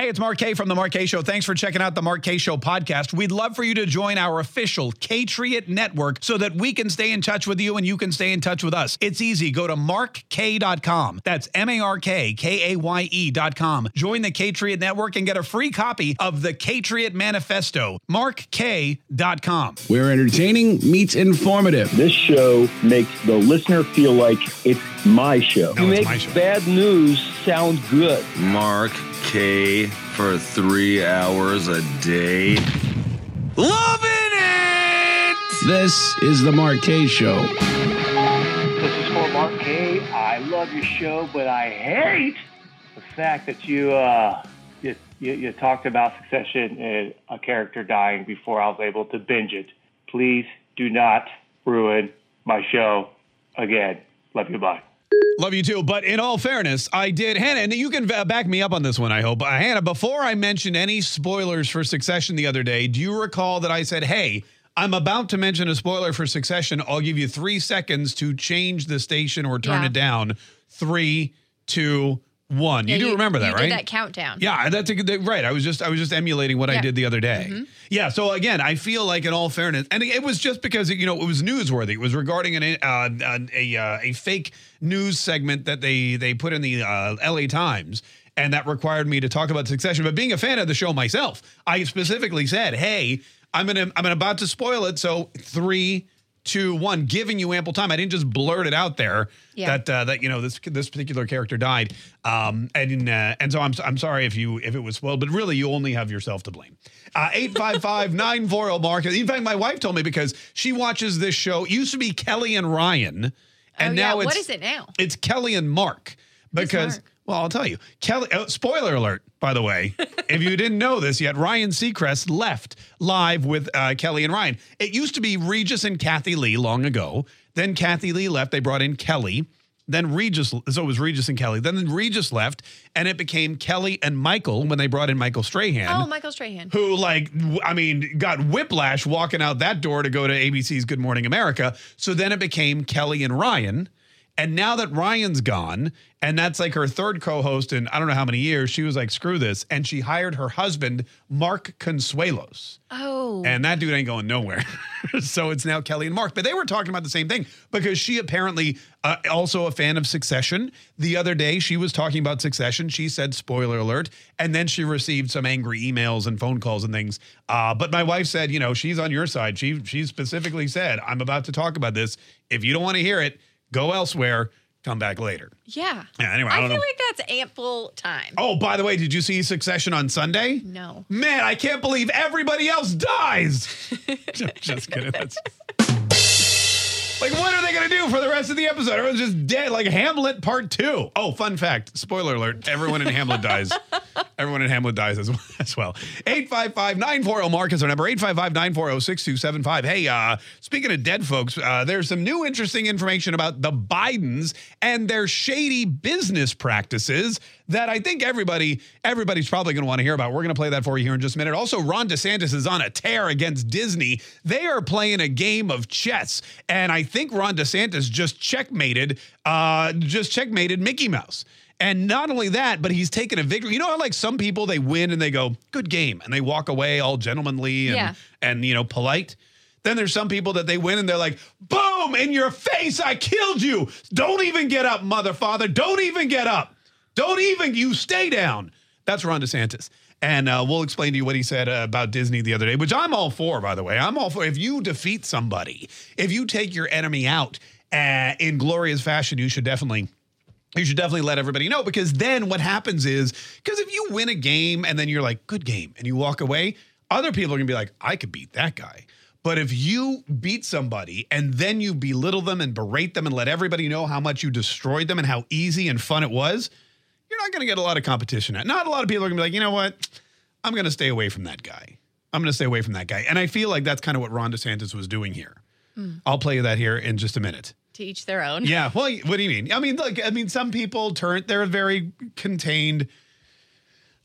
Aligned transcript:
Hey, 0.00 0.08
it's 0.08 0.18
Mark 0.18 0.38
Kaye 0.38 0.54
from 0.54 0.66
The 0.70 0.74
Mark 0.74 0.92
Kaye 0.92 1.04
Show. 1.04 1.20
Thanks 1.20 1.44
for 1.44 1.54
checking 1.54 1.82
out 1.82 1.94
The 1.94 2.00
Mark 2.00 2.22
Kaye 2.22 2.38
Show 2.38 2.56
podcast. 2.56 3.12
We'd 3.12 3.30
love 3.30 3.54
for 3.54 3.62
you 3.62 3.74
to 3.74 3.84
join 3.84 4.16
our 4.16 4.40
official 4.40 4.92
Kaytriot 4.92 5.68
network 5.68 6.20
so 6.22 6.38
that 6.38 6.54
we 6.54 6.72
can 6.72 6.88
stay 6.88 7.12
in 7.12 7.20
touch 7.20 7.46
with 7.46 7.60
you 7.60 7.76
and 7.76 7.86
you 7.86 7.98
can 7.98 8.10
stay 8.10 8.32
in 8.32 8.40
touch 8.40 8.64
with 8.64 8.72
us. 8.72 8.96
It's 9.02 9.20
easy. 9.20 9.50
Go 9.50 9.66
to 9.66 9.76
markkaye.com. 9.76 11.20
That's 11.22 11.50
M 11.52 11.68
A 11.68 11.80
R 11.80 11.98
K 11.98 12.32
K 12.32 12.72
A 12.72 12.76
Y 12.76 13.08
E.com. 13.12 13.88
Join 13.94 14.22
the 14.22 14.30
Kaytriot 14.30 14.80
network 14.80 15.16
and 15.16 15.26
get 15.26 15.36
a 15.36 15.42
free 15.42 15.70
copy 15.70 16.16
of 16.18 16.40
the 16.40 16.54
Kaytriot 16.54 17.12
Manifesto. 17.12 17.98
markkaye.com. 18.10 19.74
Where 19.88 20.10
entertaining 20.10 20.78
meets 20.78 21.14
informative. 21.14 21.94
This 21.94 22.12
show 22.12 22.70
makes 22.82 23.10
the 23.26 23.36
listener 23.36 23.84
feel 23.84 24.14
like 24.14 24.38
it's 24.64 24.80
my 25.04 25.40
show. 25.40 25.74
No, 25.74 25.82
you 25.82 25.88
make 25.90 26.20
show. 26.20 26.32
bad 26.32 26.66
news 26.66 27.20
sound 27.44 27.78
good. 27.90 28.24
Mark 28.38 28.92
Kaye 29.22 29.86
for 29.86 30.38
three 30.38 31.04
hours 31.04 31.68
a 31.68 31.82
day. 32.02 32.56
Loving 33.56 34.32
it! 34.32 35.36
This 35.66 36.16
is 36.22 36.42
the 36.42 36.52
Mark 36.52 36.80
Kaye 36.82 37.06
Show. 37.06 37.42
This 37.42 38.94
is 38.96 39.06
for 39.12 39.28
Mark 39.28 39.58
Kaye. 39.60 40.00
I 40.12 40.38
love 40.38 40.72
your 40.72 40.84
show, 40.84 41.28
but 41.32 41.46
I 41.46 41.70
hate 41.70 42.36
the 42.94 43.00
fact 43.14 43.46
that 43.46 43.66
you 43.66 43.92
uh, 43.92 44.42
you, 44.82 44.96
you, 45.18 45.32
you 45.34 45.52
talked 45.52 45.86
about 45.86 46.12
Succession 46.22 46.78
and 46.78 47.14
a 47.28 47.38
character 47.38 47.84
dying 47.84 48.24
before 48.24 48.60
I 48.60 48.68
was 48.68 48.80
able 48.80 49.04
to 49.06 49.18
binge 49.18 49.52
it. 49.52 49.66
Please 50.08 50.46
do 50.76 50.88
not 50.88 51.28
ruin 51.64 52.10
my 52.44 52.66
show 52.70 53.10
again. 53.56 53.98
Love 54.34 54.50
you. 54.50 54.58
Bye. 54.58 54.82
Love 55.38 55.54
you 55.54 55.62
too. 55.62 55.82
But 55.82 56.04
in 56.04 56.20
all 56.20 56.36
fairness, 56.38 56.88
I 56.92 57.10
did, 57.10 57.36
Hannah, 57.36 57.60
and 57.60 57.72
you 57.72 57.90
can 57.90 58.06
back 58.06 58.46
me 58.46 58.62
up 58.62 58.72
on 58.72 58.82
this 58.82 58.98
one, 58.98 59.10
I 59.12 59.22
hope. 59.22 59.42
Uh, 59.42 59.46
Hannah, 59.46 59.82
before 59.82 60.20
I 60.22 60.34
mentioned 60.34 60.76
any 60.76 61.00
spoilers 61.00 61.68
for 61.68 61.82
Succession 61.82 62.36
the 62.36 62.46
other 62.46 62.62
day, 62.62 62.86
do 62.86 63.00
you 63.00 63.18
recall 63.20 63.60
that 63.60 63.70
I 63.70 63.82
said, 63.82 64.04
hey, 64.04 64.44
I'm 64.76 64.94
about 64.94 65.30
to 65.30 65.38
mention 65.38 65.68
a 65.68 65.74
spoiler 65.74 66.12
for 66.12 66.26
Succession. 66.26 66.82
I'll 66.86 67.00
give 67.00 67.18
you 67.18 67.26
three 67.26 67.58
seconds 67.58 68.14
to 68.16 68.34
change 68.34 68.86
the 68.86 69.00
station 69.00 69.46
or 69.46 69.58
turn 69.58 69.82
Yeah. 69.82 69.86
it 69.86 69.92
down. 69.92 70.36
Three, 70.68 71.34
two, 71.66 72.20
one. 72.50 72.88
Yeah, 72.88 72.96
you 72.96 73.04
do 73.06 73.12
remember 73.12 73.38
that, 73.38 73.48
you 73.48 73.54
right? 73.54 73.62
Did 73.62 73.72
that 73.72 73.86
countdown? 73.86 74.38
Yeah, 74.40 74.68
that's 74.68 74.90
a 74.90 74.94
good 74.94 75.26
right. 75.26 75.44
I 75.44 75.52
was 75.52 75.64
just 75.64 75.80
I 75.82 75.88
was 75.88 75.98
just 75.98 76.12
emulating 76.12 76.58
what 76.58 76.68
I 76.68 76.74
Yeah. 76.74 76.78
Mm-hmm. 76.80 76.86
did 76.86 76.94
the 76.96 77.04
other 77.06 77.20
day. 77.20 77.64
Yeah. 77.90 78.08
So 78.10 78.32
again, 78.32 78.60
I 78.60 78.74
feel 78.74 79.04
like 79.04 79.24
in 79.24 79.32
all 79.32 79.48
fairness, 79.50 79.86
and 79.90 80.02
it 80.02 80.22
was 80.22 80.38
just 80.38 80.60
because 80.62 80.90
you 80.90 81.06
know 81.06 81.20
it 81.20 81.26
was 81.26 81.42
newsworthy. 81.42 81.90
It 81.92 82.00
was 82.00 82.14
regarding 82.14 82.56
an 82.56 82.78
uh, 82.82 83.08
a 83.54 83.76
uh, 83.76 83.98
a 84.02 84.12
fake 84.12 84.52
news 84.80 85.18
segment 85.18 85.64
that 85.66 85.80
they 85.80 86.16
they 86.16 86.34
put 86.34 86.52
in 86.52 86.60
the 86.62 86.82
uh, 86.82 87.16
L.A. 87.22 87.46
Times. 87.46 88.02
And 88.36 88.54
that 88.54 88.66
required 88.66 89.06
me 89.06 89.20
to 89.20 89.28
talk 89.28 89.50
about 89.50 89.68
Succession. 89.68 90.04
But 90.04 90.14
being 90.14 90.32
a 90.32 90.38
fan 90.38 90.58
of 90.60 90.66
the 90.68 90.72
show 90.72 90.92
myself, 90.94 91.42
I 91.66 91.82
specifically 91.84 92.46
said, 92.46 92.74
"Hey, 92.74 93.20
I'm 93.52 93.66
gonna 93.66 93.90
I'm 93.96 94.06
about 94.06 94.38
to 94.38 94.46
spoil 94.46 94.86
it." 94.86 94.98
So 94.98 95.30
three, 95.36 96.06
two, 96.50 96.74
one, 96.74 97.06
giving 97.06 97.38
you 97.38 97.52
ample 97.52 97.72
time. 97.72 97.90
I 97.92 97.96
didn't 97.96 98.12
just 98.12 98.28
blurt 98.28 98.66
it 98.66 98.74
out 98.74 98.96
there 98.96 99.28
Yeah. 99.54 99.76
that 99.78 99.88
uh, 99.90 100.04
that 100.04 100.22
you 100.22 100.28
know 100.28 100.40
this 100.40 100.58
this 100.64 100.90
particular 100.90 101.26
character 101.26 101.56
died, 101.56 101.94
um, 102.24 102.68
and 102.74 103.08
uh, 103.08 103.36
and 103.40 103.52
so 103.52 103.60
I'm 103.60 103.72
I'm 103.84 103.96
sorry 103.98 104.26
if 104.26 104.34
you 104.36 104.58
if 104.58 104.74
it 104.74 104.80
was 104.80 104.96
spoiled, 104.96 105.20
but 105.20 105.28
really 105.28 105.56
you 105.56 105.70
only 105.70 105.92
have 105.92 106.10
yourself 106.10 106.42
to 106.44 106.50
blame. 106.50 106.76
Uh, 107.14 107.30
Eight 107.32 107.56
five 107.56 107.80
five 107.82 108.12
nine 108.14 108.48
four 108.48 108.66
zero 108.66 108.78
Mark. 108.78 109.06
In 109.06 109.26
fact, 109.26 109.42
my 109.42 109.54
wife 109.54 109.80
told 109.80 109.94
me 109.96 110.02
because 110.02 110.34
she 110.54 110.72
watches 110.72 111.18
this 111.18 111.34
show. 111.34 111.64
It 111.64 111.70
used 111.70 111.92
to 111.92 111.98
be 111.98 112.10
Kelly 112.12 112.56
and 112.56 112.72
Ryan, 112.72 113.32
and 113.78 113.98
Oh, 113.98 114.00
yeah. 114.02 114.08
now 114.08 114.16
What 114.16 114.26
it's 114.36 114.40
is 114.40 114.50
it 114.50 114.60
now? 114.60 114.86
It's 114.98 115.16
Kelly 115.16 115.54
and 115.54 115.70
Mark 115.70 116.16
because. 116.52 117.00
Well, 117.30 117.38
I'll 117.42 117.48
tell 117.48 117.66
you. 117.66 117.78
Kelly. 118.00 118.26
Uh, 118.32 118.46
spoiler 118.48 118.96
alert, 118.96 119.22
by 119.38 119.54
the 119.54 119.62
way. 119.62 119.94
if 120.28 120.42
you 120.42 120.56
didn't 120.56 120.78
know 120.78 120.98
this 120.98 121.20
yet, 121.20 121.36
Ryan 121.36 121.70
Seacrest 121.70 122.28
left 122.28 122.74
live 122.98 123.44
with 123.46 123.68
uh, 123.72 123.94
Kelly 123.96 124.24
and 124.24 124.32
Ryan. 124.32 124.58
It 124.80 124.92
used 124.92 125.14
to 125.14 125.20
be 125.20 125.36
Regis 125.36 125.84
and 125.84 125.96
Kathie 125.96 126.34
Lee 126.34 126.56
long 126.56 126.84
ago. 126.84 127.26
Then 127.54 127.76
Kathie 127.76 128.12
Lee 128.12 128.28
left. 128.28 128.50
They 128.50 128.58
brought 128.58 128.82
in 128.82 128.96
Kelly. 128.96 129.46
Then 129.86 130.12
Regis. 130.12 130.50
So 130.50 130.82
it 130.82 130.86
was 130.86 130.98
Regis 130.98 131.28
and 131.28 131.38
Kelly. 131.38 131.60
Then 131.60 131.88
Regis 131.92 132.32
left, 132.32 132.62
and 132.96 133.06
it 133.06 133.16
became 133.16 133.54
Kelly 133.56 134.00
and 134.02 134.18
Michael 134.18 134.64
when 134.66 134.78
they 134.78 134.86
brought 134.88 135.08
in 135.10 135.16
Michael 135.18 135.42
Strahan 135.44 135.88
Oh, 136.02 136.06
Michael 136.08 136.32
Strahan. 136.32 136.70
who 136.72 136.96
like 136.96 137.32
w- 137.36 137.60
I 137.64 137.74
mean 137.74 138.16
got 138.18 138.44
whiplash 138.44 139.06
walking 139.06 139.40
out 139.42 139.60
that 139.60 139.80
door 139.80 140.02
to 140.02 140.10
go 140.10 140.26
to 140.26 140.32
ABC's 140.34 140.84
Good 140.84 140.98
Morning 141.00 141.26
America. 141.26 141.76
So 141.96 142.12
then 142.14 142.30
it 142.32 142.38
became 142.40 142.84
Kelly 142.84 143.22
and 143.24 143.38
Ryan. 143.38 143.88
And 144.40 144.54
now 144.54 144.74
that 144.76 144.90
Ryan's 144.90 145.42
gone, 145.42 145.92
and 146.22 146.38
that's 146.38 146.58
like 146.58 146.72
her 146.72 146.88
third 146.88 147.20
co-host 147.20 147.74
in 147.74 147.88
I 147.88 147.98
don't 147.98 148.08
know 148.08 148.14
how 148.14 148.24
many 148.24 148.38
years, 148.38 148.70
she 148.70 148.82
was 148.82 148.96
like, 148.96 149.10
screw 149.10 149.38
this. 149.38 149.66
And 149.70 149.86
she 149.86 150.00
hired 150.00 150.36
her 150.36 150.48
husband, 150.48 151.04
Mark 151.28 151.74
Consuelos. 151.78 152.78
Oh. 152.90 153.42
And 153.44 153.66
that 153.66 153.80
dude 153.80 153.92
ain't 153.92 154.06
going 154.06 154.26
nowhere. 154.26 154.64
so 155.20 155.50
it's 155.50 155.66
now 155.66 155.82
Kelly 155.82 156.06
and 156.06 156.14
Mark. 156.14 156.34
But 156.34 156.44
they 156.44 156.54
were 156.54 156.64
talking 156.64 156.88
about 156.88 157.04
the 157.04 157.10
same 157.10 157.28
thing 157.28 157.44
because 157.70 157.98
she 157.98 158.16
apparently 158.16 158.78
uh, 159.04 159.16
also 159.30 159.66
a 159.66 159.70
fan 159.70 159.98
of 159.98 160.06
Succession. 160.06 160.72
The 160.96 161.18
other 161.18 161.34
day 161.34 161.58
she 161.58 161.76
was 161.76 161.92
talking 161.92 162.20
about 162.20 162.40
Succession. 162.40 162.88
She 162.88 163.10
said 163.10 163.34
spoiler 163.34 163.76
alert, 163.76 164.08
and 164.38 164.54
then 164.54 164.68
she 164.68 164.84
received 164.84 165.30
some 165.30 165.44
angry 165.44 165.82
emails 165.82 166.26
and 166.26 166.40
phone 166.40 166.60
calls 166.60 166.82
and 166.82 166.94
things. 166.94 167.20
Uh, 167.46 167.74
but 167.74 167.92
my 167.92 168.04
wife 168.04 168.26
said, 168.26 168.50
you 168.50 168.58
know, 168.58 168.72
she's 168.72 168.98
on 168.98 169.10
your 169.10 169.26
side. 169.26 169.58
She 169.58 169.84
she 169.84 170.06
specifically 170.06 170.66
said, 170.66 170.98
I'm 171.06 171.20
about 171.20 171.44
to 171.44 171.52
talk 171.52 171.76
about 171.76 171.92
this. 171.92 172.16
If 172.48 172.64
you 172.64 172.72
don't 172.72 172.82
want 172.82 172.96
to 172.96 173.02
hear 173.02 173.20
it, 173.20 173.38
go 173.72 173.92
elsewhere. 173.92 174.50
Come 174.82 174.98
back 174.98 175.18
later. 175.20 175.52
yeah. 175.66 176.04
Yeah, 176.18 176.32
anyway, 176.32 176.48
I 176.50 176.56
I, 176.56 176.60
don't 176.60 176.70
feel 176.70 176.78
know. 176.78 176.82
like 176.82 177.00
that's 177.18 177.30
ample 177.30 177.92
time. 177.96 178.32
Oh, 178.38 178.56
by 178.56 178.78
the 178.78 178.84
way, 178.84 178.96
did 178.96 179.12
you 179.12 179.20
see 179.20 179.42
Succession 179.42 179.92
on 179.92 180.08
Sunday? 180.08 180.62
No. 180.64 181.04
Man, 181.10 181.40
I 181.44 181.54
can't 181.54 181.82
believe 181.82 182.08
everybody 182.08 182.66
else 182.70 182.92
dies. 182.94 183.66
just 184.62 184.90
kidding. 184.90 185.10
That's- 185.10 185.36
like, 187.20 187.32
what 187.32 187.52
are 187.52 187.60
they 187.60 187.72
going 187.74 187.90
to 187.90 187.94
do 187.94 188.08
for 188.08 188.18
the 188.20 188.28
rest 188.30 188.48
of 188.48 188.56
the 188.56 188.66
episode? 188.66 188.92
Everyone's 188.94 189.18
just 189.20 189.46
dead, 189.46 189.70
like 189.70 189.86
Hamlet 189.86 190.40
Part 190.40 190.70
Two. 190.70 191.10
Oh, 191.14 191.32
fun 191.32 191.58
fact! 191.58 191.98
Spoiler 191.98 192.34
alert: 192.36 192.66
everyone 192.66 193.02
in 193.02 193.08
Hamlet 193.08 193.42
dies. 193.42 193.70
Everyone 194.40 194.62
in 194.62 194.70
Hamlet 194.70 194.94
dies 194.94 195.18
as 195.18 195.28
well. 195.28 195.38
As 195.60 195.76
well. 195.76 195.92
855-940 196.24 197.50
Mark 197.50 197.74
is 197.74 197.82
our 197.82 197.88
number. 197.88 198.04
855-940-6275. 198.04 199.84
Hey, 199.84 200.08
uh, 200.08 200.38
speaking 200.60 200.90
of 200.90 201.02
dead 201.02 201.26
folks, 201.26 201.58
uh, 201.58 201.84
there's 201.84 202.08
some 202.08 202.24
new 202.24 202.46
interesting 202.46 202.86
information 202.86 203.34
about 203.34 203.60
the 203.60 203.70
Bidens 203.70 204.54
and 204.80 205.06
their 205.06 205.28
shady 205.28 205.84
business 205.84 206.54
practices 206.54 207.38
that 207.68 207.90
I 207.90 208.00
think 208.00 208.22
everybody 208.22 208.80
everybody's 209.04 209.50
probably 209.50 209.74
going 209.74 209.82
to 209.82 209.88
want 209.88 209.98
to 209.98 210.02
hear 210.02 210.14
about. 210.14 210.32
We're 210.32 210.42
going 210.42 210.54
to 210.54 210.58
play 210.58 210.70
that 210.70 210.84
for 210.84 210.96
you 210.96 211.04
here 211.04 211.14
in 211.14 211.20
just 211.20 211.34
a 211.34 211.38
minute. 211.38 211.52
Also, 211.52 211.78
Ron 211.78 212.08
DeSantis 212.08 212.54
is 212.54 212.66
on 212.66 212.80
a 212.80 212.88
tear 212.88 213.28
against 213.28 213.68
Disney. 213.68 214.22
They 214.44 214.64
are 214.66 214.80
playing 214.80 215.20
a 215.20 215.28
game 215.28 215.70
of 215.70 215.88
chess, 215.88 216.40
and 216.68 216.90
I 216.90 217.02
think 217.02 217.32
Ron 217.32 217.56
DeSantis 217.56 218.10
just 218.10 218.40
checkmated, 218.40 219.18
uh, 219.44 219.92
just 219.92 220.32
checkmated 220.32 220.80
Mickey 220.80 221.08
Mouse. 221.08 221.44
And 221.80 222.06
not 222.06 222.30
only 222.30 222.50
that, 222.50 222.82
but 222.82 222.90
he's 222.92 223.08
taken 223.10 223.38
a 223.38 223.42
victory. 223.42 223.72
You 223.72 223.78
know 223.78 223.86
how 223.88 223.98
like 223.98 224.12
some 224.14 224.36
people 224.36 224.66
they 224.66 224.78
win 224.78 225.10
and 225.10 225.20
they 225.20 225.30
go, 225.30 225.56
good 225.72 225.88
game, 225.88 226.20
and 226.22 226.32
they 226.32 226.42
walk 226.42 226.68
away 226.68 227.00
all 227.00 227.16
gentlemanly 227.16 227.88
and 227.88 227.96
Yeah. 227.96 228.14
and 228.42 228.64
you 228.64 228.74
know, 228.74 228.84
polite. 228.84 229.34
Then 229.82 229.96
there's 229.96 230.12
some 230.12 230.28
people 230.28 230.52
that 230.54 230.66
they 230.66 230.76
win 230.76 230.98
and 230.98 231.08
they're 231.08 231.16
like, 231.16 231.38
boom, 231.58 232.14
in 232.14 232.32
your 232.34 232.50
face, 232.50 233.00
I 233.00 233.14
killed 233.14 233.62
you. 233.62 233.88
Don't 234.12 234.44
even 234.44 234.68
get 234.68 234.84
up, 234.84 235.02
mother 235.02 235.32
father. 235.32 235.68
Don't 235.68 236.00
even 236.02 236.28
get 236.28 236.46
up. 236.46 236.74
Don't 237.14 237.40
even, 237.40 237.74
you 237.74 237.94
stay 237.94 238.28
down. 238.28 238.72
That's 239.06 239.24
Ron 239.24 239.40
DeSantis. 239.40 239.88
And 240.20 240.50
uh, 240.50 240.66
we'll 240.68 240.82
explain 240.82 241.12
to 241.14 241.16
you 241.16 241.24
what 241.24 241.34
he 241.34 241.42
said 241.42 241.66
uh, 241.66 241.80
about 241.82 242.10
Disney 242.10 242.42
the 242.42 242.52
other 242.52 242.66
day, 242.66 242.76
which 242.76 242.92
I'm 242.92 243.14
all 243.14 243.30
for, 243.30 243.62
by 243.62 243.74
the 243.74 243.82
way. 243.82 243.98
I'm 243.98 244.18
all 244.18 244.28
for. 244.28 244.44
If 244.44 244.58
you 244.58 244.82
defeat 244.82 245.24
somebody, 245.24 245.88
if 246.18 246.30
you 246.30 246.44
take 246.44 246.74
your 246.74 246.86
enemy 246.90 247.26
out 247.26 247.58
uh, 247.90 248.34
in 248.38 248.58
glorious 248.58 249.00
fashion, 249.00 249.38
you 249.38 249.48
should 249.48 249.64
definitely 249.64 250.08
you 250.76 250.84
should 250.84 250.96
definitely 250.96 251.22
let 251.22 251.38
everybody 251.38 251.68
know 251.68 251.82
because 251.82 252.12
then 252.12 252.48
what 252.48 252.60
happens 252.60 253.06
is 253.06 253.32
because 253.62 253.78
if 253.78 253.92
you 253.92 254.08
win 254.10 254.28
a 254.28 254.34
game 254.34 254.84
and 254.84 254.98
then 254.98 255.08
you're 255.08 255.22
like 255.22 255.46
good 255.46 255.64
game 255.64 255.94
and 255.98 256.06
you 256.06 256.16
walk 256.16 256.40
away 256.40 256.76
other 257.10 257.32
people 257.32 257.52
are 257.54 257.58
going 257.58 257.66
to 257.66 257.70
be 257.70 257.74
like 257.74 257.92
i 258.00 258.16
could 258.16 258.30
beat 258.30 258.52
that 258.52 258.76
guy 258.76 259.04
but 259.42 259.58
if 259.58 259.72
you 259.72 260.22
beat 260.40 260.64
somebody 260.64 261.26
and 261.30 261.54
then 261.54 261.80
you 261.80 261.94
belittle 261.94 262.42
them 262.42 262.60
and 262.60 262.74
berate 262.74 263.14
them 263.14 263.26
and 263.26 263.34
let 263.34 263.48
everybody 263.48 263.88
know 263.88 264.06
how 264.06 264.20
much 264.20 264.42
you 264.42 264.50
destroyed 264.50 265.08
them 265.08 265.18
and 265.18 265.26
how 265.26 265.44
easy 265.50 265.88
and 265.88 266.00
fun 266.00 266.22
it 266.22 266.30
was 266.30 266.70
you're 267.30 267.40
not 267.40 267.52
going 267.52 267.60
to 267.60 267.66
get 267.66 267.78
a 267.78 267.82
lot 267.82 267.96
of 267.96 268.02
competition. 268.02 268.56
At. 268.56 268.66
Not 268.66 268.86
a 268.86 268.90
lot 268.90 269.02
of 269.02 269.08
people 269.08 269.24
are 269.24 269.28
going 269.28 269.36
to 269.36 269.42
be 269.42 269.46
like, 269.46 269.54
you 269.54 269.60
know 269.60 269.70
what? 269.70 269.96
I'm 270.64 270.74
going 270.74 270.84
to 270.84 270.90
stay 270.90 271.08
away 271.08 271.28
from 271.28 271.44
that 271.44 271.62
guy. 271.62 271.98
I'm 272.32 272.42
going 272.42 272.50
to 272.50 272.54
stay 272.54 272.64
away 272.64 272.82
from 272.82 272.92
that 272.94 273.06
guy. 273.06 273.24
And 273.28 273.38
I 273.38 273.46
feel 273.46 273.70
like 273.70 273.84
that's 273.84 274.00
kind 274.00 274.16
of 274.16 274.20
what 274.20 274.30
Ron 274.30 274.52
DeSantis 274.52 274.94
was 274.94 275.08
doing 275.08 275.32
here. 275.32 275.62
Hmm. 275.94 276.14
I'll 276.26 276.38
play 276.38 276.56
you 276.56 276.62
that 276.62 276.78
here 276.78 276.96
in 276.96 277.16
just 277.16 277.36
a 277.36 277.40
minute. 277.40 277.74
To 278.00 278.06
each 278.06 278.24
their 278.24 278.42
own. 278.42 278.64
Yeah. 278.64 278.90
Well, 278.94 279.14
what 279.26 279.36
do 279.36 279.42
you 279.42 279.50
mean? 279.50 279.70
I 279.70 279.78
mean, 279.78 279.96
like, 279.96 280.24
I 280.24 280.30
mean, 280.30 280.48
some 280.48 280.70
people 280.70 281.12
turn, 281.12 281.44
they're 281.46 281.66
very 281.66 282.12
contained. 282.34 283.08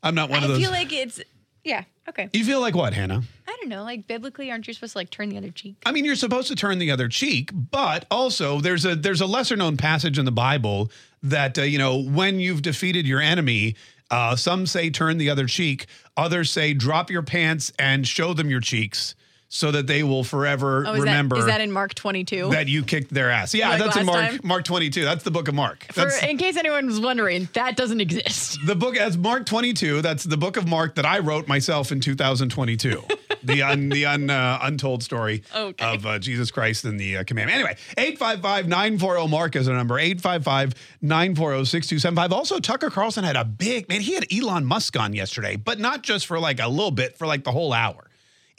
I'm 0.01 0.15
not 0.15 0.29
one 0.29 0.39
I 0.39 0.43
of 0.43 0.49
those. 0.49 0.59
I 0.59 0.61
feel 0.61 0.71
like 0.71 0.93
it's 0.93 1.19
yeah, 1.65 1.83
okay. 2.07 2.29
you 2.31 2.45
feel 2.45 2.61
like 2.61 2.73
what, 2.73 2.93
Hannah? 2.93 3.23
I 3.45 3.57
don't 3.59 3.67
know. 3.67 3.83
Like 3.83 4.07
biblically, 4.07 4.49
aren't 4.49 4.65
you 4.65 4.73
supposed 4.73 4.93
to 4.93 4.99
like 4.99 5.09
turn 5.09 5.27
the 5.27 5.37
other 5.37 5.49
cheek? 5.49 5.75
I 5.85 5.91
mean, 5.91 6.05
you're 6.05 6.15
supposed 6.15 6.47
to 6.47 6.55
turn 6.55 6.79
the 6.79 6.89
other 6.89 7.09
cheek, 7.09 7.49
but 7.53 8.05
also 8.09 8.61
there's 8.61 8.85
a 8.85 8.95
there's 8.95 9.19
a 9.19 9.25
lesser 9.25 9.57
known 9.57 9.75
passage 9.75 10.17
in 10.17 10.23
the 10.23 10.31
Bible 10.31 10.89
that 11.21 11.59
uh, 11.59 11.63
you 11.63 11.77
know 11.77 12.01
when 12.01 12.39
you've 12.39 12.61
defeated 12.61 13.05
your 13.05 13.19
enemy, 13.19 13.75
uh, 14.09 14.37
some 14.37 14.67
say 14.67 14.89
turn 14.89 15.17
the 15.17 15.29
other 15.29 15.47
cheek, 15.47 15.87
others 16.15 16.49
say 16.49 16.73
drop 16.73 17.09
your 17.09 17.23
pants 17.23 17.73
and 17.77 18.07
show 18.07 18.33
them 18.33 18.49
your 18.49 18.61
cheeks 18.61 19.15
so 19.55 19.71
that 19.71 19.87
they 19.87 20.03
will 20.03 20.25
forever 20.25 20.83
Oh, 20.85 20.95
is 20.95 20.99
remember 20.99 21.37
that 21.37 21.39
is 21.39 21.45
that 21.45 21.61
in 21.61 21.71
Mark 21.71 21.95
22? 21.95 22.49
that 22.51 22.67
you 22.67 22.83
kicked 22.83 23.13
their 23.13 23.31
ass. 23.31 23.53
Yeah, 23.53 23.69
Like 23.69 23.79
that's 23.79 23.95
in 23.95 24.05
Mark 24.05 24.31
time? 24.31 24.39
Mark 24.43 24.65
22. 24.65 25.05
That's 25.05 25.23
the 25.23 25.31
book 25.31 25.47
of 25.47 25.55
Mark. 25.55 25.85
For, 25.93 26.09
in 26.27 26.35
case 26.37 26.57
anyone 26.57 26.87
was 26.87 26.99
wondering, 26.99 27.47
that 27.53 27.77
doesn't 27.77 28.01
exist. 28.01 28.59
the 28.65 28.75
book 28.75 28.97
as 28.97 29.17
Mark 29.17 29.45
22. 29.45 30.01
That's 30.01 30.25
the 30.25 30.35
book 30.35 30.57
of 30.57 30.67
Mark 30.67 30.95
that 30.95 31.05
I 31.05 31.19
wrote 31.19 31.47
myself 31.47 31.93
in 31.93 32.01
2022. 32.01 33.01
the 33.43 33.61
un, 33.63 33.87
the 33.87 34.05
un, 34.05 34.29
uh, 34.29 34.59
untold 34.61 35.03
story 35.03 35.41
Okay. 35.55 35.85
of 35.95 36.05
uh, 36.05 36.19
Jesus 36.19 36.51
Christ 36.51 36.83
and 36.83 36.99
the 36.99 37.15
uh, 37.17 37.23
commandment. 37.23 37.57
Anyway, 37.57 37.77
855-940 38.17 39.29
Mark 39.29 39.55
is 39.55 39.69
our 39.69 39.75
number. 39.77 39.95
855-940-6275. 39.95 42.31
Also, 42.31 42.59
Tucker 42.59 42.89
Carlson 42.89 43.23
had 43.23 43.35
a 43.35 43.45
big 43.45 43.87
man. 43.89 44.01
He 44.01 44.13
had 44.15 44.25
Elon 44.33 44.65
Musk 44.65 44.97
on 44.99 45.13
yesterday, 45.13 45.55
but 45.55 45.79
not 45.79 46.03
just 46.03 46.25
for 46.27 46.39
like 46.39 46.59
a 46.59 46.67
little 46.67 46.91
bit, 46.91 47.17
for 47.17 47.27
like 47.27 47.43
the 47.43 47.51
whole 47.51 47.73
hour. 47.73 48.07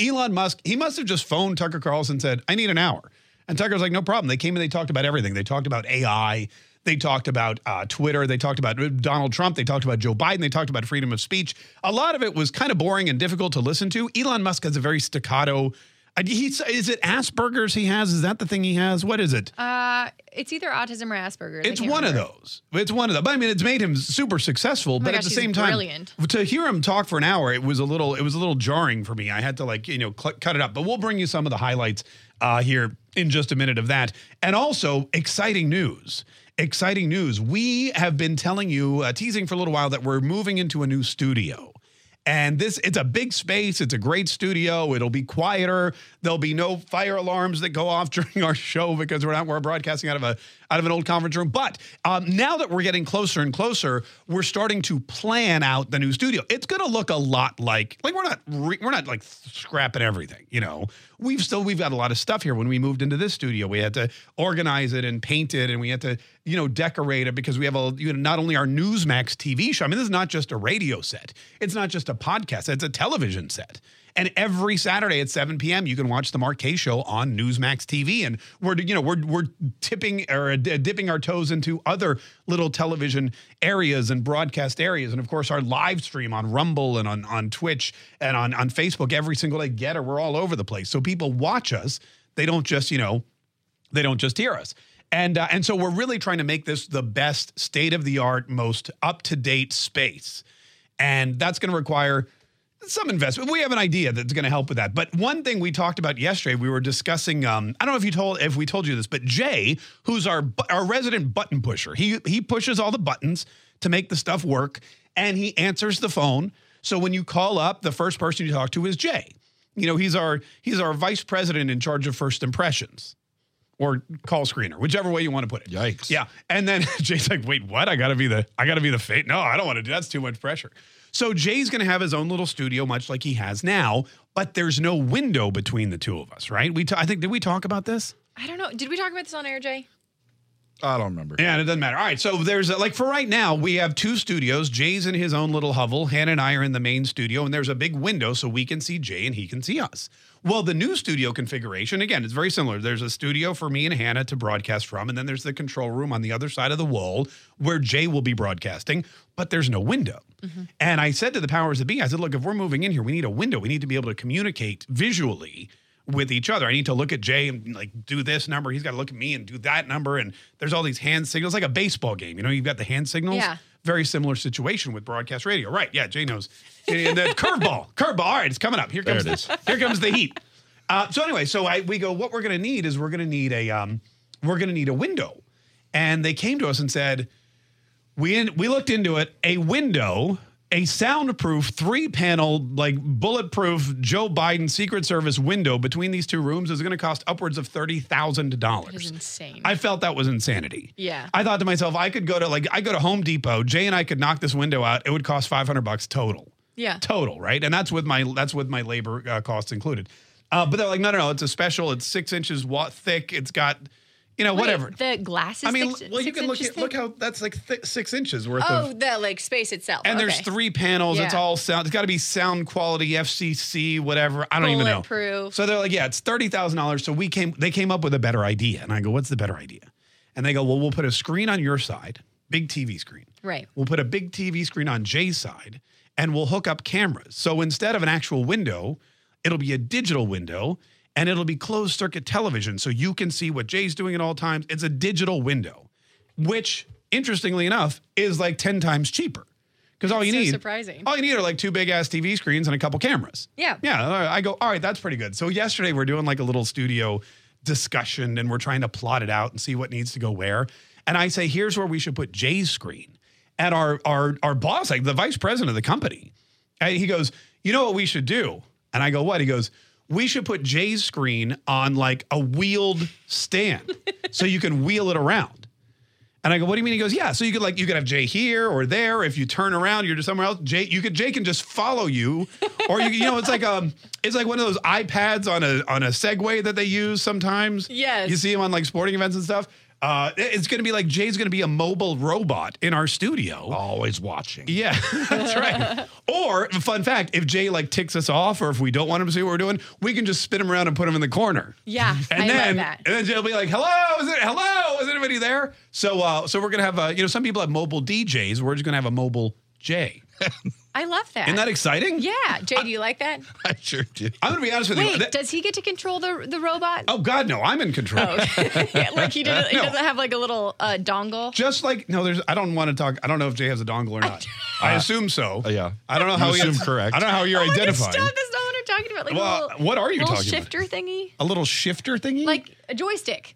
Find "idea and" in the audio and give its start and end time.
228.45-228.93, 229.57-230.45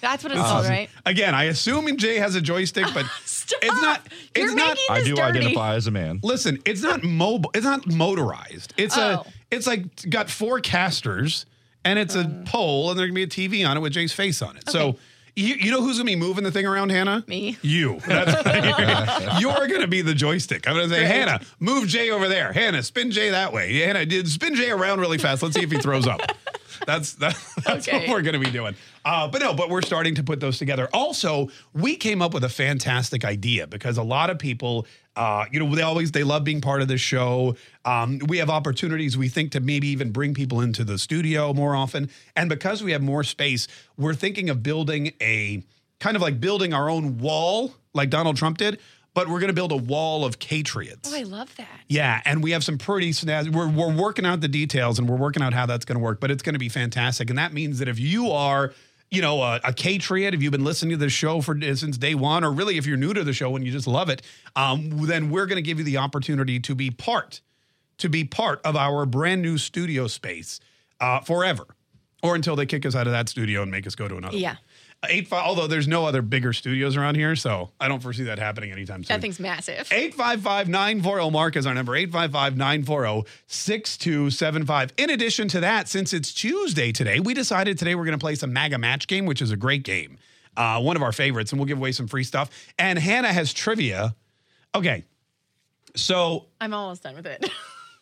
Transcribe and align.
That's 0.00 0.22
what 0.24 0.32
it's 0.32 0.40
Um, 0.40 0.46
called, 0.46 0.66
right? 0.66 0.88
Again, 1.06 1.34
I 1.34 1.44
assume 1.44 1.96
Jay 1.96 2.16
has 2.16 2.34
a 2.34 2.40
joystick, 2.40 2.86
but 2.94 3.06
Stop! 3.24 3.58
it's 3.62 3.82
not. 3.82 4.00
You're 4.36 4.46
It's 4.46 4.54
not. 4.54 4.68
making 4.68 4.84
I 4.90 5.00
do 5.02 5.14
dirty. 5.16 5.38
identify 5.38 5.74
as 5.74 5.86
a 5.86 5.90
man. 5.90 6.20
Listen, 6.22 6.58
it's 6.64 6.82
not 6.82 7.02
mobile. 7.02 7.50
It's 7.54 7.64
not 7.64 7.86
motorized. 7.86 8.74
It's 8.76 8.96
a. 8.96 9.20
Oh. 9.20 9.26
It's 9.50 9.66
like 9.66 10.08
got 10.08 10.30
four 10.30 10.60
casters, 10.60 11.46
and 11.84 11.98
it's 11.98 12.14
a 12.14 12.42
pole, 12.46 12.90
and 12.90 12.98
there's 12.98 13.08
gonna 13.10 13.14
be 13.14 13.22
a 13.24 13.26
TV 13.26 13.68
on 13.68 13.76
it 13.76 13.80
with 13.80 13.92
Jay's 13.92 14.12
face 14.12 14.42
on 14.42 14.56
it. 14.56 14.68
So. 14.70 14.96
You, 15.36 15.54
you 15.54 15.70
know 15.70 15.80
who's 15.80 15.96
gonna 15.96 16.06
be 16.10 16.16
moving 16.16 16.42
the 16.42 16.50
thing 16.50 16.66
around, 16.66 16.90
Hannah? 16.90 17.24
Me. 17.28 17.56
You. 17.62 18.00
That's 18.06 18.44
right. 18.44 19.40
You're 19.40 19.68
gonna 19.68 19.86
be 19.86 20.02
the 20.02 20.12
joystick. 20.12 20.66
I'm 20.68 20.74
gonna 20.74 20.88
say, 20.88 20.98
Great. 20.98 21.06
Hannah, 21.06 21.40
move 21.60 21.86
Jay 21.86 22.10
over 22.10 22.28
there. 22.28 22.52
Hannah, 22.52 22.82
spin 22.82 23.12
Jay 23.12 23.30
that 23.30 23.52
way. 23.52 23.72
Hannah, 23.78 24.04
did 24.04 24.28
spin 24.28 24.56
Jay 24.56 24.70
around 24.70 24.98
really 25.00 25.18
fast. 25.18 25.42
Let's 25.42 25.54
see 25.54 25.62
if 25.62 25.70
he 25.70 25.78
throws 25.78 26.06
up. 26.08 26.20
That's 26.86 27.12
that, 27.14 27.36
that's 27.64 27.86
what 27.86 28.08
we're 28.08 28.22
going 28.22 28.32
to 28.32 28.38
be 28.38 28.50
doing. 28.50 28.74
Uh, 29.04 29.28
but 29.28 29.40
no, 29.40 29.54
but 29.54 29.70
we're 29.70 29.82
starting 29.82 30.14
to 30.14 30.22
put 30.22 30.40
those 30.40 30.58
together. 30.58 30.88
Also, 30.92 31.48
we 31.72 31.96
came 31.96 32.20
up 32.20 32.34
with 32.34 32.44
a 32.44 32.48
fantastic 32.48 33.24
idea 33.24 33.66
because 33.66 33.96
a 33.96 34.02
lot 34.02 34.30
of 34.30 34.38
people, 34.38 34.86
uh, 35.16 35.44
you 35.50 35.58
know, 35.58 35.74
they 35.74 35.82
always 35.82 36.12
they 36.12 36.24
love 36.24 36.44
being 36.44 36.60
part 36.60 36.82
of 36.82 36.88
the 36.88 36.98
show. 36.98 37.56
Um, 37.84 38.20
we 38.28 38.38
have 38.38 38.50
opportunities 38.50 39.16
we 39.16 39.28
think 39.28 39.52
to 39.52 39.60
maybe 39.60 39.88
even 39.88 40.10
bring 40.12 40.34
people 40.34 40.60
into 40.60 40.84
the 40.84 40.98
studio 40.98 41.54
more 41.54 41.74
often, 41.74 42.10
and 42.36 42.48
because 42.48 42.82
we 42.82 42.92
have 42.92 43.02
more 43.02 43.24
space, 43.24 43.68
we're 43.96 44.14
thinking 44.14 44.50
of 44.50 44.62
building 44.62 45.12
a 45.20 45.62
kind 45.98 46.16
of 46.16 46.22
like 46.22 46.40
building 46.40 46.74
our 46.74 46.90
own 46.90 47.18
wall, 47.18 47.74
like 47.94 48.10
Donald 48.10 48.36
Trump 48.36 48.58
did. 48.58 48.80
But 49.12 49.26
we're 49.26 49.40
going 49.40 49.48
to 49.48 49.54
build 49.54 49.72
a 49.72 49.76
wall 49.76 50.24
of 50.24 50.38
Patriots. 50.38 51.12
Oh, 51.12 51.18
I 51.18 51.24
love 51.24 51.54
that. 51.56 51.66
Yeah, 51.88 52.20
and 52.24 52.44
we 52.44 52.52
have 52.52 52.62
some 52.62 52.78
pretty 52.78 53.10
snazzy. 53.10 53.52
We're 53.52 53.68
we're 53.68 53.92
working 53.92 54.24
out 54.24 54.40
the 54.40 54.46
details 54.46 55.00
and 55.00 55.08
we're 55.08 55.16
working 55.16 55.42
out 55.42 55.52
how 55.52 55.66
that's 55.66 55.84
going 55.84 55.98
to 55.98 56.02
work, 56.02 56.20
but 56.20 56.30
it's 56.30 56.44
going 56.44 56.52
to 56.52 56.60
be 56.60 56.68
fantastic. 56.68 57.28
And 57.28 57.36
that 57.36 57.52
means 57.52 57.80
that 57.80 57.88
if 57.88 57.98
you 57.98 58.30
are, 58.30 58.72
you 59.10 59.20
know, 59.20 59.42
a, 59.42 59.60
a 59.64 59.72
Patriot, 59.72 60.34
if 60.34 60.42
you've 60.42 60.52
been 60.52 60.64
listening 60.64 60.92
to 60.92 60.96
this 60.96 61.12
show 61.12 61.40
for 61.40 61.58
since 61.74 61.98
day 61.98 62.14
one, 62.14 62.44
or 62.44 62.52
really 62.52 62.78
if 62.78 62.86
you're 62.86 62.96
new 62.96 63.12
to 63.12 63.24
the 63.24 63.32
show 63.32 63.56
and 63.56 63.66
you 63.66 63.72
just 63.72 63.86
love 63.86 64.08
it, 64.08 64.22
um, 64.54 65.06
then 65.06 65.30
we're 65.30 65.46
going 65.46 65.56
to 65.56 65.62
give 65.62 65.78
you 65.78 65.84
the 65.84 65.96
opportunity 65.96 66.60
to 66.60 66.74
be 66.74 66.90
part, 66.90 67.40
to 67.98 68.08
be 68.08 68.24
part 68.24 68.60
of 68.64 68.76
our 68.76 69.04
brand 69.06 69.42
new 69.42 69.58
studio 69.58 70.06
space 70.06 70.60
uh, 71.00 71.20
forever, 71.20 71.66
or 72.22 72.36
until 72.36 72.54
they 72.54 72.66
kick 72.66 72.86
us 72.86 72.94
out 72.94 73.06
of 73.06 73.12
that 73.12 73.28
studio 73.28 73.62
and 73.62 73.70
make 73.70 73.86
us 73.86 73.94
go 73.96 74.06
to 74.06 74.16
another. 74.16 74.36
one. 74.36 74.58
Eight 75.08 75.28
five. 75.28 75.44
Although 75.46 75.66
there's 75.66 75.88
no 75.88 76.04
other 76.04 76.20
bigger 76.20 76.52
studios 76.52 76.94
around 76.94 77.14
here, 77.14 77.34
so 77.34 77.70
I 77.80 77.88
don't 77.88 78.02
foresee 78.02 78.24
that 78.24 78.38
happening 78.38 78.70
anytime 78.70 79.02
soon. 79.02 79.14
That 79.14 79.22
thing's 79.22 79.40
massive. 79.40 79.88
855 79.90 80.68
940 80.68 81.30
Mark 81.30 81.56
is 81.56 81.64
our 81.64 81.72
number 81.72 81.96
855 81.96 82.56
940 82.58 83.26
6275. 83.46 84.92
In 84.98 85.08
addition 85.08 85.48
to 85.48 85.60
that, 85.60 85.88
since 85.88 86.12
it's 86.12 86.34
Tuesday 86.34 86.92
today, 86.92 87.18
we 87.18 87.32
decided 87.32 87.78
today 87.78 87.94
we're 87.94 88.04
going 88.04 88.18
to 88.18 88.22
play 88.22 88.34
some 88.34 88.52
MAGA 88.52 88.76
Match 88.76 89.06
Game, 89.06 89.24
which 89.24 89.40
is 89.40 89.50
a 89.50 89.56
great 89.56 89.84
game, 89.84 90.18
uh, 90.58 90.78
one 90.82 90.96
of 90.96 91.02
our 91.02 91.12
favorites, 91.12 91.50
and 91.52 91.58
we'll 91.58 91.66
give 91.66 91.78
away 91.78 91.92
some 91.92 92.06
free 92.06 92.24
stuff. 92.24 92.50
And 92.78 92.98
Hannah 92.98 93.32
has 93.32 93.54
trivia. 93.54 94.14
Okay. 94.74 95.04
So 95.96 96.46
I'm 96.60 96.74
almost 96.74 97.02
done 97.02 97.14
with 97.14 97.26
it. 97.26 97.50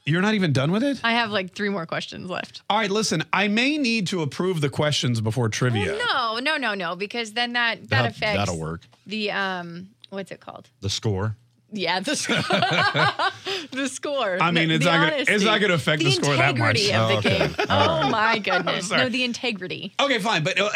you're 0.09 0.23
not 0.23 0.35
even 0.35 0.53
done 0.53 0.73
with 0.73 0.83
it? 0.83 1.01
I 1.05 1.13
have 1.13 1.31
like 1.31 1.55
three 1.55 1.69
more 1.69 1.87
questions 1.87 2.29
left. 2.31 2.63
All 2.71 2.79
right, 2.79 2.91
listen, 2.91 3.23
I 3.33 3.49
may 3.49 3.79
need 3.79 4.07
to 4.09 4.23
approve 4.23 4.61
the 4.61 4.71
questions 4.71 5.21
before 5.21 5.49
trivia. 5.49 5.97
No, 6.09 6.39
no, 6.39 6.57
no, 6.57 6.75
no, 6.75 6.97
because 6.97 7.33
then 7.33 7.53
that 7.53 7.81
that, 7.83 8.03
That- 8.03 8.11
affects 8.11 8.37
that'll 8.37 8.59
work. 8.59 8.83
The 9.07 9.31
um, 9.31 9.89
what's 10.11 10.31
it 10.31 10.41
called? 10.41 10.69
The 10.81 10.91
score. 10.91 11.37
Yeah, 11.71 12.01
the 12.01 12.17
score. 12.17 12.37
the 13.73 13.89
score. 13.89 14.39
I 14.41 14.51
mean, 14.51 14.71
it's 14.71 14.85
the 14.85 14.91
not 14.91 15.11
gonna- 15.11 15.25
it's 15.29 15.45
not 15.45 15.61
gonna 15.61 15.75
affect 15.75 16.03
the 16.03 16.11
score 16.13 16.35
that 16.37 16.57
much. 16.57 16.79
integrity 16.81 16.93
of 16.95 17.03
Oh, 17.03 17.09
the 17.09 17.17
okay. 17.19 17.39
game. 17.39 17.55
Oh 17.69 18.09
my 18.09 18.39
goodness! 18.45 18.91
No, 18.91 19.09
the 19.09 19.23
integrity. 19.25 19.93
Okay, 20.01 20.19
fine, 20.19 20.45
but 20.45 20.59
uh, 20.59 20.71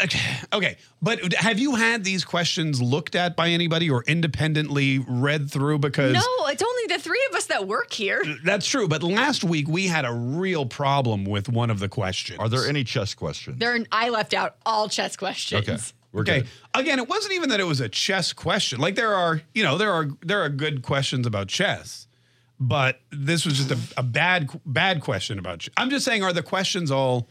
okay, 0.53 0.77
but 1.01 1.33
have 1.33 1.57
you 1.59 1.75
had 1.75 2.03
these 2.03 2.23
questions 2.23 2.81
looked 2.81 3.15
at 3.15 3.35
by 3.35 3.49
anybody 3.49 3.89
or 3.89 4.03
independently 4.03 4.99
read 4.99 5.49
through? 5.49 5.79
Because 5.79 6.13
No, 6.13 6.47
it's 6.47 6.61
only 6.63 6.83
the 6.95 6.99
three 7.01 7.25
of 7.31 7.35
us 7.37 7.45
that 7.47 7.67
work 7.67 7.91
here. 7.91 8.23
that's 8.43 8.67
true. 8.67 8.87
But 8.87 9.01
last 9.01 9.43
week 9.43 9.67
we 9.67 9.87
had 9.87 10.05
a 10.05 10.13
real 10.13 10.65
problem 10.67 11.25
with 11.25 11.49
one 11.49 11.69
of 11.71 11.79
the 11.79 11.89
questions. 11.89 12.39
Are 12.39 12.49
there 12.49 12.67
any 12.67 12.83
chess 12.83 13.13
questions? 13.15 13.57
There, 13.59 13.77
I 13.91 14.09
left 14.09 14.33
out 14.35 14.57
all 14.65 14.89
chess 14.89 15.15
questions. 15.17 15.67
Okay. 15.67 15.77
We're 16.13 16.21
Okay. 16.21 16.41
good. 16.41 16.49
Again, 16.75 16.99
it 16.99 17.09
wasn't 17.09 17.33
even 17.33 17.49
that 17.49 17.59
it 17.59 17.65
was 17.65 17.81
a 17.81 17.89
chess 17.89 18.31
question. 18.31 18.79
Like 18.79 18.95
there 18.95 19.13
are, 19.13 19.41
you 19.53 19.63
know, 19.63 19.77
there 19.77 19.91
are 19.91 20.07
there 20.21 20.41
are 20.41 20.47
good 20.49 20.81
questions 20.83 21.25
about 21.27 21.47
chess, 21.47 22.07
but 22.59 23.01
this 23.11 23.45
was 23.45 23.57
just 23.57 23.71
a, 23.71 23.99
a 23.99 24.03
bad 24.03 24.49
bad 24.65 25.01
question 25.01 25.39
about. 25.39 25.59
Ch- 25.59 25.69
I'm 25.75 25.89
just 25.89 26.05
saying, 26.05 26.23
are 26.23 26.31
the 26.31 26.43
questions 26.43 26.91
all? 26.91 27.27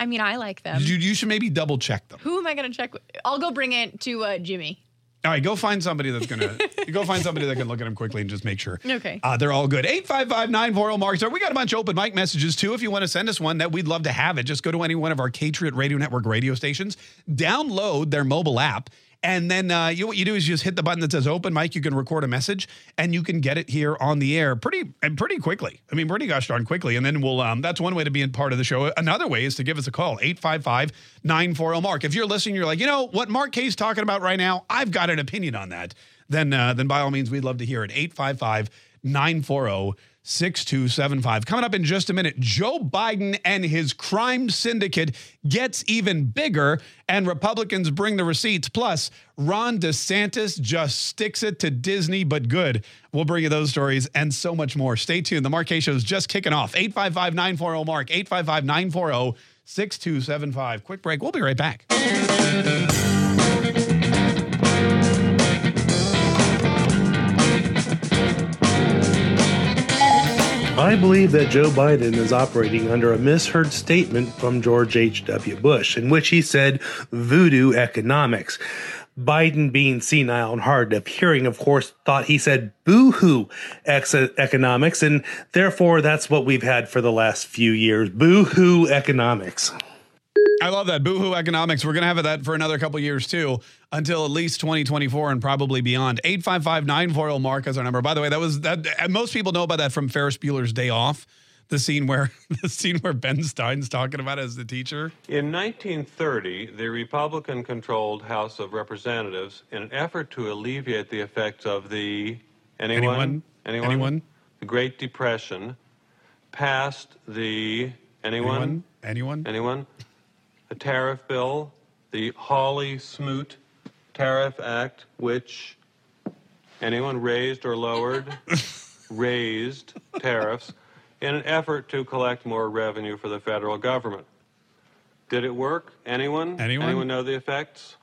I 0.00 0.06
mean, 0.06 0.20
I 0.20 0.36
like 0.36 0.62
them. 0.62 0.80
You, 0.80 0.94
you 0.96 1.12
should 1.14 1.28
maybe 1.28 1.50
double 1.50 1.76
check 1.76 2.08
them. 2.08 2.20
Who 2.22 2.38
am 2.38 2.46
I 2.46 2.54
going 2.54 2.70
to 2.70 2.76
check? 2.76 2.92
With? 2.94 3.02
I'll 3.24 3.38
go 3.40 3.50
bring 3.50 3.72
it 3.72 4.00
to 4.02 4.24
uh, 4.24 4.38
Jimmy. 4.38 4.82
All 5.24 5.32
right, 5.32 5.42
go 5.42 5.56
find 5.56 5.82
somebody 5.82 6.10
that's 6.10 6.26
gonna 6.26 6.56
go 6.92 7.04
find 7.04 7.22
somebody 7.24 7.46
that 7.46 7.56
can 7.56 7.66
look 7.66 7.80
at 7.80 7.84
them 7.84 7.96
quickly 7.96 8.20
and 8.20 8.30
just 8.30 8.44
make 8.44 8.60
sure. 8.60 8.78
Okay. 8.86 9.18
Uh, 9.22 9.36
they're 9.36 9.52
all 9.52 9.66
good. 9.66 9.84
855-940 9.84 10.98
Mark. 10.98 11.16
So 11.18 11.28
we 11.28 11.40
got 11.40 11.50
a 11.50 11.54
bunch 11.54 11.72
of 11.72 11.80
open 11.80 11.96
mic 11.96 12.14
messages 12.14 12.54
too. 12.54 12.72
If 12.72 12.82
you 12.82 12.90
want 12.90 13.02
to 13.02 13.08
send 13.08 13.28
us 13.28 13.40
one, 13.40 13.58
that 13.58 13.72
we'd 13.72 13.88
love 13.88 14.04
to 14.04 14.12
have 14.12 14.38
it. 14.38 14.44
Just 14.44 14.62
go 14.62 14.70
to 14.70 14.82
any 14.84 14.94
one 14.94 15.10
of 15.10 15.18
our 15.18 15.30
Patriot 15.30 15.74
Radio 15.74 15.98
Network 15.98 16.24
radio 16.24 16.54
stations, 16.54 16.96
download 17.28 18.10
their 18.10 18.22
mobile 18.24 18.60
app, 18.60 18.90
and 19.22 19.50
then 19.50 19.70
uh, 19.70 19.88
you 19.88 20.06
what 20.06 20.16
you 20.16 20.24
do 20.24 20.34
is 20.34 20.46
you 20.46 20.54
just 20.54 20.62
hit 20.62 20.76
the 20.76 20.82
button 20.82 21.00
that 21.00 21.10
says 21.10 21.26
open 21.26 21.52
mic. 21.52 21.74
You 21.74 21.80
can 21.80 21.94
record 21.94 22.22
a 22.22 22.28
message 22.28 22.68
and 22.96 23.12
you 23.12 23.22
can 23.22 23.40
get 23.40 23.58
it 23.58 23.68
here 23.68 23.96
on 24.00 24.20
the 24.20 24.38
air 24.38 24.54
pretty 24.54 24.92
and 25.02 25.18
pretty 25.18 25.38
quickly. 25.38 25.80
I 25.90 25.96
mean, 25.96 26.08
pretty 26.08 26.26
gosh 26.26 26.46
darn 26.46 26.64
quickly. 26.64 26.94
And 26.94 27.04
then 27.04 27.20
we'll 27.20 27.40
um, 27.40 27.60
that's 27.60 27.80
one 27.80 27.94
way 27.94 28.04
to 28.04 28.10
be 28.10 28.22
a 28.22 28.28
part 28.28 28.52
of 28.52 28.58
the 28.58 28.64
show. 28.64 28.92
Another 28.96 29.26
way 29.26 29.44
is 29.44 29.56
to 29.56 29.64
give 29.64 29.76
us 29.76 29.86
a 29.88 29.90
call 29.90 30.18
855-940 30.18 31.82
Mark. 31.82 32.04
If 32.04 32.14
you're 32.14 32.26
listening, 32.26 32.54
you're 32.54 32.66
like, 32.66 32.78
you 32.78 32.86
know 32.86 33.08
what 33.08 33.28
Mark 33.28 33.52
Kaye's 33.52 33.74
talking 33.74 34.02
about 34.02 34.22
right 34.22 34.38
now. 34.38 34.64
I've 34.70 34.92
got 34.92 35.10
an 35.10 35.18
opinion 35.18 35.56
on 35.56 35.70
that. 35.70 35.94
Then, 36.28 36.52
uh, 36.52 36.74
then 36.74 36.86
by 36.86 37.00
all 37.00 37.10
means, 37.10 37.30
we'd 37.30 37.44
love 37.44 37.58
to 37.58 37.66
hear 37.66 37.82
it. 37.82 37.90
855 37.90 38.70
940 39.02 39.98
6275. 40.28 41.46
Coming 41.46 41.64
up 41.64 41.74
in 41.74 41.84
just 41.84 42.10
a 42.10 42.12
minute, 42.12 42.38
Joe 42.38 42.78
Biden 42.78 43.40
and 43.46 43.64
his 43.64 43.94
crime 43.94 44.50
syndicate 44.50 45.16
gets 45.48 45.82
even 45.86 46.26
bigger, 46.26 46.80
and 47.08 47.26
Republicans 47.26 47.90
bring 47.90 48.18
the 48.18 48.24
receipts. 48.24 48.68
Plus, 48.68 49.10
Ron 49.38 49.78
DeSantis 49.78 50.60
just 50.60 51.02
sticks 51.06 51.42
it 51.42 51.58
to 51.60 51.70
Disney, 51.70 52.24
but 52.24 52.48
good. 52.48 52.84
We'll 53.10 53.24
bring 53.24 53.44
you 53.44 53.48
those 53.48 53.70
stories 53.70 54.06
and 54.14 54.34
so 54.34 54.54
much 54.54 54.76
more. 54.76 54.96
Stay 54.98 55.22
tuned. 55.22 55.46
The 55.46 55.64
Kaye 55.64 55.80
Show 55.80 55.92
is 55.92 56.04
just 56.04 56.28
kicking 56.28 56.52
off. 56.52 56.76
855 56.76 57.34
940 57.34 57.84
Mark, 57.84 58.10
855 58.10 58.64
940 58.66 59.38
6275. 59.64 60.84
Quick 60.84 61.00
break. 61.00 61.22
We'll 61.22 61.32
be 61.32 61.40
right 61.40 61.56
back. 61.56 61.86
I 70.78 70.94
believe 70.94 71.32
that 71.32 71.50
Joe 71.50 71.70
Biden 71.70 72.14
is 72.14 72.32
operating 72.32 72.88
under 72.88 73.12
a 73.12 73.18
misheard 73.18 73.72
statement 73.72 74.32
from 74.34 74.62
George 74.62 74.96
H.W. 74.96 75.56
Bush, 75.56 75.96
in 75.96 76.08
which 76.08 76.28
he 76.28 76.40
said 76.40 76.80
voodoo 77.10 77.72
economics. 77.72 78.60
Biden, 79.18 79.72
being 79.72 80.00
senile 80.00 80.52
and 80.52 80.62
hard 80.62 80.92
of 80.92 81.04
hearing, 81.08 81.46
of 81.46 81.58
course, 81.58 81.94
thought 82.04 82.26
he 82.26 82.38
said 82.38 82.72
boo-hoo 82.84 83.48
ex- 83.86 84.14
economics, 84.14 85.02
and 85.02 85.24
therefore 85.50 86.00
that's 86.00 86.30
what 86.30 86.44
we've 86.44 86.62
had 86.62 86.88
for 86.88 87.00
the 87.00 87.10
last 87.10 87.48
few 87.48 87.72
years 87.72 88.08
boo-hoo 88.08 88.86
economics. 88.86 89.72
I 90.62 90.68
love 90.68 90.86
that. 90.86 91.02
Boohoo 91.02 91.34
economics. 91.34 91.84
We're 91.84 91.92
going 91.92 92.02
to 92.02 92.06
have 92.06 92.22
that 92.22 92.44
for 92.44 92.54
another 92.54 92.78
couple 92.78 93.00
years 93.00 93.26
too, 93.26 93.58
until 93.92 94.24
at 94.24 94.30
least 94.30 94.60
2024 94.60 95.30
and 95.32 95.40
probably 95.40 95.80
beyond. 95.80 96.20
855 96.24 96.86
940 96.86 97.38
Mark 97.38 97.66
is 97.66 97.78
our 97.78 97.84
number. 97.84 98.02
By 98.02 98.14
the 98.14 98.20
way, 98.20 98.28
that 98.28 98.40
was 98.40 98.60
that. 98.60 98.86
and 99.00 99.12
Most 99.12 99.32
people 99.32 99.52
know 99.52 99.62
about 99.62 99.78
that 99.78 99.92
from 99.92 100.08
Ferris 100.08 100.36
Bueller's 100.36 100.72
Day 100.72 100.90
Off, 100.90 101.26
the 101.68 101.78
scene 101.78 102.06
where 102.06 102.30
the 102.62 102.68
scene 102.68 102.98
where 102.98 103.12
Ben 103.12 103.42
Stein's 103.42 103.88
talking 103.88 104.20
about 104.20 104.38
it 104.38 104.42
as 104.42 104.56
the 104.56 104.64
teacher. 104.64 105.12
In 105.28 105.50
1930, 105.52 106.72
the 106.76 106.88
Republican 106.88 107.64
controlled 107.64 108.22
House 108.22 108.58
of 108.58 108.72
Representatives, 108.72 109.62
in 109.72 109.82
an 109.84 109.92
effort 109.92 110.30
to 110.32 110.52
alleviate 110.52 111.08
the 111.10 111.20
effects 111.20 111.64
of 111.66 111.88
the 111.88 112.38
anyone, 112.78 113.42
Anyone? 113.66 113.90
Anyone? 113.90 114.22
the 114.60 114.66
Great 114.66 114.98
Depression, 114.98 115.76
passed 116.52 117.16
the 117.26 117.90
anyone, 118.24 118.82
Anyone? 119.02 119.44
anyone, 119.46 119.86
a 120.70 120.74
tariff 120.74 121.20
bill, 121.28 121.72
the 122.10 122.32
Hawley 122.36 122.98
Smoot 122.98 123.56
Tariff 124.18 124.58
Act, 124.58 125.04
which 125.18 125.76
anyone 126.82 127.22
raised 127.22 127.64
or 127.64 127.76
lowered, 127.76 128.26
raised 129.10 129.92
tariffs 130.18 130.72
in 131.20 131.36
an 131.36 131.44
effort 131.44 131.88
to 131.90 132.02
collect 132.04 132.44
more 132.44 132.68
revenue 132.68 133.16
for 133.16 133.28
the 133.28 133.38
federal 133.38 133.78
government. 133.78 134.26
Did 135.28 135.44
it 135.44 135.54
work? 135.54 135.92
Anyone? 136.04 136.60
Anyone? 136.60 136.88
Anyone 136.88 137.06
know 137.06 137.22
the 137.22 137.34
effects? 137.34 137.94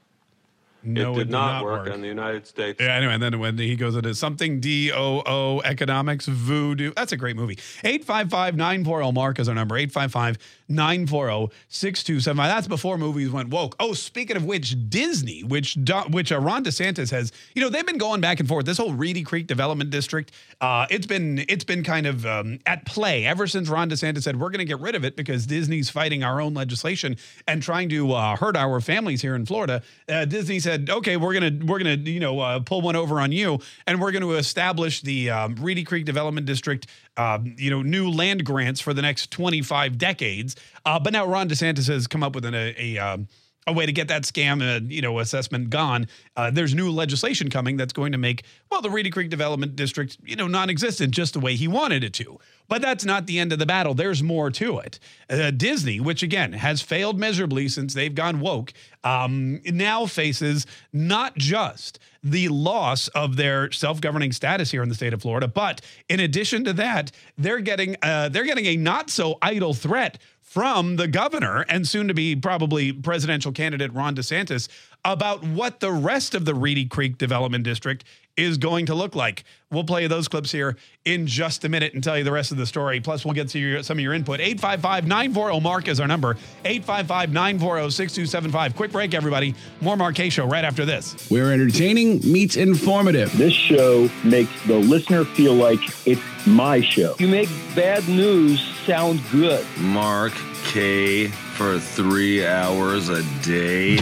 No, 0.86 1.14
it 1.14 1.16
did 1.16 1.30
not 1.30 1.64
work, 1.64 1.88
in 1.88 2.02
the 2.02 2.08
United 2.08 2.48
States. 2.48 2.80
Yeah, 2.80 2.96
anyway, 2.96 3.14
and 3.14 3.24
then 3.24 3.40
when 3.40 3.58
he 3.58 3.76
goes 3.76 3.96
into 3.96 4.14
something 4.16 4.60
D 4.60 4.92
O 4.92 5.22
O 5.26 5.62
economics, 5.62 6.26
voodoo. 6.26 6.94
That's 6.96 7.12
a 7.12 7.18
great 7.18 7.36
movie. 7.36 7.58
855 7.84 8.56
940 8.56 9.12
Mark 9.12 9.40
is 9.40 9.50
our 9.50 9.56
number. 9.56 9.76
855 9.78 10.38
940 10.68 11.54
6275. 11.70 12.50
That's 12.50 12.68
before 12.68 12.98
movies 12.98 13.30
went 13.30 13.50
woke. 13.50 13.76
Oh, 13.80 13.94
speaking 13.94 14.38
of 14.38 14.46
which, 14.46 14.76
Disney, 14.90 15.44
which 15.44 15.78
which 16.10 16.32
uh, 16.32 16.40
Ron 16.40 16.64
DeSantis 16.64 17.12
has, 17.12 17.32
you 17.54 17.62
know, 17.62 17.70
they've 17.70 17.86
been 17.86 17.98
going 17.98 18.22
back 18.22 18.40
and 18.40 18.48
forth. 18.50 18.66
This 18.66 18.78
whole 18.78 18.94
Reedy 18.94 19.24
Creek 19.24 19.48
Development 19.48 19.90
District, 19.90 20.32
uh, 20.62 20.88
it's 20.90 21.08
been 21.08 21.46
it's 21.48 21.64
been 21.64 21.84
kind 21.84 22.08
of 22.08 22.26
um, 22.26 22.60
at 22.66 22.86
play 22.86 23.26
ever 23.26 23.48
since 23.48 23.70
Ron 23.70 23.90
DeSantis 23.90 24.24
said 24.24 24.40
we're 24.40 24.50
going 24.50 24.60
to 24.60 24.66
get 24.66 24.80
rid 24.80 24.96
of 24.96 25.04
it 25.06 25.16
because 25.16 25.46
Disney's 25.46 25.90
fighting 25.90 26.24
our 26.24 26.42
own 26.42 26.54
legislation 26.54 27.18
and 27.48 27.62
trying 27.62 27.90
to 27.90 28.14
uh, 28.14 28.36
hurt 28.36 28.56
our 28.56 28.82
families 28.82 29.22
here 29.22 29.36
in 29.36 29.46
Florida. 29.46 29.82
Uh, 30.10 30.26
Disney 30.26 30.60
said, 30.76 30.90
okay, 30.90 31.18
we're 31.18 31.34
gonna 31.34 31.66
we're 31.66 31.80
gonna 31.80 31.96
you 31.96 32.20
know 32.20 32.40
uh, 32.40 32.60
pull 32.60 32.82
one 32.82 32.96
over 32.96 33.20
on 33.20 33.32
you, 33.32 33.60
and 33.88 34.02
we're 34.02 34.12
going 34.12 34.22
to 34.22 34.34
establish 34.34 35.02
the 35.02 35.30
um, 35.30 35.56
Reedy 35.56 35.84
Creek 35.84 36.06
Development 36.06 36.46
District, 36.46 36.88
um, 37.18 37.56
you 37.58 37.70
know, 37.70 37.82
new 37.82 38.10
land 38.10 38.46
grants 38.46 38.82
for 38.82 38.94
the 38.94 39.02
next 39.02 39.32
25 39.32 39.98
decades. 39.98 40.56
Uh, 40.86 41.00
but 41.00 41.14
now 41.14 41.26
Ron 41.26 41.50
DeSantis 41.50 41.88
has 41.88 42.08
come 42.08 42.24
up 42.24 42.36
with 42.36 42.46
an, 42.46 42.54
a. 42.54 42.76
a 42.78 42.98
um, 42.98 43.28
a 43.68 43.74
way 43.74 43.86
to 43.86 43.92
get 43.92 44.08
that 44.08 44.24
scam, 44.24 44.62
uh, 44.62 44.84
you 44.88 45.02
know, 45.02 45.20
assessment 45.20 45.70
gone. 45.70 46.08
Uh, 46.36 46.52
there's 46.52 46.76
new 46.76 46.92
legislation 46.92 47.50
coming 47.50 47.78
that's 47.78 47.94
going 47.94 48.12
to 48.12 48.18
make 48.18 48.44
well 48.70 48.82
the 48.82 48.90
Reedy 48.90 49.10
Creek 49.10 49.30
Development 49.30 49.76
District, 49.76 50.18
you 50.24 50.36
know, 50.36 50.48
non-existent, 50.48 51.12
just 51.12 51.34
the 51.34 51.40
way 51.40 51.56
he 51.56 51.68
wanted 51.68 52.04
it 52.04 52.14
to. 52.14 52.40
But 52.68 52.82
that's 52.82 53.06
not 53.06 53.28
the 53.28 53.40
end 53.40 53.54
of 53.54 53.60
the 53.60 53.66
battle. 53.66 53.94
There's 53.94 54.24
more 54.24 54.50
to 54.52 54.80
it. 54.80 55.00
Uh, 55.30 55.52
Disney, 55.52 56.00
which 56.00 56.24
again 56.24 56.54
has 56.54 56.82
failed 56.82 57.20
miserably 57.20 57.68
since 57.68 57.94
they've 57.94 58.14
gone 58.14 58.40
woke, 58.40 58.74
um, 59.04 59.62
now 59.66 60.06
faces 60.06 60.66
not 60.92 61.36
just 61.36 62.00
the 62.24 62.48
loss 62.50 63.08
of 63.10 63.36
their 63.36 63.72
self-governing 63.72 64.32
status 64.32 64.72
here 64.72 64.82
in 64.82 64.90
the 64.90 64.96
state 64.96 65.14
of 65.14 65.22
Florida, 65.22 65.48
but 65.48 65.80
in 66.10 66.20
addition 66.20 66.64
to 66.64 66.74
that, 66.74 67.12
they're 67.38 67.60
getting 67.60 67.96
uh, 68.02 68.30
they're 68.30 68.46
getting 68.46 68.66
a 68.66 68.76
not 68.78 69.12
so 69.12 69.38
idle 69.44 69.76
threat 69.76 70.18
from 70.56 70.96
the 70.96 71.06
governor 71.06 71.66
and 71.68 71.86
soon 71.86 72.08
to 72.08 72.14
be 72.14 72.34
probably 72.34 72.94
presidential 72.94 73.52
candidate 73.52 73.94
Ron 73.94 74.16
DeSantis 74.16 74.70
about 75.06 75.44
what 75.44 75.80
the 75.80 75.92
rest 75.92 76.36
of 76.36 76.44
the 76.46 76.56
Reedy 76.56 76.86
Creek 76.86 77.18
Development 77.18 77.64
District 77.64 78.04
is 78.36 78.58
going 78.58 78.88
to 78.88 78.96
look 78.96 79.16
like. 79.16 79.46
We'll 79.72 79.86
play 79.86 80.08
those 80.08 80.28
clips 80.28 80.52
here 80.52 80.76
in 81.06 81.26
just 81.28 81.64
a 81.64 81.70
minute 81.70 81.94
and 81.94 82.04
tell 82.04 82.18
you 82.18 82.24
the 82.24 82.32
rest 82.32 82.52
of 82.52 82.58
the 82.58 82.66
story. 82.66 83.00
Plus, 83.00 83.24
we'll 83.24 83.34
get 83.34 83.50
to 83.50 83.60
your, 83.60 83.84
some 83.84 83.98
of 83.98 84.04
your 84.04 84.14
input. 84.14 84.40
855 84.42 85.08
940 85.08 85.60
Mark 85.62 85.88
is 85.88 86.00
our 86.00 86.08
number. 86.08 86.32
855 86.66 87.32
940 87.32 87.92
6275. 87.92 88.76
Quick 88.76 88.92
break, 88.92 89.14
everybody. 89.14 89.56
More 89.80 89.96
Mark 89.96 90.16
Kaye 90.16 90.30
Show 90.30 90.46
right 90.48 90.66
after 90.66 90.86
this. 90.86 91.30
Where 91.30 91.54
entertaining 91.54 92.20
meets 92.20 92.58
informative. 92.58 93.36
This 93.38 93.54
show 93.54 94.10
makes 94.24 94.52
the 94.66 94.78
listener 94.78 95.24
feel 95.24 95.54
like 95.54 95.80
it's 96.06 96.22
my 96.46 96.82
show. 96.82 97.16
You 97.20 97.28
make 97.28 97.50
bad 97.76 98.08
news 98.10 98.62
sound 98.86 99.22
good. 99.32 99.66
Mark 99.78 100.34
Kaye 100.66 101.28
for 101.28 101.80
three 101.80 102.46
hours 102.46 103.10
a 103.10 103.24
day. 103.44 104.00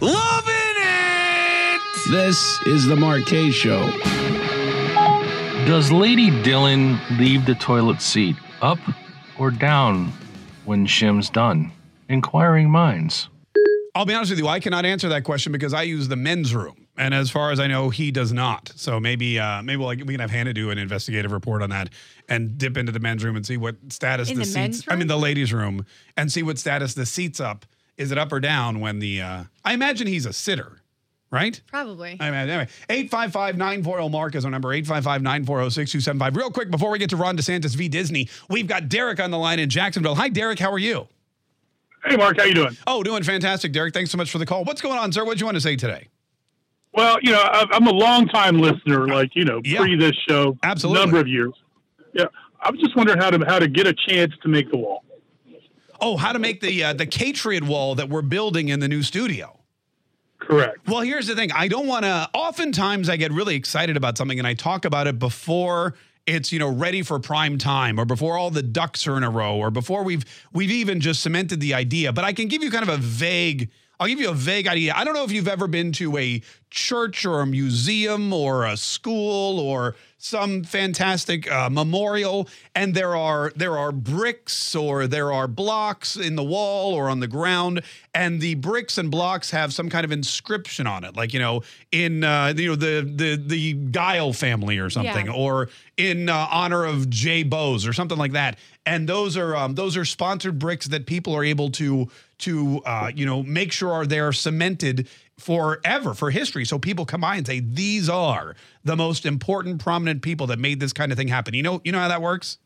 Loving 0.00 0.54
it! 0.76 1.80
This 2.10 2.60
is 2.66 2.86
the 2.86 2.94
Mark 2.94 3.26
Kaye 3.26 3.50
Show. 3.50 3.90
Does 5.66 5.90
Lady 5.90 6.30
Dylan 6.30 6.98
leave 7.18 7.44
the 7.46 7.56
toilet 7.56 8.00
seat 8.00 8.36
up 8.62 8.78
or 9.38 9.50
down 9.50 10.12
when 10.64 10.86
Shim's 10.86 11.28
done? 11.28 11.72
Inquiring 12.08 12.70
minds. 12.70 13.28
I'll 13.94 14.06
be 14.06 14.14
honest 14.14 14.30
with 14.30 14.38
you, 14.38 14.46
I 14.46 14.60
cannot 14.60 14.86
answer 14.86 15.08
that 15.08 15.24
question 15.24 15.50
because 15.50 15.74
I 15.74 15.82
use 15.82 16.06
the 16.06 16.16
men's 16.16 16.54
room. 16.54 16.86
And 16.96 17.12
as 17.12 17.30
far 17.30 17.50
as 17.50 17.58
I 17.58 17.66
know, 17.66 17.90
he 17.90 18.10
does 18.12 18.32
not. 18.32 18.72
So 18.76 19.00
maybe 19.00 19.38
uh, 19.38 19.62
maybe 19.62 19.78
we'll, 19.78 19.88
we 19.88 19.96
can 19.96 20.20
have 20.20 20.30
Hannah 20.30 20.52
do 20.52 20.70
an 20.70 20.78
investigative 20.78 21.32
report 21.32 21.62
on 21.62 21.70
that 21.70 21.90
and 22.28 22.56
dip 22.56 22.76
into 22.76 22.92
the 22.92 23.00
men's 23.00 23.24
room 23.24 23.34
and 23.34 23.44
see 23.44 23.56
what 23.56 23.76
status 23.88 24.30
In 24.30 24.38
the, 24.38 24.44
the 24.44 24.54
men's 24.54 24.76
seats. 24.78 24.88
I 24.88 24.96
mean, 24.96 25.08
the 25.08 25.18
ladies' 25.18 25.52
room, 25.52 25.86
and 26.16 26.30
see 26.30 26.42
what 26.44 26.58
status 26.58 26.94
the 26.94 27.06
seats 27.06 27.40
up. 27.40 27.66
Is 27.98 28.12
it 28.12 28.18
up 28.18 28.32
or 28.32 28.40
down 28.40 28.80
when 28.80 29.00
the? 29.00 29.20
Uh, 29.20 29.44
I 29.64 29.74
imagine 29.74 30.06
he's 30.06 30.24
a 30.24 30.32
sitter, 30.32 30.80
right? 31.30 31.60
Probably. 31.66 32.16
I 32.20 32.30
mean, 32.30 32.48
anyway, 32.48 32.68
855 32.88 33.56
940 33.58 34.08
Mark 34.08 34.34
is 34.36 34.44
our 34.44 34.50
number, 34.50 34.72
855 34.72 35.20
940 35.22 35.70
6275. 35.70 36.36
Real 36.36 36.50
quick, 36.50 36.70
before 36.70 36.90
we 36.90 36.98
get 36.98 37.10
to 37.10 37.16
Ron 37.16 37.36
DeSantis 37.36 37.74
v. 37.76 37.88
Disney, 37.88 38.28
we've 38.48 38.68
got 38.68 38.88
Derek 38.88 39.18
on 39.20 39.30
the 39.32 39.38
line 39.38 39.58
in 39.58 39.68
Jacksonville. 39.68 40.14
Hi, 40.14 40.28
Derek. 40.28 40.60
How 40.60 40.70
are 40.72 40.78
you? 40.78 41.08
Hey, 42.04 42.16
Mark, 42.16 42.38
how 42.38 42.44
you 42.44 42.54
doing? 42.54 42.76
Oh, 42.86 43.02
doing 43.02 43.24
fantastic, 43.24 43.72
Derek. 43.72 43.92
Thanks 43.92 44.12
so 44.12 44.16
much 44.16 44.30
for 44.30 44.38
the 44.38 44.46
call. 44.46 44.62
What's 44.64 44.80
going 44.80 44.96
on, 44.98 45.10
sir? 45.12 45.24
What 45.24 45.36
do 45.36 45.40
you 45.40 45.46
want 45.46 45.56
to 45.56 45.60
say 45.60 45.74
today? 45.74 46.06
Well, 46.94 47.18
you 47.20 47.32
know, 47.32 47.40
I- 47.42 47.66
I'm 47.72 47.86
a 47.88 47.92
long-time 47.92 48.60
listener, 48.60 49.08
like 49.08 49.34
you 49.34 49.44
know, 49.44 49.60
Yeah. 49.64 49.80
pre 49.80 49.96
this 49.96 50.12
show, 50.28 50.56
Absolutely. 50.62 51.00
number 51.02 51.18
of 51.18 51.26
years. 51.26 51.52
Yeah, 52.14 52.26
I 52.62 52.70
was 52.70 52.80
just 52.80 52.94
wondering 52.96 53.18
how 53.18 53.30
to 53.30 53.44
how 53.46 53.58
to 53.58 53.66
get 53.66 53.88
a 53.88 53.92
chance 53.92 54.32
to 54.42 54.48
make 54.48 54.70
the 54.70 54.78
wall. 54.78 55.04
Oh, 56.00 56.16
how 56.16 56.32
to 56.32 56.38
make 56.38 56.60
the 56.60 56.84
uh, 56.84 56.92
the 56.92 57.06
Kaytriot 57.06 57.62
wall 57.62 57.94
that 57.96 58.08
we're 58.08 58.22
building 58.22 58.68
in 58.68 58.80
the 58.80 58.88
new 58.88 59.02
studio. 59.02 59.58
Correct. 60.38 60.78
Well, 60.86 61.00
here's 61.00 61.26
the 61.26 61.34
thing. 61.34 61.50
I 61.52 61.68
don't 61.68 61.86
want 61.86 62.04
to. 62.04 62.30
Oftentimes, 62.32 63.08
I 63.08 63.16
get 63.16 63.32
really 63.32 63.56
excited 63.56 63.96
about 63.96 64.16
something, 64.16 64.38
and 64.38 64.46
I 64.46 64.54
talk 64.54 64.84
about 64.84 65.06
it 65.06 65.18
before 65.18 65.94
it's 66.26 66.52
you 66.52 66.58
know 66.58 66.70
ready 66.70 67.02
for 67.02 67.18
prime 67.18 67.58
time, 67.58 67.98
or 67.98 68.04
before 68.04 68.38
all 68.38 68.50
the 68.50 68.62
ducks 68.62 69.06
are 69.06 69.16
in 69.16 69.24
a 69.24 69.30
row, 69.30 69.56
or 69.56 69.70
before 69.70 70.04
we've 70.04 70.24
we've 70.52 70.70
even 70.70 71.00
just 71.00 71.22
cemented 71.22 71.60
the 71.60 71.74
idea. 71.74 72.12
But 72.12 72.24
I 72.24 72.32
can 72.32 72.48
give 72.48 72.62
you 72.62 72.70
kind 72.70 72.82
of 72.82 72.88
a 72.88 72.98
vague 72.98 73.70
I'll 74.00 74.06
give 74.06 74.20
you 74.20 74.30
a 74.30 74.34
vague 74.34 74.68
idea. 74.68 74.92
I 74.94 75.04
don't 75.04 75.14
know 75.14 75.24
if 75.24 75.32
you've 75.32 75.48
ever 75.48 75.66
been 75.66 75.90
to 75.92 76.16
a 76.18 76.40
church 76.70 77.24
or 77.24 77.40
a 77.40 77.46
museum 77.46 78.32
or 78.32 78.64
a 78.64 78.76
school 78.76 79.58
or 79.58 79.96
some 80.18 80.62
fantastic 80.64 81.50
uh, 81.50 81.68
memorial, 81.70 82.48
and 82.74 82.94
there 82.94 83.16
are 83.16 83.52
there 83.56 83.76
are 83.78 83.90
bricks 83.92 84.74
or 84.74 85.06
there 85.06 85.32
are 85.32 85.48
blocks 85.48 86.16
in 86.16 86.36
the 86.36 86.42
wall 86.44 86.92
or 86.94 87.08
on 87.08 87.20
the 87.20 87.26
ground, 87.28 87.82
and 88.14 88.40
the 88.40 88.54
bricks 88.56 88.98
and 88.98 89.10
blocks 89.10 89.50
have 89.50 89.72
some 89.72 89.88
kind 89.88 90.04
of 90.04 90.12
inscription 90.12 90.86
on 90.86 91.02
it, 91.04 91.16
like 91.16 91.32
you 91.32 91.38
know, 91.40 91.62
in 91.92 92.22
uh, 92.24 92.52
you 92.56 92.68
know 92.68 92.76
the 92.76 93.00
the 93.14 93.36
the 93.44 93.72
Guile 93.74 94.32
family 94.32 94.78
or 94.78 94.90
something, 94.90 95.26
Yeah. 95.26 95.32
or 95.32 95.68
in 95.96 96.28
uh, 96.28 96.46
honor 96.50 96.84
of 96.84 97.08
Jay 97.10 97.42
Bose 97.42 97.86
or 97.86 97.92
something 97.92 98.18
like 98.18 98.32
that. 98.32 98.58
And 98.86 99.08
those 99.08 99.36
are 99.36 99.56
um, 99.56 99.74
those 99.74 99.96
are 99.96 100.04
sponsored 100.04 100.58
bricks 100.58 100.86
that 100.88 101.06
people 101.06 101.34
are 101.34 101.44
able 101.44 101.70
to 101.72 102.08
to 102.38 102.80
uh, 102.84 103.10
you 103.14 103.26
know 103.26 103.42
make 103.42 103.72
sure 103.72 104.06
they're 104.06 104.32
cemented 104.32 105.08
forever 105.38 106.14
for 106.14 106.30
history. 106.30 106.64
So 106.64 106.78
people 106.78 107.04
come 107.06 107.20
by 107.20 107.36
and 107.36 107.46
say 107.46 107.60
these 107.60 108.08
are 108.08 108.56
the 108.84 108.96
most 108.96 109.24
important 109.26 109.80
prominent 109.82 110.22
people 110.22 110.46
that 110.48 110.58
made 110.58 110.80
this 110.80 110.92
kind 110.92 111.12
of 111.12 111.18
thing 111.18 111.28
happen. 111.28 111.54
You 111.54 111.62
know 111.62 111.80
you 111.84 111.92
know 111.92 111.98
how 112.00 112.08
that 112.08 112.22
works. 112.22 112.58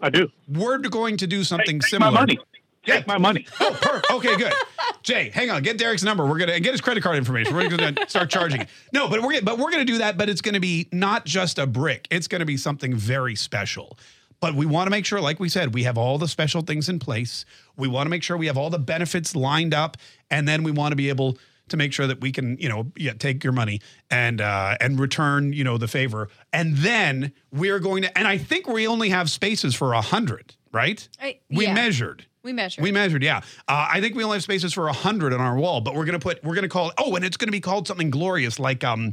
I 0.00 0.08
do. 0.10 0.30
We're 0.48 0.78
going 0.78 1.18
to 1.18 1.26
do 1.26 1.44
something 1.44 1.80
Take 1.80 1.88
similar. 1.90 2.10
my 2.12 2.20
money. 2.20 2.38
Take 2.86 3.06
my 3.06 3.18
money. 3.18 3.46
Oh, 3.60 3.76
perfect. 3.78 4.10
Okay, 4.10 4.36
good. 4.38 4.54
Jay, 5.02 5.28
hang 5.28 5.50
on. 5.50 5.62
Get 5.62 5.76
Derek's 5.76 6.02
number. 6.02 6.24
We're 6.26 6.38
gonna 6.38 6.58
get 6.60 6.72
his 6.72 6.80
credit 6.80 7.02
card 7.02 7.16
information. 7.16 7.54
We're 7.54 7.68
gonna 7.68 7.94
start 8.08 8.30
charging. 8.30 8.62
it. 8.62 8.68
No, 8.92 9.08
but 9.08 9.22
we're 9.22 9.42
but 9.42 9.58
we're 9.58 9.70
gonna 9.70 9.84
do 9.84 9.98
that. 9.98 10.16
But 10.16 10.30
it's 10.30 10.40
gonna 10.40 10.60
be 10.60 10.88
not 10.90 11.26
just 11.26 11.58
a 11.58 11.66
brick. 11.66 12.08
It's 12.10 12.26
gonna 12.26 12.46
be 12.46 12.56
something 12.56 12.94
very 12.94 13.34
special. 13.34 13.98
But 14.40 14.54
we 14.54 14.66
want 14.66 14.86
to 14.86 14.90
make 14.90 15.04
sure, 15.04 15.20
like 15.20 15.38
we 15.38 15.48
said, 15.48 15.74
we 15.74 15.82
have 15.84 15.98
all 15.98 16.16
the 16.16 16.28
special 16.28 16.62
things 16.62 16.88
in 16.88 16.98
place. 16.98 17.44
We 17.76 17.88
want 17.88 18.06
to 18.06 18.10
make 18.10 18.22
sure 18.22 18.36
we 18.36 18.46
have 18.46 18.56
all 18.56 18.70
the 18.70 18.78
benefits 18.78 19.36
lined 19.36 19.74
up, 19.74 19.98
and 20.30 20.48
then 20.48 20.62
we 20.62 20.70
want 20.70 20.92
to 20.92 20.96
be 20.96 21.10
able 21.10 21.38
to 21.68 21.76
make 21.76 21.92
sure 21.92 22.06
that 22.06 22.20
we 22.20 22.32
can, 22.32 22.56
you 22.58 22.68
know, 22.68 22.90
yeah, 22.96 23.12
take 23.12 23.44
your 23.44 23.52
money 23.52 23.80
and 24.10 24.40
uh, 24.40 24.76
and 24.80 24.98
return, 24.98 25.52
you 25.52 25.62
know, 25.62 25.78
the 25.78 25.88
favor. 25.88 26.28
And 26.52 26.76
then 26.78 27.32
we're 27.52 27.78
going 27.78 28.02
to, 28.02 28.18
and 28.18 28.26
I 28.26 28.38
think 28.38 28.66
we 28.66 28.86
only 28.86 29.10
have 29.10 29.30
spaces 29.30 29.74
for 29.74 29.92
a 29.92 30.00
hundred, 30.00 30.54
right? 30.72 31.06
I- 31.20 31.38
we 31.50 31.66
yeah. 31.66 31.74
measured. 31.74 32.26
We 32.42 32.54
measured. 32.54 32.82
We 32.82 32.90
measured, 32.90 33.22
yeah. 33.22 33.42
Uh, 33.68 33.88
I 33.92 34.00
think 34.00 34.14
we 34.16 34.24
only 34.24 34.36
have 34.36 34.42
spaces 34.42 34.72
for 34.72 34.88
a 34.88 34.94
hundred 34.94 35.34
on 35.34 35.42
our 35.42 35.56
wall, 35.56 35.82
but 35.82 35.94
we're 35.94 36.06
gonna 36.06 36.18
put 36.18 36.42
we're 36.42 36.54
gonna 36.54 36.68
call 36.68 36.88
it. 36.88 36.94
Oh, 36.96 37.14
and 37.14 37.22
it's 37.22 37.36
gonna 37.36 37.52
be 37.52 37.60
called 37.60 37.86
something 37.86 38.08
glorious, 38.08 38.58
like 38.58 38.82
um, 38.82 39.12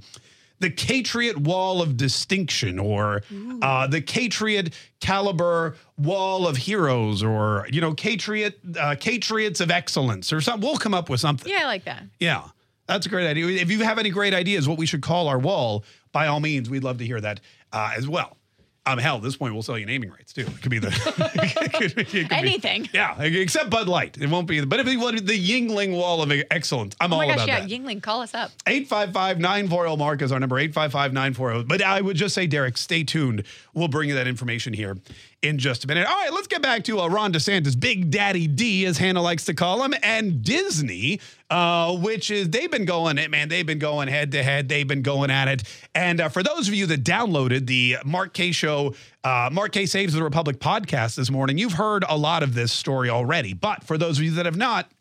the 0.59 0.69
Kaytriot 0.69 1.37
Wall 1.37 1.81
of 1.81 1.97
Distinction, 1.97 2.79
or 2.79 3.21
uh, 3.61 3.87
the 3.87 4.01
Kaytriot 4.01 4.73
Caliber 4.99 5.75
Wall 5.97 6.47
of 6.47 6.57
Heroes, 6.57 7.23
or 7.23 7.67
you 7.71 7.81
know, 7.81 7.93
Kaytriot 7.93 8.53
uh, 8.77 8.95
Kaytriots 8.95 9.61
of 9.61 9.71
Excellence, 9.71 10.33
or 10.33 10.41
something. 10.41 10.67
We'll 10.67 10.77
come 10.77 10.93
up 10.93 11.09
with 11.09 11.19
something. 11.19 11.51
Yeah, 11.51 11.61
I 11.61 11.65
like 11.65 11.85
that. 11.85 12.03
Yeah, 12.19 12.43
that's 12.87 13.05
a 13.05 13.09
great 13.09 13.27
idea. 13.27 13.47
If 13.47 13.69
you 13.71 13.83
have 13.83 13.99
any 13.99 14.09
great 14.09 14.33
ideas, 14.33 14.67
what 14.67 14.77
we 14.77 14.85
should 14.85 15.01
call 15.01 15.27
our 15.27 15.39
wall, 15.39 15.83
by 16.11 16.27
all 16.27 16.39
means, 16.39 16.69
we'd 16.69 16.83
love 16.83 16.97
to 16.99 17.05
hear 17.05 17.21
that 17.21 17.39
uh, 17.71 17.93
as 17.95 18.07
well. 18.07 18.37
Um, 18.87 18.97
hell, 18.99 19.17
at 19.17 19.21
this 19.23 19.35
point, 19.35 19.53
we'll 19.53 19.63
sell 19.63 19.77
you 19.77 19.85
naming 19.85 20.09
rights 20.09 20.31
too. 20.33 20.41
It 20.41 20.61
could 20.61 20.71
be 20.71 20.79
the 20.79 20.87
it 21.35 21.73
could 21.73 21.95
be- 21.95 22.01
it 22.01 22.07
could 22.09 22.29
be- 22.29 22.35
Anything. 22.35 22.89
yeah, 22.93 23.21
except 23.21 23.69
Bud 23.69 23.87
Light. 23.87 24.17
It 24.17 24.29
won't 24.29 24.47
be. 24.47 24.63
But 24.63 24.79
if 24.79 24.87
you 24.87 24.99
wanted 24.99 25.27
the 25.27 25.37
Yuengling 25.37 25.95
Wall 25.95 26.21
of 26.21 26.31
Excellence, 26.51 26.95
I'm 27.01 27.11
oh 27.11 27.15
all 27.17 27.21
my 27.21 27.27
gosh, 27.27 27.35
about 27.35 27.47
yeah, 27.47 27.59
that. 27.61 27.69
Yuengling, 27.69 28.01
call 28.01 28.21
us 28.21 28.33
up. 28.33 28.51
855 28.65 29.39
940 29.39 29.97
Mark 29.97 30.21
is 30.21 30.31
our 30.31 30.39
number 30.39 30.57
855 30.57 31.13
940. 31.13 31.63
But 31.65 31.81
I 31.81 32.01
would 32.01 32.15
just 32.15 32.33
say, 32.33 32.47
Derek, 32.47 32.77
stay 32.77 33.03
tuned. 33.03 33.43
We'll 33.73 33.87
bring 33.89 34.09
you 34.09 34.15
that 34.15 34.27
information 34.27 34.73
here 34.73 34.97
in 35.43 35.57
just 35.59 35.83
a 35.83 35.87
minute. 35.87 36.07
All 36.07 36.15
right, 36.15 36.33
let's 36.33 36.47
get 36.47 36.61
back 36.61 36.83
to 36.85 36.99
uh, 36.99 37.07
Ron 37.07 37.31
DeSantis, 37.33 37.79
Big 37.79 38.09
Daddy 38.09 38.47
D, 38.47 38.85
as 38.85 38.97
Hannah 38.97 39.21
likes 39.21 39.45
to 39.45 39.53
call 39.53 39.83
him, 39.83 39.93
and 40.01 40.41
Disney, 40.43 41.19
uh, 41.49 41.95
which 41.97 42.29
is 42.29 42.49
they've 42.49 42.71
been 42.71 42.85
going 42.85 43.17
it, 43.17 43.31
man. 43.31 43.49
They've 43.49 43.65
been 43.65 43.79
going 43.79 44.07
head 44.07 44.31
to 44.33 44.43
head. 44.43 44.67
They've 44.69 44.87
been 44.87 45.01
going 45.01 45.31
at 45.31 45.47
it. 45.47 45.63
And 45.95 46.19
uh, 46.19 46.29
for 46.29 46.43
those 46.43 46.67
of 46.67 46.73
you 46.73 46.85
that 46.87 47.03
downloaded 47.03 47.67
the 47.67 47.97
Mark 48.05 48.33
Kaye 48.33 48.51
Show, 48.51 48.95
uh, 49.23 49.49
Mark 49.51 49.71
Kaye 49.71 49.85
Saves 49.85 50.13
the 50.13 50.23
Republic 50.23 50.59
podcast 50.59 51.15
this 51.15 51.29
morning, 51.29 51.57
you've 51.57 51.73
heard 51.73 52.03
a 52.07 52.17
lot 52.17 52.43
of 52.43 52.53
this 52.53 52.71
story 52.71 53.09
already. 53.09 53.53
But 53.53 53.83
for 53.83 53.97
those 53.97 54.17
of 54.17 54.23
you 54.23 54.31
that 54.31 54.45
have 54.45 54.57
not, 54.57 54.91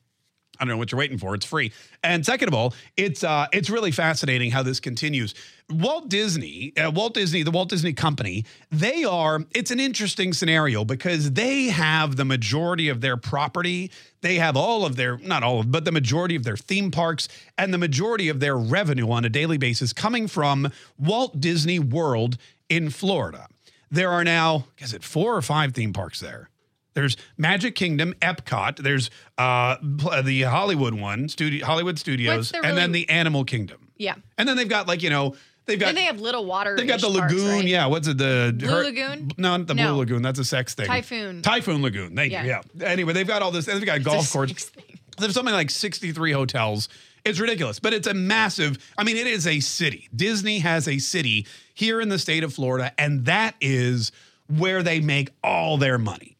I 0.58 0.64
don't 0.64 0.68
know 0.68 0.76
what 0.76 0.92
you're 0.92 0.98
waiting 0.98 1.18
for. 1.18 1.34
It's 1.34 1.46
free. 1.46 1.72
And 2.02 2.24
second 2.24 2.48
of 2.48 2.54
all, 2.54 2.74
it's 2.96 3.24
uh, 3.24 3.46
it's 3.52 3.70
really 3.70 3.90
fascinating 3.90 4.50
how 4.50 4.62
this 4.62 4.80
continues. 4.80 5.34
Walt 5.68 6.08
Disney, 6.08 6.72
uh, 6.76 6.90
Walt 6.92 7.14
Disney, 7.14 7.42
the 7.42 7.50
Walt 7.50 7.68
Disney 7.68 7.92
Company, 7.92 8.44
they 8.70 9.04
are. 9.04 9.44
It's 9.54 9.70
an 9.70 9.80
interesting 9.80 10.32
scenario 10.32 10.84
because 10.84 11.32
they 11.32 11.64
have 11.64 12.16
the 12.16 12.24
majority 12.24 12.88
of 12.88 13.00
their 13.00 13.16
property. 13.16 13.90
They 14.20 14.36
have 14.36 14.56
all 14.56 14.86
of 14.86 14.96
their, 14.96 15.18
not 15.18 15.42
all 15.42 15.60
of, 15.60 15.72
but 15.72 15.84
the 15.84 15.92
majority 15.92 16.36
of 16.36 16.44
their 16.44 16.56
theme 16.56 16.90
parks 16.90 17.28
and 17.58 17.74
the 17.74 17.78
majority 17.78 18.28
of 18.28 18.38
their 18.38 18.56
revenue 18.56 19.10
on 19.10 19.24
a 19.24 19.28
daily 19.28 19.58
basis 19.58 19.92
coming 19.92 20.28
from 20.28 20.70
Walt 20.98 21.40
Disney 21.40 21.78
World 21.80 22.38
in 22.68 22.90
Florida. 22.90 23.48
There 23.90 24.10
are 24.10 24.24
now, 24.24 24.66
is 24.78 24.94
it 24.94 25.02
four 25.02 25.36
or 25.36 25.42
five 25.42 25.74
theme 25.74 25.92
parks 25.92 26.20
there? 26.20 26.48
There's 26.96 27.16
Magic 27.36 27.74
Kingdom, 27.74 28.14
Epcot. 28.22 28.78
There's 28.82 29.10
uh, 29.36 29.76
the 30.24 30.42
Hollywood 30.42 30.94
one, 30.94 31.28
studio 31.28 31.64
Hollywood 31.64 31.98
Studios, 31.98 32.50
the 32.50 32.64
and 32.64 32.76
then 32.76 32.90
the 32.92 33.08
Animal 33.10 33.44
Kingdom. 33.44 33.86
Yeah. 33.98 34.14
And 34.38 34.48
then 34.48 34.56
they've 34.56 34.68
got 34.68 34.88
like 34.88 35.02
you 35.02 35.10
know 35.10 35.36
they've 35.66 35.78
got 35.78 35.90
and 35.90 35.96
they 35.98 36.04
have 36.04 36.20
little 36.20 36.46
water. 36.46 36.74
they've 36.74 36.88
got 36.88 37.02
the 37.02 37.10
parks, 37.12 37.34
lagoon. 37.34 37.50
right? 37.50 37.64
Yeah, 37.66 37.86
what's 37.86 38.08
it? 38.08 38.16
The 38.16 38.54
Blue 38.58 38.82
Lagoon? 38.82 39.30
No, 39.36 39.58
not 39.58 39.66
the 39.66 39.74
No. 39.74 39.88
Blue 39.88 39.98
Lagoon. 39.98 40.22
That's 40.22 40.38
a 40.38 40.44
sex 40.44 40.74
thing. 40.74 40.86
Typhoon. 40.86 41.42
Typhoon 41.42 41.82
Lagoon. 41.82 42.16
Thank 42.16 42.32
you. 42.32 42.38
Yeah. 42.38 42.62
Yeah. 42.74 42.86
Anyway, 42.86 43.12
they've 43.12 43.26
got 43.26 43.42
all 43.42 43.50
this. 43.50 43.68
and 43.68 43.76
They've 43.78 43.86
got 43.86 44.02
golf 44.02 44.32
courts. 44.32 44.70
There's 45.18 45.34
something 45.34 45.54
like 45.54 45.70
63 45.70 46.32
hotels. 46.32 46.88
It's 47.26 47.40
ridiculous, 47.40 47.78
but 47.80 47.92
it's 47.92 48.06
a 48.06 48.14
massive. 48.14 48.78
I 48.96 49.04
mean, 49.04 49.16
it 49.18 49.26
is 49.26 49.46
a 49.46 49.60
city. 49.60 50.08
Disney 50.16 50.60
has 50.60 50.88
a 50.88 50.98
city 50.98 51.46
here 51.74 52.00
in 52.00 52.08
the 52.08 52.18
state 52.18 52.42
of 52.44 52.54
Florida, 52.54 52.92
and 52.98 53.24
that 53.26 53.54
is 53.60 54.12
where 54.48 54.82
they 54.82 55.00
make 55.00 55.30
all 55.42 55.76
their 55.76 55.98
money. 55.98 56.35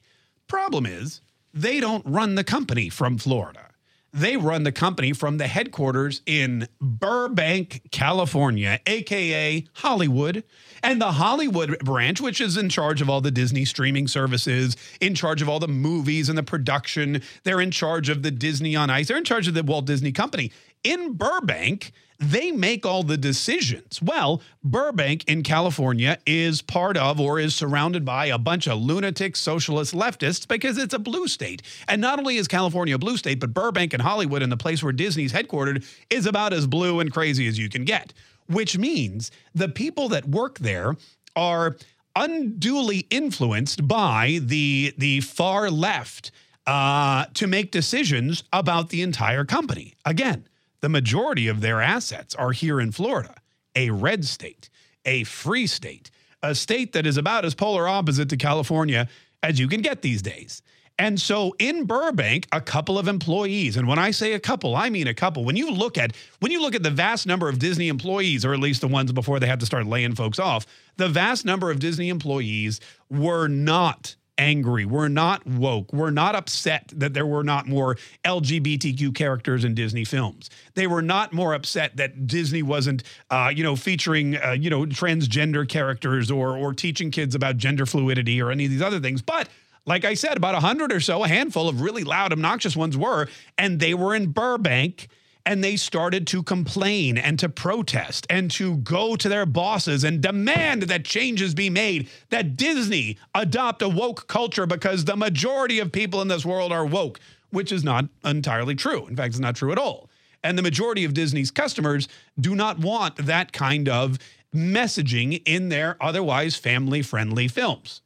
Problem 0.49 0.87
is, 0.87 1.21
they 1.53 1.81
don't 1.81 2.05
run 2.07 2.35
the 2.35 2.45
company 2.45 2.89
from 2.89 3.19
Florida. 3.19 3.67
They 4.13 4.39
run 4.39 4.63
the 4.63 4.73
company 4.73 5.13
from 5.13 5.37
the 5.37 5.47
headquarters 5.47 6.23
in 6.25 6.69
Burbank, 6.81 7.83
California, 7.91 8.81
AKA 8.87 9.67
Hollywood. 9.75 10.43
And 10.83 11.03
the 11.03 11.13
Hollywood 11.13 11.79
branch, 11.81 12.21
which 12.21 12.41
is 12.41 12.57
in 12.57 12.71
charge 12.71 13.03
of 13.03 13.11
all 13.11 13.21
the 13.21 13.31
Disney 13.31 13.67
streaming 13.67 14.09
services, 14.09 14.75
in 15.03 15.15
charge 15.15 15.43
of 15.43 15.51
all 15.51 15.59
the 15.59 15.69
movies 15.69 16.31
and 16.31 16.39
the 16.39 16.43
production, 16.43 17.21
they're 17.45 17.61
in 17.61 17.71
charge 17.71 18.09
of 18.09 18.23
the 18.23 18.31
Disney 18.31 18.75
on 18.75 18.89
Ice, 18.89 19.09
they're 19.09 19.19
in 19.19 19.25
charge 19.25 19.49
of 19.49 19.55
the 19.55 19.63
Walt 19.63 19.85
Disney 19.85 20.13
Company. 20.13 20.51
In 20.83 21.15
Burbank, 21.15 21.93
they 22.19 22.51
make 22.51 22.87
all 22.87 23.03
the 23.03 23.17
decisions. 23.17 24.01
Well, 24.01 24.41
Burbank 24.65 25.25
in 25.29 25.43
California 25.43 26.19
is 26.27 26.63
part 26.63 26.97
of 26.97 27.21
or 27.21 27.39
is 27.39 27.55
surrounded 27.55 28.05
by 28.05 28.27
a 28.27 28.39
bunch 28.39 28.67
of 28.67 28.79
lunatic 28.79 29.37
socialist 29.37 29.95
leftists 29.95 30.49
because 30.49 30.79
it's 30.79 30.95
a 30.95 30.99
blue 30.99 31.29
state. 31.29 31.63
And 31.89 32.01
not 32.01 32.19
only 32.19 32.37
is 32.37 32.49
California 32.49 32.95
a 32.95 32.99
blue 32.99 33.17
state, 33.17 33.41
but 33.41 33.53
Burbank 33.53 33.93
and 33.93 34.03
Hollywood 34.03 34.43
and 34.43 34.51
the 34.51 34.57
place 34.57 34.83
where 34.83 34.93
Disney's 34.93 35.33
headquartered 35.33 35.85
is 36.11 36.27
about 36.27 36.53
as 36.53 36.67
blue 36.67 37.01
and 37.01 37.13
crazy 37.13 37.47
as 37.47 37.59
you 37.59 37.69
can 37.69 37.85
get, 37.85 38.13
which 38.47 38.79
means 38.79 39.31
the 39.55 39.69
people 39.69 40.09
that 40.09 40.27
work 40.27 40.59
there 40.59 40.97
are 41.35 41.77
unduly 42.15 43.07
influenced 43.11 43.87
by 43.87 44.41
the 44.43 44.95
the 44.97 45.21
far 45.21 45.71
left 45.71 46.31
uh, 46.67 47.27
to 47.35 47.47
make 47.47 47.71
decisions 47.71 48.43
about 48.53 48.89
the 48.89 49.03
entire 49.03 49.45
company. 49.45 49.95
Again, 50.05 50.47
the 50.87 50.91
majority 50.91 51.49
of 51.49 51.63
their 51.63 51.81
assets 51.83 52.33
are 52.37 52.53
here 52.53 52.81
in 52.81 52.93
Florida, 52.93 53.35
a 53.75 53.91
red 53.91 54.25
state, 54.25 54.71
a 55.05 55.25
free 55.25 55.67
state, 55.67 56.13
a 56.45 56.55
state 56.55 56.93
that 56.93 57.09
is 57.09 57.17
about 57.17 57.45
as 57.45 57.57
polar 57.57 57.89
opposite 57.89 58.29
to 58.29 58.37
California 58.37 59.09
as 59.43 59.59
you 59.59 59.67
can 59.67 59.81
get 59.81 60.01
these 60.01 60.23
days. 60.23 60.63
And 60.97 61.21
so 61.21 61.57
in 61.59 61.87
Burbank, 61.87 62.47
a 62.53 62.61
couple 62.61 63.01
of 63.01 63.09
employees, 63.09 63.77
and 63.77 63.89
when 63.89 63.99
I 63.99 64.13
say 64.13 64.35
a 64.35 64.39
couple, 64.39 64.77
I 64.77 64.89
mean 64.89 65.09
a 65.09 65.13
couple. 65.13 65.45
When 65.45 65.57
you 65.57 65.73
look 65.73 65.99
at 65.99 66.15
when 66.39 66.53
you 66.53 66.63
look 66.63 66.77
at 66.77 66.85
the 66.85 66.91
vast 66.91 67.27
number 67.27 67.49
of 67.49 67.59
Disney 67.59 67.89
employees, 67.89 68.45
or 68.45 68.55
at 68.55 68.61
least 68.61 68.81
the 68.81 68.87
ones 68.87 69.11
before 69.11 69.41
they 69.41 69.49
had 69.49 69.59
to 69.59 69.67
start 69.67 69.87
laying 69.87 70.15
folks 70.15 70.39
off, 70.39 70.67
the 70.99 71.09
vast 71.09 71.45
number 71.45 71.73
of 71.73 71.81
Disney 71.81 72.11
employees 72.11 72.79
were 73.11 73.49
not 73.49 74.15
angry. 74.39 74.85
We're 74.85 75.09
not 75.09 75.47
woke. 75.47 75.93
We're 75.93 76.11
not 76.11 76.35
upset 76.35 76.93
that 76.97 77.15
there 77.15 77.27
were 77.27 77.45
not 77.45 77.67
more 77.67 77.97
LGBTQ 78.25 79.15
characters 79.15 79.65
in 79.65 79.75
Disney 79.75 80.05
films. 80.05 80.51
They 80.75 80.87
were 80.87 81.03
not 81.03 81.33
more 81.33 81.55
upset 81.55 81.97
that 81.97 82.27
Disney 82.27 82.63
wasn't, 82.63 83.03
uh, 83.31 83.53
you 83.55 83.63
know, 83.63 83.77
featuring, 83.77 84.37
uh, 84.37 84.53
you 84.53 84.71
know, 84.71 84.85
transgender 84.87 85.69
characters 85.69 86.31
or 86.31 86.57
or 86.57 86.73
teaching 86.73 87.11
kids 87.11 87.35
about 87.35 87.57
gender 87.57 87.87
fluidity 87.87 88.41
or 88.41 88.51
any 88.51 88.65
of 88.65 88.71
these 88.71 88.83
other 88.83 89.01
things. 89.01 89.23
But 89.23 89.49
like 89.87 90.05
I 90.05 90.15
said, 90.15 90.37
about 90.37 90.55
a 90.55 90.61
hundred 90.61 90.93
or 90.93 91.01
so, 91.01 91.25
a 91.25 91.29
handful 91.29 91.69
of 91.69 91.81
really 91.81 92.05
loud, 92.05 92.33
obnoxious 92.33 92.77
ones 92.77 92.97
were, 92.97 93.29
and 93.57 93.79
they 93.79 93.95
were 93.95 94.15
in 94.15 94.33
Burbank 94.33 95.09
and 95.47 95.63
they 95.63 95.77
started 95.77 96.27
to 96.27 96.43
complain 96.43 97.17
and 97.17 97.39
to 97.39 97.49
protest 97.49 98.27
and 98.29 98.51
to 98.51 98.77
go 98.79 99.15
to 99.17 99.29
their 99.29 99.47
bosses 99.47 100.03
and 100.05 100.21
demand 100.21 100.83
that 100.83 101.05
changes 101.05 101.55
be 101.55 101.71
made, 101.71 102.09
that 102.31 102.57
Disney 102.57 103.17
adopt 103.35 103.81
a 103.81 103.89
woke 103.89 104.27
culture 104.27 104.67
because 104.67 105.05
the 105.05 105.17
majority 105.17 105.79
of 105.79 105.93
people 105.93 106.21
in 106.21 106.29
this 106.29 106.45
world 106.45 106.73
are 106.73 106.85
woke. 106.85 107.21
which 107.51 107.71
is 107.73 107.85
not 107.85 108.07
entirely 108.25 108.75
true. 108.75 109.07
In 109.07 109.17
fact, 109.17 109.29
it's 109.29 109.39
not 109.39 109.57
true 109.57 109.73
at 109.73 109.79
all. 109.79 110.11
And 110.43 110.59
the 110.59 110.63
majority 110.63 111.05
of 111.05 111.15
Disney's 111.15 111.51
customers 111.51 112.09
do 112.39 112.55
not 112.55 112.79
want 112.79 113.17
that 113.17 113.53
kind 113.53 113.89
of 113.89 114.19
messaging 114.55 115.43
in 115.47 115.69
their 115.69 115.97
otherwise 116.01 116.57
family 116.57 117.03
friendly 117.03 117.49
films. 117.49 118.03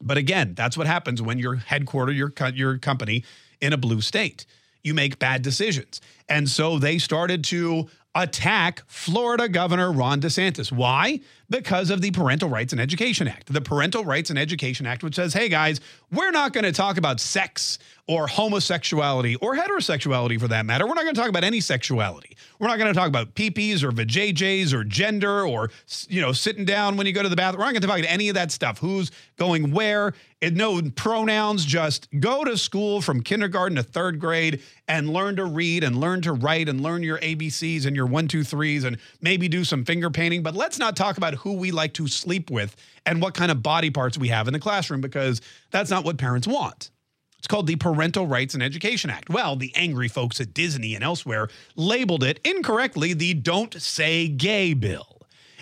But 0.00 0.16
again, 0.16 0.54
that's 0.54 0.76
what 0.76 0.86
happens 0.86 1.20
when 1.20 1.38
you're 1.38 1.56
headquartered 1.58 2.16
your 2.16 2.30
co- 2.30 2.46
your 2.46 2.78
company 2.78 3.22
in 3.60 3.72
a 3.72 3.76
blue 3.76 4.00
state. 4.00 4.46
You 4.82 4.94
make 4.94 5.18
bad 5.18 5.42
decisions. 5.42 6.00
And 6.28 6.48
so 6.48 6.78
they 6.78 6.98
started 6.98 7.44
to 7.44 7.88
attack 8.14 8.82
Florida 8.86 9.48
Governor 9.48 9.92
Ron 9.92 10.20
DeSantis. 10.20 10.72
Why? 10.72 11.20
Because 11.50 11.90
of 11.90 12.00
the 12.00 12.12
Parental 12.12 12.48
Rights 12.48 12.72
and 12.72 12.80
Education 12.80 13.26
Act. 13.26 13.52
The 13.52 13.60
Parental 13.60 14.04
Rights 14.04 14.30
and 14.30 14.38
Education 14.38 14.86
Act, 14.86 15.02
which 15.02 15.16
says, 15.16 15.34
hey 15.34 15.48
guys, 15.48 15.80
we're 16.12 16.30
not 16.30 16.52
going 16.52 16.64
to 16.64 16.72
talk 16.72 16.96
about 16.96 17.18
sex 17.18 17.78
or 18.10 18.26
homosexuality 18.26 19.36
or 19.36 19.54
heterosexuality 19.54 20.38
for 20.40 20.48
that 20.48 20.66
matter. 20.66 20.84
We're 20.84 20.94
not 20.94 21.04
going 21.04 21.14
to 21.14 21.20
talk 21.20 21.28
about 21.28 21.44
any 21.44 21.60
sexuality. 21.60 22.36
We're 22.58 22.66
not 22.66 22.78
going 22.78 22.92
to 22.92 22.98
talk 22.98 23.08
about 23.08 23.34
peepees 23.34 23.84
or 23.84 23.92
vajayjays 23.92 24.72
or 24.72 24.82
gender 24.82 25.46
or, 25.46 25.70
you 26.08 26.20
know, 26.20 26.32
sitting 26.32 26.64
down 26.64 26.96
when 26.96 27.06
you 27.06 27.12
go 27.12 27.22
to 27.22 27.28
the 27.28 27.36
bathroom. 27.36 27.60
We're 27.60 27.66
not 27.66 27.72
going 27.72 27.82
to 27.82 27.86
talk 27.86 27.98
about 28.00 28.10
any 28.10 28.28
of 28.28 28.34
that 28.34 28.50
stuff. 28.50 28.78
Who's 28.78 29.12
going 29.36 29.70
where? 29.70 30.12
And 30.42 30.56
no 30.56 30.82
pronouns. 30.82 31.64
Just 31.64 32.08
go 32.18 32.42
to 32.42 32.58
school 32.58 33.00
from 33.00 33.22
kindergarten 33.22 33.76
to 33.76 33.82
third 33.84 34.18
grade 34.18 34.60
and 34.88 35.10
learn 35.10 35.36
to 35.36 35.44
read 35.44 35.84
and 35.84 36.00
learn 36.00 36.20
to 36.22 36.32
write 36.32 36.68
and 36.68 36.80
learn 36.80 37.04
your 37.04 37.18
ABCs 37.18 37.86
and 37.86 37.94
your 37.94 38.06
one, 38.06 38.26
two, 38.26 38.42
threes 38.42 38.82
and 38.82 38.98
maybe 39.20 39.48
do 39.48 39.62
some 39.62 39.84
finger 39.84 40.10
painting. 40.10 40.42
But 40.42 40.56
let's 40.56 40.78
not 40.78 40.96
talk 40.96 41.16
about 41.16 41.34
who 41.40 41.54
we 41.54 41.70
like 41.70 41.94
to 41.94 42.06
sleep 42.06 42.50
with 42.50 42.76
and 43.04 43.20
what 43.20 43.34
kind 43.34 43.50
of 43.50 43.62
body 43.62 43.90
parts 43.90 44.16
we 44.16 44.28
have 44.28 44.46
in 44.46 44.52
the 44.52 44.60
classroom 44.60 45.00
because 45.00 45.40
that's 45.70 45.90
not 45.90 46.04
what 46.04 46.18
parents 46.18 46.46
want. 46.46 46.90
It's 47.38 47.46
called 47.46 47.66
the 47.66 47.76
Parental 47.76 48.26
Rights 48.26 48.52
and 48.52 48.62
Education 48.62 49.08
Act. 49.08 49.30
Well, 49.30 49.56
the 49.56 49.72
angry 49.74 50.08
folks 50.08 50.40
at 50.42 50.52
Disney 50.52 50.94
and 50.94 51.02
elsewhere 51.02 51.48
labeled 51.74 52.22
it 52.22 52.38
incorrectly 52.44 53.14
the 53.14 53.32
Don't 53.32 53.80
Say 53.80 54.28
Gay 54.28 54.74
Bill. 54.74 55.16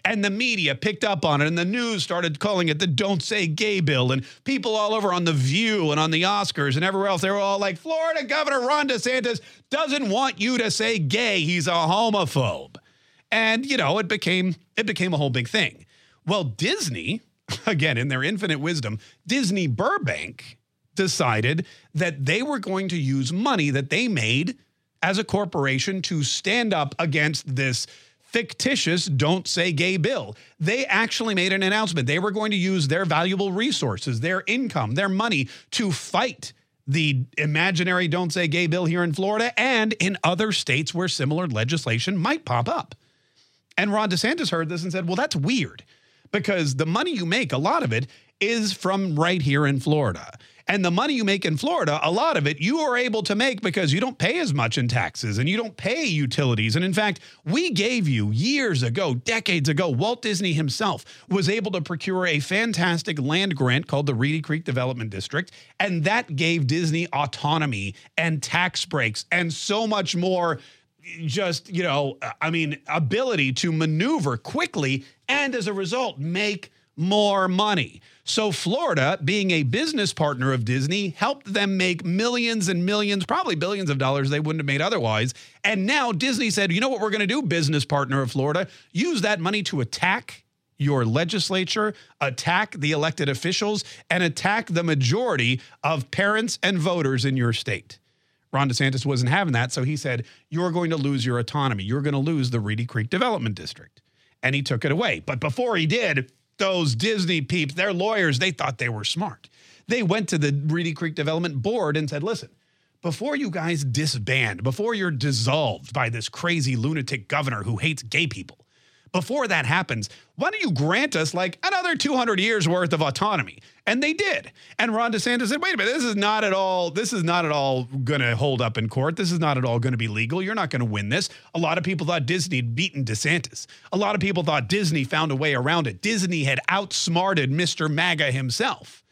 And 0.04 0.24
the 0.24 0.30
media 0.30 0.74
picked 0.74 1.04
up 1.04 1.24
on 1.24 1.40
it, 1.40 1.46
and 1.46 1.56
the 1.56 1.64
news 1.64 2.02
started 2.02 2.40
calling 2.40 2.68
it 2.68 2.80
the 2.80 2.88
Don't 2.88 3.22
Say 3.22 3.46
Gay 3.46 3.78
Bill. 3.78 4.10
And 4.10 4.24
people 4.42 4.74
all 4.74 4.92
over 4.92 5.12
on 5.12 5.24
The 5.24 5.32
View 5.32 5.92
and 5.92 6.00
on 6.00 6.10
the 6.10 6.22
Oscars 6.22 6.74
and 6.74 6.84
everywhere 6.84 7.08
else, 7.08 7.22
they 7.22 7.30
were 7.30 7.36
all 7.36 7.60
like, 7.60 7.78
Florida 7.78 8.24
Governor 8.24 8.66
Ron 8.66 8.88
DeSantis 8.88 9.40
doesn't 9.70 10.08
want 10.08 10.40
you 10.40 10.58
to 10.58 10.72
say 10.72 10.98
gay. 10.98 11.40
He's 11.40 11.68
a 11.68 11.72
homophobe. 11.72 12.76
And, 13.30 13.66
you 13.66 13.76
know, 13.76 13.98
it 13.98 14.08
became 14.08 14.56
it 14.78 14.86
became 14.86 15.12
a 15.12 15.18
whole 15.18 15.30
big 15.30 15.48
thing. 15.48 15.84
Well, 16.26 16.44
Disney, 16.44 17.20
again, 17.66 17.98
in 17.98 18.08
their 18.08 18.22
infinite 18.22 18.60
wisdom, 18.60 18.98
Disney 19.26 19.66
Burbank 19.66 20.58
decided 20.94 21.66
that 21.94 22.24
they 22.24 22.42
were 22.42 22.58
going 22.58 22.88
to 22.88 22.96
use 22.96 23.32
money 23.32 23.70
that 23.70 23.90
they 23.90 24.08
made 24.08 24.56
as 25.02 25.18
a 25.18 25.24
corporation 25.24 26.02
to 26.02 26.22
stand 26.22 26.72
up 26.72 26.94
against 26.98 27.54
this 27.54 27.86
fictitious 28.20 29.06
don't 29.06 29.48
say 29.48 29.72
gay 29.72 29.96
bill. 29.96 30.36
They 30.60 30.84
actually 30.86 31.34
made 31.34 31.52
an 31.52 31.62
announcement. 31.62 32.06
They 32.06 32.18
were 32.18 32.30
going 32.30 32.50
to 32.50 32.56
use 32.56 32.88
their 32.88 33.04
valuable 33.04 33.52
resources, 33.52 34.20
their 34.20 34.42
income, 34.46 34.94
their 34.94 35.08
money 35.08 35.48
to 35.72 35.92
fight 35.92 36.52
the 36.86 37.24
imaginary 37.36 38.08
don't 38.08 38.32
say 38.32 38.48
gay 38.48 38.66
bill 38.66 38.86
here 38.86 39.04
in 39.04 39.12
Florida 39.12 39.58
and 39.60 39.92
in 39.94 40.16
other 40.24 40.52
states 40.52 40.94
where 40.94 41.08
similar 41.08 41.46
legislation 41.46 42.16
might 42.16 42.44
pop 42.44 42.68
up. 42.68 42.94
And 43.78 43.92
Ron 43.92 44.10
DeSantis 44.10 44.50
heard 44.50 44.68
this 44.68 44.82
and 44.82 44.92
said, 44.92 45.06
well, 45.06 45.16
that's 45.16 45.36
weird 45.36 45.84
because 46.32 46.74
the 46.74 46.84
money 46.84 47.12
you 47.12 47.24
make, 47.24 47.52
a 47.52 47.58
lot 47.58 47.82
of 47.82 47.92
it 47.92 48.08
is 48.40 48.72
from 48.72 49.18
right 49.18 49.40
here 49.40 49.66
in 49.66 49.80
Florida. 49.80 50.36
And 50.70 50.84
the 50.84 50.90
money 50.90 51.14
you 51.14 51.24
make 51.24 51.46
in 51.46 51.56
Florida, 51.56 51.98
a 52.02 52.10
lot 52.10 52.36
of 52.36 52.46
it 52.46 52.60
you 52.60 52.80
are 52.80 52.96
able 52.96 53.22
to 53.22 53.34
make 53.34 53.62
because 53.62 53.90
you 53.90 54.00
don't 54.00 54.18
pay 54.18 54.38
as 54.38 54.52
much 54.52 54.76
in 54.76 54.86
taxes 54.86 55.38
and 55.38 55.48
you 55.48 55.56
don't 55.56 55.76
pay 55.78 56.04
utilities. 56.04 56.76
And 56.76 56.84
in 56.84 56.92
fact, 56.92 57.20
we 57.46 57.70
gave 57.70 58.06
you 58.06 58.30
years 58.30 58.82
ago, 58.82 59.14
decades 59.14 59.70
ago, 59.70 59.88
Walt 59.88 60.20
Disney 60.20 60.52
himself 60.52 61.06
was 61.30 61.48
able 61.48 61.70
to 61.70 61.80
procure 61.80 62.26
a 62.26 62.40
fantastic 62.40 63.18
land 63.18 63.56
grant 63.56 63.86
called 63.86 64.06
the 64.06 64.14
Reedy 64.14 64.42
Creek 64.42 64.64
Development 64.64 65.08
District. 65.08 65.50
And 65.80 66.04
that 66.04 66.36
gave 66.36 66.66
Disney 66.66 67.06
autonomy 67.14 67.94
and 68.18 68.42
tax 68.42 68.84
breaks 68.84 69.24
and 69.32 69.50
so 69.50 69.86
much 69.86 70.14
more 70.14 70.58
just, 71.26 71.68
you 71.68 71.82
know, 71.82 72.18
I 72.40 72.50
mean, 72.50 72.78
ability 72.86 73.52
to 73.54 73.72
maneuver 73.72 74.36
quickly 74.36 75.04
and 75.28 75.54
as 75.54 75.66
a 75.66 75.72
result, 75.72 76.18
make 76.18 76.70
more 76.96 77.46
money. 77.48 78.02
So, 78.24 78.52
Florida, 78.52 79.18
being 79.24 79.52
a 79.52 79.62
business 79.62 80.12
partner 80.12 80.52
of 80.52 80.64
Disney, 80.64 81.10
helped 81.10 81.52
them 81.52 81.76
make 81.76 82.04
millions 82.04 82.68
and 82.68 82.84
millions, 82.84 83.24
probably 83.24 83.54
billions 83.54 83.88
of 83.88 83.98
dollars 83.98 84.28
they 84.28 84.40
wouldn't 84.40 84.60
have 84.60 84.66
made 84.66 84.82
otherwise. 84.82 85.32
And 85.64 85.86
now 85.86 86.12
Disney 86.12 86.50
said, 86.50 86.72
you 86.72 86.80
know 86.80 86.88
what 86.88 87.00
we're 87.00 87.10
going 87.10 87.20
to 87.20 87.26
do, 87.26 87.40
business 87.40 87.84
partner 87.84 88.20
of 88.20 88.32
Florida? 88.32 88.68
Use 88.92 89.22
that 89.22 89.40
money 89.40 89.62
to 89.64 89.80
attack 89.80 90.44
your 90.76 91.04
legislature, 91.04 91.94
attack 92.20 92.72
the 92.72 92.92
elected 92.92 93.28
officials, 93.28 93.84
and 94.10 94.22
attack 94.22 94.66
the 94.68 94.82
majority 94.82 95.60
of 95.82 96.10
parents 96.10 96.58
and 96.62 96.78
voters 96.78 97.24
in 97.24 97.36
your 97.36 97.52
state. 97.52 97.98
Ron 98.52 98.70
DeSantis 98.70 99.04
wasn't 99.04 99.30
having 99.30 99.52
that, 99.52 99.72
so 99.72 99.84
he 99.84 99.96
said, 99.96 100.24
You're 100.48 100.70
going 100.70 100.90
to 100.90 100.96
lose 100.96 101.24
your 101.24 101.38
autonomy. 101.38 101.84
You're 101.84 102.02
going 102.02 102.14
to 102.14 102.18
lose 102.18 102.50
the 102.50 102.61
Reedy 102.61 102.87
Creek 102.87 103.11
Development 103.11 103.54
District. 103.54 104.00
And 104.42 104.54
he 104.54 104.62
took 104.62 104.84
it 104.84 104.92
away. 104.92 105.20
But 105.20 105.40
before 105.40 105.76
he 105.76 105.87
did, 105.87 106.32
those 106.58 106.94
Disney 106.94 107.40
peeps, 107.40 107.74
their 107.74 107.92
lawyers, 107.92 108.38
they 108.38 108.50
thought 108.50 108.78
they 108.78 108.88
were 108.88 109.04
smart. 109.04 109.48
They 109.88 110.02
went 110.02 110.28
to 110.28 110.38
the 110.38 110.52
Reedy 110.66 110.92
Creek 110.92 111.14
Development 111.14 111.62
Board 111.62 111.96
and 111.96 112.08
said, 112.08 112.22
Listen, 112.22 112.50
before 113.02 113.37
you 113.37 113.50
guys 113.50 113.84
disband, 113.84 114.62
before 114.62 114.94
you're 114.94 115.11
dissolved 115.11 115.92
by 115.92 116.08
this 116.08 116.28
crazy 116.28 116.76
lunatic 116.76 117.28
governor 117.28 117.62
who 117.62 117.76
hates 117.76 118.02
gay 118.02 118.26
people, 118.26 118.58
before 119.12 119.48
that 119.48 119.66
happens, 119.66 120.08
why 120.36 120.50
don't 120.50 120.62
you 120.62 120.72
grant 120.72 121.16
us 121.16 121.34
like 121.34 121.58
another 121.64 121.96
200 121.96 122.38
years 122.38 122.68
worth 122.68 122.92
of 122.92 123.02
autonomy? 123.02 123.58
And 123.86 124.02
they 124.02 124.12
did. 124.12 124.52
And 124.78 124.94
Ron 124.94 125.12
DeSantis 125.12 125.48
said, 125.48 125.62
wait 125.62 125.74
a 125.74 125.76
minute, 125.76 125.92
this 125.92 126.04
is 126.04 126.14
not 126.14 126.44
at 126.44 126.52
all, 126.52 126.90
this 126.90 127.12
is 127.12 127.24
not 127.24 127.44
at 127.44 127.52
all 127.52 127.84
going 127.84 128.20
to 128.20 128.36
hold 128.36 128.60
up 128.60 128.76
in 128.76 128.88
court. 128.88 129.16
This 129.16 129.32
is 129.32 129.38
not 129.38 129.56
at 129.56 129.64
all 129.64 129.78
going 129.78 129.92
to 129.92 129.98
be 129.98 130.08
legal. 130.08 130.42
You're 130.42 130.54
not 130.54 130.70
going 130.70 130.80
to 130.80 130.86
win 130.86 131.08
this. 131.08 131.28
A 131.54 131.58
lot 131.58 131.78
of 131.78 131.84
people 131.84 132.06
thought 132.06 132.26
Disney 132.26 132.56
had 132.56 132.74
beaten 132.74 133.04
DeSantis. 133.04 133.66
A 133.92 133.96
lot 133.96 134.14
of 134.14 134.20
people 134.20 134.42
thought 134.42 134.68
Disney 134.68 135.04
found 135.04 135.32
a 135.32 135.36
way 135.36 135.54
around 135.54 135.86
it. 135.86 136.02
Disney 136.02 136.44
had 136.44 136.60
outsmarted 136.68 137.50
Mr. 137.50 137.90
MAGA 137.90 138.30
himself. 138.30 139.02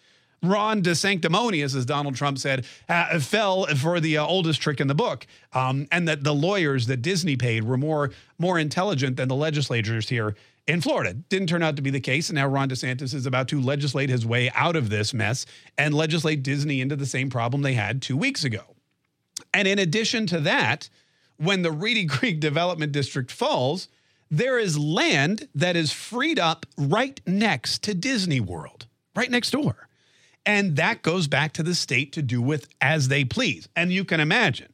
Ron 0.43 0.83
DeSanctimonious, 0.83 1.75
as 1.75 1.87
Donald 1.87 2.15
Trump 2.15 2.39
said, 2.39 2.67
uh, 2.89 3.19
fell 3.19 3.67
for 3.67 4.01
the 4.01 4.19
uh, 4.19 4.27
oldest 4.27 4.61
trick 4.61 4.81
in 4.81 4.87
the 4.87 4.95
book, 4.95 5.27
um, 5.53 5.89
and 5.91 6.07
that 6.09 6.25
the 6.25 6.35
lawyers 6.35 6.87
that 6.87 7.03
Disney 7.03 7.37
paid 7.37 7.65
were 7.65 7.77
more 7.77 8.11
more 8.39 8.59
intelligent 8.59 9.17
than 9.17 9.29
the 9.29 9.35
legislators 9.35 10.09
here 10.09 10.37
in 10.67 10.81
Florida. 10.81 11.15
Didn't 11.15 11.49
turn 11.49 11.63
out 11.63 11.77
to 11.77 11.83
be 11.83 11.91
the 11.91 12.01
case, 12.01 12.29
and 12.29 12.37
now 12.37 12.47
Ron 12.47 12.69
DeSantis 12.69 13.15
is 13.15 13.27
about 13.27 13.49
to 13.49 13.61
legislate 13.61 14.11
his 14.11 14.27
way 14.27 14.51
out 14.55 14.77
of 14.77 14.91
this 14.91 15.15
mess 15.15 15.47
and 15.79 15.95
legislate 15.95 16.43
Disney 16.43 16.81
into 16.81 16.97
the 16.97 17.07
same 17.07 17.31
problem 17.31 17.63
they 17.63 17.75
had 17.75 18.03
two 18.03 18.17
weeks 18.17 18.45
ago. 18.45 18.63
And 19.55 19.67
in 19.67 19.79
addition 19.79 20.27
to 20.29 20.41
that, 20.41 20.89
when 21.39 21.63
the 21.63 21.73
Reedy 21.73 22.07
Creek 22.07 22.41
Development 22.41 22.93
District 22.93 23.31
falls, 23.31 23.89
there 24.31 24.59
is 24.59 24.79
land 24.79 25.49
that 25.55 25.77
is 25.77 25.93
freed 25.93 26.39
up 26.39 26.67
right 26.77 27.21
next 27.27 27.83
to 27.85 27.95
Disney 27.95 28.41
World, 28.41 28.87
right 29.15 29.31
next 29.31 29.51
door. 29.51 29.86
And 30.47 30.77
that 30.77 31.03
goes 31.03 31.27
back 31.27 31.53
to 31.55 31.65
the 31.65 31.75
state 31.75 32.13
to 32.13 32.23
do 32.23 32.41
with 32.41 32.69
as 32.81 33.09
they 33.09 33.25
please. 33.25 33.69
And 33.75 33.93
you 33.93 34.05
can 34.05 34.21
imagine 34.21 34.73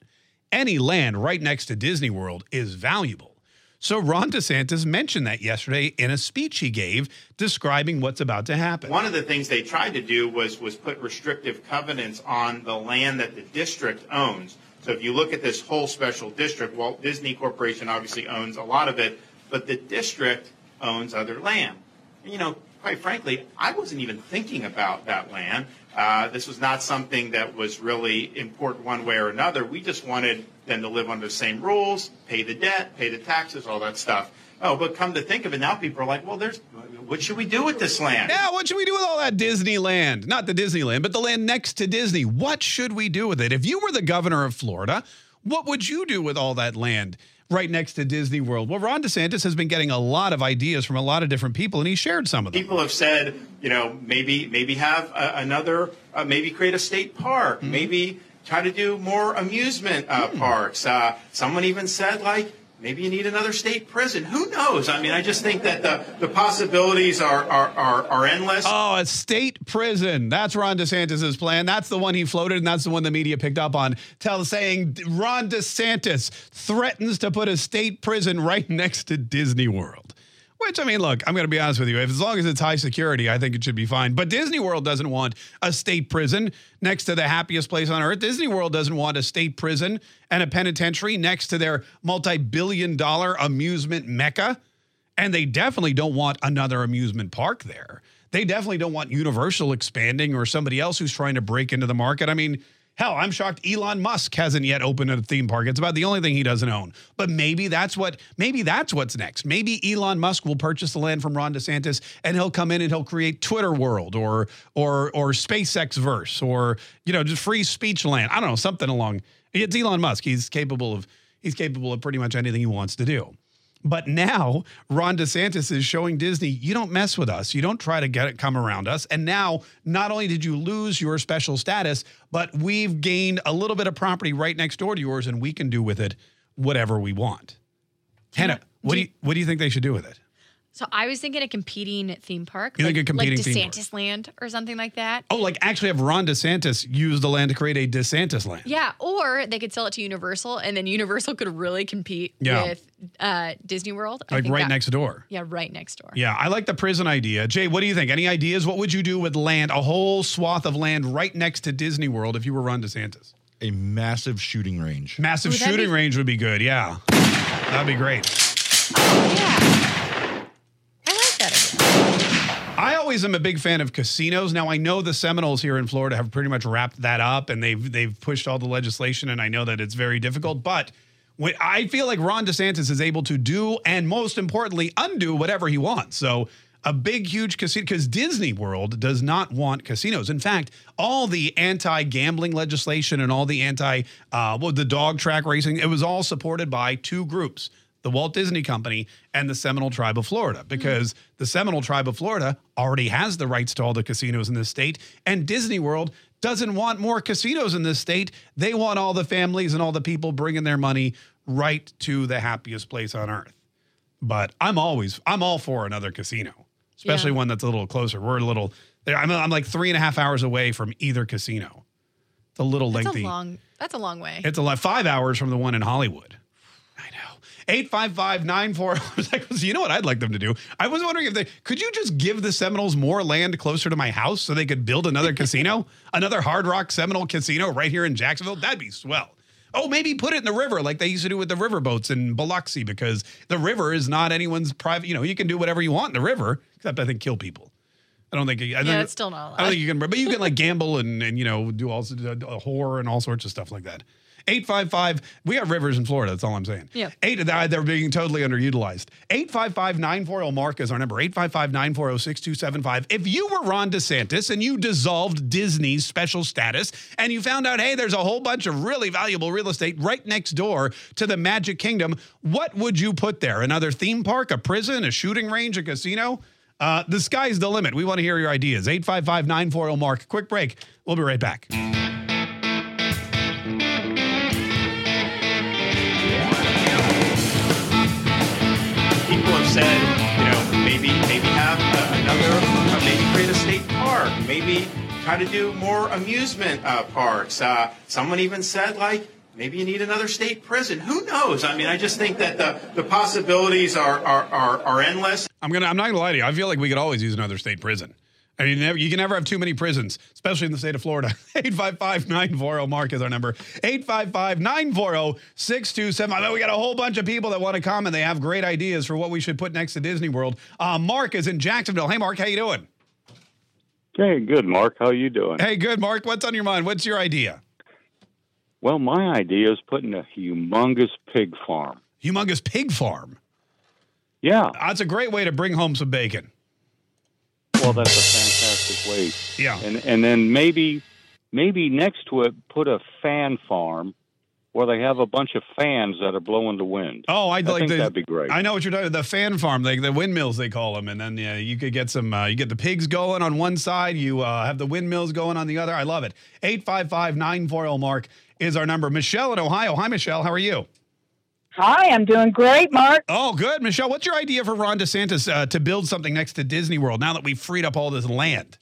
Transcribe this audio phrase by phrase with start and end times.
[0.52, 3.32] any land right next to Disney World is valuable.
[3.78, 8.56] So Ron DeSantis mentioned that yesterday in a speech he gave describing what's about to
[8.56, 8.90] happen.
[8.90, 12.76] One of the things they tried to do was was put restrictive covenants on the
[12.76, 14.56] land that the district owns.
[14.82, 18.62] So if you look at this whole special district, Walt Disney Corporation obviously owns a
[18.62, 19.18] lot of it,
[19.50, 21.76] but the district owns other land.
[22.24, 25.66] You know, quite frankly, I wasn't even thinking about that land.
[25.96, 29.64] Uh, this was not something that was really important one way or another.
[29.64, 33.18] We just wanted them to live under the same rules, pay the debt, pay the
[33.18, 34.30] taxes, all that stuff.
[34.60, 36.58] Oh, but come to think of it, now people are like, well, there's,
[37.06, 38.30] what should we do with this land?
[38.30, 40.26] Yeah, what should we do with all that Disneyland?
[40.26, 42.24] Not the Disneyland, but the land next to Disney.
[42.24, 43.52] What should we do with it?
[43.52, 45.02] If you were the governor of Florida,
[45.42, 47.16] what would you do with all that land?
[47.52, 48.68] Right next to Disney World.
[48.68, 51.54] Well, Ron DeSantis has been getting a lot of ideas from a lot of different
[51.54, 52.62] people, and he shared some of them.
[52.62, 57.16] People have said, you know, maybe maybe have a, another, uh, maybe create a state
[57.16, 57.70] park, mm-hmm.
[57.70, 60.84] maybe try to do more amusement uh, parks.
[60.84, 64.24] Uh, someone even said, like, maybe you need another state prison.
[64.24, 64.88] Who knows?
[64.88, 68.64] I mean, I just think that the, the possibilities are, are, are, are endless.
[68.66, 70.28] Oh, a state prison.
[70.28, 71.64] That's Ron DeSantis' plan.
[71.64, 73.96] That's the one he floated, and that's the one the media picked up on.
[74.18, 80.11] Tell saying Ron DeSantis threatens to put a state prison right next to Disney World.
[80.66, 81.98] Which I mean, look, I'm going to be honest with you.
[81.98, 84.14] If as long as it's high security, I think it should be fine.
[84.14, 88.20] But Disney World doesn't want a state prison next to the happiest place on earth.
[88.20, 94.06] Disney World doesn't want a state prison and a penitentiary next to their multi-billion-dollar amusement
[94.06, 94.58] mecca.
[95.18, 98.00] And they definitely don't want another amusement park there.
[98.30, 101.94] They definitely don't want Universal expanding or somebody else who's trying to break into the
[101.94, 102.30] market.
[102.30, 105.66] I mean, hell, I'm shocked Elon Musk hasn't yet opened a theme park.
[105.66, 106.92] It's about the only thing he doesn't own.
[107.16, 109.44] But maybe that's what maybe that's what's next.
[109.44, 112.90] Maybe Elon Musk will purchase the land from Ron DeSantis and he'll come in and
[112.90, 118.04] he'll create Twitter World or or or SpaceX Verse or you know, just free speech
[118.04, 118.30] land.
[118.32, 119.22] I don't know, something along.
[119.52, 120.24] It's Elon Musk.
[120.24, 121.06] He's capable of
[121.40, 123.36] he's capable of pretty much anything he wants to do.
[123.84, 127.54] But now Ron DeSantis is showing Disney, you don't mess with us.
[127.54, 129.06] You don't try to get it come around us.
[129.06, 133.76] And now not only did you lose your special status, but we've gained a little
[133.76, 136.14] bit of property right next door to yours, and we can do with it
[136.54, 137.56] whatever we want.
[138.34, 140.18] Hannah, what do you what do you think they should do with it?
[140.74, 142.78] So I was thinking a competing theme park.
[142.78, 145.22] You like, think a competing like theme DeSantis Land or something like that.
[145.30, 148.62] Oh, like actually have Ron DeSantis use the land to create a DeSantis land.
[148.64, 152.62] Yeah, or they could sell it to Universal, and then Universal could really compete Yeah.
[152.70, 154.22] with uh, Disney World.
[154.30, 155.26] I Like right that- next door.
[155.28, 156.10] Yeah, right next door.
[156.14, 157.46] Yeah, I like the prison idea.
[157.46, 158.10] Jay, what do you think?
[158.10, 158.66] Any ideas?
[158.66, 162.08] What would you do with land, a whole swath of land right next to Disney
[162.08, 163.34] World if you were Ron DeSantis?
[163.60, 165.18] A massive shooting range.
[165.18, 166.62] Massive Ooh, shooting be- range would be good.
[166.62, 166.96] Yeah.
[167.10, 168.26] That'd be great.
[171.04, 172.74] I like that.
[172.78, 174.54] I always am a big fan of casinos.
[174.54, 177.62] Now I know the Seminoles here in Florida have pretty much wrapped that up and
[177.62, 180.92] they've they've pushed all the legislation and I know that it's very difficult, but
[181.36, 185.68] when, I feel like Ron DeSantis is able to do and most importantly undo whatever
[185.68, 186.16] he wants.
[186.16, 186.48] So
[186.84, 190.30] a big huge casino because Disney World does not want casinos.
[190.30, 195.44] In fact, all the anti-gambling legislation and all the anti uh well, the dog track
[195.44, 197.68] racing, it was all supported by two groups
[198.02, 200.68] the Walt Disney Company and the Seminole Tribe of Florida mm.
[200.68, 204.54] because the Seminole Tribe of Florida already has the rights to all the casinos in
[204.54, 206.10] this state, and Disney World
[206.40, 208.32] doesn't want more casinos in this state.
[208.56, 211.14] They want all the families and all the people bringing their money
[211.46, 213.52] right to the happiest place on earth.
[214.20, 217.36] But I'm always I'm all for another casino, especially Yeah.
[217.36, 218.20] one that's a little closer.
[218.20, 218.72] We're a little.
[219.06, 221.84] I'm, I'm like three and a half hours away from either casino.
[222.50, 223.22] It's a little That's lengthy.
[223.22, 223.58] a long.
[223.80, 224.40] That's a long way.
[224.44, 226.36] It's a lot, five hours from the one in Hollywood.
[227.68, 227.78] I know.
[227.78, 228.96] 855 94.
[228.96, 230.54] I was like, you know what I'd like them to do?
[230.78, 233.96] I was wondering if they could you just give the Seminoles more land closer to
[233.96, 238.04] my house so they could build another casino, another Hard Rock Seminole casino right here
[238.04, 238.56] in Jacksonville?
[238.56, 239.30] That'd be swell.
[239.74, 241.80] Oh, maybe put it in the river like they used to do with the river
[241.80, 245.06] boats in Biloxi because the river is not anyone's private.
[245.06, 247.38] You know, you can do whatever you want in the river, except I think kill
[247.38, 247.70] people.
[248.32, 248.62] I don't think.
[248.62, 250.54] I think yeah, it's still not I don't think you can, but you can like
[250.56, 253.84] gamble and, and you know do all a whore and all sorts of stuff like
[253.84, 254.02] that.
[254.48, 255.20] Eight five five.
[255.44, 256.32] We have rivers in Florida.
[256.32, 256.88] That's all I'm saying.
[256.92, 257.10] Yeah.
[257.22, 257.44] Eight.
[257.44, 259.06] They're they're being totally underutilized.
[259.30, 261.20] Eight five five nine four zero Mark is our number.
[261.20, 263.06] Eight five five nine four zero six two seven five.
[263.10, 267.80] If you were Ron DeSantis and you dissolved Disney's special status and you found out,
[267.80, 271.36] hey, there's a whole bunch of really valuable real estate right next door to the
[271.36, 273.62] Magic Kingdom, what would you put there?
[273.62, 276.40] Another theme park, a prison, a shooting range, a casino?
[276.80, 277.94] Uh, the sky's the limit.
[277.94, 278.88] We want to hear your ideas.
[278.88, 280.28] 855 940 Mark.
[280.28, 280.76] Quick break.
[281.04, 281.68] We'll be right back.
[289.72, 290.00] Said,
[290.38, 291.78] you know, maybe maybe have
[292.20, 292.50] another,
[292.94, 294.86] uh, maybe create a state park, maybe
[295.24, 297.62] try to do more amusement uh, parks.
[297.62, 300.98] Uh, someone even said, like, maybe you need another state prison.
[300.98, 301.64] Who knows?
[301.64, 305.48] I mean, I just think that the, the possibilities are, are, are, are endless.
[305.62, 305.86] I'm gonna.
[305.86, 306.44] I'm not gonna lie to you.
[306.44, 308.12] I feel like we could always use another state prison.
[308.62, 311.28] I mean, you can never have too many prisons, especially in the state of Florida.
[311.56, 313.54] 855-940 Mark is our number.
[313.54, 316.32] 855-940-6275.
[316.32, 318.20] I know we got a whole bunch of people that want to come and they
[318.20, 320.56] have great ideas for what we should put next to Disney World.
[320.78, 322.06] Uh, Mark is in Jacksonville.
[322.06, 322.86] Hey, Mark, how you doing?
[324.16, 324.94] Hey, good, Mark.
[324.98, 325.58] How you doing?
[325.58, 326.24] Hey, good, Mark.
[326.24, 326.86] What's on your mind?
[326.86, 327.62] What's your idea?
[328.80, 332.00] Well, my idea is putting a humongous pig farm.
[332.22, 333.38] Humongous pig farm.
[334.40, 334.70] Yeah.
[334.74, 336.51] That's a great way to bring home some bacon.
[337.82, 339.32] Well, that's a fantastic way.
[339.62, 339.78] Yeah.
[339.80, 341.02] And and then maybe
[341.50, 344.14] maybe next to it put a fan farm
[344.72, 347.26] where they have a bunch of fans that are blowing the wind.
[347.28, 348.50] Oh, I'd I like think the, that'd be great.
[348.50, 349.08] I know what you're talking.
[349.08, 349.18] About.
[349.18, 352.08] The fan farm, like the windmills, they call them, and then yeah, you could get
[352.08, 352.32] some.
[352.32, 354.16] Uh, you get the pigs going on one side.
[354.16, 355.94] You uh, have the windmills going on the other.
[355.94, 356.32] I love it.
[356.62, 358.28] Eight five five nine four zero Mark
[358.58, 359.10] is our number.
[359.10, 359.94] Michelle in Ohio.
[359.96, 360.42] Hi, Michelle.
[360.42, 360.86] How are you?
[361.76, 363.24] Hi, I'm doing great, Mark.
[363.28, 364.10] Oh, good, Michelle.
[364.10, 367.32] What's your idea for Ron DeSantis uh, to build something next to Disney World now
[367.32, 368.76] that we've freed up all this land?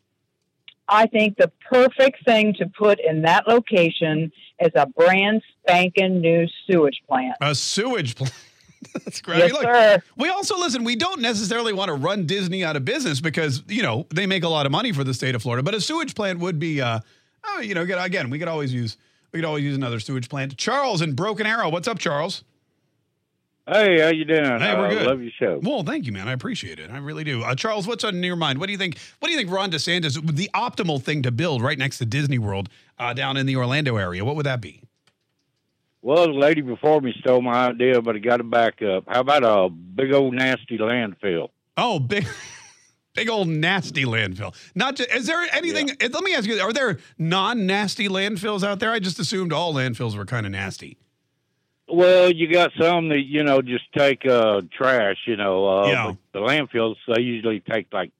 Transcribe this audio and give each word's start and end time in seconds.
I 0.88 1.06
think 1.06 1.36
the 1.36 1.52
perfect 1.70 2.24
thing 2.24 2.52
to 2.54 2.66
put 2.66 2.98
in 2.98 3.22
that 3.22 3.46
location 3.46 4.32
is 4.58 4.72
a 4.74 4.86
brand 4.86 5.42
spanking 5.62 6.20
new 6.20 6.48
sewage 6.66 7.00
plant. 7.08 7.36
A 7.40 7.54
sewage 7.54 8.16
plant. 8.16 8.34
That's 9.04 9.20
great. 9.20 9.38
Yes, 9.38 9.52
Look, 9.52 9.62
sir. 9.62 10.02
We 10.16 10.28
also 10.30 10.58
listen. 10.58 10.82
We 10.82 10.96
don't 10.96 11.20
necessarily 11.20 11.72
want 11.72 11.90
to 11.90 11.94
run 11.94 12.26
Disney 12.26 12.64
out 12.64 12.74
of 12.74 12.84
business 12.84 13.20
because 13.20 13.62
you 13.68 13.82
know 13.82 14.06
they 14.12 14.26
make 14.26 14.42
a 14.42 14.48
lot 14.48 14.66
of 14.66 14.72
money 14.72 14.90
for 14.90 15.04
the 15.04 15.14
state 15.14 15.36
of 15.36 15.42
Florida. 15.42 15.62
But 15.62 15.74
a 15.74 15.80
sewage 15.80 16.16
plant 16.16 16.40
would 16.40 16.58
be, 16.58 16.80
uh, 16.80 17.00
oh, 17.44 17.60
you 17.60 17.74
know, 17.74 17.82
again, 17.82 18.30
we 18.30 18.38
could 18.38 18.48
always 18.48 18.72
use 18.72 18.96
we 19.32 19.38
could 19.38 19.46
always 19.46 19.62
use 19.62 19.76
another 19.76 20.00
sewage 20.00 20.28
plant. 20.28 20.56
Charles 20.56 21.02
in 21.02 21.12
Broken 21.12 21.46
Arrow. 21.46 21.68
What's 21.68 21.86
up, 21.86 21.98
Charles? 21.98 22.42
Hey, 23.72 24.00
how 24.00 24.08
you 24.08 24.24
doing? 24.24 24.44
Hey, 24.58 24.74
we're 24.76 24.86
Uh, 24.86 24.90
good. 24.90 25.06
Love 25.06 25.22
your 25.22 25.30
show. 25.38 25.60
Well, 25.62 25.84
thank 25.84 26.04
you, 26.06 26.12
man. 26.12 26.26
I 26.26 26.32
appreciate 26.32 26.80
it. 26.80 26.90
I 26.90 26.98
really 26.98 27.22
do. 27.22 27.42
Uh, 27.42 27.54
Charles, 27.54 27.86
what's 27.86 28.02
on 28.02 28.20
your 28.22 28.34
mind? 28.34 28.58
What 28.58 28.66
do 28.66 28.72
you 28.72 28.78
think? 28.78 28.98
What 29.20 29.28
do 29.28 29.32
you 29.32 29.38
think 29.38 29.50
Ron 29.50 29.70
DeSantis 29.70 30.14
the 30.36 30.50
optimal 30.54 31.00
thing 31.00 31.22
to 31.22 31.30
build 31.30 31.62
right 31.62 31.78
next 31.78 31.98
to 31.98 32.04
Disney 32.04 32.38
World 32.38 32.68
uh, 32.98 33.12
down 33.12 33.36
in 33.36 33.46
the 33.46 33.54
Orlando 33.56 33.96
area? 33.96 34.24
What 34.24 34.34
would 34.34 34.46
that 34.46 34.60
be? 34.60 34.82
Well, 36.02 36.26
the 36.26 36.32
lady 36.32 36.62
before 36.62 37.00
me 37.00 37.14
stole 37.20 37.42
my 37.42 37.68
idea, 37.68 38.00
but 38.02 38.16
I 38.16 38.18
got 38.18 38.38
to 38.38 38.44
back 38.44 38.80
up. 38.82 39.04
How 39.06 39.20
about 39.20 39.44
a 39.44 39.68
big 39.70 40.12
old 40.12 40.34
nasty 40.34 40.78
landfill? 40.78 41.50
Oh, 41.76 42.00
big, 42.00 42.26
big 43.14 43.28
old 43.28 43.48
nasty 43.48 44.04
landfill. 44.04 44.54
Not 44.74 44.96
just, 44.96 45.10
is 45.14 45.26
there 45.26 45.46
anything? 45.52 45.90
eh, 46.00 46.08
Let 46.12 46.24
me 46.24 46.34
ask 46.34 46.48
you: 46.48 46.58
Are 46.60 46.72
there 46.72 46.98
non-nasty 47.18 48.08
landfills 48.08 48.64
out 48.66 48.80
there? 48.80 48.90
I 48.90 48.98
just 48.98 49.18
assumed 49.20 49.52
all 49.52 49.72
landfills 49.74 50.16
were 50.16 50.24
kind 50.26 50.46
of 50.46 50.52
nasty. 50.52 50.96
Well, 51.92 52.30
you 52.30 52.52
got 52.52 52.72
some 52.78 53.08
that 53.08 53.20
you 53.26 53.42
know 53.42 53.62
just 53.62 53.84
take 53.96 54.24
uh, 54.26 54.62
trash. 54.76 55.16
You 55.26 55.36
know, 55.36 55.66
uh, 55.68 55.86
Yeah. 55.88 56.12
the 56.32 56.38
landfills 56.40 56.96
they 57.12 57.20
usually 57.22 57.60
take 57.60 57.86
like 57.92 58.10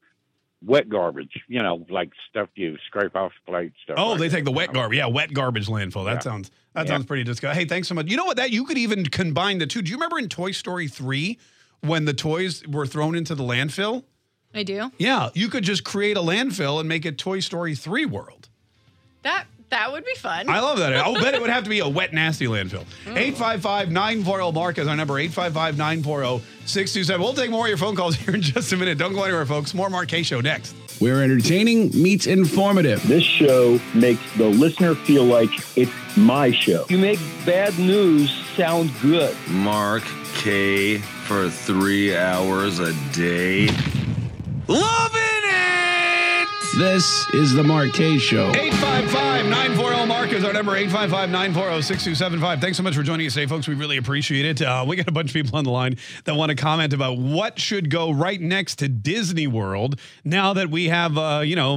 wet 0.63 0.89
garbage. 0.89 1.33
You 1.47 1.61
know, 1.61 1.85
like 1.89 2.11
stuff 2.29 2.49
you 2.55 2.77
scrape 2.87 3.15
off 3.15 3.31
the 3.45 3.51
plate 3.51 3.73
stuff. 3.83 3.95
Oh, 3.99 4.11
like 4.11 4.19
they 4.19 4.27
that. 4.27 4.35
take 4.37 4.45
the 4.45 4.51
wet 4.51 4.73
garbage. 4.73 4.97
Yeah, 4.97 5.07
wet 5.07 5.33
garbage 5.33 5.67
landfill. 5.67 6.05
That 6.05 6.13
Yeah. 6.15 6.19
sounds 6.19 6.51
that 6.73 6.85
Yeah. 6.87 6.93
sounds 6.93 7.05
pretty 7.05 7.23
disgusting. 7.23 7.59
Hey, 7.59 7.65
thanks 7.67 7.87
so 7.87 7.95
much. 7.95 8.07
You 8.09 8.17
know 8.17 8.25
what? 8.25 8.37
That 8.37 8.51
you 8.51 8.65
could 8.65 8.77
even 8.77 9.05
combine 9.05 9.57
the 9.57 9.67
two. 9.67 9.81
Do 9.81 9.89
you 9.91 9.97
remember 9.97 10.19
in 10.19 10.29
Toy 10.29 10.51
Story 10.51 10.87
three 10.87 11.37
when 11.81 12.05
the 12.05 12.13
toys 12.13 12.65
were 12.67 12.85
thrown 12.85 13.15
into 13.15 13.35
the 13.35 13.43
landfill? 13.43 14.03
I 14.53 14.63
do. 14.63 14.91
Yeah, 14.97 15.29
you 15.33 15.47
could 15.47 15.63
just 15.63 15.83
create 15.85 16.17
a 16.17 16.21
landfill 16.21 16.79
and 16.79 16.87
make 16.89 17.05
it 17.05 17.17
Toy 17.17 17.39
Story 17.39 17.73
three 17.73 18.05
world. 18.05 18.49
That 19.23 19.45
that 19.71 19.91
would 19.91 20.05
be 20.05 20.13
fun. 20.15 20.47
I 20.49 20.59
love 20.59 20.77
that. 20.77 20.93
I'll 20.95 21.13
bet 21.15 21.33
it 21.33 21.41
would 21.41 21.49
have 21.57 21.63
to 21.63 21.69
be 21.69 21.79
a 21.79 21.87
wet, 21.89 22.13
nasty 22.13 22.45
landfill. 22.45 22.85
Mm. 23.05 23.17
855 23.17 23.91
940 23.91 24.51
Mark 24.51 24.77
is 24.77 24.87
our 24.87 24.95
number 24.95 25.17
855 25.17 25.77
940 25.77 26.43
627. 26.65 27.21
We'll 27.21 27.33
take 27.33 27.49
more 27.49 27.65
of 27.65 27.69
your 27.69 27.77
phone 27.77 27.95
calls 27.95 28.15
here 28.17 28.35
in 28.35 28.41
just 28.41 28.71
a 28.71 28.77
minute. 28.77 28.97
Don't 28.97 29.13
go 29.13 29.23
anywhere, 29.23 29.45
folks. 29.45 29.73
More 29.73 29.89
Mark 29.89 30.09
Kaye 30.09 30.23
Show 30.23 30.41
next. 30.41 30.75
Where 30.99 31.23
entertaining 31.23 31.89
meets 31.99 32.27
informative. 32.27 33.05
This 33.07 33.23
show 33.23 33.79
makes 33.95 34.21
the 34.37 34.45
listener 34.47 34.93
feel 34.93 35.23
like 35.23 35.49
it's 35.75 35.91
my 36.15 36.51
show. 36.51 36.85
You 36.89 36.99
make 36.99 37.19
bad 37.45 37.77
news 37.79 38.31
sound 38.55 38.91
good. 39.01 39.35
Mark 39.49 40.03
Kaye 40.35 40.99
for 40.99 41.49
three 41.49 42.15
hours 42.15 42.77
a 42.79 42.93
day. 43.13 43.67
Love 44.67 45.11
it! 45.15 45.40
This 46.77 47.27
is 47.33 47.53
the 47.53 47.63
Kaye 47.93 48.17
Show. 48.17 48.49
855 48.49 49.45
940 49.45 50.05
Mark 50.05 50.31
is 50.31 50.45
our 50.45 50.53
number 50.53 50.73
855 50.77 51.29
940 51.29 51.81
6275. 51.81 52.61
Thanks 52.61 52.77
so 52.77 52.83
much 52.83 52.95
for 52.95 53.03
joining 53.03 53.27
us 53.27 53.33
today, 53.33 53.45
folks. 53.45 53.67
We 53.67 53.75
really 53.75 53.97
appreciate 53.97 54.45
it. 54.45 54.61
Uh, 54.61 54.85
we 54.87 54.95
got 54.95 55.09
a 55.09 55.11
bunch 55.11 55.31
of 55.31 55.33
people 55.33 55.57
on 55.57 55.65
the 55.65 55.69
line 55.69 55.97
that 56.23 56.35
want 56.35 56.49
to 56.49 56.55
comment 56.55 56.93
about 56.93 57.17
what 57.17 57.59
should 57.59 57.89
go 57.89 58.11
right 58.11 58.39
next 58.39 58.79
to 58.79 58.87
Disney 58.87 59.47
World 59.47 59.99
now 60.23 60.53
that 60.53 60.69
we 60.69 60.87
have, 60.87 61.17
uh, 61.17 61.41
you 61.43 61.57
know, 61.57 61.75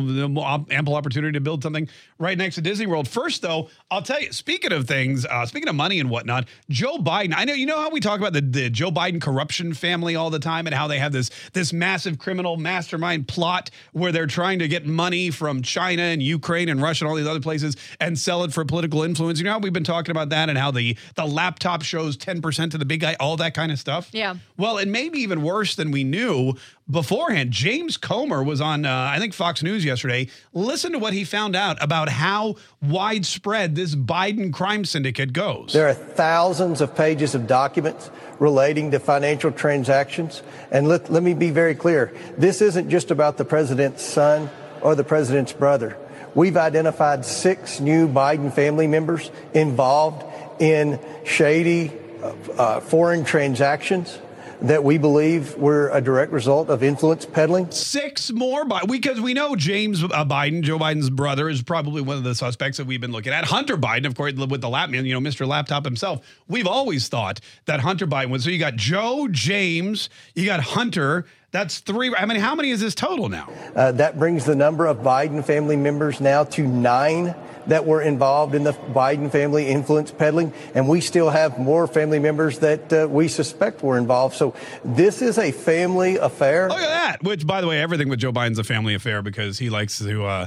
ample 0.71 0.95
opportunity 0.95 1.33
to 1.33 1.41
build 1.41 1.65
something 1.65 1.89
right 2.19 2.39
next 2.39 2.57
to 2.57 2.61
Disney 2.61 2.87
World. 2.87 3.09
First, 3.09 3.43
though, 3.43 3.69
I'll 3.91 4.03
tell 4.03 4.21
you, 4.21 4.33
speaking 4.33 4.73
of 4.73 4.87
things, 4.87 5.27
uh, 5.27 5.47
speaking 5.47 5.69
of 5.69 5.75
money 5.75 6.01
and 6.01 6.11
whatnot, 6.11 6.47
Joe 6.69 6.99
Biden, 6.99 7.35
I 7.37 7.45
know, 7.45 7.55
you 7.55 7.67
know 7.67 7.81
how 7.81 7.91
we 7.91 8.01
talk 8.01 8.21
about 8.21 8.33
the, 8.33 8.41
the 8.41 8.71
Joe 8.71 8.91
Biden 8.91 9.21
corruption 9.21 9.75
family 9.75 10.17
all 10.17 10.31
the 10.31 10.39
time 10.39 10.67
and 10.67 10.75
how 10.75 10.87
they 10.87 10.99
have 10.99 11.13
this, 11.13 11.31
this 11.53 11.73
massive 11.73 12.19
criminal 12.19 12.57
mastermind 12.57 13.29
plot 13.29 13.71
where 13.93 14.13
they're 14.13 14.27
trying 14.27 14.59
to 14.61 14.69
get 14.69 14.87
money 14.87 15.31
from 15.31 15.63
China 15.63 16.03
and 16.03 16.23
Ukraine 16.23 16.69
and 16.69 16.81
Russia 16.81 17.05
and 17.05 17.11
all 17.11 17.17
these 17.17 17.27
other 17.27 17.41
places 17.41 17.77
and 18.01 18.19
sell 18.19 18.45
it 18.45 18.53
for 18.53 18.65
political 18.65 19.03
influence. 19.03 19.39
You 19.39 19.45
know 19.45 19.53
how 19.53 19.59
we've 19.59 19.73
been 19.73 19.85
talking 19.85 20.11
about 20.11 20.29
that 20.31 20.49
and 20.49 20.59
how 20.59 20.71
the, 20.71 20.97
the 21.17 21.27
laptop 21.27 21.83
shows 21.83 22.17
10% 22.17 22.71
to 22.71 22.79
the 22.79 22.85
big 22.85 23.01
guy, 23.01 23.17
all 23.19 23.37
that 23.39 23.55
kind 23.55 23.73
of 23.73 23.79
stuff? 23.79 24.09
Yeah. 24.13 24.37
Well, 24.57 24.79
it 24.79 24.89
may 24.89 25.09
be 25.09 25.21
even 25.21 25.43
worse 25.43 25.75
than 25.75 25.91
we 25.91 26.05
knew 26.05 26.55
beforehand. 26.91 27.51
James 27.51 27.97
Comer 27.97 28.43
was 28.43 28.61
on, 28.61 28.85
uh, 28.85 29.11
I 29.11 29.19
think, 29.19 29.33
Fox 29.33 29.63
News 29.63 29.85
yesterday. 29.85 30.29
Listen 30.53 30.93
to 30.93 30.99
what 30.99 31.13
he 31.13 31.25
found 31.25 31.57
out 31.57 31.83
about 31.83 32.09
how 32.09 32.57
widespread 32.83 33.75
this 33.75 33.95
Biden 33.95 34.53
crime 34.53 34.85
syndicate 34.85 35.33
goes. 35.33 35.73
There 35.73 35.89
are 35.89 35.95
thousands 35.95 36.81
of 36.81 36.95
pages 36.95 37.35
of 37.35 37.47
documents 37.47 38.11
relating 38.39 38.91
to 38.91 39.01
financial 39.01 39.51
transactions. 39.51 40.43
And 40.71 40.89
let, 40.89 41.11
let 41.11 41.23
me 41.23 41.35
be 41.35 41.51
very 41.51 41.75
clear 41.75 42.13
this 42.37 42.61
isn't 42.61 42.91
just 42.91 43.11
about 43.11 43.39
the 43.39 43.45
president's 43.45 44.03
son 44.03 44.51
or 44.83 44.95
the 44.95 45.05
president's 45.05 45.53
brother. 45.53 45.97
We've 46.35 46.57
identified 46.57 47.25
six 47.25 47.81
new 47.81 48.09
Biden 48.09 48.53
family 48.53 48.89
members 48.89 49.31
involved 49.55 50.25
in 50.61 50.99
shady 51.25 51.93
uh, 52.23 52.35
uh, 52.59 52.81
foreign 52.81 53.25
transactions 53.25 54.19
that 54.63 54.83
we 54.85 54.99
believe 54.99 55.57
were 55.57 55.91
a 55.91 56.01
direct 56.01 56.33
result 56.33 56.69
of 56.69 56.83
influence 56.83 57.27
peddling. 57.27 57.71
Six 57.71 58.33
more, 58.33 58.65
because 58.65 59.21
we 59.21 59.35
know 59.35 59.57
James 59.57 60.03
uh, 60.03 60.25
Biden, 60.25 60.63
Joe 60.63 60.79
Biden's 60.79 61.11
brother, 61.11 61.49
is 61.49 61.63
probably 61.63 62.03
one 62.03 62.17
of 62.17 62.25
the 62.25 62.35
suspects 62.35 62.79
that 62.79 62.87
we've 62.87 63.01
been 63.01 63.13
looking 63.13 63.33
at. 63.33 63.45
Hunter 63.45 63.77
Biden, 63.77 64.07
of 64.07 64.15
course, 64.15 64.35
with 64.35 64.61
the 64.61 64.69
lap 64.69 64.91
man, 64.91 65.07
you 65.07 65.19
know, 65.19 65.21
Mr. 65.21 65.47
Laptop 65.47 65.85
himself. 65.85 66.25
We've 66.49 66.67
always 66.67 67.09
thought 67.09 67.41
that 67.67 67.81
Hunter 67.81 68.07
Biden 68.07 68.31
was. 68.31 68.45
So 68.45 68.51
you 68.51 68.59
got 68.59 68.77
Joe, 68.77 69.29
James, 69.31 70.09
you 70.35 70.47
got 70.47 70.61
Hunter. 70.61 71.27
That's 71.55 71.79
three. 71.79 72.13
I 72.13 72.27
mean, 72.27 72.41
how 72.41 72.57
many 72.57 72.71
is 72.71 72.81
this 72.81 72.97
total 72.97 73.29
now? 73.29 73.49
Uh, 73.77 73.93
that 73.93 74.19
brings 74.19 74.45
the 74.45 74.57
number 74.57 74.87
of 74.87 74.99
Biden 74.99 75.45
family 75.45 75.77
members 75.77 76.21
now 76.21 76.43
to 76.43 76.67
nine 76.67 77.33
that 77.69 77.87
were 77.87 78.03
involved 78.03 78.57
in 78.57 78.65
the 78.65 78.73
Biden 78.73 79.31
family 79.31 79.69
influence 79.69 80.11
peddling, 80.11 80.53
and 80.75 80.89
we 80.89 81.01
still 81.01 81.31
have 81.31 81.57
more 81.61 81.87
family 81.87 82.19
members 82.19 82.59
that 82.59 82.93
uh, 82.93 83.07
we 83.09 83.29
suspect 83.29 83.85
were 83.85 83.97
involved. 83.99 84.35
So 84.35 84.53
this 84.85 85.23
is 85.23 85.39
a 85.39 85.53
family 85.53 86.17
affair. 86.17 86.69
Look 86.69 86.79
at 86.81 86.89
that. 86.89 87.23
Which, 87.23 87.47
by 87.47 87.61
the 87.61 87.69
way, 87.69 87.81
everything 87.81 88.09
with 88.09 88.19
Joe 88.19 88.33
Biden's 88.33 88.59
a 88.59 88.65
family 88.65 88.95
affair 88.97 89.23
because 89.23 89.57
he 89.57 89.71
likes 89.71 90.01
to. 90.01 90.25
uh 90.25 90.47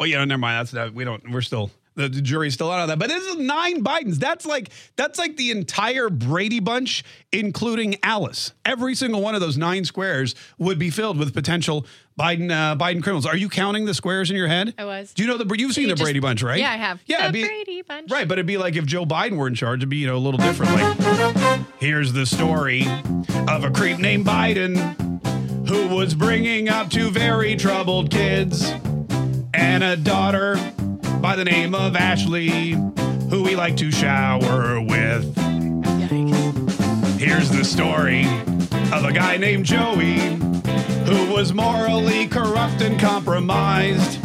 Well, 0.00 0.08
yeah, 0.08 0.24
never 0.24 0.40
mind. 0.40 0.58
That's 0.58 0.72
that. 0.72 0.94
We 0.94 1.04
don't. 1.04 1.30
We're 1.30 1.42
still. 1.42 1.70
The, 2.08 2.20
jury's 2.20 2.54
still 2.54 2.70
out 2.70 2.80
on 2.80 2.88
that. 2.88 2.98
But 2.98 3.08
this 3.08 3.24
is 3.24 3.36
nine 3.36 3.82
Bidens. 3.84 4.16
That's 4.16 4.46
like 4.46 4.70
that's 4.96 5.18
like 5.18 5.36
the 5.36 5.50
entire 5.50 6.08
Brady 6.08 6.60
bunch, 6.60 7.04
including 7.32 7.96
Alice. 8.02 8.52
Every 8.64 8.94
single 8.94 9.20
one 9.20 9.34
of 9.34 9.40
those 9.40 9.56
nine 9.56 9.84
squares 9.84 10.34
would 10.58 10.78
be 10.78 10.90
filled 10.90 11.18
with 11.18 11.32
potential 11.34 11.86
Biden 12.18 12.50
uh, 12.50 12.76
Biden 12.76 13.02
criminals. 13.02 13.24
Are 13.26 13.36
you 13.36 13.48
counting 13.48 13.84
the 13.86 13.94
squares 13.94 14.30
in 14.30 14.36
your 14.36 14.48
head? 14.48 14.74
I 14.76 14.84
was. 14.84 15.14
Do 15.14 15.22
you 15.22 15.28
know 15.28 15.38
the 15.38 15.54
you've 15.56 15.72
seen 15.72 15.82
You 15.82 15.88
the 15.88 15.94
just- 15.94 16.04
Brady 16.04 16.20
bunch, 16.20 16.42
right? 16.42 16.58
Yeah, 16.58 16.70
I 16.72 16.76
have. 16.76 17.00
Yeah, 17.06 17.26
the 17.28 17.32
be- 17.32 17.46
Brady 17.46 17.82
Bunch. 17.82 18.10
Right, 18.10 18.28
but 18.28 18.34
it'd 18.38 18.46
be 18.46 18.58
like 18.58 18.76
if 18.76 18.84
Joe 18.86 19.04
Biden 19.06 19.36
were 19.36 19.46
in 19.46 19.54
charge, 19.54 19.80
it'd 19.80 19.88
be, 19.88 19.96
you 19.98 20.06
know, 20.06 20.16
a 20.16 20.18
little 20.18 20.38
different. 20.38 20.72
Like, 20.72 21.60
here's 21.78 22.12
the 22.12 22.26
story 22.26 22.82
of 23.48 23.64
a 23.64 23.70
creep 23.70 23.98
named 23.98 24.26
Biden 24.26 24.76
who 25.68 25.88
was 25.94 26.14
bringing 26.14 26.68
up 26.68 26.90
two 26.90 27.10
very 27.10 27.56
troubled 27.56 28.10
kids 28.10 28.70
and 29.54 29.82
a 29.82 29.96
daughter 29.96 30.56
by 31.20 31.36
the 31.36 31.44
name 31.44 31.74
of 31.74 31.96
Ashley 31.96 32.70
who 33.28 33.42
we 33.42 33.54
like 33.54 33.76
to 33.76 33.90
shower 33.90 34.80
with. 34.80 35.36
Here's 37.18 37.50
the 37.50 37.62
story 37.64 38.24
of 38.92 39.04
a 39.04 39.12
guy 39.12 39.36
named 39.36 39.66
Joey 39.66 40.18
who 41.04 41.32
was 41.32 41.52
morally 41.52 42.26
corrupt 42.26 42.80
and 42.80 42.98
compromised. 42.98 44.18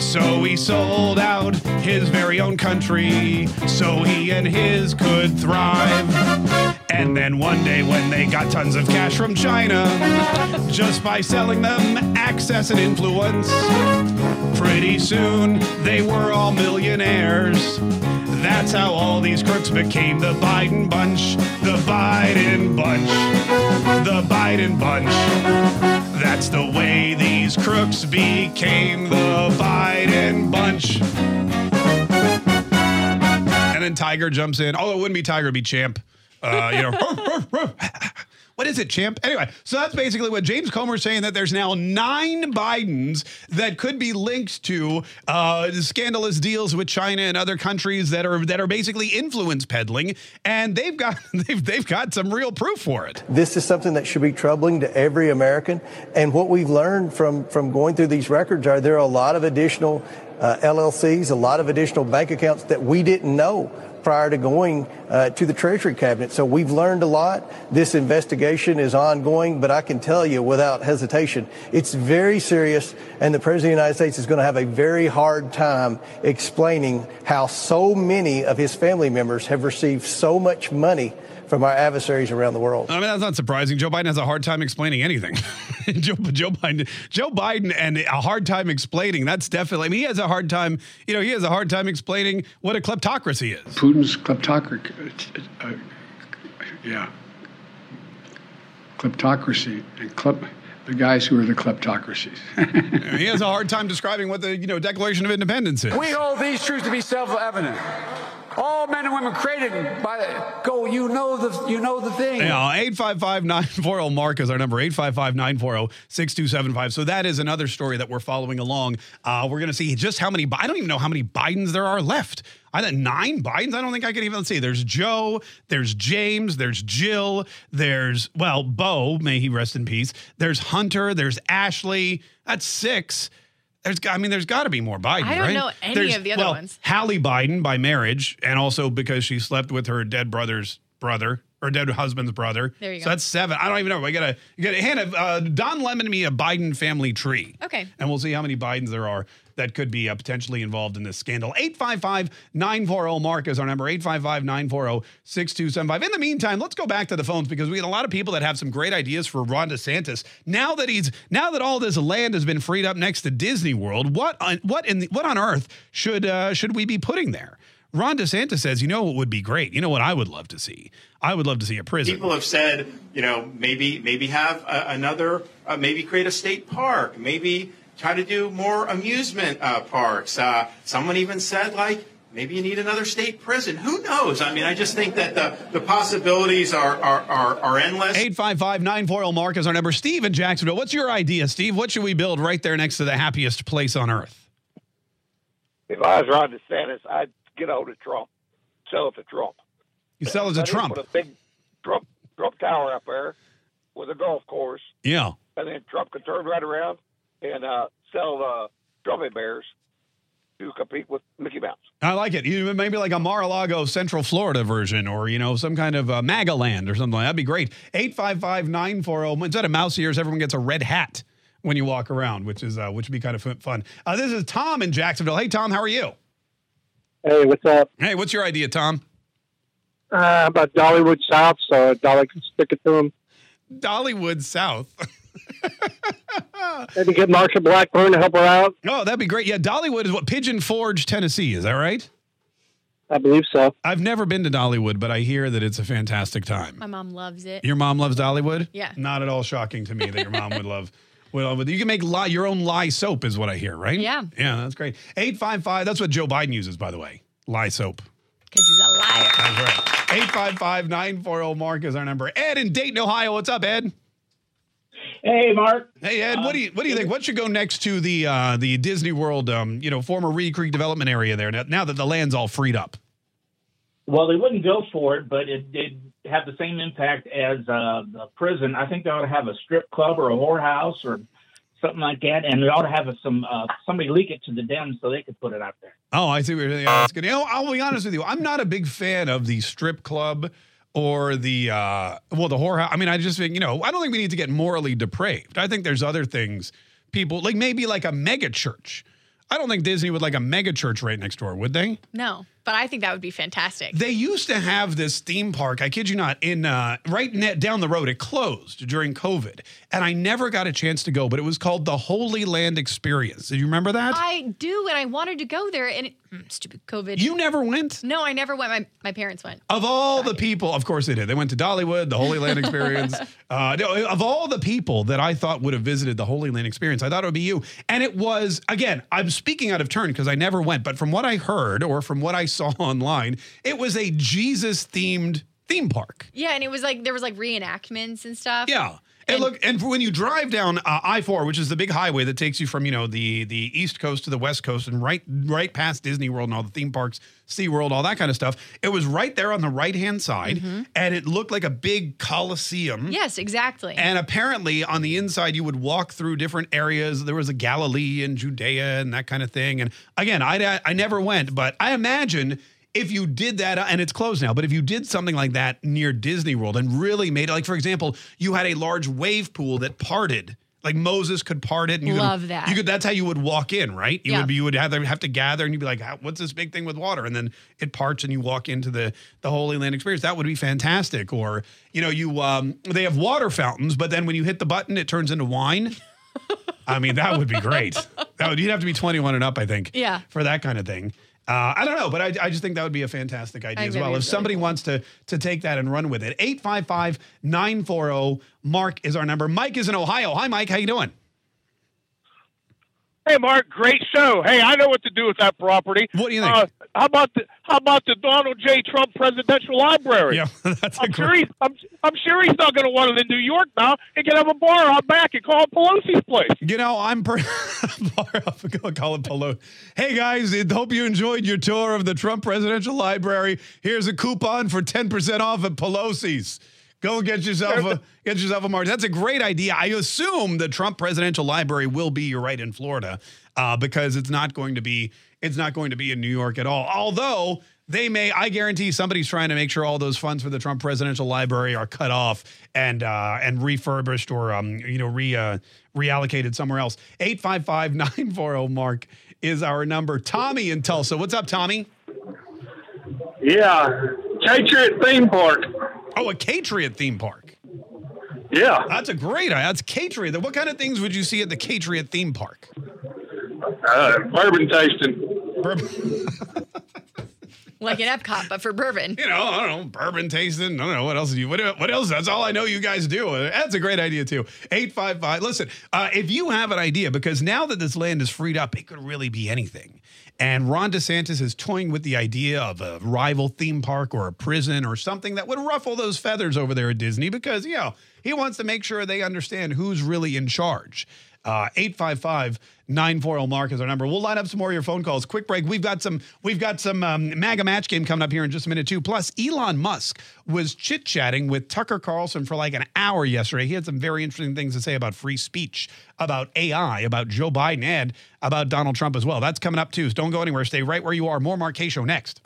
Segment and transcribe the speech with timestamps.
[0.00, 6.63] So he sold out his very own country so he and his could thrive.
[6.96, 9.84] And then one day, when they got tons of cash from China,
[10.70, 13.48] just by selling them access and influence,
[14.56, 17.78] pretty soon they were all millionaires.
[18.44, 21.34] That's how all these crooks became the Biden bunch.
[21.64, 23.08] The Biden bunch.
[24.06, 25.10] The Biden bunch.
[26.22, 31.00] That's the way these crooks became the Biden bunch.
[33.74, 34.76] And then Tiger jumps in.
[34.78, 35.98] Oh, it wouldn't be Tiger, it'd be Champ.
[36.44, 37.72] Uh, you know,
[38.54, 39.18] what is it, Champ?
[39.22, 43.98] Anyway, so that's basically what James Comer's saying that there's now nine Bidens that could
[43.98, 48.66] be linked to uh, scandalous deals with China and other countries that are that are
[48.66, 53.24] basically influence peddling, and they've got they've they've got some real proof for it.
[53.28, 55.80] This is something that should be troubling to every American.
[56.14, 59.34] And what we've learned from, from going through these records are there are a lot
[59.34, 60.02] of additional
[60.40, 63.70] uh, LLCs, a lot of additional bank accounts that we didn't know
[64.04, 66.30] prior to going uh, to the Treasury Cabinet.
[66.30, 67.50] So we've learned a lot.
[67.72, 73.34] This investigation is ongoing, but I can tell you without hesitation, it's very serious, and
[73.34, 77.06] the President of the United States is going to have a very hard time explaining
[77.24, 81.14] how so many of his family members have received so much money
[81.48, 82.90] from our adversaries around the world.
[82.90, 83.78] I mean, that's not surprising.
[83.78, 85.34] Joe Biden has a hard time explaining anything.
[85.86, 89.24] Joe, Joe Biden, Joe Biden, and a hard time explaining.
[89.24, 89.86] That's definitely.
[89.86, 90.78] I mean, he has a hard time.
[91.06, 93.74] You know, he has a hard time explaining what a kleptocracy is.
[93.74, 95.46] Putin's kleptocracy.
[95.60, 95.72] Uh,
[96.84, 97.10] yeah.
[98.98, 100.48] Kleptocracy and klep,
[100.86, 102.38] the guys who are the kleptocracies.
[103.18, 105.94] he has a hard time describing what the you know Declaration of Independence is.
[105.94, 107.78] We hold these truths to be self-evident.
[108.56, 110.86] All men and women created by the, go.
[110.86, 112.40] You know the you know the thing.
[112.40, 116.92] Yeah, 855-940 Mark is our number 855-940-6275.
[116.92, 118.96] So that is another story that we're following along.
[119.24, 121.72] Uh, we're going to see just how many I don't even know how many Bidens
[121.72, 122.42] there are left.
[122.72, 123.74] I thought nine Bidens.
[123.74, 124.58] I don't think I can even see.
[124.58, 130.12] There's Joe, there's James, there's Jill, there's well, Bo, may he rest in peace.
[130.38, 132.22] There's Hunter, there's Ashley.
[132.44, 133.30] That's six.
[133.84, 135.24] There's, I mean, there's got to be more Biden.
[135.24, 135.52] I don't right?
[135.52, 136.78] know any There's- of the other well, ones.
[136.82, 141.70] Hallie Biden by marriage, and also because she slept with her dead brother's brother or
[141.70, 142.74] dead husband's brother.
[142.80, 143.10] There you so go.
[143.10, 143.56] that's seven.
[143.60, 144.04] I don't even know.
[144.04, 147.56] I gotta, you gotta Hannah, uh, Don Lemon me a Biden family tree.
[147.62, 147.86] Okay.
[147.98, 149.26] And we'll see how many Bidens there are
[149.56, 151.54] that could be uh, potentially involved in this scandal.
[151.56, 156.02] 855 940 Mark is our number 855 940 6275.
[156.02, 158.10] In the meantime, let's go back to the phones because we had a lot of
[158.10, 160.24] people that have some great ideas for Ron DeSantis.
[160.46, 163.74] Now that he's now that all this land has been freed up next to Disney
[163.74, 167.32] World, what on, what in the, what on earth should uh, should we be putting
[167.32, 167.58] there?
[167.94, 169.72] Ron DeSantis says, you know what would be great?
[169.72, 170.90] You know what I would love to see?
[171.22, 172.16] I would love to see a prison.
[172.16, 176.66] People have said, you know, maybe maybe have a, another, uh, maybe create a state
[176.66, 180.38] park, maybe try to do more amusement uh, parks.
[180.38, 183.76] Uh, someone even said, like, maybe you need another state prison.
[183.76, 184.40] Who knows?
[184.40, 188.16] I mean, I just think that the, the possibilities are, are, are, are endless.
[188.16, 189.92] 855 940 Mark is our number.
[189.92, 190.76] Steve in Jacksonville.
[190.76, 191.76] What's your idea, Steve?
[191.76, 194.40] What should we build right there next to the happiest place on earth?
[195.88, 198.28] If I was Ron DeSantis, I'd get hold of Trump,
[198.90, 199.54] sell it to Trump.
[200.18, 200.94] You sell it to Let him Trump.
[200.94, 201.36] Put a big
[201.84, 203.34] Trump Trump tower up there
[203.94, 205.32] with a golf course, Yeah.
[205.56, 206.98] and then Trump could turn right around
[207.44, 208.68] and uh, sell uh,
[209.04, 209.64] Drumming Bears
[210.58, 211.76] to compete with Mickey Mouse.
[212.00, 212.44] I like it.
[212.44, 216.22] You maybe like a Mar-a-Lago, Central Florida version, or you know, some kind of uh,
[216.22, 217.18] MAGA land or something.
[217.18, 217.72] That'd be great.
[217.92, 219.44] 855-940.
[219.44, 221.22] Instead of mouse ears, everyone gets a red hat
[221.62, 223.84] when you walk around, which is uh, which would be kind of fun- fun.
[224.06, 225.36] Uh, this is Tom in Jacksonville.
[225.36, 226.12] Hey, Tom, how are you?
[227.24, 227.90] Hey, what's up?
[227.98, 229.02] Hey, what's your idea, Tom?
[230.12, 233.12] Uh, about Dollywood South, so Dolly can stick it to him.
[233.72, 234.94] Dollywood South.
[236.96, 238.74] Maybe get Marsha Blackburn to help her out.
[238.86, 239.46] Oh, that'd be great.
[239.46, 241.54] Yeah, Dollywood is what Pigeon Forge, Tennessee.
[241.54, 242.08] Is that right?
[243.10, 243.74] I believe so.
[243.84, 246.78] I've never been to Dollywood, but I hear that it's a fantastic time.
[246.78, 247.64] My mom loves it.
[247.64, 248.68] Your mom loves Dollywood?
[248.72, 248.92] Yeah.
[248.96, 250.90] Not at all shocking to me that your mom would love.
[251.34, 253.98] Well, you can make lye, your own lye soap, is what I hear, right?
[253.98, 254.22] Yeah.
[254.38, 254.94] Yeah, that's great.
[255.16, 257.22] 855, that's what Joe Biden uses, by the way.
[257.48, 258.02] Lye soap.
[258.44, 259.30] Because he's a liar.
[259.36, 260.12] That's right.
[260.12, 262.30] 855 940 Mark is our number.
[262.36, 263.32] Ed in Dayton, Ohio.
[263.32, 263.92] What's up, Ed?
[265.22, 265.90] Hey, Mark.
[266.00, 266.40] Hey, Ed.
[266.40, 267.10] what do you what do you think?
[267.10, 270.52] What should go next to the uh, the Disney World, um, you know, former Reedy
[270.52, 271.50] Creek development area there?
[271.50, 272.96] Now, now that the land's all freed up.
[274.06, 278.02] Well, they wouldn't go for it, but it did have the same impact as uh,
[278.12, 278.74] the prison.
[278.74, 281.20] I think they ought to have a strip club or a whorehouse or
[281.80, 284.52] something like that, and they ought to have a, some uh, somebody leak it to
[284.52, 285.94] the Dems so they could put it out there.
[286.12, 286.54] Oh, I see.
[286.54, 287.24] what you're- Yeah, that's good.
[287.24, 288.22] You know, I'll be honest with you.
[288.22, 290.50] I'm not a big fan of the strip club
[290.94, 292.88] or the uh, well, the whorehouse.
[292.90, 294.94] I mean, I just think you know, I don't think we need to get morally
[294.94, 295.58] depraved.
[295.58, 296.72] I think there's other things
[297.12, 299.04] people like maybe like a mega church.
[299.50, 302.00] I don't think Disney would like a mega church right next door, would they?
[302.12, 302.46] No.
[302.64, 303.94] But I think that would be fantastic.
[303.94, 307.60] They used to have this theme park, I kid you not, in uh, right net
[307.60, 308.08] down the road.
[308.08, 309.60] It closed during COVID,
[309.92, 312.78] and I never got a chance to go, but it was called the Holy Land
[312.78, 313.48] Experience.
[313.48, 314.14] Do you remember that?
[314.16, 317.18] I do, and I wanted to go there, and it, mm, stupid COVID.
[317.18, 318.02] you never went?
[318.02, 318.70] No, I never went.
[318.70, 319.60] My, my parents went.
[319.68, 321.28] Of all the people, of course they did.
[321.28, 323.14] They went to Dollywood, the Holy Land Experience.
[323.50, 326.66] uh, no, of all the people that I thought would have visited the Holy Land
[326.66, 327.62] Experience, I thought it would be you.
[327.90, 331.12] And it was, again, I'm speaking out of turn because I never went, but from
[331.12, 335.88] what I heard or from what I saw online, it was a Jesus themed theme
[335.88, 336.28] park.
[336.32, 338.68] Yeah, and it was like there was like reenactments and stuff.
[338.68, 338.98] Yeah.
[339.28, 342.24] And, look, and when you drive down uh, I four, which is the big highway
[342.24, 345.02] that takes you from you know the the east coast to the west coast, and
[345.02, 348.34] right right past Disney World and all the theme parks, SeaWorld, all that kind of
[348.36, 350.86] stuff, it was right there on the right hand side, Mhm.
[350.96, 353.08] and it looked like a big coliseum.
[353.10, 353.94] Yes, exactly.
[353.96, 357.24] And apparently, on the inside, you would walk through different areas.
[357.24, 359.80] There was a Galilee and Judea and that kind of thing.
[359.80, 362.58] And again, I I never went, but I imagine
[362.94, 365.82] if you did that, and it's closed now, but if you did something like that
[365.84, 369.52] near Disney World and really made it, like for example, you had a large wave
[369.52, 370.56] pool that parted.
[370.82, 372.68] Like Moses could part it, and you Love could, that.
[372.68, 372.84] You could.
[372.84, 374.20] That's how you would walk in, right?
[374.22, 374.40] You Yeah.
[374.40, 374.54] would be.
[374.54, 376.98] You would have, have to gather, and you'd be like, "What's this big thing with
[376.98, 380.20] water?" And then it parts, and you walk into the the Holy Land experience.
[380.20, 381.32] That would be fantastic.
[381.32, 384.66] Or you know, you um, they have water fountains, but then when you hit the
[384.66, 385.96] button, it turns into wine.
[386.86, 387.94] I mean, that would be great.
[388.36, 389.92] That would you'd have to be 21 and up, I think.
[389.94, 390.20] Yeah.
[390.28, 391.14] For that kind of thing.
[391.46, 393.84] Uh, I don't know, but I, I just think that would be a fantastic idea
[393.84, 394.16] I as well.
[394.16, 399.14] If somebody wants to to take that and run with it, 855 940 Mark is
[399.14, 399.46] our number.
[399.46, 400.34] Mike is in Ohio.
[400.34, 400.70] Hi, Mike.
[400.70, 401.12] How you doing?
[403.26, 404.42] Hey, Mark, great show.
[404.44, 406.08] Hey, I know what to do with that property.
[406.12, 406.54] What do you think?
[406.54, 408.82] Uh, how about the How about the Donald J.
[408.82, 410.36] Trump Presidential Library?
[410.36, 413.26] Yeah, that's I'm sure he's I'm, I'm sure he's not going to want it in
[413.28, 413.96] New York now.
[414.14, 416.50] He can have a bar out back and call it Pelosi's place.
[416.60, 417.38] You know, I'm per-
[418.18, 419.56] I'll call it Polo.
[419.96, 423.58] Hey guys, hope you enjoyed your tour of the Trump Presidential Library.
[423.80, 426.60] Here's a coupon for 10% off at Pelosi's.
[427.04, 428.86] Go get yourself a get yourself a march.
[428.88, 429.74] That's a great idea.
[429.76, 433.20] I assume the Trump Presidential Library will be you're right in Florida
[433.58, 436.56] uh, because it's not going to be it's not going to be in New York
[436.56, 436.88] at all.
[436.88, 440.58] Although they may, I guarantee somebody's trying to make sure all those funds for the
[440.58, 442.42] Trump Presidential Library are cut off
[442.74, 445.58] and uh, and refurbished or um, you know re uh,
[445.94, 446.96] reallocated somewhere else.
[447.20, 449.06] 855-940 Mark
[449.42, 450.18] is our number.
[450.18, 451.18] Tommy in Tulsa.
[451.18, 451.86] What's up, Tommy?
[453.42, 453.90] Yeah,
[454.46, 455.66] Kaytriot theme park.
[456.16, 457.56] Oh, a Kaytriot theme park.
[458.50, 459.64] Yeah, That's a great idea.
[459.64, 460.40] That's Kaytriot.
[460.40, 462.68] What kind of things would you see at the Kaytriot theme park?
[463.88, 465.20] uh, bourbon tasting.
[467.80, 469.16] like an Epcot, but for bourbon.
[469.18, 470.80] You know, I don't know, bourbon tasting.
[470.80, 471.48] I don't know what else do you.
[471.48, 472.08] What, what else?
[472.10, 473.30] That's all I know you guys do.
[473.30, 474.46] That's a great idea too.
[474.70, 475.42] Eight five five.
[475.42, 478.76] Listen, uh, if you have an idea, because now that this land is freed up,
[478.76, 480.00] it could really be anything.
[480.40, 484.32] And Ron DeSantis is toying with the idea of a rival theme park or a
[484.32, 487.94] prison or something that would ruffle those feathers over there at Disney, because you know
[488.22, 491.06] he wants to make sure they understand who's really in charge.
[491.44, 494.06] Uh, 855 940 Mark is our number.
[494.06, 495.24] We'll line up some more of your phone calls.
[495.24, 495.64] Quick break.
[495.64, 498.66] We've got some we've got some um, MAGA match game coming up here in just
[498.66, 499.00] a minute too.
[499.00, 503.66] Plus, Elon Musk was chit chatting with Tucker Carlson for like an hour yesterday.
[503.66, 505.88] He had some very interesting things to say about free speech,
[506.18, 509.40] about AI, about Joe Biden, and about Donald Trump as well.
[509.40, 510.10] That's coming up too.
[510.10, 510.64] So don't go anywhere.
[510.64, 511.40] Stay right where you are.
[511.40, 512.40] More Mark Show next.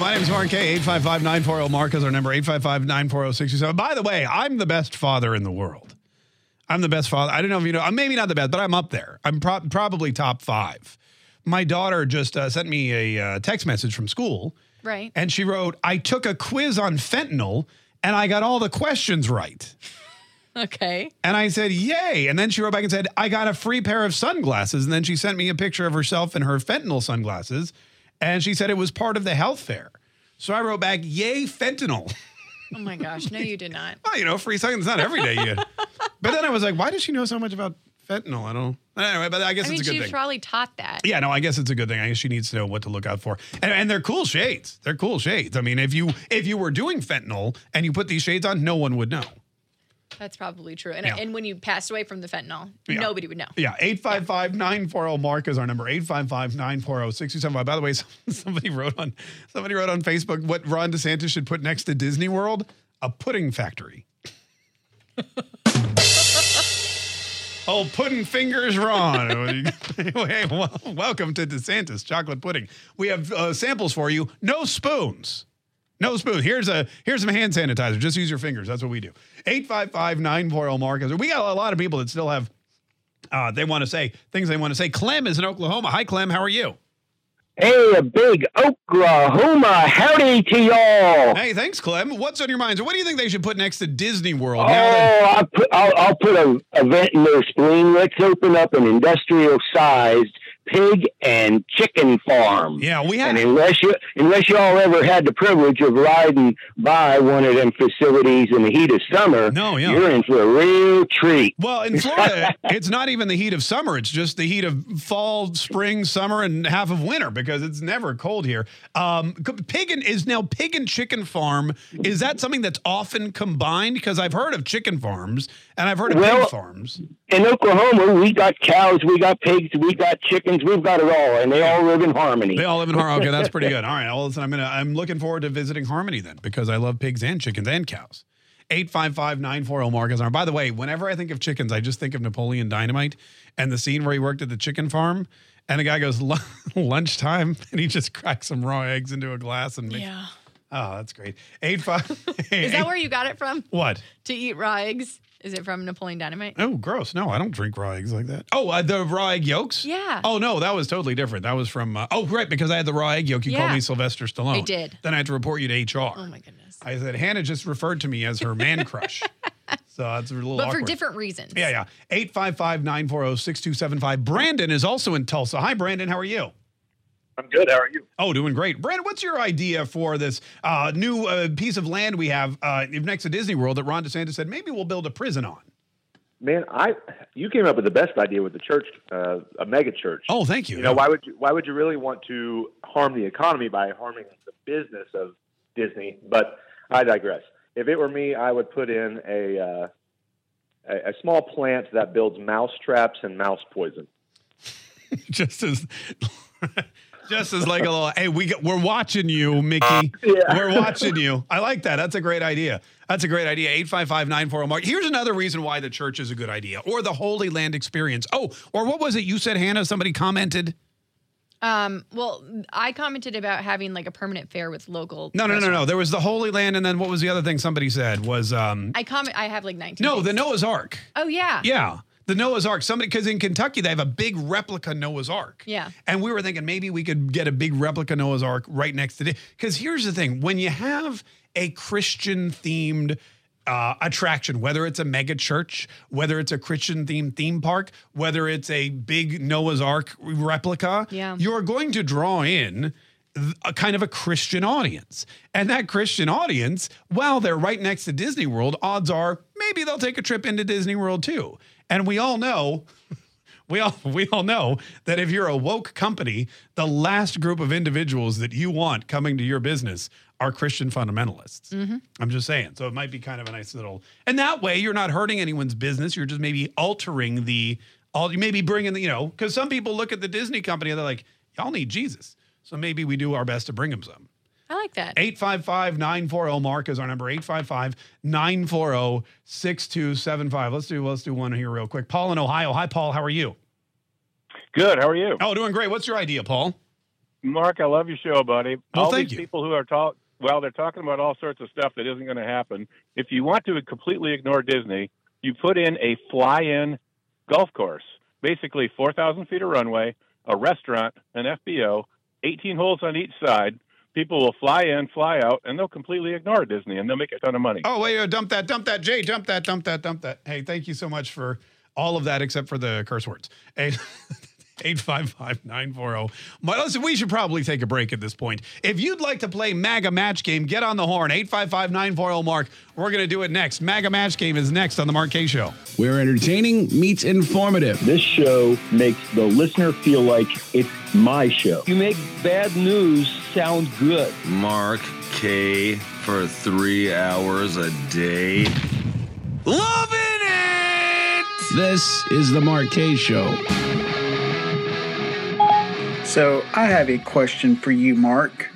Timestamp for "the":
3.94-4.02, 4.56-4.64, 5.42-5.50, 6.80-6.88, 8.28-8.34, 18.58-18.70, 29.24-29.34, 52.20-52.28, 57.76-57.82, 105.24-105.32, 108.62-108.70, 113.28-113.36, 114.36-114.46, 140.44-140.52, 143.72-143.78, 144.48-144.56, 145.80-145.84, 158.82-159.04, 162.84-162.92, 187.86-187.90, 188.52-188.58, 193.14-193.24, 194.44-194.52, 215.80-215.90, 217.02-217.12, 226.10-226.20, 227.20-227.28, 230.26-230.32, 232.30-232.34, 240.04-240.12, 266.74-266.86, 277.44-277.78, 278.94-279.00, 280.22-280.28, 322.78-323.04, 330.96-331.06, 335.06-335.12, 339.34-339.44, 352.50-352.60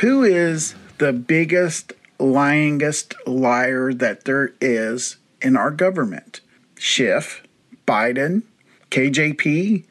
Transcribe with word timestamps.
Who 0.00 0.24
is 0.24 0.74
the 0.98 1.12
biggest, 1.12 1.92
lyingest 2.18 3.14
liar 3.28 3.94
that 3.94 4.24
there 4.24 4.54
is 4.60 5.16
in 5.40 5.56
our 5.56 5.70
government? 5.70 6.40
Schiff, 6.76 7.44
Biden, 7.86 8.42
KJP? 8.90 9.84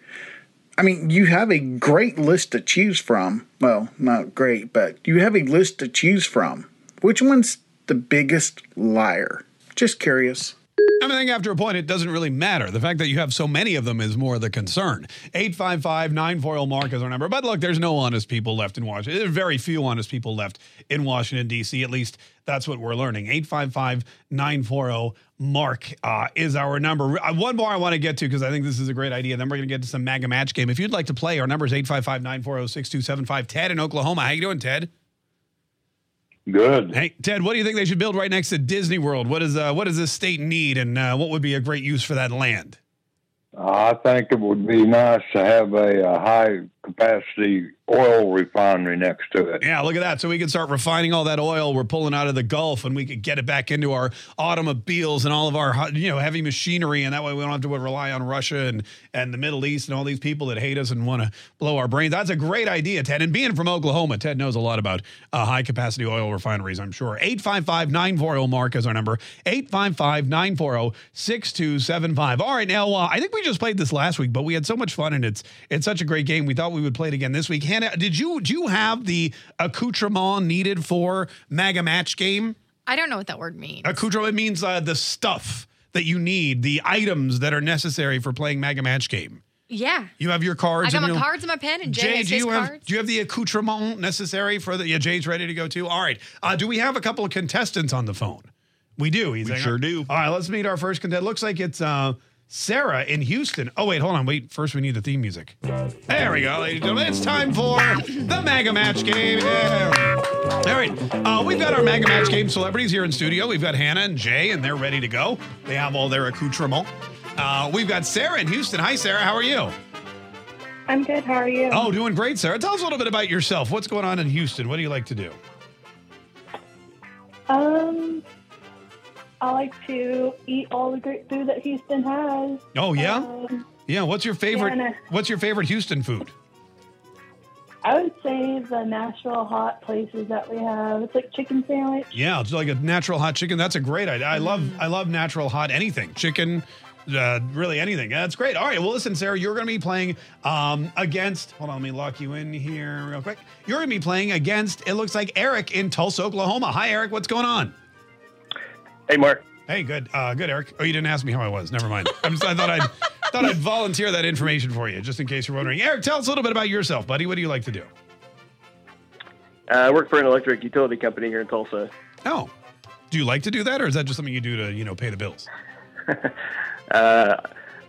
I 0.77 0.81
mean, 0.81 1.09
you 1.09 1.27
have 1.27 1.51
a 1.51 1.59
great 1.59 2.19
list 2.19 2.51
to 2.51 2.59
choose 2.59 2.99
from. 2.99 3.47
Well, 3.61 3.87
not 3.97 4.35
great, 4.35 4.73
but 4.73 4.97
you 5.05 5.21
have 5.21 5.37
a 5.37 5.43
list 5.43 5.79
to 5.79 5.87
choose 5.87 6.25
from. 6.25 6.69
Which 6.99 7.21
one's 7.21 7.59
the 7.87 7.95
biggest 7.95 8.61
liar? 8.75 9.45
Just 9.73 10.01
curious. 10.01 10.55
I 11.03 11.07
think 11.09 11.29
after 11.29 11.51
a 11.51 11.55
point, 11.55 11.77
it 11.77 11.87
doesn't 11.87 12.09
really 12.09 12.29
matter. 12.29 12.71
The 12.71 12.79
fact 12.79 12.99
that 12.99 13.07
you 13.07 13.19
have 13.19 13.33
so 13.33 13.47
many 13.47 13.75
of 13.75 13.85
them 13.85 14.01
is 14.01 14.17
more 14.17 14.39
the 14.39 14.49
concern. 14.49 15.07
855 15.33 16.11
940 16.13 16.65
Mark 16.67 16.93
is 16.93 17.01
our 17.01 17.09
number. 17.09 17.27
But 17.27 17.43
look, 17.43 17.59
there's 17.59 17.79
no 17.79 17.97
honest 17.97 18.27
people 18.27 18.55
left 18.55 18.77
in 18.77 18.85
Washington. 18.85 19.19
There 19.19 19.27
are 19.27 19.31
very 19.31 19.57
few 19.57 19.85
honest 19.85 20.09
people 20.09 20.35
left 20.35 20.59
in 20.89 21.03
Washington, 21.03 21.47
D.C. 21.47 21.83
At 21.83 21.89
least 21.89 22.17
that's 22.45 22.67
what 22.67 22.79
we're 22.79 22.95
learning. 22.95 23.27
855 23.27 24.03
940 24.31 25.15
Mark 25.37 25.93
uh, 26.03 26.27
is 26.35 26.55
our 26.55 26.79
number. 26.79 27.19
Uh, 27.21 27.33
One 27.33 27.55
more 27.55 27.69
I 27.69 27.75
want 27.75 27.93
to 27.93 27.99
get 27.99 28.17
to 28.17 28.25
because 28.25 28.43
I 28.43 28.49
think 28.49 28.63
this 28.65 28.79
is 28.79 28.87
a 28.87 28.93
great 28.93 29.11
idea. 29.11 29.37
Then 29.37 29.49
we're 29.49 29.57
going 29.57 29.67
to 29.67 29.73
get 29.73 29.81
to 29.81 29.87
some 29.87 30.03
MAGA 30.03 30.27
match 30.27 30.53
game. 30.53 30.69
If 30.69 30.79
you'd 30.79 30.91
like 30.91 31.07
to 31.07 31.13
play, 31.13 31.39
our 31.39 31.47
number 31.47 31.65
is 31.65 31.73
855 31.73 32.21
940 32.21 32.67
6275. 32.67 33.47
Ted 33.47 33.71
in 33.71 33.79
Oklahoma. 33.79 34.21
How 34.21 34.31
you 34.31 34.41
doing, 34.41 34.59
Ted? 34.59 34.89
Good. 36.49 36.93
Hey, 36.93 37.15
Ted, 37.21 37.41
what 37.41 37.53
do 37.53 37.57
you 37.57 37.63
think 37.63 37.75
they 37.75 37.85
should 37.85 37.97
build 37.97 38.15
right 38.15 38.29
next 38.29 38.49
to 38.49 38.59
Disney 38.59 38.99
World? 38.99 39.27
What 39.27 39.41
is 39.41 39.57
uh, 39.57 39.73
what 39.73 39.85
does 39.85 39.97
this 39.97 40.11
state 40.11 40.39
need, 40.39 40.77
and 40.77 40.97
uh, 40.97 41.15
what 41.15 41.29
would 41.29 41.41
be 41.41 41.55
a 41.55 41.59
great 41.59 41.83
use 41.83 42.03
for 42.03 42.13
that 42.13 42.31
land? 42.31 42.77
I 43.57 43.93
think 43.95 44.27
it 44.31 44.39
would 44.39 44.67
be 44.67 44.85
nice 44.85 45.23
to 45.33 45.43
have 45.43 45.73
a, 45.73 46.07
a 46.07 46.19
high 46.19 46.59
capacity 46.83 47.71
oil 47.91 48.31
refinery 48.31 48.97
next 48.97 49.29
to 49.31 49.47
it. 49.49 49.63
Yeah, 49.63 49.81
look 49.81 49.95
at 49.95 49.99
that. 49.99 50.19
So 50.19 50.29
we 50.29 50.39
can 50.39 50.49
start 50.49 50.69
refining 50.69 51.13
all 51.13 51.25
that 51.25 51.39
oil 51.39 51.73
we're 51.73 51.83
pulling 51.83 52.13
out 52.13 52.27
of 52.27 52.35
the 52.35 52.43
Gulf, 52.43 52.85
and 52.85 52.95
we 52.95 53.05
could 53.05 53.21
get 53.21 53.37
it 53.37 53.45
back 53.45 53.71
into 53.71 53.93
our 53.93 54.11
automobiles 54.37 55.25
and 55.25 55.33
all 55.33 55.47
of 55.47 55.55
our 55.55 55.89
you 55.91 56.09
know 56.09 56.17
heavy 56.17 56.41
machinery, 56.41 57.03
and 57.03 57.13
that 57.13 57.23
way 57.23 57.33
we 57.33 57.41
don't 57.41 57.51
have 57.51 57.61
to 57.61 57.69
rely 57.69 58.11
on 58.11 58.23
Russia 58.23 58.65
and 58.65 58.83
and 59.13 59.33
the 59.33 59.37
Middle 59.37 59.65
East 59.65 59.87
and 59.87 59.97
all 59.97 60.03
these 60.03 60.19
people 60.19 60.47
that 60.47 60.57
hate 60.57 60.77
us 60.77 60.91
and 60.91 61.05
want 61.05 61.21
to 61.21 61.31
blow 61.59 61.77
our 61.77 61.87
brains. 61.87 62.11
That's 62.11 62.29
a 62.29 62.35
great 62.35 62.67
idea, 62.67 63.03
Ted. 63.03 63.21
And 63.21 63.31
being 63.31 63.55
from 63.55 63.67
Oklahoma, 63.67 64.17
Ted 64.17 64.37
knows 64.37 64.55
a 64.55 64.59
lot 64.59 64.79
about 64.79 65.01
uh, 65.31 65.45
high 65.45 65.63
capacity 65.63 66.05
oil 66.05 66.31
refineries. 66.31 66.79
I'm 66.79 66.91
sure. 66.91 67.19
855-940 67.21 68.49
Mark 68.49 68.75
is 68.75 68.87
our 68.87 68.93
number. 68.93 69.19
855-940-6275. 69.45 72.39
All 72.39 72.55
right, 72.55 72.67
now 72.67 72.91
uh, 72.93 73.07
I 73.11 73.19
think 73.19 73.33
we 73.33 73.43
just 73.43 73.59
played 73.59 73.77
this 73.77 73.93
last 73.93 74.19
week, 74.19 74.33
but 74.33 74.43
we 74.43 74.55
had 74.55 74.65
so 74.65 74.75
much 74.75 74.95
fun, 74.95 75.13
and 75.13 75.23
it's 75.23 75.43
it's 75.69 75.85
such 75.85 76.01
a 76.01 76.05
great 76.05 76.25
game. 76.25 76.45
We 76.45 76.53
thought 76.53 76.71
we 76.71 76.81
would 76.81 76.95
play 76.95 77.09
it 77.09 77.13
again 77.13 77.31
this 77.31 77.49
week. 77.49 77.63
Hannah, 77.75 77.97
did 77.97 78.17
you 78.17 78.39
do 78.41 78.53
you 78.53 78.67
have 78.67 79.05
the 79.05 79.33
accoutrement 79.59 80.45
needed 80.45 80.85
for 80.85 81.27
MAGA 81.49 81.83
match 81.83 82.15
game? 82.17 82.55
I 82.87 82.95
don't 82.95 83.09
know 83.09 83.17
what 83.17 83.27
that 83.27 83.39
word 83.39 83.57
means. 83.57 83.81
Accoutrement 83.85 84.33
means 84.33 84.63
uh, 84.63 84.79
the 84.79 84.95
stuff 84.95 85.67
that 85.93 86.03
you 86.05 86.19
need, 86.19 86.61
the 86.61 86.81
items 86.85 87.39
that 87.39 87.53
are 87.53 87.61
necessary 87.61 88.19
for 88.19 88.31
playing 88.31 88.59
MAGA 88.59 88.81
match 88.83 89.09
game. 89.09 89.41
Yeah. 89.67 90.07
You 90.19 90.29
have 90.29 90.43
your 90.43 90.55
cards. 90.55 90.89
I 90.89 90.91
got 90.99 91.01
my 91.01 91.07
your- 91.09 91.17
cards 91.17 91.43
and 91.43 91.47
my 91.49 91.57
pen, 91.57 91.81
and 91.81 91.93
Jay, 91.93 92.01
Jay, 92.01 92.17
has 92.17 92.27
do 92.29 92.35
his 92.35 92.43
you 92.45 92.51
have 92.51 92.85
do 92.85 92.93
you 92.93 92.97
have 92.97 93.07
the 93.07 93.19
accoutrement 93.19 93.99
necessary 93.99 94.59
for 94.59 94.77
the? 94.77 94.87
Yeah, 94.87 94.99
Jay's 94.99 95.27
ready 95.27 95.47
to 95.47 95.53
go 95.53 95.67
too. 95.67 95.87
All 95.87 96.01
right. 96.01 96.19
Uh, 96.41 96.55
do 96.55 96.67
we 96.67 96.77
have 96.77 96.95
a 96.95 97.01
couple 97.01 97.25
of 97.25 97.31
contestants 97.31 97.91
on 97.91 98.05
the 98.05 98.13
phone? 98.13 98.43
We 98.97 99.09
do. 99.09 99.33
He's 99.33 99.47
We 99.47 99.53
like, 99.53 99.61
sure 99.61 99.77
do. 99.77 100.05
All 100.09 100.15
right, 100.15 100.29
let's 100.29 100.47
meet 100.47 100.65
our 100.65 100.77
first 100.77 101.01
contestant. 101.01 101.25
Looks 101.25 101.43
like 101.43 101.59
it's 101.59 101.81
uh, 101.81 102.13
Sarah 102.47 103.03
in 103.03 103.21
Houston. 103.21 103.71
Oh 103.75 103.85
wait, 103.85 104.01
hold 104.01 104.15
on. 104.15 104.25
Wait, 104.25 104.51
first 104.51 104.75
we 104.75 104.81
need 104.81 104.95
the 104.95 105.01
theme 105.01 105.21
music. 105.21 105.57
There 105.61 106.31
we 106.31 106.41
go, 106.41 106.59
ladies 106.59 106.75
and 106.75 106.83
gentlemen. 106.83 107.07
It's 107.07 107.19
time 107.19 107.53
for 107.53 107.77
the 107.77 108.41
MAGA 108.43 108.71
Match 108.71 109.03
game. 109.03 109.39
Yeah. 109.39 110.21
All 110.67 110.73
right, 110.73 110.91
uh, 111.25 111.43
we've 111.43 111.59
got 111.59 111.73
our 111.73 111.83
MAGA 111.83 112.07
Match 112.07 112.29
game 112.29 112.49
celebrities 112.49 112.91
here 112.91 113.03
in 113.03 113.11
studio. 113.11 113.47
We've 113.47 113.61
got 113.61 113.75
Hannah 113.75 114.01
and 114.01 114.17
Jay, 114.17 114.51
and 114.51 114.63
they're 114.63 114.75
ready 114.75 114.99
to 114.99 115.07
go. 115.07 115.37
They 115.65 115.75
have 115.75 115.95
all 115.95 116.07
their 116.07 116.27
accoutrement. 116.27 116.87
Uh, 117.37 117.69
we've 117.73 117.87
got 117.87 118.05
Sarah 118.05 118.39
in 118.39 118.47
Houston. 118.47 118.79
Hi, 118.79 118.95
Sarah. 118.95 119.19
How 119.19 119.33
are 119.33 119.43
you? 119.43 119.69
I'm 120.87 121.03
good. 121.03 121.23
How 121.23 121.33
are 121.33 121.49
you? 121.49 121.69
Oh, 121.73 121.91
doing 121.91 122.13
great, 122.13 122.37
Sarah. 122.37 122.59
Tell 122.59 122.73
us 122.73 122.81
a 122.81 122.83
little 122.83 122.99
bit 122.99 123.07
about 123.07 123.27
yourself. 123.27 123.71
What's 123.71 123.87
going 123.87 124.05
on 124.05 124.19
in 124.19 124.29
Houston? 124.29 124.69
What 124.69 124.75
do 124.77 124.83
you 124.83 124.89
like 124.89 125.05
to 125.07 125.15
do? 125.15 125.31
Um, 127.49 128.23
I 129.41 129.51
like 129.51 129.73
to 129.87 130.33
eat 130.47 130.67
all 130.71 130.91
the 130.91 130.99
great 130.99 131.27
food 131.29 131.47
that 131.47 131.59
Houston 131.59 132.03
has. 132.03 132.59
Oh 132.77 132.93
yeah, 132.93 133.17
Um, 133.17 133.65
yeah. 133.87 134.01
What's 134.03 134.25
your 134.25 134.33
favorite? 134.35 134.75
Yeah, 134.77 134.93
What's 135.09 135.29
your 135.29 135.37
favorite 135.37 135.67
Houston 135.67 136.03
food? 136.03 136.31
I 137.83 138.01
would 138.01 138.13
say 138.23 138.59
the 138.59 138.83
natural 138.83 139.45
hot 139.45 139.79
places 139.83 140.27
that 140.29 140.49
we 140.51 140.57
have. 140.57 141.03
It's 141.03 141.13
like 141.13 141.31
chicken 141.33 141.63
sandwich. 141.67 142.07
Yeah, 142.11 142.41
it's 142.41 142.51
like 142.51 142.67
a 142.67 142.73
natural 142.75 143.19
hot 143.19 143.35
chicken. 143.35 143.59
That's 143.59 143.75
a 143.75 143.79
great 143.79 144.09
idea. 144.09 144.25
I 144.25 144.39
love 144.39 144.67
I 144.79 144.87
love 144.87 145.07
natural 145.07 145.49
hot 145.49 145.69
anything. 145.69 146.11
Chicken, 146.15 146.63
uh, 147.15 147.39
really 147.53 147.79
anything. 147.79 148.09
That's 148.09 148.35
great. 148.35 148.55
All 148.55 148.65
right. 148.65 148.79
Well, 148.79 148.89
listen, 148.91 149.13
Sarah, 149.15 149.37
you're 149.37 149.53
going 149.53 149.67
to 149.67 149.71
be 149.73 149.77
playing 149.77 150.17
um, 150.43 150.91
against. 150.97 151.51
Hold 151.51 151.69
on, 151.69 151.75
let 151.75 151.83
me 151.83 151.91
lock 151.91 152.19
you 152.19 152.33
in 152.33 152.51
here 152.53 153.05
real 153.07 153.21
quick. 153.21 153.37
You're 153.67 153.77
going 153.77 153.89
to 153.91 153.95
be 153.95 154.01
playing 154.01 154.31
against. 154.31 154.87
It 154.87 154.95
looks 154.95 155.13
like 155.13 155.33
Eric 155.35 155.71
in 155.75 155.91
Tulsa, 155.91 156.23
Oklahoma. 156.23 156.71
Hi, 156.71 156.89
Eric. 156.89 157.11
What's 157.11 157.27
going 157.27 157.45
on? 157.45 157.75
Hey, 159.09 159.17
Mark. 159.17 159.43
Hey, 159.67 159.83
good. 159.83 160.09
Uh, 160.13 160.33
good, 160.33 160.49
Eric. 160.49 160.73
Oh, 160.79 160.83
you 160.83 160.93
didn't 160.93 161.07
ask 161.07 161.25
me 161.25 161.31
how 161.31 161.41
I 161.41 161.47
was. 161.47 161.71
Never 161.71 161.89
mind. 161.89 162.09
I'm 162.23 162.33
just, 162.33 162.45
I 162.45 162.53
thought 162.53 162.69
I'd 162.69 162.83
thought 163.31 163.45
I'd 163.45 163.57
volunteer 163.57 164.11
that 164.11 164.25
information 164.25 164.71
for 164.71 164.87
you, 164.87 165.01
just 165.01 165.19
in 165.19 165.27
case 165.27 165.47
you're 165.47 165.57
wondering. 165.57 165.81
Eric, 165.81 166.03
tell 166.03 166.17
us 166.17 166.27
a 166.27 166.29
little 166.29 166.43
bit 166.43 166.51
about 166.51 166.69
yourself, 166.69 167.07
buddy. 167.07 167.25
What 167.25 167.35
do 167.35 167.41
you 167.41 167.47
like 167.47 167.63
to 167.63 167.71
do? 167.71 167.83
Uh, 169.71 169.77
I 169.77 169.91
work 169.91 170.09
for 170.09 170.19
an 170.19 170.25
electric 170.25 170.63
utility 170.63 170.95
company 170.95 171.27
here 171.27 171.41
in 171.41 171.47
Tulsa. 171.47 171.89
Oh, 172.25 172.49
do 173.09 173.17
you 173.17 173.25
like 173.25 173.43
to 173.43 173.51
do 173.51 173.63
that, 173.63 173.81
or 173.81 173.87
is 173.87 173.95
that 173.95 174.05
just 174.05 174.17
something 174.17 174.33
you 174.33 174.41
do 174.41 174.55
to 174.57 174.71
you 174.71 174.85
know 174.85 174.95
pay 174.95 175.09
the 175.09 175.17
bills? 175.17 175.47
Uh, 176.91 177.37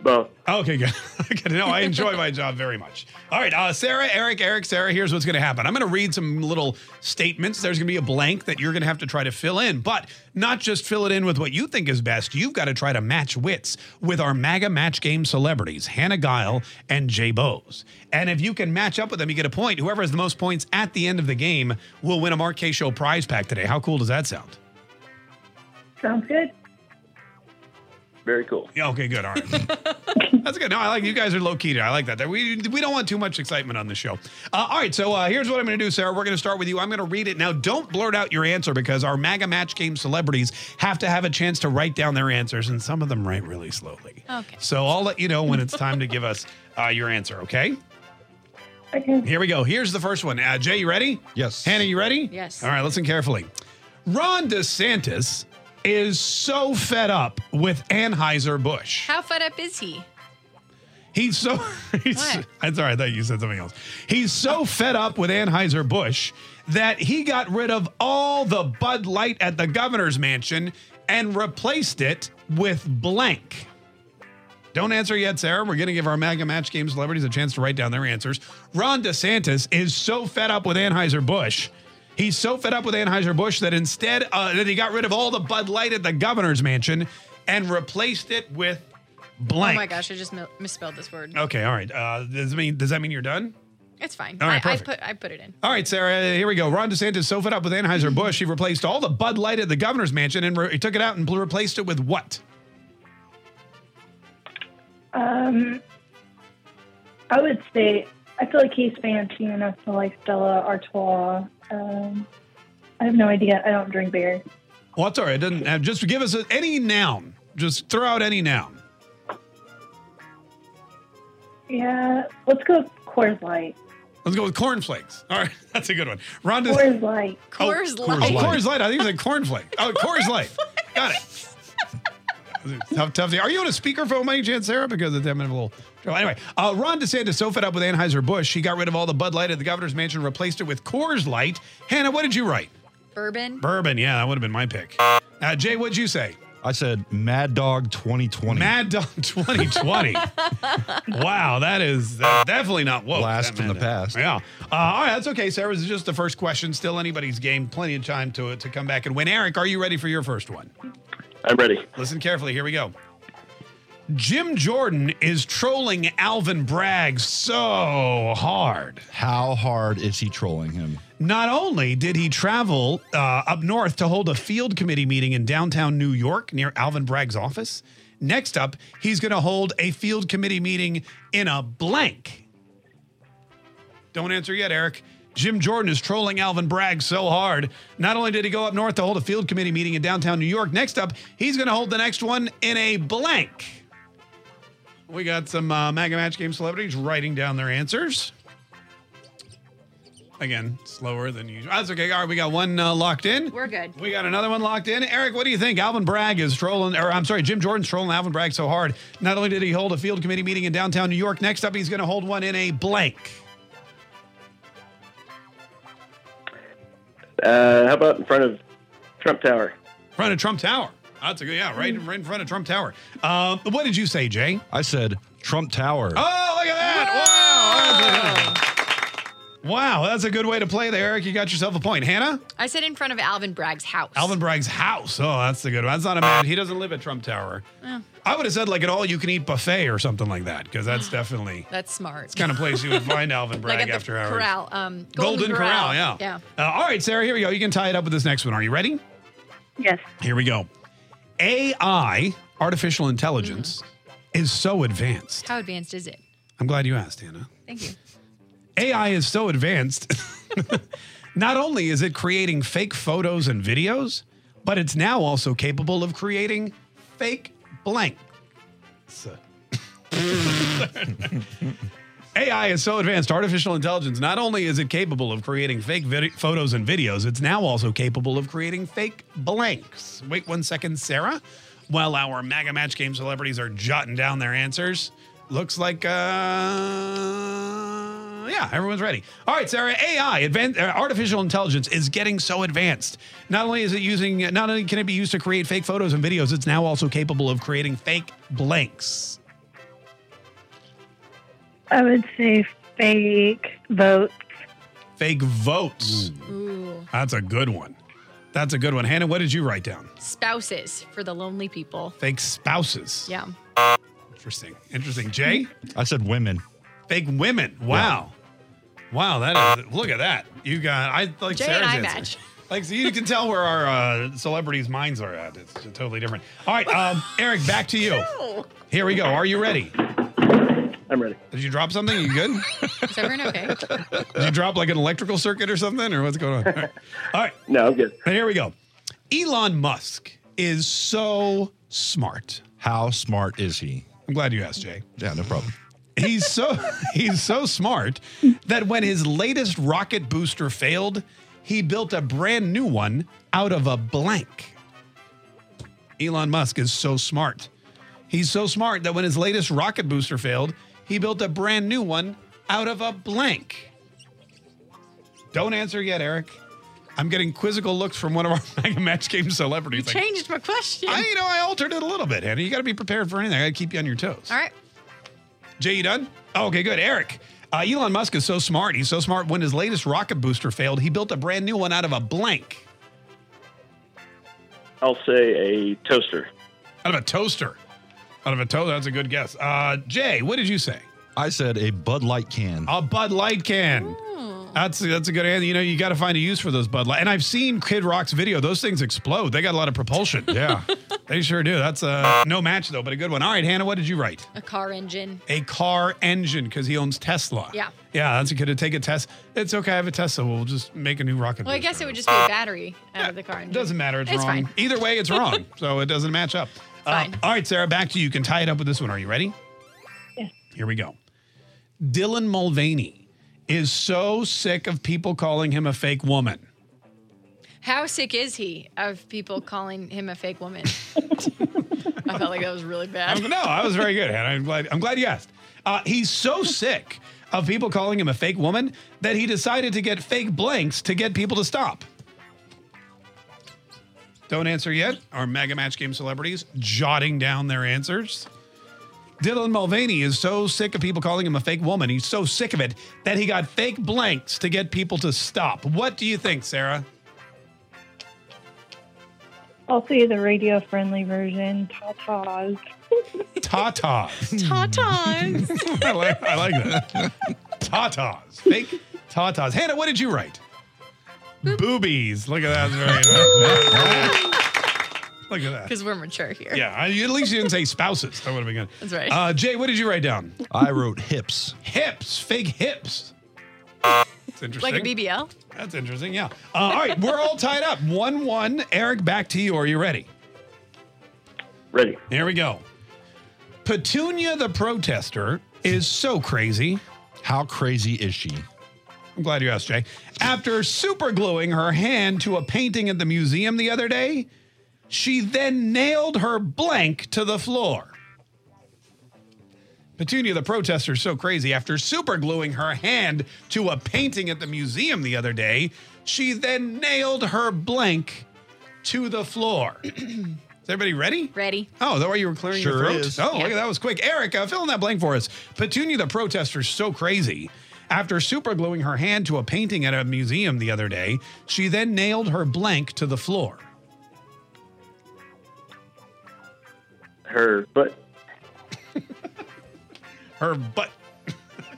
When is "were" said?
522.47-522.55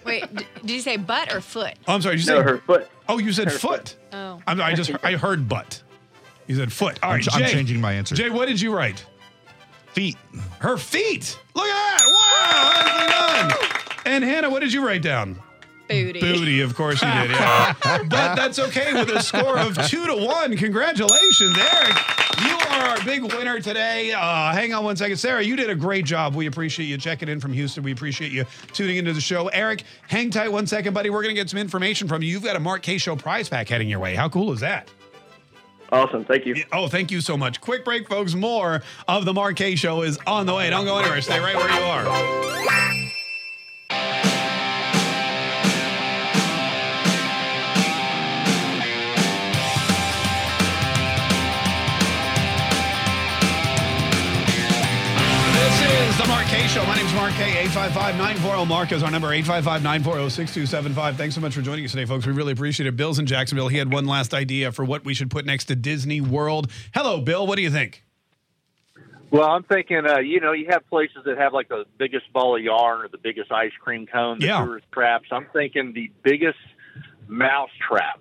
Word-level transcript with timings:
Wait, 0.05 0.35
d- 0.35 0.45
did 0.61 0.69
you 0.71 0.79
say 0.81 0.97
butt 0.97 1.33
or 1.33 1.39
foot? 1.41 1.75
Oh, 1.87 1.93
I'm 1.95 2.01
sorry. 2.01 2.17
Did 2.17 2.25
you 2.25 2.33
No, 2.33 2.39
say 2.39 2.43
her 2.43 2.57
foot. 2.59 2.89
Oh, 3.07 3.17
you 3.19 3.31
said 3.31 3.45
her 3.49 3.57
foot. 3.57 3.95
Oh. 4.11 4.41
I'm, 4.47 4.61
I 4.61 4.73
just 4.73 4.91
I 5.03 5.13
heard 5.13 5.47
butt. 5.47 5.81
You 6.47 6.55
said 6.55 6.71
foot. 6.73 6.99
All 7.03 7.11
I'm 7.11 7.15
right, 7.17 7.23
ch- 7.23 7.29
I'm 7.33 7.41
Jay. 7.43 7.51
changing 7.51 7.79
my 7.79 7.93
answer. 7.93 8.15
Jay, 8.15 8.29
what 8.29 8.47
did 8.47 8.59
you 8.59 8.73
write? 8.75 9.05
Feet. 9.93 10.17
Her 10.59 10.77
feet. 10.77 11.37
Look 11.55 11.65
at 11.65 11.97
that. 11.97 13.47
Wow, 13.47 13.47
nicely 13.47 13.93
done. 14.03 14.13
And 14.13 14.23
Hannah, 14.23 14.49
what 14.49 14.59
did 14.61 14.73
you 14.73 14.85
write 14.85 15.01
down? 15.01 15.39
Booty. 15.89 16.19
Booty, 16.19 16.61
of 16.61 16.75
course 16.75 17.01
you 17.01 17.11
did. 17.11 17.31
Yeah. 17.31 17.73
but 17.83 18.35
that's 18.35 18.59
okay 18.59 18.93
with 18.93 19.09
a 19.09 19.23
score 19.23 19.57
of 19.57 19.75
two 19.87 20.05
to 20.05 20.15
one. 20.15 20.55
Congratulations, 20.55 21.57
Eric. 21.57 21.95
You 22.43 22.55
are 22.69 22.83
our 22.91 23.03
big 23.03 23.23
winner 23.23 23.59
today. 23.59 24.11
Uh, 24.11 24.53
hang 24.53 24.71
on 24.71 24.83
one 24.83 24.95
second. 24.95 25.17
Sarah, 25.17 25.41
you 25.41 25.55
did 25.55 25.69
a 25.69 25.75
great 25.75 26.05
job. 26.05 26.35
We 26.35 26.45
appreciate 26.45 26.85
you 26.85 26.97
checking 26.99 27.27
in 27.27 27.39
from 27.39 27.53
Houston. 27.53 27.83
We 27.83 27.91
appreciate 27.91 28.31
you 28.31 28.45
tuning 28.71 28.97
into 28.97 29.13
the 29.13 29.21
show. 29.21 29.47
Eric, 29.47 29.83
hang 30.07 30.29
tight 30.29 30.51
one 30.51 30.67
second, 30.67 30.93
buddy. 30.93 31.09
We're 31.09 31.23
going 31.23 31.33
to 31.33 31.41
get 31.41 31.49
some 31.49 31.59
information 31.59 32.07
from 32.07 32.21
you. 32.21 32.29
You've 32.29 32.43
got 32.43 32.55
a 32.55 32.59
Mark 32.59 32.83
Kaye 32.83 32.99
Show 32.99 33.15
prize 33.15 33.49
pack 33.49 33.67
heading 33.67 33.89
your 33.89 33.99
way. 33.99 34.13
How 34.13 34.29
cool 34.29 34.53
is 34.53 34.59
that? 34.59 34.91
Awesome. 35.91 36.23
Thank 36.23 36.45
you. 36.45 36.63
Oh, 36.71 36.87
thank 36.87 37.09
you 37.09 37.19
so 37.19 37.35
much. 37.35 37.61
Quick 37.61 37.83
break, 37.83 38.07
folks. 38.07 38.35
More 38.35 38.83
of 39.07 39.25
the 39.25 39.33
Mark 39.33 39.55
Kaye 39.55 39.75
Show 39.75 40.03
is 40.03 40.19
on 40.27 40.45
the 40.45 40.53
way. 40.53 40.69
Don't 40.69 40.85
go 40.85 40.99
anywhere. 40.99 41.19
Stay 41.21 41.39
right 41.39 41.55
where 41.55 41.71
you 41.71 41.81
are. 41.81 43.09
Show. 56.69 56.85
My 56.85 56.95
name 56.95 57.05
is 57.07 57.13
Mark 57.15 57.33
Kaye. 57.33 57.65
855-940 57.65 58.67
Mark 58.67 58.91
is 58.91 59.01
our 59.01 59.09
number. 59.09 59.29
855-940-6275. 59.29 61.15
Thanks 61.15 61.33
so 61.33 61.41
much 61.41 61.55
for 61.55 61.61
joining 61.63 61.83
us 61.83 61.91
today, 61.91 62.05
folks. 62.05 62.27
We 62.27 62.33
really 62.33 62.51
appreciate 62.53 62.85
it. 62.85 62.95
Bill's 62.95 63.17
in 63.17 63.25
Jacksonville. 63.25 63.69
He 63.69 63.77
had 63.77 63.91
one 63.91 64.05
last 64.05 64.35
idea 64.35 64.71
for 64.71 64.85
what 64.85 65.03
we 65.03 65.15
should 65.15 65.31
put 65.31 65.45
next 65.47 65.65
to 65.65 65.75
Disney 65.75 66.21
World. 66.21 66.69
Hello, 66.93 67.21
Bill. 67.21 67.47
What 67.47 67.55
do 67.55 67.63
you 67.63 67.71
think? 67.71 68.03
Well, 69.31 69.47
I'm 69.49 69.63
thinking, 69.63 70.05
uh, 70.05 70.19
you 70.19 70.39
know, 70.41 70.51
you 70.51 70.67
have 70.69 70.87
places 70.89 71.17
that 71.25 71.39
have 71.39 71.53
like 71.53 71.69
the 71.69 71.85
biggest 71.97 72.31
ball 72.33 72.55
of 72.55 72.61
yarn 72.61 73.01
or 73.03 73.07
the 73.07 73.17
biggest 73.17 73.51
ice 73.51 73.71
cream 73.79 74.05
cone, 74.05 74.37
the 74.39 74.45
Yeah. 74.47 74.63
tourist 74.63 74.85
traps. 74.91 75.25
I'm 75.31 75.47
thinking 75.51 75.93
the 75.93 76.11
biggest 76.21 76.59
mouse 77.27 77.71
trap. 77.87 78.19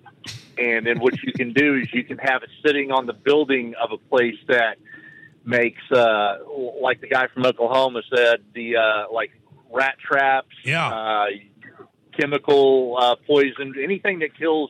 And 0.57 0.87
then 0.87 0.99
what 0.99 1.21
you 1.21 1.31
can 1.33 1.53
do 1.53 1.75
is 1.75 1.87
you 1.93 2.03
can 2.03 2.17
have 2.17 2.41
it 2.41 2.49
sitting 2.65 2.91
on 2.91 3.05
the 3.05 3.13
building 3.13 3.75
of 3.81 3.91
a 3.91 3.97
place 4.09 4.35
that 4.47 4.77
makes, 5.49 5.81
uh, 5.91 6.37
like 6.81 7.01
the 7.01 7.07
guy 7.07 7.27
from 7.33 7.45
Oklahoma 7.45 8.01
said, 8.15 8.39
the 8.53 8.77
uh, 8.77 9.11
like 9.11 9.31
rat 9.71 9.95
traps, 9.99 10.55
Yeah. 10.63 10.87
uh, 10.87 11.25
chemical 12.19 12.97
uh, 12.99 13.15
poison, 13.27 13.73
anything 13.81 14.19
that 14.19 14.37
kills 14.37 14.69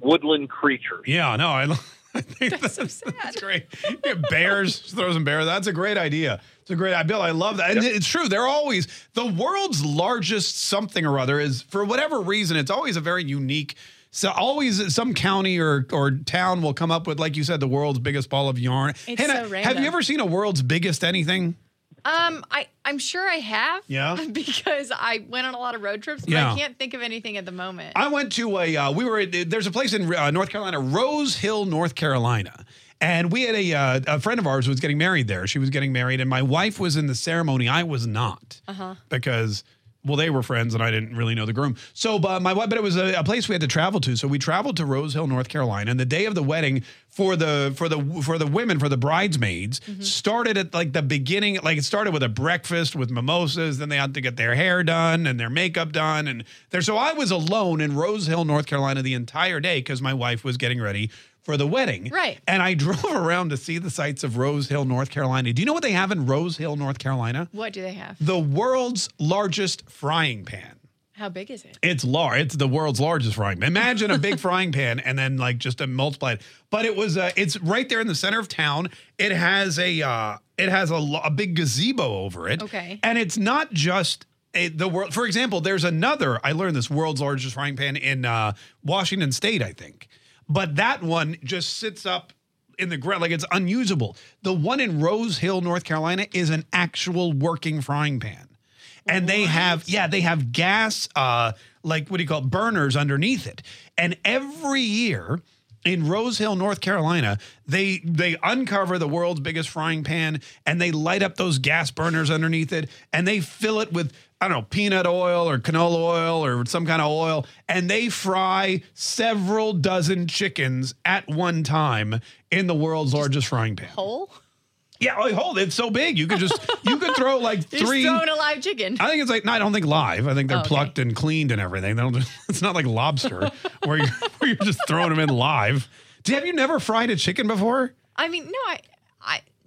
woodland 0.00 0.48
creatures. 0.48 1.02
Yeah, 1.06 1.36
no, 1.36 1.48
I, 1.48 1.64
I 2.14 2.20
think 2.22 2.60
that's, 2.60 2.76
that's 2.76 3.40
great. 3.40 3.66
Yeah, 4.04 4.14
bears, 4.30 4.80
just 4.82 4.94
throw 4.94 5.12
some 5.12 5.24
bears. 5.24 5.44
That's 5.46 5.66
a 5.66 5.72
great 5.72 5.96
idea. 5.98 6.40
It's 6.62 6.70
a 6.70 6.76
great 6.76 6.94
idea. 6.94 7.08
Bill, 7.08 7.22
I 7.22 7.30
love 7.30 7.58
that. 7.58 7.72
And 7.72 7.84
it's 7.84 8.06
true. 8.06 8.28
They're 8.28 8.46
always 8.46 8.86
the 9.14 9.26
world's 9.26 9.84
largest 9.84 10.58
something 10.58 11.04
or 11.06 11.18
other 11.18 11.38
is 11.40 11.62
for 11.62 11.84
whatever 11.84 12.20
reason, 12.20 12.56
it's 12.56 12.70
always 12.70 12.96
a 12.96 13.00
very 13.00 13.24
unique. 13.24 13.74
So 14.12 14.30
always 14.30 14.92
some 14.94 15.14
county 15.14 15.58
or 15.60 15.86
or 15.92 16.10
town 16.10 16.62
will 16.62 16.74
come 16.74 16.90
up 16.90 17.06
with, 17.06 17.20
like 17.20 17.36
you 17.36 17.44
said, 17.44 17.60
the 17.60 17.68
world's 17.68 17.98
biggest 18.00 18.28
ball 18.28 18.48
of 18.48 18.58
yarn. 18.58 18.94
It's 19.06 19.20
Hannah, 19.20 19.48
so 19.48 19.54
have 19.62 19.78
you 19.78 19.86
ever 19.86 20.02
seen 20.02 20.18
a 20.20 20.26
world's 20.26 20.62
biggest 20.62 21.04
anything? 21.04 21.56
Um, 22.04 22.44
I 22.50 22.66
I'm 22.84 22.98
sure 22.98 23.28
I 23.28 23.36
have. 23.36 23.84
Yeah? 23.86 24.16
Because 24.32 24.90
I 24.94 25.24
went 25.28 25.46
on 25.46 25.54
a 25.54 25.58
lot 25.58 25.74
of 25.74 25.82
road 25.82 26.02
trips, 26.02 26.22
but 26.22 26.30
Yeah. 26.30 26.52
I 26.52 26.58
can't 26.58 26.78
think 26.78 26.94
of 26.94 27.02
anything 27.02 27.36
at 27.36 27.44
the 27.44 27.52
moment. 27.52 27.92
I 27.94 28.08
went 28.08 28.32
to 28.32 28.58
a. 28.58 28.76
Uh, 28.76 28.90
we 28.92 29.04
were. 29.04 29.26
There's 29.26 29.66
a 29.66 29.70
place 29.70 29.92
in 29.92 30.12
uh, 30.12 30.30
North 30.30 30.48
Carolina, 30.48 30.80
Rose 30.80 31.36
Hill, 31.36 31.66
North 31.66 31.94
Carolina, 31.94 32.64
and 33.02 33.30
we 33.30 33.42
had 33.42 33.54
a 33.54 33.74
uh, 33.74 34.00
a 34.16 34.18
friend 34.20 34.40
of 34.40 34.46
ours 34.46 34.64
who 34.64 34.70
was 34.70 34.80
getting 34.80 34.98
married 34.98 35.28
there. 35.28 35.46
She 35.46 35.58
was 35.58 35.70
getting 35.70 35.92
married, 35.92 36.20
and 36.20 36.28
my 36.30 36.42
wife 36.42 36.80
was 36.80 36.96
in 36.96 37.06
the 37.06 37.14
ceremony. 37.14 37.68
I 37.68 37.82
was 37.84 38.06
not 38.08 38.60
Uh 38.66 38.72
huh. 38.72 38.94
because. 39.08 39.62
Well, 40.02 40.16
they 40.16 40.30
were 40.30 40.42
friends, 40.42 40.72
and 40.72 40.82
I 40.82 40.90
didn't 40.90 41.14
really 41.14 41.34
know 41.34 41.44
the 41.44 41.52
groom. 41.52 41.76
So, 41.92 42.18
but 42.18 42.40
my 42.40 42.54
wife, 42.54 42.70
but 42.70 42.78
it 42.78 42.82
was 42.82 42.96
a, 42.96 43.12
a 43.14 43.24
place 43.24 43.48
we 43.48 43.54
had 43.54 43.60
to 43.60 43.66
travel 43.66 44.00
to. 44.00 44.16
So 44.16 44.26
we 44.28 44.38
traveled 44.38 44.78
to 44.78 44.86
Rose 44.86 45.12
Hill, 45.12 45.26
North 45.26 45.48
Carolina, 45.48 45.90
and 45.90 46.00
the 46.00 46.06
day 46.06 46.24
of 46.24 46.34
the 46.34 46.42
wedding 46.42 46.84
for 47.08 47.36
the 47.36 47.74
for 47.76 47.86
the 47.88 48.22
for 48.22 48.38
the 48.38 48.46
women 48.46 48.78
for 48.78 48.88
the 48.88 48.96
bridesmaids 48.96 49.80
mm-hmm. 49.80 50.00
started 50.00 50.56
at 50.56 50.72
like 50.72 50.94
the 50.94 51.02
beginning. 51.02 51.58
Like 51.62 51.76
it 51.76 51.84
started 51.84 52.14
with 52.14 52.22
a 52.22 52.30
breakfast 52.30 52.96
with 52.96 53.10
mimosas. 53.10 53.76
Then 53.76 53.90
they 53.90 53.98
had 53.98 54.14
to 54.14 54.22
get 54.22 54.36
their 54.36 54.54
hair 54.54 54.82
done 54.82 55.26
and 55.26 55.38
their 55.38 55.50
makeup 55.50 55.92
done, 55.92 56.26
and 56.26 56.44
there. 56.70 56.80
So 56.80 56.96
I 56.96 57.12
was 57.12 57.30
alone 57.30 57.82
in 57.82 57.94
Rose 57.94 58.26
Hill, 58.26 58.46
North 58.46 58.64
Carolina, 58.64 59.02
the 59.02 59.14
entire 59.14 59.60
day 59.60 59.80
because 59.80 60.00
my 60.00 60.14
wife 60.14 60.44
was 60.44 60.56
getting 60.56 60.80
ready 60.80 61.10
for 61.50 61.56
the 61.56 61.66
wedding. 61.66 62.10
Right. 62.12 62.38
And 62.46 62.62
I 62.62 62.74
drove 62.86 63.04
around 63.04 63.50
to 63.50 63.56
see 63.56 63.78
the 63.78 63.90
sights 63.90 64.22
of 64.22 64.36
Rose 64.36 64.68
Hill, 64.68 64.84
North 64.84 65.10
Carolina. 65.10 65.52
Do 65.52 65.60
you 65.60 65.66
know 65.66 65.72
what 65.72 65.82
they 65.82 65.92
have 65.92 66.12
in 66.12 66.26
Rose 66.26 66.56
Hill, 66.56 66.76
North 66.76 66.98
Carolina? 66.98 67.48
What 67.52 67.72
do 67.72 67.82
they 67.82 67.94
have? 67.94 68.16
The 68.24 68.38
world's 68.38 69.08
largest 69.18 69.90
frying 69.90 70.44
pan. 70.44 70.76
How 71.12 71.28
big 71.28 71.50
is 71.50 71.64
it? 71.64 71.78
It's 71.82 72.02
large. 72.02 72.40
It's 72.40 72.56
the 72.56 72.68
world's 72.68 73.00
largest 73.00 73.34
frying 73.34 73.58
pan. 73.58 73.66
Imagine 73.66 74.10
a 74.10 74.16
big 74.18 74.38
frying 74.40 74.72
pan 74.72 75.00
and 75.00 75.18
then 75.18 75.36
like 75.36 75.58
just 75.58 75.80
a 75.80 75.86
multiplied. 75.86 76.40
But 76.70 76.86
it 76.86 76.96
was 76.96 77.18
uh, 77.18 77.30
it's 77.36 77.60
right 77.60 77.86
there 77.88 78.00
in 78.00 78.06
the 78.06 78.14
center 78.14 78.38
of 78.38 78.48
town. 78.48 78.88
It 79.18 79.32
has 79.32 79.78
a 79.78 80.00
uh, 80.00 80.38
it 80.56 80.70
has 80.70 80.90
a, 80.90 80.94
a 81.24 81.30
big 81.30 81.56
gazebo 81.56 82.20
over 82.20 82.48
it. 82.48 82.62
Okay. 82.62 83.00
And 83.02 83.18
it's 83.18 83.36
not 83.36 83.72
just 83.72 84.24
a, 84.54 84.68
the 84.68 84.88
world. 84.88 85.12
For 85.12 85.26
example, 85.26 85.60
there's 85.60 85.84
another. 85.84 86.40
I 86.42 86.52
learned 86.52 86.76
this 86.76 86.88
world's 86.88 87.20
largest 87.20 87.54
frying 87.54 87.76
pan 87.76 87.96
in 87.96 88.24
uh, 88.24 88.52
Washington 88.82 89.32
State, 89.32 89.62
I 89.62 89.72
think, 89.72 90.08
but 90.50 90.76
that 90.76 91.02
one 91.02 91.36
just 91.44 91.78
sits 91.78 92.04
up 92.04 92.32
in 92.78 92.88
the 92.88 92.96
ground 92.96 93.22
like 93.22 93.30
it's 93.30 93.44
unusable. 93.52 94.16
The 94.42 94.52
one 94.52 94.80
in 94.80 95.00
Rose 95.00 95.38
Hill, 95.38 95.60
North 95.60 95.84
Carolina, 95.84 96.26
is 96.34 96.50
an 96.50 96.64
actual 96.72 97.32
working 97.32 97.80
frying 97.80 98.18
pan, 98.18 98.48
and 99.06 99.28
they 99.28 99.42
have 99.42 99.88
yeah 99.88 100.08
they 100.08 100.20
have 100.22 100.52
gas 100.52 101.08
uh 101.14 101.52
like 101.82 102.08
what 102.08 102.18
do 102.18 102.24
you 102.24 102.28
call 102.28 102.40
it, 102.40 102.50
burners 102.50 102.96
underneath 102.96 103.46
it, 103.46 103.62
and 103.96 104.16
every 104.24 104.82
year 104.82 105.40
in 105.84 106.06
Rose 106.08 106.36
Hill, 106.38 106.56
North 106.56 106.80
Carolina, 106.80 107.38
they 107.66 107.98
they 108.04 108.36
uncover 108.42 108.98
the 108.98 109.08
world's 109.08 109.40
biggest 109.40 109.68
frying 109.68 110.04
pan 110.04 110.40
and 110.66 110.80
they 110.80 110.90
light 110.90 111.22
up 111.22 111.36
those 111.36 111.58
gas 111.58 111.90
burners 111.90 112.30
underneath 112.30 112.72
it 112.72 112.90
and 113.12 113.26
they 113.26 113.40
fill 113.40 113.80
it 113.80 113.92
with 113.92 114.12
I 114.40 114.48
don't 114.48 114.58
know 114.58 114.66
peanut 114.70 115.06
oil 115.06 115.48
or 115.48 115.58
canola 115.58 115.96
oil 115.98 116.44
or 116.44 116.64
some 116.66 116.86
kind 116.86 117.02
of 117.02 117.10
oil 117.10 117.46
and 117.68 117.90
they 117.90 118.08
fry 118.08 118.82
several 118.94 119.72
dozen 119.74 120.26
chickens 120.28 120.94
at 121.04 121.28
one 121.28 121.62
time 121.62 122.20
in 122.50 122.66
the 122.66 122.74
world's 122.74 123.12
largest 123.12 123.48
frying 123.48 123.76
pan. 123.76 123.88
Whole? 123.90 124.32
Yeah, 124.98 125.16
oh, 125.18 125.34
hold 125.34 125.58
it's 125.58 125.74
so 125.74 125.88
big 125.90 126.18
you 126.18 126.26
could 126.26 126.38
just 126.40 126.58
you 126.82 126.98
could 126.98 127.16
throw 127.16 127.38
like 127.38 127.58
You're 127.72 127.86
three. 127.86 128.02
throwing 128.04 128.28
a 128.28 128.34
live 128.34 128.60
chicken. 128.60 128.96
I 129.00 129.08
think 129.08 129.22
it's 129.22 129.30
like 129.30 129.44
no, 129.46 129.52
I 129.52 129.58
don't 129.58 129.72
think 129.72 129.86
live. 129.86 130.26
I 130.28 130.34
think 130.34 130.48
they're 130.48 130.58
Oh, 130.58 130.60
okay. 130.60 130.68
plucked 130.68 130.98
and 130.98 131.14
cleaned 131.16 131.52
and 131.52 131.60
everything. 131.60 131.96
They 131.96 132.02
don't. 132.02 132.16
It's 132.48 132.60
not 132.62 132.74
like 132.74 132.84
lobster 132.86 133.50
where 133.84 133.96
you're 133.98 134.08
where 134.38 134.48
you're 134.48 134.56
just 134.56 134.80
throwing 134.86 135.10
them 135.10 135.18
in 135.18 135.28
live. 135.30 135.88
Do 136.22 136.34
have 136.34 136.46
you 136.46 136.52
never 136.52 136.78
fried 136.80 137.08
a 137.10 137.16
chicken 137.16 137.46
before? 137.46 137.94
I 138.16 138.28
mean, 138.28 138.44
no, 138.44 138.58
I 138.66 138.78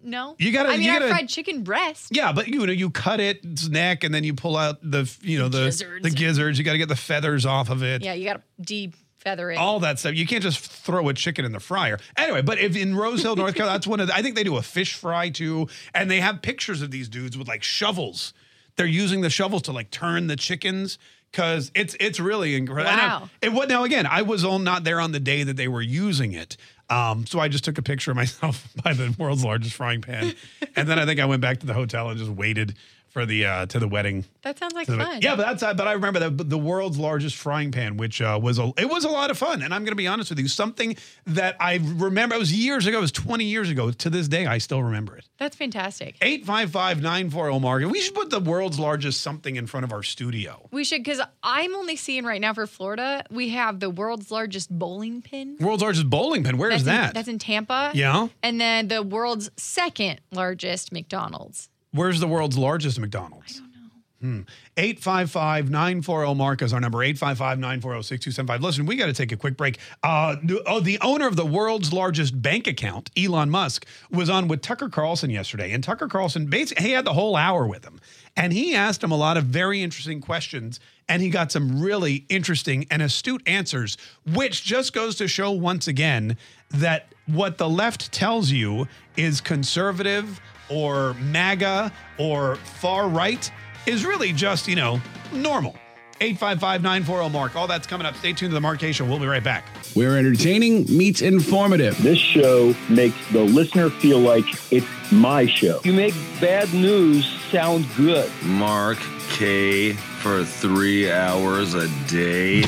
no. 0.03 0.35
You 0.39 0.51
gotta- 0.51 0.69
I 0.69 0.73
mean, 0.73 0.83
you 0.83 0.93
gotta- 0.93 1.09
fried 1.09 1.29
chicken 1.29 1.63
breast. 1.63 2.09
Yeah, 2.11 2.31
but 2.33 2.47
you 2.47 2.65
know 2.65 2.71
you 2.73 2.89
cut 2.89 3.19
its 3.19 3.67
neck, 3.67 4.03
and 4.03 4.13
then 4.13 4.23
you 4.23 4.33
pull 4.33 4.57
out 4.57 4.79
the 4.81 5.09
you 5.21 5.39
know 5.39 5.49
the 5.49 5.65
Gizzards. 5.65 6.03
the 6.03 6.09
gizzards. 6.11 6.57
You 6.57 6.63
got 6.63 6.73
to 6.73 6.77
get 6.77 6.89
the 6.89 6.95
feathers 6.95 7.45
off 7.45 7.69
of 7.69 7.83
it. 7.83 8.01
Yeah, 8.03 8.13
you 8.13 8.25
got 8.25 8.33
to 8.35 8.41
de-feather 8.61 9.51
it. 9.51 9.55
All 9.57 9.79
that 9.81 9.99
stuff. 9.99 10.15
You 10.15 10.25
can't 10.27 10.43
just 10.43 10.59
throw 10.59 11.07
a 11.09 11.13
chicken 11.13 11.45
in 11.45 11.51
the 11.51 11.59
fryer. 11.59 11.99
Anyway, 12.17 12.41
but 12.41 12.59
if 12.59 12.75
in 12.75 12.95
Rose 12.95 13.21
Hill, 13.21 13.35
North 13.35 13.55
Carolina, 13.55 13.75
that's 13.77 13.87
one 13.87 13.99
of 13.99 14.07
the, 14.07 14.15
I 14.15 14.21
think 14.21 14.35
they 14.35 14.43
do 14.43 14.57
a 14.57 14.61
fish 14.61 14.93
fry 14.95 15.29
too, 15.29 15.67
and 15.93 16.09
they 16.11 16.19
have 16.19 16.41
pictures 16.41 16.81
of 16.81 16.91
these 16.91 17.07
dudes 17.09 17.37
with 17.37 17.47
like 17.47 17.63
shovels. 17.63 18.33
They're 18.75 18.85
using 18.85 19.21
the 19.21 19.29
shovels 19.29 19.61
to 19.63 19.71
like 19.71 19.91
turn 19.91 20.27
the 20.27 20.35
chickens 20.35 20.97
because 21.31 21.71
it's 21.75 21.95
it's 21.99 22.19
really 22.19 22.55
incredible. 22.55 22.97
Wow. 22.97 23.29
It 23.41 23.53
what 23.53 23.69
now 23.69 23.83
again? 23.83 24.05
I 24.05 24.23
was 24.23 24.43
all 24.43 24.59
not 24.59 24.83
there 24.83 24.99
on 24.99 25.11
the 25.11 25.19
day 25.19 25.43
that 25.43 25.57
they 25.57 25.67
were 25.67 25.81
using 25.81 26.33
it. 26.33 26.57
Um, 26.89 27.25
so 27.25 27.39
I 27.39 27.47
just 27.47 27.63
took 27.63 27.77
a 27.77 27.81
picture 27.81 28.11
of 28.11 28.17
myself 28.17 28.67
by 28.83 28.93
the 28.93 29.15
world's 29.17 29.43
largest 29.43 29.75
frying 29.75 30.01
pan, 30.01 30.33
and 30.75 30.87
then 30.87 30.99
I 30.99 31.05
think 31.05 31.19
I 31.19 31.25
went 31.25 31.41
back 31.41 31.59
to 31.61 31.65
the 31.65 31.73
hotel 31.73 32.09
and 32.09 32.19
just 32.19 32.31
waited 32.31 32.75
for 33.13 33.25
the 33.25 33.45
uh, 33.45 33.65
to 33.67 33.79
the 33.79 33.87
wedding. 33.87 34.25
that 34.41 34.57
sounds 34.59 34.73
like 34.73 34.87
fun. 34.87 35.19
Yeah, 35.21 35.35
but 35.35 35.45
that's 35.45 35.63
uh, 35.63 35.73
but 35.73 35.87
I 35.87 35.93
remember 35.93 36.19
the 36.19 36.29
the 36.43 36.57
world's 36.57 36.97
largest 36.97 37.35
frying 37.37 37.71
pan, 37.71 37.95
which 37.95 38.21
uh, 38.21 38.39
was 38.41 38.59
a 38.59 38.73
it 38.77 38.89
was 38.89 39.05
a 39.05 39.09
lot 39.09 39.31
of 39.31 39.37
fun. 39.37 39.61
And 39.61 39.73
I'm 39.73 39.83
going 39.83 39.91
to 39.91 39.95
be 39.95 40.07
honest 40.07 40.29
with 40.31 40.39
you, 40.39 40.47
something 40.47 40.97
that 41.27 41.55
I 41.59 41.75
remember. 41.95 42.35
It 42.35 42.39
was 42.39 42.51
years 42.51 42.87
ago. 42.87 42.97
It 42.97 43.01
was 43.01 43.11
20 43.11 43.45
years 43.45 43.69
ago. 43.69 43.91
To 43.91 44.09
this 44.09 44.27
day, 44.27 44.45
I 44.47 44.57
still 44.57 44.81
remember 44.83 45.15
it. 45.15 45.29
That's 45.37 45.55
fantastic. 45.55 46.17
855-940 46.19 47.61
market. 47.61 47.87
We 47.89 48.01
should 48.01 48.15
put 48.15 48.29
the 48.29 48.39
world's 48.39 48.79
largest 48.79 49.21
something 49.21 49.55
in 49.55 49.67
front 49.67 49.83
of 49.83 49.93
our 49.93 50.03
studio. 50.03 50.67
We 50.71 50.83
should, 50.83 51.03
because 51.03 51.21
I'm 51.43 51.75
only 51.75 51.95
seeing 51.95 52.23
right 52.25 52.41
now 52.41 52.53
for 52.53 52.65
Florida, 52.67 53.23
we 53.29 53.49
have 53.49 53.79
the 53.79 53.89
world's 53.89 54.31
largest 54.31 54.69
bowling 54.77 55.21
pin. 55.21 55.57
World's 55.59 55.83
largest 55.83 56.09
bowling 56.09 56.43
pin. 56.43 56.57
Where 56.57 56.71
is 56.71 56.83
that's 56.83 56.95
in- 56.97 57.01
that? 57.03 57.13
that's 57.13 57.27
in 57.27 57.39
Tampa. 57.39 57.91
Yeah. 57.93 58.27
And 58.41 58.59
then 58.59 58.87
the 58.87 59.03
world's 59.03 59.49
second 59.57 60.21
largest 60.31 60.91
McDonald's. 60.91 61.69
Where's 61.93 62.19
the 62.19 62.27
world's 62.27 62.57
largest 62.57 62.99
McDonald's? 62.99 63.61
I 63.61 63.61
don't 63.61 63.71
know. 63.71 63.83
Hmm. 64.23 64.41
855-940 64.77 66.35
Mark 66.35 66.61
is 66.63 66.73
our 66.73 66.79
number. 66.79 66.99
855-940-6275. 66.99 68.61
Listen, 68.61 68.85
we 68.87 68.95
got 68.95 69.05
to 69.05 69.13
take 69.13 69.31
a 69.31 69.37
quick 69.37 69.55
break. 69.55 69.77
Uh, 70.01 70.37
oh, 70.65 70.79
the 70.79 70.97
owner 71.01 71.27
of 71.27 71.35
the 71.35 71.45
world's 71.45 71.93
largest 71.93 72.41
bank 72.41 72.65
account, 72.65 73.11
Elon 73.15 73.51
Musk, 73.51 73.85
was 74.09 74.29
on 74.29 74.47
with 74.47 74.61
Tucker 74.61 74.89
Carlson 74.89 75.29
yesterday. 75.29 75.71
And 75.71 75.83
Tucker 75.83 76.07
Carlson 76.07 76.47
basically 76.47 76.87
he 76.87 76.91
had 76.93 77.05
the 77.05 77.13
whole 77.13 77.35
hour 77.35 77.67
with 77.67 77.85
him. 77.85 77.99
And 78.35 78.51
he 78.51 78.73
asked 78.73 79.03
him 79.03 79.11
a 79.11 79.17
lot 79.17 79.37
of 79.37 79.45
very 79.45 79.83
interesting 79.83 80.19
questions. 80.19 80.79
And 81.07 81.21
he 81.21 81.29
got 81.29 81.51
some 81.51 81.79
really 81.79 82.25
interesting 82.29 82.87
and 82.89 83.03
astute 83.03 83.43
answers, 83.45 83.97
which 84.25 84.63
just 84.63 84.93
goes 84.93 85.15
to 85.17 85.27
show 85.27 85.51
once 85.51 85.87
again 85.87 86.37
that 86.71 87.13
what 87.27 87.57
the 87.57 87.69
left 87.69 88.11
tells 88.11 88.51
you 88.51 88.87
is 89.15 89.39
conservative 89.39 90.41
or 90.73 91.13
MAGA 91.15 91.91
or 92.17 92.55
far 92.55 93.07
right 93.07 93.51
is 93.85 94.05
really 94.05 94.31
just, 94.31 94.67
you 94.67 94.75
know, 94.75 95.01
normal. 95.31 95.75
855 96.21 96.83
940 96.83 97.29
Mark. 97.29 97.55
All 97.55 97.67
that's 97.67 97.85
coming 97.87 98.05
up. 98.07 98.15
Stay 98.15 98.33
tuned 98.33 98.51
to 98.51 98.55
the 98.55 98.61
Mark 98.61 98.79
Kaye 98.79 98.91
Show. 98.91 99.03
We'll 99.05 99.19
be 99.19 99.25
right 99.25 99.43
back. 99.43 99.65
Where 99.93 100.17
entertaining 100.17 100.85
meets 100.85 101.21
informative. 101.21 102.01
This 102.01 102.17
show 102.19 102.73
makes 102.89 103.15
the 103.31 103.41
listener 103.43 103.89
feel 103.89 104.19
like 104.19 104.45
it's 104.71 104.87
my 105.11 105.45
show. 105.45 105.81
You 105.83 105.93
make 105.93 106.13
bad 106.39 106.73
news 106.73 107.27
sound 107.51 107.85
good. 107.97 108.31
Mark 108.43 108.99
Kaye 109.31 109.93
for 109.93 110.43
three 110.43 111.11
hours 111.11 111.73
a 111.73 111.87
day. 112.07 112.61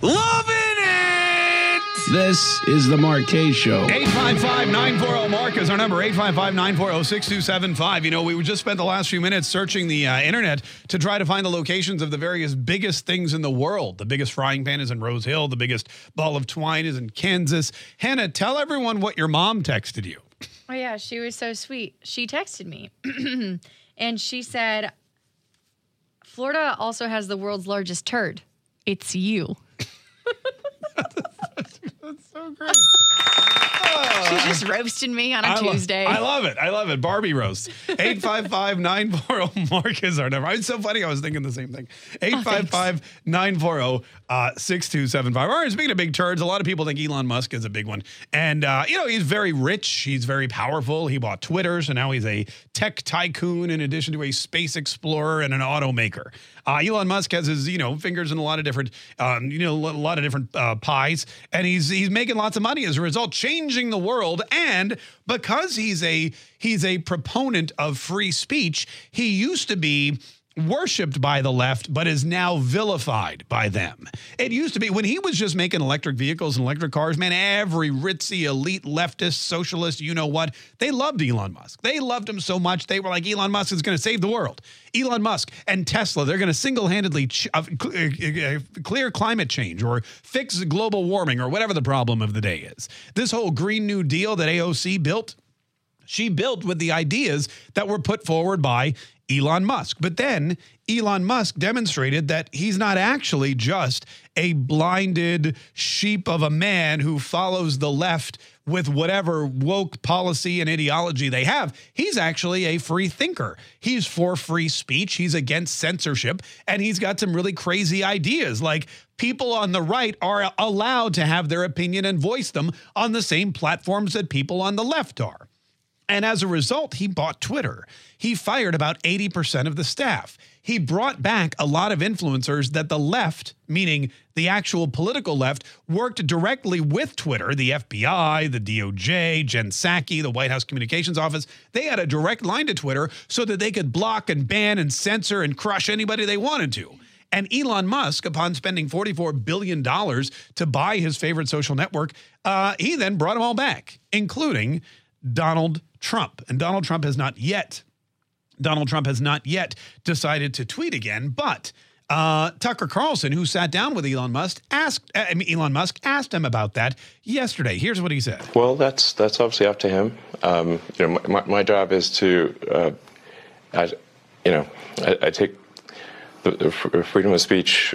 Loving 0.00 0.54
it! 0.78 1.11
This 2.10 2.60
is 2.64 2.88
the 2.88 2.96
Mark 2.96 3.26
Kaye 3.26 3.52
Show. 3.52 3.84
855 3.84 4.68
940 4.68 5.28
Mark 5.28 5.56
is 5.56 5.70
our 5.70 5.76
number. 5.76 6.02
855 6.02 6.54
940 6.54 7.04
6275. 7.04 8.04
You 8.04 8.10
know, 8.10 8.22
we 8.22 8.42
just 8.42 8.60
spent 8.60 8.76
the 8.76 8.84
last 8.84 9.08
few 9.08 9.20
minutes 9.20 9.48
searching 9.48 9.88
the 9.88 10.06
uh, 10.06 10.20
internet 10.20 10.62
to 10.88 10.98
try 10.98 11.16
to 11.16 11.24
find 11.24 11.46
the 11.46 11.50
locations 11.50 12.02
of 12.02 12.10
the 12.10 12.18
various 12.18 12.54
biggest 12.54 13.06
things 13.06 13.32
in 13.32 13.40
the 13.40 13.50
world. 13.50 13.98
The 13.98 14.04
biggest 14.04 14.32
frying 14.32 14.64
pan 14.64 14.80
is 14.80 14.90
in 14.90 15.00
Rose 15.00 15.24
Hill, 15.24 15.48
the 15.48 15.56
biggest 15.56 15.88
ball 16.14 16.36
of 16.36 16.46
twine 16.46 16.84
is 16.84 16.98
in 16.98 17.10
Kansas. 17.10 17.72
Hannah, 17.98 18.28
tell 18.28 18.58
everyone 18.58 19.00
what 19.00 19.16
your 19.16 19.28
mom 19.28 19.62
texted 19.62 20.04
you. 20.04 20.20
Oh, 20.68 20.74
yeah. 20.74 20.96
She 20.96 21.18
was 21.18 21.34
so 21.34 21.52
sweet. 21.54 21.96
She 22.02 22.26
texted 22.26 22.66
me 22.66 22.90
and 23.96 24.20
she 24.20 24.42
said, 24.42 24.92
Florida 26.24 26.76
also 26.78 27.06
has 27.06 27.28
the 27.28 27.36
world's 27.36 27.66
largest 27.66 28.06
turd. 28.06 28.42
It's 28.84 29.14
you. 29.14 29.56
So 32.32 32.50
great. 32.52 32.76
She 34.24 34.36
just 34.48 34.66
roasted 34.66 35.10
me 35.10 35.34
on 35.34 35.44
a 35.44 35.48
I 35.48 35.60
lo- 35.60 35.72
Tuesday. 35.72 36.06
I 36.06 36.18
love 36.20 36.44
it. 36.44 36.56
I 36.56 36.70
love 36.70 36.88
it. 36.88 37.00
Barbie 37.00 37.34
roast. 37.34 37.68
855 37.88 38.78
940 38.78 39.66
Mark 39.70 40.02
is 40.02 40.18
our 40.18 40.30
number. 40.30 40.50
It's 40.50 40.66
so 40.66 40.78
funny. 40.80 41.04
I 41.04 41.08
was 41.08 41.20
thinking 41.20 41.42
the 41.42 41.52
same 41.52 41.72
thing. 41.72 41.88
855 42.22 43.02
940 43.26 44.06
uh, 44.30 44.50
6275. 44.56 45.50
All 45.50 45.56
right, 45.56 45.70
speaking 45.70 45.90
of 45.90 45.96
big 45.98 46.14
turds, 46.14 46.40
a 46.40 46.46
lot 46.46 46.60
of 46.60 46.64
people 46.66 46.86
think 46.86 46.98
Elon 47.00 47.26
Musk 47.26 47.52
is 47.52 47.64
a 47.66 47.70
big 47.70 47.86
one. 47.86 48.02
And, 48.32 48.64
uh, 48.64 48.84
you 48.88 48.96
know, 48.96 49.06
he's 49.06 49.24
very 49.24 49.52
rich. 49.52 49.88
He's 49.88 50.24
very 50.24 50.48
powerful. 50.48 51.08
He 51.08 51.18
bought 51.18 51.42
Twitter. 51.42 51.82
So 51.82 51.92
now 51.92 52.12
he's 52.12 52.24
a 52.24 52.46
tech 52.72 53.02
tycoon 53.02 53.68
in 53.70 53.80
addition 53.82 54.14
to 54.14 54.22
a 54.22 54.30
space 54.32 54.76
explorer 54.76 55.42
and 55.42 55.52
an 55.52 55.60
automaker. 55.60 56.32
Uh, 56.66 56.76
Elon 56.76 57.08
Musk 57.08 57.32
has 57.32 57.46
his, 57.46 57.68
you 57.68 57.78
know, 57.78 57.96
fingers 57.96 58.30
in 58.30 58.38
a 58.38 58.42
lot 58.42 58.58
of 58.58 58.64
different, 58.64 58.90
um, 59.18 59.50
you 59.50 59.58
know, 59.58 59.72
a 59.72 59.92
lot 59.92 60.18
of 60.18 60.24
different 60.24 60.54
uh, 60.54 60.76
pies, 60.76 61.26
and 61.52 61.66
he's 61.66 61.88
he's 61.88 62.10
making 62.10 62.36
lots 62.36 62.56
of 62.56 62.62
money 62.62 62.84
as 62.84 62.98
a 62.98 63.00
result, 63.00 63.32
changing 63.32 63.90
the 63.90 63.98
world. 63.98 64.42
And 64.50 64.96
because 65.26 65.76
he's 65.76 66.02
a 66.02 66.32
he's 66.58 66.84
a 66.84 66.98
proponent 66.98 67.72
of 67.78 67.98
free 67.98 68.30
speech, 68.30 68.86
he 69.10 69.28
used 69.30 69.68
to 69.68 69.76
be 69.76 70.18
worshipped 70.56 71.20
by 71.20 71.42
the 71.42 71.52
left, 71.52 71.92
but 71.92 72.06
is 72.06 72.24
now 72.24 72.58
vilified 72.58 73.44
by 73.48 73.68
them. 73.68 74.08
It 74.38 74.52
used 74.52 74.74
to 74.74 74.80
be 74.80 74.90
when 74.90 75.04
he 75.04 75.18
was 75.18 75.36
just 75.38 75.56
making 75.56 75.80
electric 75.80 76.16
vehicles 76.16 76.56
and 76.56 76.64
electric 76.64 76.92
cars, 76.92 77.16
man, 77.16 77.32
every 77.32 77.90
ritzy 77.90 78.42
elite 78.42 78.84
leftist 78.84 79.34
socialist, 79.34 80.00
you 80.00 80.14
know 80.14 80.26
what, 80.26 80.54
they 80.78 80.90
loved 80.90 81.22
Elon 81.22 81.52
Musk. 81.52 81.82
They 81.82 82.00
loved 82.00 82.28
him 82.28 82.40
so 82.40 82.58
much, 82.58 82.86
they 82.86 83.00
were 83.00 83.08
like, 83.08 83.26
Elon 83.26 83.50
Musk 83.50 83.72
is 83.72 83.82
going 83.82 83.96
to 83.96 84.02
save 84.02 84.20
the 84.20 84.28
world. 84.28 84.60
Elon 84.94 85.22
Musk 85.22 85.50
and 85.66 85.86
Tesla, 85.86 86.24
they're 86.24 86.38
going 86.38 86.48
to 86.48 86.54
single 86.54 86.88
handedly 86.88 87.26
ch- 87.26 87.48
uh, 87.54 87.62
cl- 87.62 88.56
uh, 88.56 88.58
clear 88.82 89.10
climate 89.10 89.48
change 89.48 89.82
or 89.82 90.02
fix 90.22 90.62
global 90.64 91.04
warming 91.04 91.40
or 91.40 91.48
whatever 91.48 91.72
the 91.72 91.82
problem 91.82 92.20
of 92.20 92.34
the 92.34 92.40
day 92.40 92.58
is. 92.58 92.88
This 93.14 93.30
whole 93.30 93.50
Green 93.50 93.86
New 93.86 94.02
Deal 94.02 94.36
that 94.36 94.48
AOC 94.48 95.02
built, 95.02 95.34
she 96.04 96.28
built 96.28 96.64
with 96.64 96.78
the 96.78 96.92
ideas 96.92 97.48
that 97.74 97.88
were 97.88 97.98
put 97.98 98.26
forward 98.26 98.60
by 98.60 98.94
Elon 99.38 99.64
Musk. 99.64 99.98
But 100.00 100.16
then 100.16 100.56
Elon 100.88 101.24
Musk 101.24 101.56
demonstrated 101.56 102.28
that 102.28 102.50
he's 102.52 102.76
not 102.76 102.98
actually 102.98 103.54
just 103.54 104.04
a 104.36 104.52
blinded 104.52 105.56
sheep 105.72 106.28
of 106.28 106.42
a 106.42 106.50
man 106.50 107.00
who 107.00 107.18
follows 107.18 107.78
the 107.78 107.90
left 107.90 108.38
with 108.66 108.88
whatever 108.88 109.44
woke 109.44 110.02
policy 110.02 110.60
and 110.60 110.70
ideology 110.70 111.28
they 111.28 111.44
have. 111.44 111.76
He's 111.92 112.16
actually 112.16 112.64
a 112.64 112.78
free 112.78 113.08
thinker. 113.08 113.56
He's 113.80 114.06
for 114.06 114.36
free 114.36 114.68
speech, 114.68 115.14
he's 115.14 115.34
against 115.34 115.78
censorship, 115.78 116.42
and 116.66 116.80
he's 116.80 116.98
got 116.98 117.18
some 117.18 117.34
really 117.34 117.52
crazy 117.52 118.04
ideas 118.04 118.62
like 118.62 118.86
people 119.16 119.52
on 119.52 119.72
the 119.72 119.82
right 119.82 120.16
are 120.22 120.52
allowed 120.58 121.14
to 121.14 121.26
have 121.26 121.48
their 121.48 121.64
opinion 121.64 122.04
and 122.04 122.18
voice 122.18 122.50
them 122.50 122.70
on 122.94 123.12
the 123.12 123.22
same 123.22 123.52
platforms 123.52 124.12
that 124.12 124.28
people 124.28 124.60
on 124.62 124.76
the 124.76 124.84
left 124.84 125.20
are. 125.20 125.48
And 126.08 126.24
as 126.24 126.42
a 126.42 126.46
result, 126.46 126.94
he 126.94 127.06
bought 127.06 127.40
Twitter. 127.40 127.86
He 128.18 128.34
fired 128.34 128.74
about 128.74 129.02
80% 129.02 129.66
of 129.66 129.76
the 129.76 129.84
staff. 129.84 130.36
He 130.60 130.78
brought 130.78 131.22
back 131.22 131.54
a 131.58 131.66
lot 131.66 131.90
of 131.90 131.98
influencers 131.98 132.70
that 132.72 132.88
the 132.88 132.98
left, 132.98 133.54
meaning 133.66 134.12
the 134.34 134.48
actual 134.48 134.86
political 134.86 135.36
left, 135.36 135.64
worked 135.88 136.24
directly 136.26 136.80
with 136.80 137.16
Twitter, 137.16 137.54
the 137.54 137.70
FBI, 137.70 138.50
the 138.50 138.60
DOJ, 138.60 139.44
Jen 139.44 139.70
Psaki, 139.70 140.22
the 140.22 140.30
White 140.30 140.50
House 140.50 140.64
Communications 140.64 141.18
Office. 141.18 141.46
They 141.72 141.84
had 141.84 141.98
a 141.98 142.06
direct 142.06 142.44
line 142.44 142.66
to 142.68 142.74
Twitter 142.74 143.10
so 143.26 143.44
that 143.44 143.58
they 143.58 143.72
could 143.72 143.92
block 143.92 144.30
and 144.30 144.46
ban 144.46 144.78
and 144.78 144.92
censor 144.92 145.42
and 145.42 145.56
crush 145.56 145.88
anybody 145.88 146.24
they 146.24 146.36
wanted 146.36 146.72
to. 146.74 146.96
And 147.32 147.52
Elon 147.52 147.86
Musk, 147.86 148.26
upon 148.26 148.54
spending 148.54 148.88
$44 148.88 149.44
billion 149.44 149.82
to 149.82 150.66
buy 150.66 150.98
his 150.98 151.16
favorite 151.16 151.48
social 151.48 151.74
network, 151.74 152.12
uh, 152.44 152.74
he 152.78 152.94
then 152.94 153.16
brought 153.16 153.34
them 153.34 153.42
all 153.42 153.54
back, 153.54 153.98
including 154.12 154.82
Donald 155.32 155.80
Trump. 156.02 156.42
And 156.48 156.58
Donald 156.58 156.84
Trump 156.84 157.04
has 157.04 157.16
not 157.16 157.38
yet, 157.38 157.82
Donald 158.60 158.88
Trump 158.88 159.06
has 159.06 159.20
not 159.20 159.46
yet 159.46 159.74
decided 160.04 160.52
to 160.54 160.64
tweet 160.66 160.92
again, 160.92 161.30
but 161.30 161.72
uh, 162.10 162.50
Tucker 162.58 162.88
Carlson, 162.88 163.32
who 163.32 163.46
sat 163.46 163.70
down 163.70 163.94
with 163.94 164.04
Elon 164.04 164.32
Musk, 164.32 164.60
asked 164.70 165.10
I 165.14 165.32
mean, 165.32 165.48
Elon 165.50 165.72
Musk 165.72 165.98
asked 166.04 166.34
him 166.34 166.44
about 166.44 166.74
that 166.74 166.98
yesterday. 167.22 167.78
Here's 167.78 168.02
what 168.02 168.10
he 168.10 168.20
said. 168.20 168.42
Well, 168.54 168.76
that's 168.76 169.14
that's 169.14 169.40
obviously 169.40 169.66
up 169.66 169.78
to 169.78 169.88
him. 169.88 170.18
Um, 170.42 170.80
you 170.98 171.08
know, 171.08 171.20
my, 171.26 171.44
my 171.46 171.62
job 171.62 171.90
is 171.92 172.10
to, 172.18 172.54
uh, 172.70 172.90
I, 173.72 173.84
you 174.44 174.50
know, 174.50 174.66
I, 174.98 175.18
I 175.22 175.30
take 175.30 175.54
the, 176.42 176.50
the 176.50 176.70
freedom 176.70 177.32
of 177.32 177.40
speech 177.40 177.94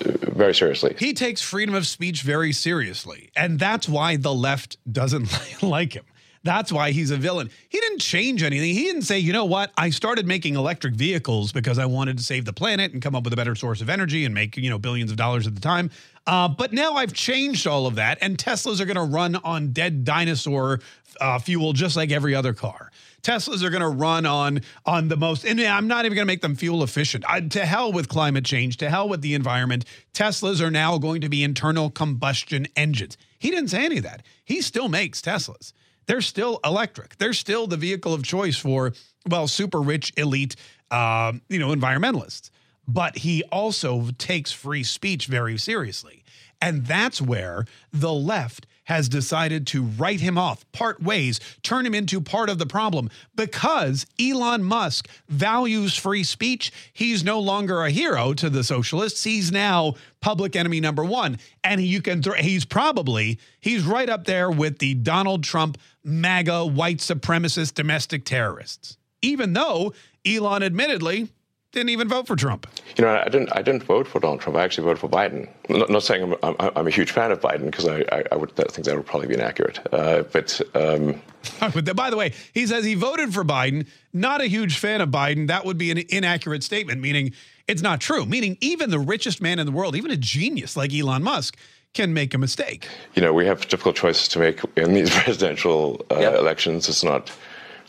very 0.00 0.54
seriously. 0.54 0.96
He 0.98 1.12
takes 1.12 1.42
freedom 1.42 1.74
of 1.74 1.86
speech 1.86 2.22
very 2.22 2.52
seriously, 2.52 3.30
and 3.36 3.58
that's 3.58 3.88
why 3.88 4.16
the 4.16 4.32
left 4.32 4.78
doesn't 4.90 5.62
like 5.62 5.92
him. 5.94 6.04
That's 6.44 6.72
why 6.72 6.92
he's 6.92 7.10
a 7.10 7.16
villain. 7.16 7.50
He 7.68 7.80
didn't 7.80 8.00
change 8.00 8.42
anything. 8.42 8.74
He 8.74 8.84
didn't 8.84 9.02
say, 9.02 9.18
you 9.18 9.32
know 9.32 9.44
what? 9.44 9.72
I 9.76 9.90
started 9.90 10.26
making 10.26 10.54
electric 10.54 10.94
vehicles 10.94 11.52
because 11.52 11.78
I 11.78 11.86
wanted 11.86 12.18
to 12.18 12.24
save 12.24 12.44
the 12.44 12.52
planet 12.52 12.92
and 12.92 13.02
come 13.02 13.14
up 13.14 13.24
with 13.24 13.32
a 13.32 13.36
better 13.36 13.54
source 13.54 13.80
of 13.80 13.90
energy 13.90 14.24
and 14.24 14.34
make, 14.34 14.56
you 14.56 14.70
know, 14.70 14.78
billions 14.78 15.10
of 15.10 15.16
dollars 15.16 15.46
at 15.46 15.54
the 15.54 15.60
time. 15.60 15.90
Uh, 16.26 16.48
but 16.48 16.72
now 16.72 16.94
I've 16.94 17.14
changed 17.14 17.66
all 17.66 17.86
of 17.86 17.94
that, 17.94 18.18
and 18.20 18.36
Teslas 18.36 18.80
are 18.80 18.84
going 18.84 18.96
to 18.96 19.02
run 19.02 19.36
on 19.36 19.72
dead 19.72 20.04
dinosaur 20.04 20.80
uh, 21.20 21.38
fuel 21.38 21.72
just 21.72 21.96
like 21.96 22.10
every 22.10 22.34
other 22.34 22.52
car. 22.52 22.90
Teslas 23.22 23.62
are 23.62 23.70
going 23.70 23.82
to 23.82 23.88
run 23.88 24.26
on 24.26 24.60
on 24.86 25.08
the 25.08 25.16
most, 25.16 25.44
and 25.44 25.60
I'm 25.60 25.88
not 25.88 26.04
even 26.04 26.14
going 26.14 26.26
to 26.26 26.30
make 26.30 26.42
them 26.42 26.54
fuel 26.54 26.82
efficient. 26.82 27.24
I, 27.28 27.40
to 27.40 27.66
hell 27.66 27.92
with 27.92 28.08
climate 28.08 28.44
change, 28.44 28.76
to 28.78 28.90
hell 28.90 29.08
with 29.08 29.22
the 29.22 29.34
environment. 29.34 29.84
Teslas 30.14 30.60
are 30.60 30.70
now 30.70 30.98
going 30.98 31.20
to 31.22 31.28
be 31.28 31.42
internal 31.42 31.90
combustion 31.90 32.66
engines. 32.76 33.16
He 33.38 33.50
didn't 33.50 33.68
say 33.68 33.84
any 33.84 33.98
of 33.98 34.04
that. 34.04 34.22
He 34.44 34.60
still 34.60 34.88
makes 34.88 35.20
Teslas. 35.20 35.72
They're 36.08 36.22
still 36.22 36.58
electric. 36.64 37.18
They're 37.18 37.34
still 37.34 37.68
the 37.68 37.76
vehicle 37.76 38.12
of 38.12 38.24
choice 38.24 38.56
for 38.56 38.94
well, 39.28 39.46
super 39.46 39.80
rich 39.80 40.12
elite, 40.16 40.56
uh, 40.90 41.34
you 41.48 41.58
know, 41.58 41.68
environmentalists. 41.68 42.50
But 42.88 43.18
he 43.18 43.44
also 43.52 44.08
takes 44.16 44.50
free 44.50 44.82
speech 44.82 45.26
very 45.26 45.58
seriously, 45.58 46.24
and 46.60 46.86
that's 46.86 47.20
where 47.20 47.66
the 47.92 48.12
left 48.12 48.66
has 48.88 49.10
decided 49.10 49.66
to 49.66 49.82
write 49.82 50.20
him 50.20 50.38
off, 50.38 50.64
part 50.72 51.02
ways, 51.02 51.40
turn 51.62 51.84
him 51.84 51.94
into 51.94 52.22
part 52.22 52.48
of 52.48 52.58
the 52.58 52.64
problem 52.64 53.10
because 53.36 54.06
Elon 54.18 54.64
Musk 54.64 55.06
values 55.28 55.94
free 55.94 56.24
speech. 56.24 56.72
He's 56.94 57.22
no 57.22 57.38
longer 57.38 57.82
a 57.82 57.90
hero 57.90 58.32
to 58.32 58.48
the 58.48 58.64
socialists. 58.64 59.24
He's 59.24 59.52
now 59.52 59.92
public 60.22 60.56
enemy 60.56 60.80
number 60.80 61.04
one. 61.04 61.36
And 61.62 61.82
you 61.82 62.00
can, 62.00 62.22
th- 62.22 62.38
he's 62.38 62.64
probably, 62.64 63.38
he's 63.60 63.84
right 63.84 64.08
up 64.08 64.24
there 64.24 64.50
with 64.50 64.78
the 64.78 64.94
Donald 64.94 65.44
Trump 65.44 65.76
MAGA 66.08 66.66
white 66.66 66.98
supremacist 66.98 67.74
domestic 67.74 68.24
terrorists, 68.24 68.96
even 69.22 69.52
though 69.52 69.92
Elon 70.24 70.62
admittedly 70.62 71.28
didn't 71.72 71.90
even 71.90 72.08
vote 72.08 72.26
for 72.26 72.34
Trump. 72.34 72.66
You 72.96 73.04
know, 73.04 73.10
I 73.10 73.28
didn't. 73.28 73.50
I 73.54 73.62
didn't 73.62 73.82
vote 73.82 74.06
for 74.06 74.20
Donald 74.20 74.40
Trump. 74.40 74.56
I 74.56 74.64
actually 74.64 74.84
voted 74.84 74.98
for 74.98 75.08
Biden. 75.08 75.48
Not, 75.68 75.90
not 75.90 76.02
saying 76.02 76.22
I'm, 76.42 76.56
I'm, 76.58 76.70
I'm, 76.74 76.86
a 76.86 76.90
huge 76.90 77.10
fan 77.10 77.30
of 77.30 77.40
Biden 77.40 77.66
because 77.66 77.86
I, 77.86 78.04
I, 78.10 78.24
I, 78.32 78.36
would 78.36 78.56
think 78.56 78.86
that 78.86 78.96
would 78.96 79.06
probably 79.06 79.28
be 79.28 79.34
inaccurate. 79.34 79.78
Uh, 79.92 80.22
but 80.22 80.60
um, 80.74 81.20
by 81.94 82.10
the 82.10 82.16
way, 82.16 82.32
he 82.54 82.66
says 82.66 82.84
he 82.84 82.94
voted 82.94 83.34
for 83.34 83.44
Biden. 83.44 83.86
Not 84.14 84.40
a 84.40 84.46
huge 84.46 84.78
fan 84.78 85.00
of 85.00 85.10
Biden. 85.10 85.48
That 85.48 85.66
would 85.66 85.76
be 85.76 85.90
an 85.90 85.98
inaccurate 86.08 86.62
statement. 86.62 87.00
Meaning 87.00 87.32
it's 87.66 87.82
not 87.82 88.00
true. 88.00 88.24
Meaning 88.24 88.56
even 88.60 88.90
the 88.90 88.98
richest 88.98 89.42
man 89.42 89.58
in 89.58 89.66
the 89.66 89.72
world, 89.72 89.94
even 89.94 90.10
a 90.10 90.16
genius 90.16 90.76
like 90.76 90.92
Elon 90.92 91.22
Musk. 91.22 91.56
Can 91.94 92.14
make 92.14 92.34
a 92.34 92.38
mistake. 92.38 92.86
You 93.14 93.22
know, 93.22 93.32
we 93.32 93.46
have 93.46 93.66
difficult 93.68 93.96
choices 93.96 94.28
to 94.28 94.38
make 94.38 94.60
in 94.76 94.94
these 94.94 95.10
presidential 95.22 96.04
uh, 96.10 96.18
yep. 96.18 96.34
elections. 96.34 96.88
It's 96.88 97.02
not. 97.02 97.30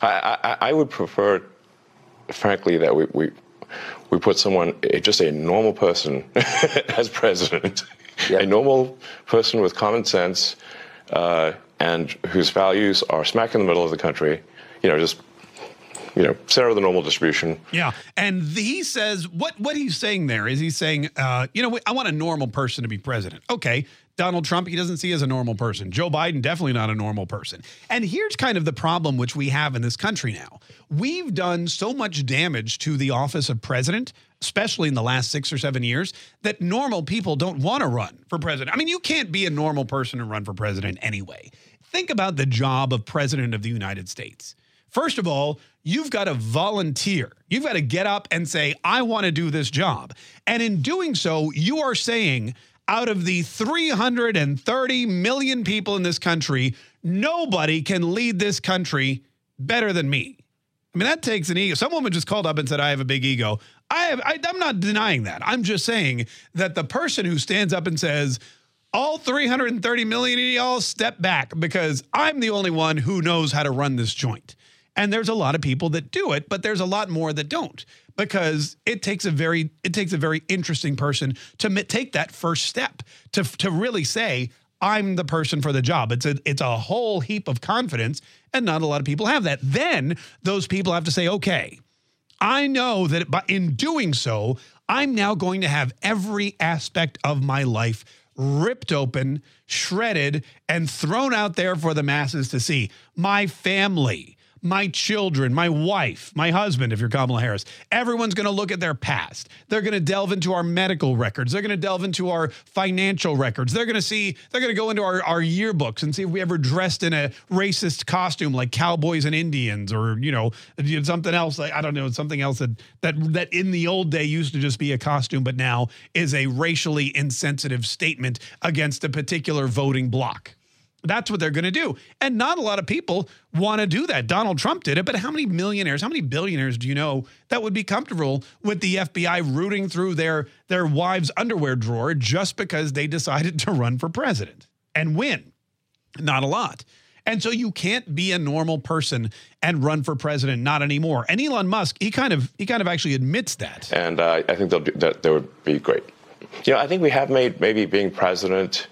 I, 0.01 0.37
I 0.43 0.69
I, 0.69 0.73
would 0.73 0.89
prefer, 0.89 1.43
frankly, 2.29 2.77
that 2.77 2.95
we, 2.95 3.05
we 3.13 3.31
we 4.09 4.17
put 4.17 4.39
someone, 4.39 4.73
just 5.01 5.21
a 5.21 5.31
normal 5.31 5.73
person, 5.73 6.23
as 6.97 7.09
president, 7.09 7.83
a 8.29 8.45
normal 8.45 8.97
person 9.25 9.61
with 9.61 9.75
common 9.75 10.05
sense, 10.05 10.55
uh, 11.11 11.51
and 11.79 12.11
whose 12.27 12.49
values 12.49 13.03
are 13.03 13.23
smack 13.25 13.53
in 13.53 13.61
the 13.61 13.67
middle 13.67 13.83
of 13.83 13.91
the 13.91 13.97
country. 13.97 14.41
You 14.81 14.89
know, 14.89 14.97
just 14.97 15.21
you 16.19 16.27
know, 16.27 16.35
center 16.47 16.67
of 16.67 16.75
the 16.75 16.81
normal 16.81 17.01
distribution. 17.01 17.57
Yeah, 17.71 17.93
and 18.17 18.43
he 18.43 18.83
says 18.83 19.25
what 19.29 19.57
what 19.57 19.77
he's 19.77 19.95
saying 19.95 20.27
there 20.27 20.49
is 20.49 20.59
he's 20.59 20.75
saying, 20.75 21.09
uh, 21.15 21.47
you 21.53 21.63
know, 21.63 21.79
I 21.87 21.93
want 21.93 22.09
a 22.09 22.11
normal 22.11 22.49
person 22.49 22.81
to 22.81 22.89
be 22.89 22.97
president. 22.97 23.41
Okay, 23.49 23.85
Donald 24.17 24.43
Trump, 24.43 24.67
he 24.67 24.75
doesn't 24.75 24.97
see 24.97 25.13
as 25.13 25.21
a 25.21 25.27
normal 25.27 25.55
person. 25.55 25.91
Joe 25.91 26.09
Biden, 26.09 26.41
definitely 26.41 26.73
not 26.73 26.89
a 26.89 26.95
normal 26.95 27.25
person. 27.25 27.61
And 27.89 28.03
here's 28.03 28.35
kind 28.35 28.57
of 28.57 28.65
the 28.65 28.73
problem 28.73 29.15
which 29.15 29.33
we 29.33 29.47
have 29.47 29.77
in 29.77 29.81
this 29.81 29.95
country 29.95 30.33
now. 30.33 30.59
We've 30.89 31.33
done 31.33 31.69
so 31.69 31.93
much 31.93 32.25
damage 32.25 32.79
to 32.79 32.97
the 32.97 33.11
office 33.11 33.47
of 33.47 33.61
president, 33.61 34.11
especially 34.41 34.89
in 34.89 34.95
the 34.95 35.01
last 35.01 35.31
six 35.31 35.53
or 35.53 35.57
seven 35.57 35.83
years, 35.83 36.11
that 36.41 36.59
normal 36.59 37.01
people 37.01 37.37
don't 37.37 37.59
want 37.59 37.79
to 37.79 37.87
run 37.87 38.19
for 38.27 38.37
president. 38.39 38.75
I 38.75 38.77
mean, 38.77 38.89
you 38.89 38.99
can't 38.99 39.31
be 39.31 39.45
a 39.45 39.49
normal 39.49 39.85
person 39.85 40.19
and 40.19 40.29
run 40.29 40.43
for 40.43 40.53
president 40.53 40.97
anyway. 41.01 41.49
Think 41.85 42.09
about 42.09 42.35
the 42.35 42.45
job 42.45 42.91
of 42.91 43.05
president 43.05 43.53
of 43.53 43.61
the 43.61 43.69
United 43.69 44.09
States. 44.09 44.53
First 44.89 45.17
of 45.17 45.27
all, 45.27 45.59
you've 45.89 46.11
got 46.11 46.25
to 46.25 46.33
volunteer. 46.35 47.31
You've 47.49 47.63
got 47.63 47.73
to 47.73 47.81
get 47.81 48.05
up 48.05 48.27
and 48.31 48.47
say, 48.47 48.75
I 48.83 49.01
want 49.01 49.25
to 49.25 49.31
do 49.31 49.49
this 49.49 49.71
job. 49.71 50.13
And 50.45 50.61
in 50.61 50.81
doing 50.81 51.15
so, 51.15 51.51
you 51.51 51.79
are 51.79 51.95
saying, 51.95 52.53
out 52.87 53.09
of 53.09 53.25
the 53.25 53.41
330 53.41 55.05
million 55.05 55.63
people 55.63 55.95
in 55.95 56.03
this 56.03 56.19
country, 56.19 56.75
nobody 57.03 57.81
can 57.81 58.13
lead 58.13 58.39
this 58.39 58.59
country 58.59 59.23
better 59.57 59.91
than 59.91 60.09
me. 60.09 60.37
I 60.93 60.97
mean, 60.97 61.07
that 61.07 61.21
takes 61.21 61.49
an 61.49 61.57
ego. 61.57 61.75
Some 61.75 61.91
woman 61.91 62.11
just 62.11 62.27
called 62.27 62.45
up 62.45 62.57
and 62.57 62.67
said, 62.67 62.79
I 62.79 62.89
have 62.89 62.99
a 62.99 63.05
big 63.05 63.25
ego. 63.25 63.59
I 63.91 64.05
have, 64.05 64.21
I, 64.23 64.39
I'm 64.47 64.59
not 64.59 64.79
denying 64.79 65.23
that. 65.23 65.41
I'm 65.45 65.63
just 65.63 65.85
saying 65.85 66.27
that 66.53 66.75
the 66.75 66.83
person 66.83 67.25
who 67.25 67.37
stands 67.37 67.73
up 67.73 67.87
and 67.87 67.99
says, 67.99 68.39
all 68.91 69.19
330 69.19 70.05
million 70.05 70.39
of 70.39 70.45
y'all 70.45 70.81
step 70.81 71.21
back 71.21 71.53
because 71.59 72.03
I'm 72.11 72.39
the 72.39 72.49
only 72.49 72.71
one 72.71 72.97
who 72.97 73.21
knows 73.21 73.51
how 73.51 73.63
to 73.63 73.71
run 73.71 73.97
this 73.97 74.13
joint. 74.13 74.55
And 74.95 75.13
there's 75.13 75.29
a 75.29 75.33
lot 75.33 75.55
of 75.55 75.61
people 75.61 75.89
that 75.89 76.11
do 76.11 76.33
it, 76.33 76.49
but 76.49 76.61
there's 76.61 76.79
a 76.79 76.85
lot 76.85 77.09
more 77.09 77.31
that 77.33 77.49
don't 77.49 77.85
because 78.17 78.75
it 78.85 79.01
takes 79.01 79.25
a 79.25 79.31
very 79.31 79.69
it 79.83 79.93
takes 79.93 80.13
a 80.13 80.17
very 80.17 80.43
interesting 80.47 80.95
person 80.95 81.35
to 81.59 81.83
take 81.83 82.13
that 82.13 82.31
first 82.31 82.65
step 82.65 83.03
to 83.31 83.43
to 83.43 83.71
really 83.71 84.03
say 84.03 84.49
I'm 84.81 85.15
the 85.15 85.25
person 85.25 85.61
for 85.61 85.71
the 85.71 85.81
job. 85.81 86.11
It's 86.11 86.25
a 86.25 86.35
it's 86.45 86.61
a 86.61 86.77
whole 86.77 87.21
heap 87.21 87.47
of 87.47 87.61
confidence 87.61 88.21
and 88.53 88.65
not 88.65 88.81
a 88.81 88.87
lot 88.87 89.01
of 89.01 89.05
people 89.05 89.25
have 89.25 89.43
that. 89.43 89.59
Then 89.61 90.17
those 90.43 90.67
people 90.67 90.93
have 90.93 91.05
to 91.05 91.11
say, 91.11 91.27
"Okay, 91.27 91.79
I 92.41 92.67
know 92.67 93.07
that 93.07 93.29
but 93.29 93.49
in 93.49 93.75
doing 93.75 94.13
so, 94.13 94.57
I'm 94.87 95.13
now 95.15 95.35
going 95.35 95.61
to 95.61 95.67
have 95.67 95.93
every 96.01 96.55
aspect 96.59 97.17
of 97.23 97.43
my 97.43 97.63
life 97.63 98.05
ripped 98.35 98.91
open, 98.93 99.43
shredded, 99.65 100.45
and 100.67 100.89
thrown 100.89 101.33
out 101.33 101.55
there 101.55 101.75
for 101.75 101.93
the 101.93 102.03
masses 102.03 102.47
to 102.49 102.59
see. 102.59 102.89
My 103.15 103.47
family, 103.47 104.37
my 104.61 104.87
children, 104.87 105.53
my 105.53 105.69
wife, 105.69 106.31
my 106.35 106.51
husband, 106.51 106.93
if 106.93 106.99
you're 106.99 107.09
Kamala 107.09 107.41
Harris, 107.41 107.65
everyone's 107.91 108.33
going 108.33 108.45
to 108.45 108.51
look 108.51 108.71
at 108.71 108.79
their 108.79 108.93
past. 108.93 109.49
They're 109.67 109.81
going 109.81 109.93
to 109.93 109.99
delve 109.99 110.31
into 110.31 110.53
our 110.53 110.63
medical 110.63 111.15
records. 111.15 111.51
They're 111.51 111.61
going 111.61 111.69
to 111.69 111.77
delve 111.77 112.03
into 112.03 112.29
our 112.29 112.49
financial 112.49 113.35
records. 113.35 113.73
They're 113.73 113.85
going 113.85 113.95
to 113.95 114.01
see, 114.01 114.37
they're 114.51 114.61
going 114.61 114.73
to 114.73 114.79
go 114.79 114.89
into 114.89 115.03
our, 115.03 115.23
our 115.23 115.41
yearbooks 115.41 116.03
and 116.03 116.13
see 116.13 116.23
if 116.23 116.29
we 116.29 116.41
ever 116.41 116.57
dressed 116.57 117.03
in 117.03 117.13
a 117.13 117.31
racist 117.49 118.05
costume 118.05 118.53
like 118.53 118.71
cowboys 118.71 119.25
and 119.25 119.35
Indians 119.35 119.93
or, 119.93 120.17
you 120.19 120.31
know, 120.31 120.51
something 121.03 121.33
else. 121.33 121.59
I 121.59 121.81
don't 121.81 121.93
know, 121.93 122.09
something 122.09 122.41
else 122.41 122.59
that, 122.59 122.71
that, 123.01 123.15
that 123.33 123.53
in 123.53 123.71
the 123.71 123.87
old 123.87 124.11
day 124.11 124.23
used 124.23 124.53
to 124.53 124.59
just 124.59 124.79
be 124.79 124.91
a 124.91 124.97
costume, 124.97 125.43
but 125.43 125.55
now 125.55 125.87
is 126.13 126.33
a 126.33 126.47
racially 126.47 127.15
insensitive 127.15 127.85
statement 127.85 128.39
against 128.61 129.03
a 129.03 129.09
particular 129.09 129.67
voting 129.67 130.09
bloc. 130.09 130.55
That's 131.03 131.31
what 131.31 131.39
they're 131.39 131.49
going 131.49 131.63
to 131.63 131.71
do. 131.71 131.95
And 132.19 132.37
not 132.37 132.57
a 132.57 132.61
lot 132.61 132.79
of 132.79 132.85
people 132.85 133.29
want 133.53 133.81
to 133.81 133.87
do 133.87 134.05
that. 134.07 134.27
Donald 134.27 134.57
Trump 134.57 134.83
did 134.83 134.97
it, 134.97 135.05
but 135.05 135.15
how 135.15 135.31
many 135.31 135.45
millionaires, 135.45 136.01
how 136.01 136.07
many 136.07 136.21
billionaires 136.21 136.77
do 136.77 136.87
you 136.87 136.95
know 136.95 137.25
that 137.49 137.63
would 137.63 137.73
be 137.73 137.83
comfortable 137.83 138.43
with 138.63 138.81
the 138.81 138.97
FBI 138.97 139.55
rooting 139.55 139.87
through 139.87 140.15
their 140.15 140.47
their 140.67 140.85
wives' 140.85 141.31
underwear 141.37 141.75
drawer 141.75 142.13
just 142.13 142.57
because 142.57 142.93
they 142.93 143.07
decided 143.07 143.59
to 143.59 143.71
run 143.71 143.97
for 143.97 144.09
president 144.09 144.67
and 144.93 145.15
win? 145.15 145.51
Not 146.19 146.43
a 146.43 146.47
lot. 146.47 146.83
And 147.25 147.43
so 147.43 147.51
you 147.51 147.71
can't 147.71 148.15
be 148.15 148.31
a 148.31 148.39
normal 148.39 148.79
person 148.79 149.31
and 149.61 149.83
run 149.83 150.03
for 150.03 150.15
president, 150.15 150.63
not 150.63 150.81
anymore. 150.81 151.25
And 151.29 151.39
Elon 151.39 151.67
Musk, 151.67 151.97
he 151.99 152.11
kind 152.11 152.33
of 152.33 152.51
he 152.57 152.65
kind 152.65 152.81
of 152.81 152.87
actually 152.87 153.13
admits 153.13 153.55
that. 153.55 153.91
and 153.93 154.19
uh, 154.19 154.43
I 154.49 154.55
think 154.55 154.71
they'll 154.71 154.79
do, 154.79 154.91
that. 154.93 155.21
That 155.21 155.31
would 155.31 155.63
be 155.63 155.79
great. 155.79 156.03
You 156.65 156.73
know, 156.73 156.79
I 156.79 156.87
think 156.87 157.01
we 157.01 157.09
have 157.11 157.29
made 157.29 157.61
maybe 157.61 157.85
being 157.85 158.09
president 158.09 158.87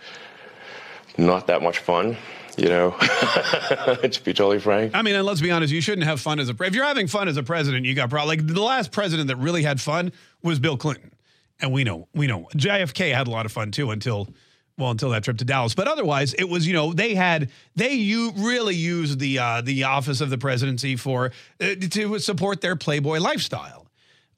not 1.18 1.48
that 1.48 1.62
much 1.62 1.80
fun. 1.80 2.18
You 2.58 2.70
know, 2.70 2.92
to 3.00 4.22
be 4.24 4.34
totally 4.34 4.60
frank. 4.60 4.96
I 4.96 5.04
mean, 5.04 5.14
and 5.14 5.24
let's 5.24 5.42
be 5.42 5.52
honest, 5.52 5.72
you 5.72 5.80
shouldn't 5.80 6.08
have 6.08 6.20
fun 6.20 6.40
as 6.40 6.50
a 6.50 6.56
pre- 6.56 6.68
if 6.68 6.74
you're 6.74 6.86
having 6.86 7.06
fun 7.06 7.28
as 7.28 7.38
a 7.38 7.44
president, 7.44 7.86
you 7.86 7.94
got 7.94 8.10
probably 8.10 8.30
like 8.30 8.48
the 8.48 8.60
last 8.60 8.92
president 8.92 9.28
that 9.28 9.36
really 9.36 9.62
had 9.62 9.80
fun 9.80 10.12
was 10.42 10.58
Bill 10.58 10.76
Clinton. 10.76 11.12
And 11.60 11.72
we 11.72 11.84
know, 11.84 12.08
we 12.16 12.26
know 12.26 12.48
JFK 12.56 13.14
had 13.14 13.28
a 13.28 13.30
lot 13.30 13.46
of 13.46 13.52
fun 13.52 13.70
too 13.70 13.92
until 13.92 14.28
well, 14.78 14.92
until 14.92 15.10
that 15.10 15.24
trip 15.24 15.38
to 15.40 15.46
Dallas. 15.46 15.74
But 15.74 15.88
otherwise, 15.88 16.34
it 16.36 16.46
was, 16.46 16.68
you 16.68 16.74
know, 16.74 16.94
they 16.94 17.16
had 17.16 17.50
they 17.76 17.94
you 17.94 18.32
really 18.36 18.76
used 18.76 19.20
the 19.20 19.40
uh 19.40 19.62
the 19.62 19.84
office 19.84 20.22
of 20.22 20.30
the 20.30 20.38
presidency 20.38 20.96
for 20.96 21.32
uh, 21.60 21.76
to 21.92 22.20
support 22.20 22.62
their 22.62 22.76
playboy 22.76 23.20
lifestyle. 23.20 23.87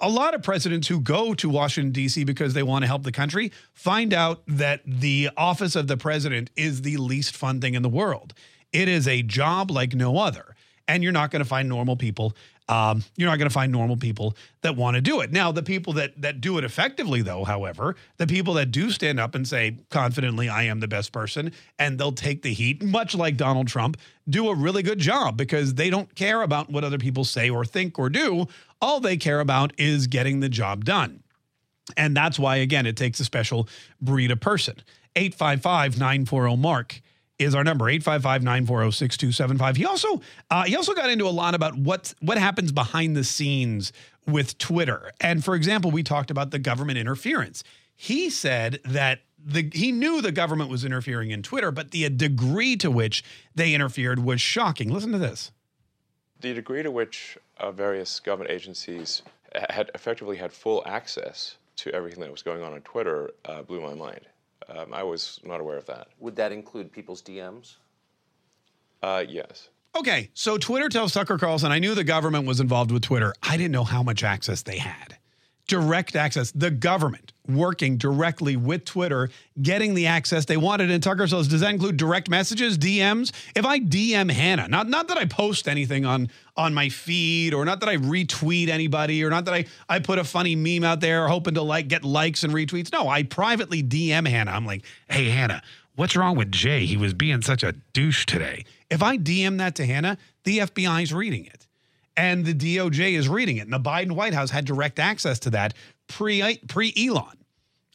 A 0.02 0.10
lot 0.10 0.34
of 0.34 0.42
presidents 0.42 0.88
who 0.88 1.02
go 1.02 1.34
to 1.34 1.50
Washington 1.50 1.92
D.C. 1.92 2.24
because 2.24 2.54
they 2.54 2.64
want 2.64 2.84
to 2.84 2.88
help 2.88 3.04
the 3.04 3.12
country 3.12 3.52
find 3.74 4.14
out 4.14 4.42
that 4.48 4.82
the 4.86 5.30
office 5.36 5.76
of 5.76 5.88
the 5.88 5.98
president 5.98 6.50
is 6.56 6.84
the 6.84 6.96
least 6.96 7.36
fun 7.36 7.60
thing 7.60 7.74
in 7.74 7.82
the 7.82 7.90
world. 7.90 8.34
It 8.72 8.88
is 8.88 9.10
a 9.10 9.24
job 9.24 9.70
like 9.70 9.94
no 9.94 10.18
other, 10.18 10.56
and 10.88 11.04
you're 11.04 11.12
not 11.12 11.32
going 11.32 11.42
to 11.42 11.50
find 11.50 11.68
normal 11.68 11.98
people. 11.98 12.34
Um, 12.70 13.04
you're 13.18 13.28
not 13.28 13.40
going 13.40 13.50
to 13.50 13.54
find 13.54 13.72
normal 13.72 13.98
people 13.98 14.38
that 14.62 14.76
want 14.76 14.94
to 14.94 15.02
do 15.02 15.22
it. 15.22 15.32
Now, 15.32 15.52
the 15.52 15.64
people 15.64 15.94
that 15.94 16.22
that 16.22 16.40
do 16.40 16.60
it 16.60 16.64
effectively, 16.64 17.24
though, 17.24 17.44
however, 17.44 17.96
the 18.18 18.28
people 18.28 18.54
that 18.54 18.68
do 18.72 18.92
stand 18.92 19.20
up 19.20 19.34
and 19.34 19.48
say 19.48 19.78
confidently, 19.90 20.48
"I 20.48 20.64
am 20.64 20.80
the 20.80 20.88
best 20.88 21.12
person," 21.12 21.52
and 21.80 22.00
they'll 22.00 22.12
take 22.12 22.44
the 22.44 22.54
heat, 22.54 22.84
much 22.84 23.16
like 23.16 23.38
Donald 23.38 23.68
Trump, 23.68 23.98
do 24.30 24.50
a 24.50 24.56
really 24.56 24.84
good 24.84 25.00
job 25.00 25.36
because 25.36 25.74
they 25.74 25.90
don't 25.90 26.14
care 26.14 26.44
about 26.44 26.70
what 26.70 26.84
other 26.84 27.00
people 27.00 27.26
say 27.26 27.50
or 27.50 27.66
think 27.66 27.98
or 27.98 28.08
do. 28.08 28.46
All 28.80 29.00
they 29.00 29.18
care 29.18 29.40
about 29.40 29.74
is 29.78 30.06
getting 30.06 30.40
the 30.40 30.50
job 30.50 30.86
done. 30.86 31.24
And 31.98 32.16
that's 32.16 32.38
why, 32.38 32.58
again, 32.58 32.86
it 32.86 32.96
takes 32.96 33.20
a 33.20 33.26
special 33.26 33.68
breed 34.00 34.30
of 34.30 34.40
person. 34.40 34.76
855 35.16 35.98
940 35.98 36.56
Mark 36.56 37.02
is 37.40 37.56
our 37.56 37.64
number 37.64 37.86
855-940-6275 37.86 39.78
he 39.78 39.86
also 39.86 40.22
uh, 40.52 40.64
he 40.64 40.76
also 40.76 40.94
got 40.94 41.10
into 41.10 41.26
a 41.26 41.32
lot 41.32 41.56
about 41.56 41.76
what 41.78 42.14
what 42.20 42.38
happens 42.38 42.72
behind 42.72 43.16
the 43.16 43.24
scenes 43.24 43.92
with 44.28 44.58
twitter. 44.58 45.12
And 45.20 45.44
for 45.44 45.56
example 45.56 45.90
we 45.90 46.04
talked 46.04 46.30
about 46.30 46.52
the 46.52 46.60
government 46.60 47.00
interference. 47.00 47.64
He 47.96 48.30
said 48.30 48.80
that 48.86 49.22
the 49.44 49.70
he 49.74 49.92
knew 49.92 50.22
the 50.22 50.32
government 50.32 50.70
was 50.70 50.86
interfering 50.86 51.32
in 51.32 51.42
twitter 51.42 51.72
but 51.72 51.92
the 51.92 52.08
degree 52.10 52.76
to 52.78 52.92
which 52.92 53.24
they 53.56 53.74
interfered 53.74 54.20
was 54.20 54.42
shocking. 54.42 54.90
Listen 54.90 55.12
to 55.14 55.18
this. 55.18 55.52
The 56.42 56.54
degree 56.54 56.84
to 56.84 56.92
which 56.92 57.38
uh, 57.58 57.72
various 57.72 58.20
government 58.20 58.52
agencies 58.52 59.24
had 59.70 59.90
effectively 59.96 60.38
had 60.38 60.54
full 60.54 60.84
access 60.86 61.58
to 61.78 61.92
everything 61.94 62.22
that 62.22 62.32
was 62.32 62.44
going 62.44 62.62
on 62.62 62.74
on 62.74 62.82
Twitter 62.82 63.32
uh, 63.46 63.62
blew 63.62 63.82
my 63.82 63.94
mind. 63.94 64.22
Um, 64.68 64.94
I 64.94 65.04
was 65.04 65.40
not 65.44 65.62
aware 65.62 65.78
of 65.78 65.86
that. 65.88 66.10
Would 66.20 66.36
that 66.36 66.52
include 66.52 66.92
people's 66.92 67.22
DMs? 67.22 67.76
Uh, 69.02 69.24
yes. 69.28 69.70
Okay, 69.98 70.30
so 70.34 70.58
Twitter 70.58 70.90
tells 70.90 71.14
Tucker 71.14 71.38
Carlson, 71.38 71.72
I 71.72 71.80
knew 71.80 71.96
the 71.96 72.04
government 72.04 72.46
was 72.46 72.60
involved 72.60 72.92
with 72.92 73.02
Twitter. 73.02 73.34
I 73.42 73.58
didn't 73.58 73.72
know 73.72 73.84
how 73.84 74.04
much 74.04 74.24
access 74.24 74.62
they 74.62 74.78
had. 74.78 75.18
Direct 75.68 76.16
access, 76.16 76.52
the 76.52 76.72
government 76.72 77.34
working 77.50 77.98
directly 77.98 78.56
with 78.56 78.86
Twitter, 78.86 79.30
getting 79.62 79.94
the 79.94 80.08
access 80.08 80.46
they 80.46 80.58
wanted. 80.58 80.92
And 80.92 81.02
Tucker 81.02 81.28
says, 81.28 81.48
does 81.48 81.62
that 81.62 81.72
include 81.72 81.98
direct 81.98 82.30
messages, 82.30 82.78
DMs? 82.78 83.32
If 83.56 83.66
I 83.66 83.80
DM 83.80 84.32
Hannah, 84.32 84.68
not 84.68 84.88
not 84.88 85.08
that 85.08 85.18
I 85.18 85.26
post 85.26 85.68
anything 85.68 86.06
on 86.06 86.30
on 86.56 86.74
my 86.74 86.90
feed, 86.90 87.54
or 87.54 87.66
not 87.66 87.80
that 87.80 87.90
I 87.90 87.98
retweet 87.98 88.70
anybody, 88.70 89.24
or 89.24 89.30
not 89.30 89.46
that 89.46 89.54
I 89.54 89.66
I 89.88 90.00
put 90.00 90.20
a 90.20 90.24
funny 90.24 90.56
meme 90.56 90.84
out 90.84 91.00
there 91.00 91.28
hoping 91.28 91.56
to 91.56 91.62
like 91.62 91.88
get 91.88 92.04
likes 92.04 92.44
and 92.44 92.54
retweets. 92.54 92.92
No, 92.92 93.08
I 93.08 93.24
privately 93.24 93.84
DM 93.84 94.28
Hannah. 94.28 94.52
I'm 94.52 94.66
like, 94.66 94.84
hey 95.10 95.30
Hannah, 95.30 95.62
what's 95.96 96.16
wrong 96.16 96.38
with 96.38 96.52
Jay? 96.52 96.86
He 96.86 96.98
was 96.98 97.14
being 97.14 97.42
such 97.42 97.64
a 97.64 97.74
douche 97.94 98.26
today. 98.26 98.66
If 98.90 99.04
I 99.04 99.18
DM 99.18 99.58
that 99.58 99.76
to 99.76 99.86
Hannah, 99.86 100.18
the 100.44 100.60
FBI's 100.60 101.14
reading 101.14 101.46
it. 101.46 101.68
And 102.18 102.46
the 102.46 102.54
DOJ 102.54 103.14
is 103.14 103.30
reading 103.30 103.58
it. 103.58 103.62
And 103.62 103.74
the 103.74 103.80
Biden 103.80 104.14
White 104.14 104.34
House 104.34 104.50
had 104.50 104.66
direct 104.66 105.00
access 105.00 105.40
to 105.40 105.50
that 105.52 105.74
pre 106.08 106.58
pre 106.68 106.94
Elon. 106.98 107.39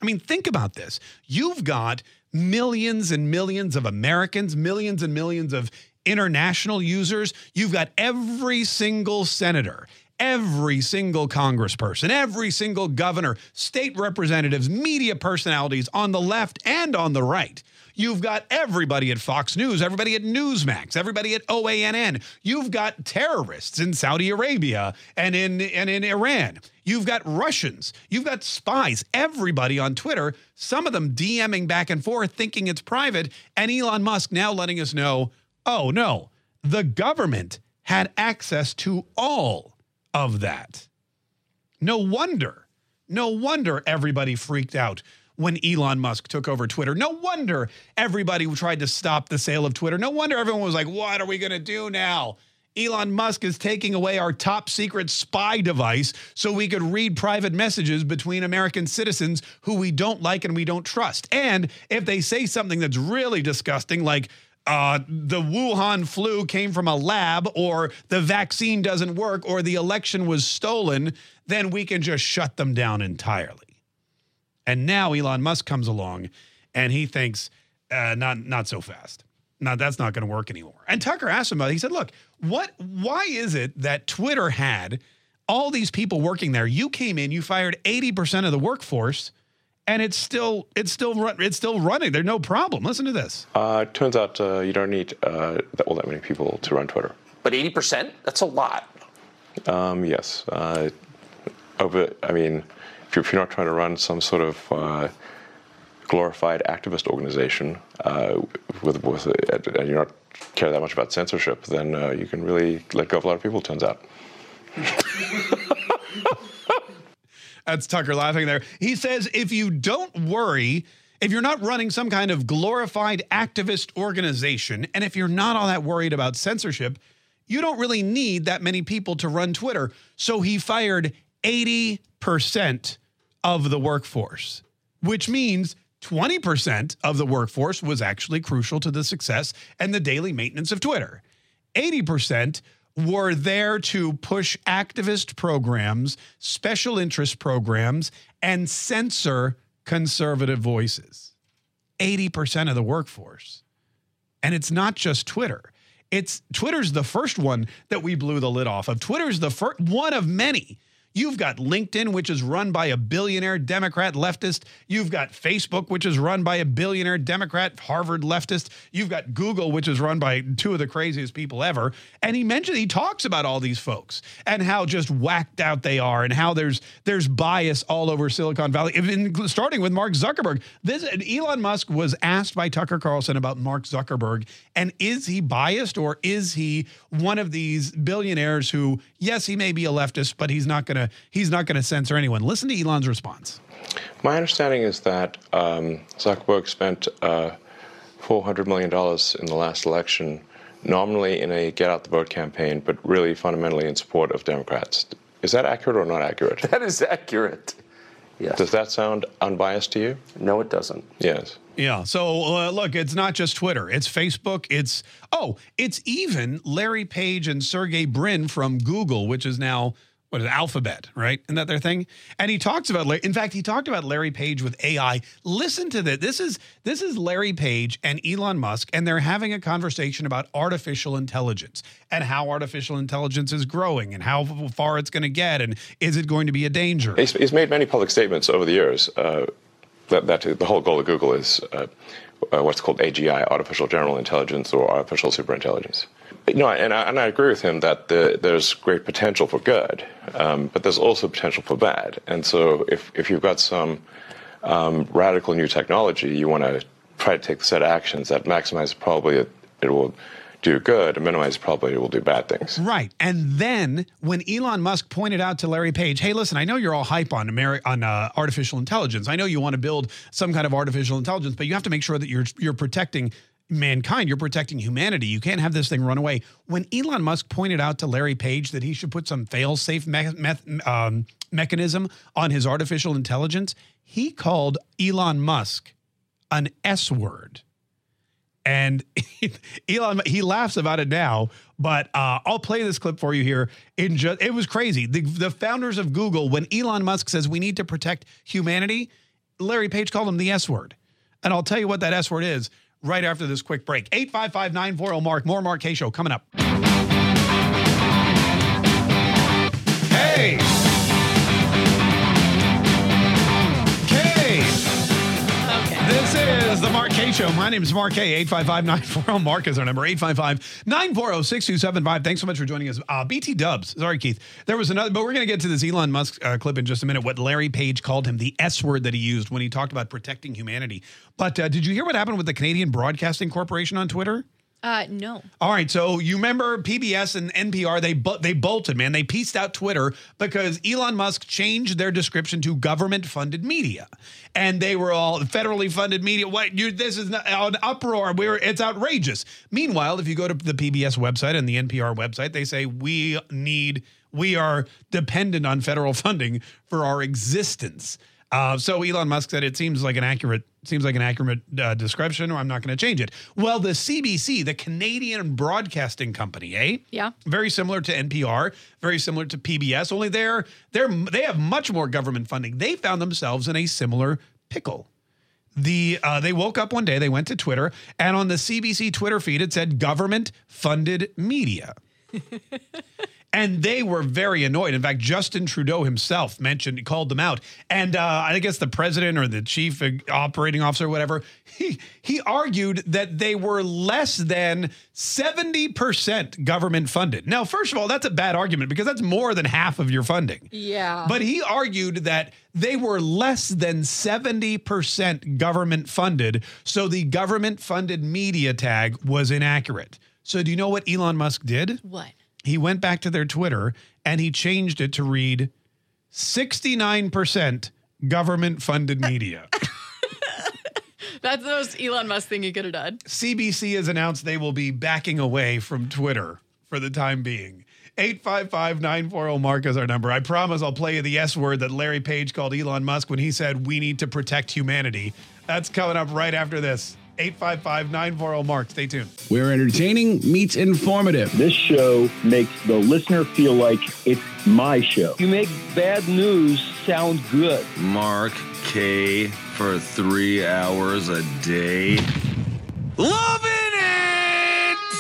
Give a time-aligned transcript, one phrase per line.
[0.05, 1.01] I mean, think about this.
[1.25, 5.71] You've got millions and millions of Americans, millions and millions of
[6.05, 7.33] international users.
[7.55, 9.89] You've got every single senator,
[10.21, 17.15] every single congressperson, every single governor, state representatives, media personalities on the left and on
[17.15, 17.63] the right.
[17.95, 22.23] You've got everybody at Fox News, everybody at Newsmax, everybody at OANN.
[22.43, 26.59] You've got terrorists in Saudi Arabia and in and in Iran.
[26.85, 27.93] You've got Russians.
[28.11, 29.05] You've got spies.
[29.15, 34.03] Everybody on Twitter, some of them DMing back and forth thinking it's private, and Elon
[34.03, 35.33] Musk now letting us know,
[35.65, 36.31] "Oh no,
[36.63, 39.77] the government had access to all
[40.13, 40.89] of that."
[41.81, 42.67] No wonder.
[43.09, 45.03] No wonder everybody freaked out
[45.37, 46.95] when Elon Musk took over Twitter.
[46.95, 49.99] No wonder everybody tried to stop the sale of Twitter.
[49.99, 52.37] No wonder everyone was like, what are we going to do now?
[52.77, 57.53] Elon Musk is taking away our top secret spy device so we could read private
[57.53, 61.29] messages between American citizens who we don't like and we don't trust.
[61.33, 64.29] And if they say something that's really disgusting, like,
[64.67, 69.75] uh, the Wuhan flu came from a lab, or the vaccine doesn't work, or the
[69.75, 71.13] election was stolen,
[71.47, 73.59] then we can just shut them down entirely.
[74.67, 76.31] And now Elon Musk comes along,
[76.75, 77.51] and he thinks,
[77.91, 79.25] uh, not not so fast.
[79.61, 80.83] Not that's not going to work anymore.
[80.89, 81.69] And Tucker asked him about.
[81.71, 81.75] it.
[81.75, 82.11] He said, "Look,
[82.49, 82.73] what?
[82.79, 85.01] Why is it that Twitter had
[85.49, 86.67] all these people working there?
[86.67, 89.31] You came in, you fired eighty percent of the workforce."
[89.87, 92.13] And it's still it's still run, it's still running.
[92.13, 92.85] There's no problem.
[92.85, 93.47] Listen to this.
[93.55, 96.87] Uh, turns out uh, you don't need uh, that, all that many people to run
[96.87, 97.15] Twitter.
[97.43, 98.11] But 80%?
[98.25, 98.89] That's a lot.
[99.67, 100.45] Um, yes.
[100.49, 100.89] Uh,
[101.79, 102.65] over, I mean,
[103.07, 105.09] if you're, if you're not trying to run some sort of uh,
[106.09, 108.41] glorified activist organization uh,
[108.83, 110.13] with, with and you're not
[110.55, 113.35] care that much about censorship, then uh, you can really let go of a lot
[113.37, 113.61] of people.
[113.61, 114.03] Turns out.
[117.67, 118.63] That's Tucker laughing there.
[118.79, 120.85] He says if you don't worry,
[121.21, 125.67] if you're not running some kind of glorified activist organization, and if you're not all
[125.67, 126.99] that worried about censorship,
[127.47, 129.93] you don't really need that many people to run Twitter.
[130.17, 131.13] So he fired
[131.43, 132.99] 80%
[133.43, 134.63] of the workforce,
[135.03, 140.33] which means 20% of the workforce was actually crucial to the success and the daily
[140.33, 141.23] maintenance of Twitter.
[141.75, 142.61] 80%
[142.97, 148.13] were there to push activist programs, special interest programs,
[148.43, 151.33] and censor conservative voices.
[151.99, 153.63] 80% of the workforce.
[154.43, 155.73] And it's not just Twitter.
[156.11, 159.01] It's Twitter's the first one that we blew the lid off of.
[159.01, 160.79] Twitter's the first one of many.
[161.17, 164.65] You've got LinkedIn, which is run by a billionaire Democrat leftist.
[164.89, 168.69] You've got Facebook, which is run by a billionaire Democrat Harvard leftist.
[168.91, 171.93] You've got Google, which is run by two of the craziest people ever.
[172.21, 176.01] And he mentioned he talks about all these folks and how just whacked out they
[176.01, 180.63] are and how there's there's bias all over Silicon Valley, even starting with Mark Zuckerberg.
[180.83, 185.97] This Elon Musk was asked by Tucker Carlson about Mark Zuckerberg and is he biased
[185.97, 190.51] or is he one of these billionaires who, yes, he may be a leftist, but
[190.51, 192.43] he's not gonna he's not gonna censor anyone.
[192.43, 193.61] Listen to Elon's response.
[194.23, 197.51] My understanding is that um, Zuckerberg spent uh,
[198.23, 200.41] $400 million in the last election,
[200.83, 205.07] nominally in a get out the vote campaign, but really fundamentally in support of Democrats.
[205.43, 206.63] Is that accurate or not accurate?
[206.71, 207.75] That is accurate.
[208.41, 208.59] Yes.
[208.59, 210.17] Does that sound unbiased to you?
[210.41, 211.05] No, it doesn't.
[211.21, 211.59] Yes.
[211.77, 212.03] Yeah.
[212.05, 213.89] So uh, look, it's not just Twitter.
[213.89, 214.67] It's Facebook.
[214.71, 219.95] It's oh, it's even Larry Page and Sergey Brin from Google, which is now
[220.35, 221.41] what is it, Alphabet, right?
[221.45, 222.09] Isn't that their thing?
[222.41, 225.21] And he talks about, in fact, he talked about Larry Page with AI.
[225.45, 226.19] Listen to this.
[226.19, 230.49] This is this is Larry Page and Elon Musk, and they're having a conversation about
[230.53, 234.45] artificial intelligence and how artificial intelligence is growing and how
[234.75, 237.15] far it's going to get, and is it going to be a danger?
[237.15, 239.47] He's, he's made many public statements over the years uh,
[240.09, 241.87] that, that the whole goal of Google is uh,
[242.53, 246.07] uh, what's called AGI, artificial general intelligence or artificial superintelligence.
[246.47, 249.59] You know, and I, and I agree with him that the, there's great potential for
[249.59, 250.05] good,
[250.35, 252.21] um, but there's also potential for bad.
[252.27, 254.03] And so, if if you've got some
[254.63, 256.85] um, radical new technology, you want to
[257.19, 259.51] try to take a set of actions that maximize the probability it,
[259.83, 260.15] it will
[260.65, 262.79] do good and minimize the probability it will do bad things.
[262.79, 263.15] Right.
[263.21, 266.95] And then when Elon Musk pointed out to Larry Page, hey, listen, I know you're
[266.95, 269.29] all hype on Ameri- on uh, artificial intelligence.
[269.29, 271.91] I know you want to build some kind of artificial intelligence, but you have to
[271.91, 273.33] make sure that you're you're protecting
[273.71, 274.29] mankind.
[274.29, 275.27] You're protecting humanity.
[275.27, 276.43] You can't have this thing run away.
[276.67, 280.33] When Elon Musk pointed out to Larry Page that he should put some fail-safe me-
[280.33, 285.93] me- um, mechanism on his artificial intelligence, he called Elon Musk
[286.51, 287.63] an S word.
[288.67, 289.05] And
[289.89, 293.69] Elon, he laughs about it now, but uh, I'll play this clip for you here.
[293.97, 295.07] In just, it was crazy.
[295.07, 299.11] The, the founders of Google, when Elon Musk says we need to protect humanity,
[299.59, 300.97] Larry Page called him the S word.
[301.43, 302.71] And I'll tell you what that S word is
[303.05, 304.09] right after this quick break.
[304.13, 305.47] 855 940 Mark.
[305.47, 306.45] More Mark Kaye Show coming up.
[310.11, 310.84] Hey!
[316.85, 317.51] The Kaye Show.
[317.53, 318.35] My name is Kaye.
[318.35, 320.05] 855 940 Mark is our number.
[320.05, 322.23] 855 940 6275.
[322.23, 323.01] Thanks so much for joining us.
[323.09, 323.99] Uh, BT Dubs.
[323.99, 324.39] Sorry, Keith.
[324.67, 326.85] There was another, but we're going to get to this Elon Musk uh, clip in
[326.85, 327.25] just a minute.
[327.25, 330.11] What Larry Page called him, the S word that he used when he talked about
[330.11, 331.03] protecting humanity.
[331.39, 334.45] But uh, did you hear what happened with the Canadian Broadcasting Corporation on Twitter?
[334.85, 335.43] Uh, no.
[335.63, 338.03] All right, so you remember PBS and NPR?
[338.03, 339.13] They bu- they bolted, man.
[339.13, 344.09] They pieced out Twitter because Elon Musk changed their description to government-funded media,
[344.55, 346.47] and they were all federally funded media.
[346.47, 346.93] What you?
[346.93, 348.35] This is not, an uproar.
[348.35, 349.47] We're it's outrageous.
[349.71, 353.41] Meanwhile, if you go to the PBS website and the NPR website, they say we
[353.51, 354.03] need
[354.33, 358.19] we are dependent on federal funding for our existence.
[358.53, 361.95] Uh, so Elon Musk said it seems like an accurate seems like an accurate uh,
[361.95, 363.31] description, or I'm not going to change it.
[363.57, 366.99] Well, the CBC, the Canadian Broadcasting Company, eh?
[367.11, 367.33] Yeah.
[367.47, 370.13] Very similar to NPR, very similar to PBS.
[370.13, 372.79] Only they're they're they have much more government funding.
[372.79, 374.39] They found themselves in a similar
[374.69, 375.07] pickle.
[375.77, 379.13] The uh, they woke up one day, they went to Twitter, and on the CBC
[379.13, 381.95] Twitter feed it said government funded media.
[383.55, 384.95] and they were very annoyed.
[384.95, 389.39] In fact, Justin Trudeau himself mentioned, called them out, and uh, I guess the president
[389.39, 394.91] or the chief operating officer, or whatever, he he argued that they were less than
[395.13, 397.47] seventy percent government funded.
[397.47, 400.25] Now, first of all, that's a bad argument because that's more than half of your
[400.25, 400.69] funding.
[400.73, 401.27] Yeah.
[401.29, 408.25] But he argued that they were less than 70% government funded, so the government funded
[408.25, 410.19] media tag was inaccurate.
[410.43, 412.01] So, do you know what Elon Musk did?
[412.03, 412.33] What?
[412.65, 415.71] He went back to their Twitter and he changed it to read
[416.33, 417.91] 69%
[418.27, 419.69] government funded media.
[421.43, 423.19] That's the most Elon Musk thing you could have done.
[423.27, 427.85] CBC has announced they will be backing away from Twitter for the time being.
[428.17, 430.31] 855 940 Mark is our number.
[430.33, 433.41] I promise I'll play you the S word that Larry Page called Elon Musk when
[433.41, 435.35] he said, We need to protect humanity.
[435.67, 437.17] That's coming up right after this.
[437.39, 438.91] 855 940 Mark.
[438.91, 439.31] Stay tuned.
[439.51, 441.57] We're entertaining meets informative.
[441.57, 445.35] This show makes the listener feel like it's my show.
[445.39, 447.85] You make bad news sound good.
[447.99, 448.53] Mark
[448.85, 452.17] Kaye for three hours a day.
[453.17, 454.44] Loving it!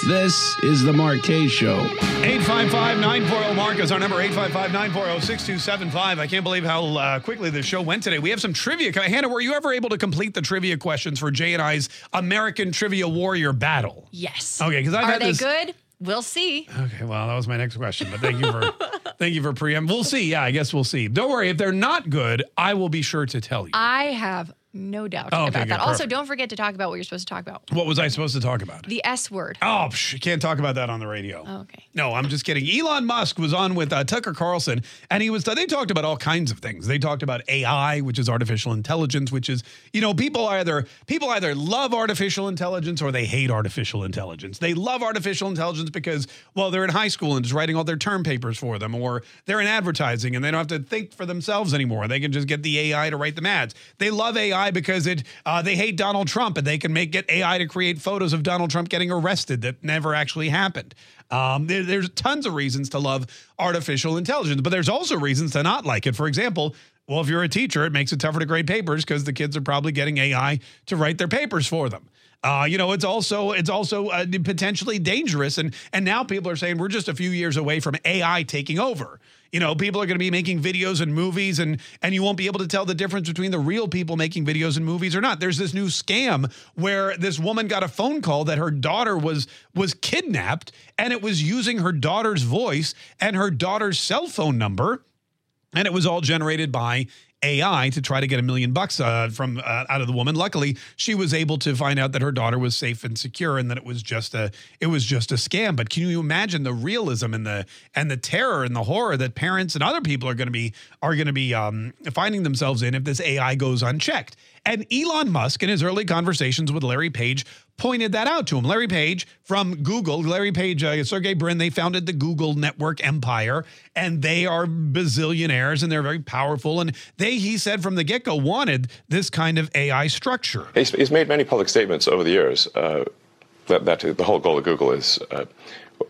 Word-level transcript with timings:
This 0.06 0.58
is 0.62 0.82
the 0.82 0.92
Mark 0.92 1.22
Kaye 1.22 1.48
Show. 1.48 1.78
855 1.80 2.98
940 2.98 3.54
Mark 3.54 3.78
is 3.78 3.90
our 3.90 3.98
number 3.98 4.20
855 4.20 4.70
940 4.72 5.20
6275. 5.24 6.18
I 6.18 6.26
can't 6.26 6.44
believe 6.44 6.62
how 6.64 6.84
uh, 6.84 7.20
quickly 7.20 7.48
the 7.48 7.62
show 7.62 7.80
went 7.80 8.02
today. 8.02 8.18
We 8.18 8.28
have 8.28 8.40
some 8.40 8.52
trivia. 8.52 8.92
Hannah, 8.92 9.30
were 9.30 9.40
you 9.40 9.54
ever 9.54 9.72
able 9.72 9.88
to 9.88 9.96
complete 9.96 10.34
the 10.34 10.42
trivia 10.42 10.76
questions 10.76 11.18
for 11.20 11.30
Jay 11.30 11.54
and 11.54 11.62
I's 11.62 11.88
American 12.12 12.70
Trivia 12.70 13.08
Warrior 13.08 13.54
Battle? 13.54 14.06
Yes. 14.10 14.60
Okay, 14.60 14.80
because 14.80 14.92
I've 14.92 15.04
Are 15.04 15.12
had 15.12 15.22
they 15.22 15.28
this. 15.28 15.38
good? 15.40 15.74
We'll 16.00 16.22
see. 16.22 16.68
Okay, 16.78 17.04
well, 17.04 17.26
that 17.28 17.34
was 17.34 17.48
my 17.48 17.56
next 17.56 17.78
question, 17.78 18.08
but 18.10 18.20
thank 18.20 18.44
you 18.44 18.52
for 18.52 18.72
thank 19.18 19.34
you 19.34 19.42
for 19.42 19.54
preempt. 19.54 19.90
We'll 19.90 20.04
see. 20.04 20.30
Yeah, 20.30 20.42
I 20.42 20.50
guess 20.50 20.74
we'll 20.74 20.84
see. 20.84 21.08
Don't 21.08 21.30
worry, 21.30 21.48
if 21.48 21.56
they're 21.56 21.72
not 21.72 22.10
good, 22.10 22.44
I 22.58 22.74
will 22.74 22.90
be 22.90 23.00
sure 23.00 23.24
to 23.24 23.40
tell 23.40 23.64
you. 23.66 23.70
I 23.72 24.06
have 24.06 24.52
no 24.74 25.08
doubt 25.08 25.28
Oh, 25.32 25.42
okay, 25.42 25.48
about 25.48 25.60
good, 25.60 25.70
that. 25.70 25.80
Also, 25.80 26.04
don't 26.06 26.26
forget 26.26 26.50
to 26.50 26.56
talk 26.56 26.74
about 26.74 26.88
what 26.90 26.96
you're 26.96 27.04
supposed 27.04 27.26
to 27.28 27.32
talk 27.34 27.42
about. 27.42 27.62
What 27.72 27.86
was 27.86 27.98
I 27.98 28.08
supposed 28.08 28.34
to 28.34 28.40
talk 28.40 28.60
about? 28.60 28.86
The 28.86 29.00
S 29.04 29.30
word. 29.30 29.56
Oh, 29.62 29.88
psh, 29.90 30.20
can't 30.20 30.42
talk 30.42 30.58
about 30.58 30.74
that 30.74 30.90
on 30.90 31.00
the 31.00 31.06
radio. 31.06 31.44
Oh, 31.46 31.60
okay. 31.60 31.84
No, 31.94 32.12
I'm 32.12 32.28
just 32.28 32.44
kidding. 32.44 32.68
Elon 32.68 33.06
Musk 33.06 33.38
was 33.38 33.54
on 33.54 33.74
with 33.76 33.92
uh, 33.92 34.02
Tucker 34.04 34.32
Carlson, 34.32 34.82
and 35.10 35.22
he 35.22 35.30
was. 35.30 35.44
They 35.44 35.66
talked 35.66 35.90
about 35.92 36.04
all 36.04 36.16
kinds 36.16 36.50
of 36.50 36.58
things. 36.58 36.86
They 36.88 36.98
talked 36.98 37.22
about 37.22 37.42
AI, 37.48 38.00
which 38.00 38.18
is 38.18 38.28
artificial 38.28 38.72
intelligence, 38.72 39.30
which 39.30 39.48
is 39.48 39.62
you 39.92 40.00
know 40.00 40.12
people 40.12 40.46
either 40.48 40.86
people 41.06 41.30
either 41.30 41.54
love 41.54 41.94
artificial 41.94 42.48
intelligence 42.48 43.00
or 43.00 43.12
they 43.12 43.24
hate 43.26 43.50
artificial 43.50 44.02
intelligence. 44.02 44.58
They 44.58 44.74
love 44.74 45.02
artificial 45.02 45.48
intelligence 45.48 45.90
because 45.90 46.26
well 46.54 46.70
they're 46.72 46.84
in 46.84 46.90
high 46.90 47.08
school 47.08 47.36
and 47.36 47.44
just 47.44 47.54
writing 47.54 47.76
all 47.76 47.84
their 47.84 47.96
term 47.96 48.24
papers 48.24 48.58
for 48.58 48.78
them, 48.78 48.94
or 48.94 49.22
they're 49.46 49.60
in 49.60 49.66
advertising 49.68 50.34
and 50.34 50.44
they 50.44 50.50
don't 50.50 50.58
have 50.68 50.82
to 50.82 50.84
think 50.88 51.12
for 51.12 51.24
themselves 51.26 51.72
anymore. 51.74 52.08
They 52.08 52.18
can 52.20 52.32
just 52.32 52.48
get 52.48 52.62
the 52.64 52.78
AI 52.92 53.10
to 53.10 53.16
write 53.16 53.36
them 53.36 53.46
ads. 53.46 53.74
They 53.98 54.10
love 54.10 54.36
AI 54.36 54.63
because 54.70 55.06
it. 55.06 55.22
Uh, 55.46 55.62
they 55.62 55.76
hate 55.76 55.96
Donald 55.96 56.28
Trump 56.28 56.56
and 56.58 56.66
they 56.66 56.78
can 56.78 56.92
make 56.92 57.12
get 57.12 57.28
AI 57.30 57.58
to 57.58 57.66
create 57.66 58.00
photos 58.00 58.32
of 58.32 58.42
Donald 58.42 58.70
Trump 58.70 58.88
getting 58.88 59.10
arrested 59.10 59.62
that 59.62 59.82
never 59.82 60.14
actually 60.14 60.48
happened. 60.48 60.94
Um, 61.30 61.66
there- 61.66 61.82
there's 61.82 62.08
tons 62.10 62.46
of 62.46 62.54
reasons 62.54 62.88
to 62.90 62.98
love 62.98 63.26
artificial 63.58 64.16
intelligence, 64.16 64.60
but 64.60 64.70
there's 64.70 64.88
also 64.88 65.16
reasons 65.18 65.52
to 65.52 65.62
not 65.62 65.84
like 65.86 66.06
it. 66.06 66.14
For 66.16 66.26
example, 66.26 66.74
well, 67.06 67.20
if 67.20 67.28
you're 67.28 67.42
a 67.42 67.48
teacher, 67.48 67.84
it 67.84 67.92
makes 67.92 68.12
it 68.12 68.20
tougher 68.20 68.38
to 68.40 68.46
grade 68.46 68.66
papers 68.66 69.04
because 69.04 69.24
the 69.24 69.32
kids 69.32 69.56
are 69.56 69.60
probably 69.60 69.92
getting 69.92 70.18
AI 70.18 70.60
to 70.86 70.96
write 70.96 71.18
their 71.18 71.28
papers 71.28 71.66
for 71.66 71.88
them. 71.88 72.08
Uh, 72.42 72.66
you 72.68 72.76
know, 72.76 72.92
it's 72.92 73.04
also 73.04 73.52
it's 73.52 73.70
also 73.70 74.08
uh, 74.08 74.26
potentially 74.44 74.98
dangerous, 74.98 75.56
and 75.56 75.74
and 75.94 76.04
now 76.04 76.22
people 76.22 76.50
are 76.50 76.56
saying 76.56 76.76
we're 76.76 76.88
just 76.88 77.08
a 77.08 77.14
few 77.14 77.30
years 77.30 77.56
away 77.56 77.80
from 77.80 77.94
AI 78.04 78.42
taking 78.42 78.78
over. 78.78 79.18
You 79.54 79.60
know, 79.60 79.76
people 79.76 80.02
are 80.02 80.06
going 80.06 80.16
to 80.16 80.18
be 80.18 80.32
making 80.32 80.60
videos 80.60 81.00
and 81.00 81.14
movies, 81.14 81.60
and 81.60 81.80
and 82.02 82.12
you 82.12 82.24
won't 82.24 82.36
be 82.36 82.46
able 82.46 82.58
to 82.58 82.66
tell 82.66 82.84
the 82.84 82.92
difference 82.92 83.28
between 83.28 83.52
the 83.52 83.58
real 83.60 83.86
people 83.86 84.16
making 84.16 84.44
videos 84.44 84.76
and 84.76 84.84
movies 84.84 85.14
or 85.14 85.20
not. 85.20 85.38
There's 85.38 85.58
this 85.58 85.72
new 85.72 85.86
scam 85.86 86.52
where 86.74 87.16
this 87.18 87.38
woman 87.38 87.68
got 87.68 87.84
a 87.84 87.88
phone 87.88 88.20
call 88.20 88.46
that 88.46 88.58
her 88.58 88.72
daughter 88.72 89.16
was 89.16 89.46
was 89.72 89.94
kidnapped, 89.94 90.72
and 90.98 91.12
it 91.12 91.22
was 91.22 91.40
using 91.40 91.78
her 91.78 91.92
daughter's 91.92 92.42
voice 92.42 92.96
and 93.20 93.36
her 93.36 93.48
daughter's 93.48 94.00
cell 94.00 94.26
phone 94.26 94.58
number 94.58 95.04
and 95.74 95.86
it 95.86 95.92
was 95.92 96.06
all 96.06 96.20
generated 96.20 96.70
by 96.70 97.06
AI 97.44 97.90
to 97.90 98.00
try 98.00 98.20
to 98.20 98.26
get 98.26 98.38
a 98.38 98.42
million 98.42 98.72
bucks 98.72 98.98
uh, 99.00 99.28
from 99.32 99.58
uh, 99.58 99.84
out 99.88 100.00
of 100.00 100.06
the 100.06 100.12
woman. 100.12 100.34
Luckily, 100.34 100.76
she 100.96 101.14
was 101.14 101.34
able 101.34 101.58
to 101.58 101.76
find 101.76 101.98
out 101.98 102.12
that 102.12 102.22
her 102.22 102.32
daughter 102.32 102.58
was 102.58 102.74
safe 102.74 103.04
and 103.04 103.18
secure, 103.18 103.58
and 103.58 103.70
that 103.70 103.78
it 103.78 103.84
was 103.84 104.02
just 104.02 104.34
a 104.34 104.50
it 104.80 104.86
was 104.86 105.04
just 105.04 105.30
a 105.30 105.36
scam. 105.36 105.76
But 105.76 105.90
can 105.90 106.08
you 106.08 106.20
imagine 106.20 106.62
the 106.62 106.72
realism 106.72 107.34
and 107.34 107.46
the 107.46 107.66
and 107.94 108.10
the 108.10 108.16
terror 108.16 108.64
and 108.64 108.74
the 108.74 108.84
horror 108.84 109.16
that 109.16 109.34
parents 109.34 109.74
and 109.74 109.84
other 109.84 110.00
people 110.00 110.28
are 110.28 110.34
going 110.34 110.48
to 110.48 110.52
be 110.52 110.72
are 111.02 111.14
going 111.14 111.26
to 111.26 111.32
be 111.32 111.54
um, 111.54 111.92
finding 112.12 112.42
themselves 112.42 112.82
in 112.82 112.94
if 112.94 113.04
this 113.04 113.20
AI 113.20 113.54
goes 113.54 113.82
unchecked? 113.82 114.36
And 114.66 114.86
Elon 114.90 115.30
Musk, 115.30 115.62
in 115.62 115.68
his 115.68 115.82
early 115.82 116.06
conversations 116.06 116.72
with 116.72 116.82
Larry 116.82 117.10
Page, 117.10 117.44
pointed 117.76 118.12
that 118.12 118.26
out 118.26 118.46
to 118.48 118.58
him. 118.58 118.64
Larry 118.64 118.88
Page 118.88 119.26
from 119.42 119.82
Google, 119.82 120.22
Larry 120.22 120.52
Page, 120.52 120.82
uh, 120.82 121.02
Sergey 121.04 121.34
Brin, 121.34 121.58
they 121.58 121.70
founded 121.70 122.06
the 122.06 122.12
Google 122.12 122.54
network 122.54 123.04
empire, 123.04 123.64
and 123.94 124.22
they 124.22 124.46
are 124.46 124.66
bazillionaires 124.66 125.82
and 125.82 125.90
they're 125.90 126.02
very 126.02 126.20
powerful. 126.20 126.80
And 126.80 126.94
they, 127.16 127.36
he 127.36 127.58
said 127.58 127.82
from 127.82 127.94
the 127.94 128.04
get 128.04 128.24
go, 128.24 128.34
wanted 128.36 128.88
this 129.08 129.30
kind 129.30 129.58
of 129.58 129.70
AI 129.74 130.06
structure. 130.06 130.66
He's, 130.74 130.90
he's 130.90 131.10
made 131.10 131.28
many 131.28 131.44
public 131.44 131.68
statements 131.68 132.08
over 132.08 132.22
the 132.22 132.30
years 132.30 132.68
uh, 132.74 133.04
that, 133.66 133.84
that 133.84 134.00
the 134.00 134.24
whole 134.24 134.38
goal 134.38 134.58
of 134.58 134.64
Google 134.64 134.92
is 134.92 135.18
uh, 135.30 135.44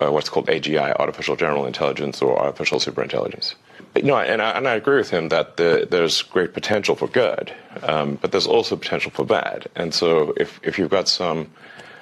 uh, 0.01 0.11
what's 0.11 0.29
called 0.29 0.47
AGI, 0.47 0.95
artificial 0.97 1.37
general 1.37 1.67
intelligence 1.67 2.23
or 2.23 2.39
artificial 2.39 2.79
superintelligence. 2.79 3.55
Know, 4.03 4.19
and 4.19 4.43
I, 4.43 4.51
and 4.51 4.67
I 4.67 4.75
agree 4.75 4.97
with 4.97 5.11
him 5.11 5.29
that 5.29 5.57
the, 5.57 5.87
there's 5.89 6.23
great 6.23 6.53
potential 6.53 6.97
for 6.97 7.07
good, 7.07 7.53
um, 7.83 8.19
but 8.21 8.33
there's 8.33 8.47
also 8.47 8.77
potential 8.77 9.11
for 9.11 9.25
bad. 9.25 9.69
And 9.77 9.95
so 9.95 10.35
if, 10.37 10.59
if 10.63 10.79
you've 10.79 10.91
got 10.91 11.09
some 11.09 11.51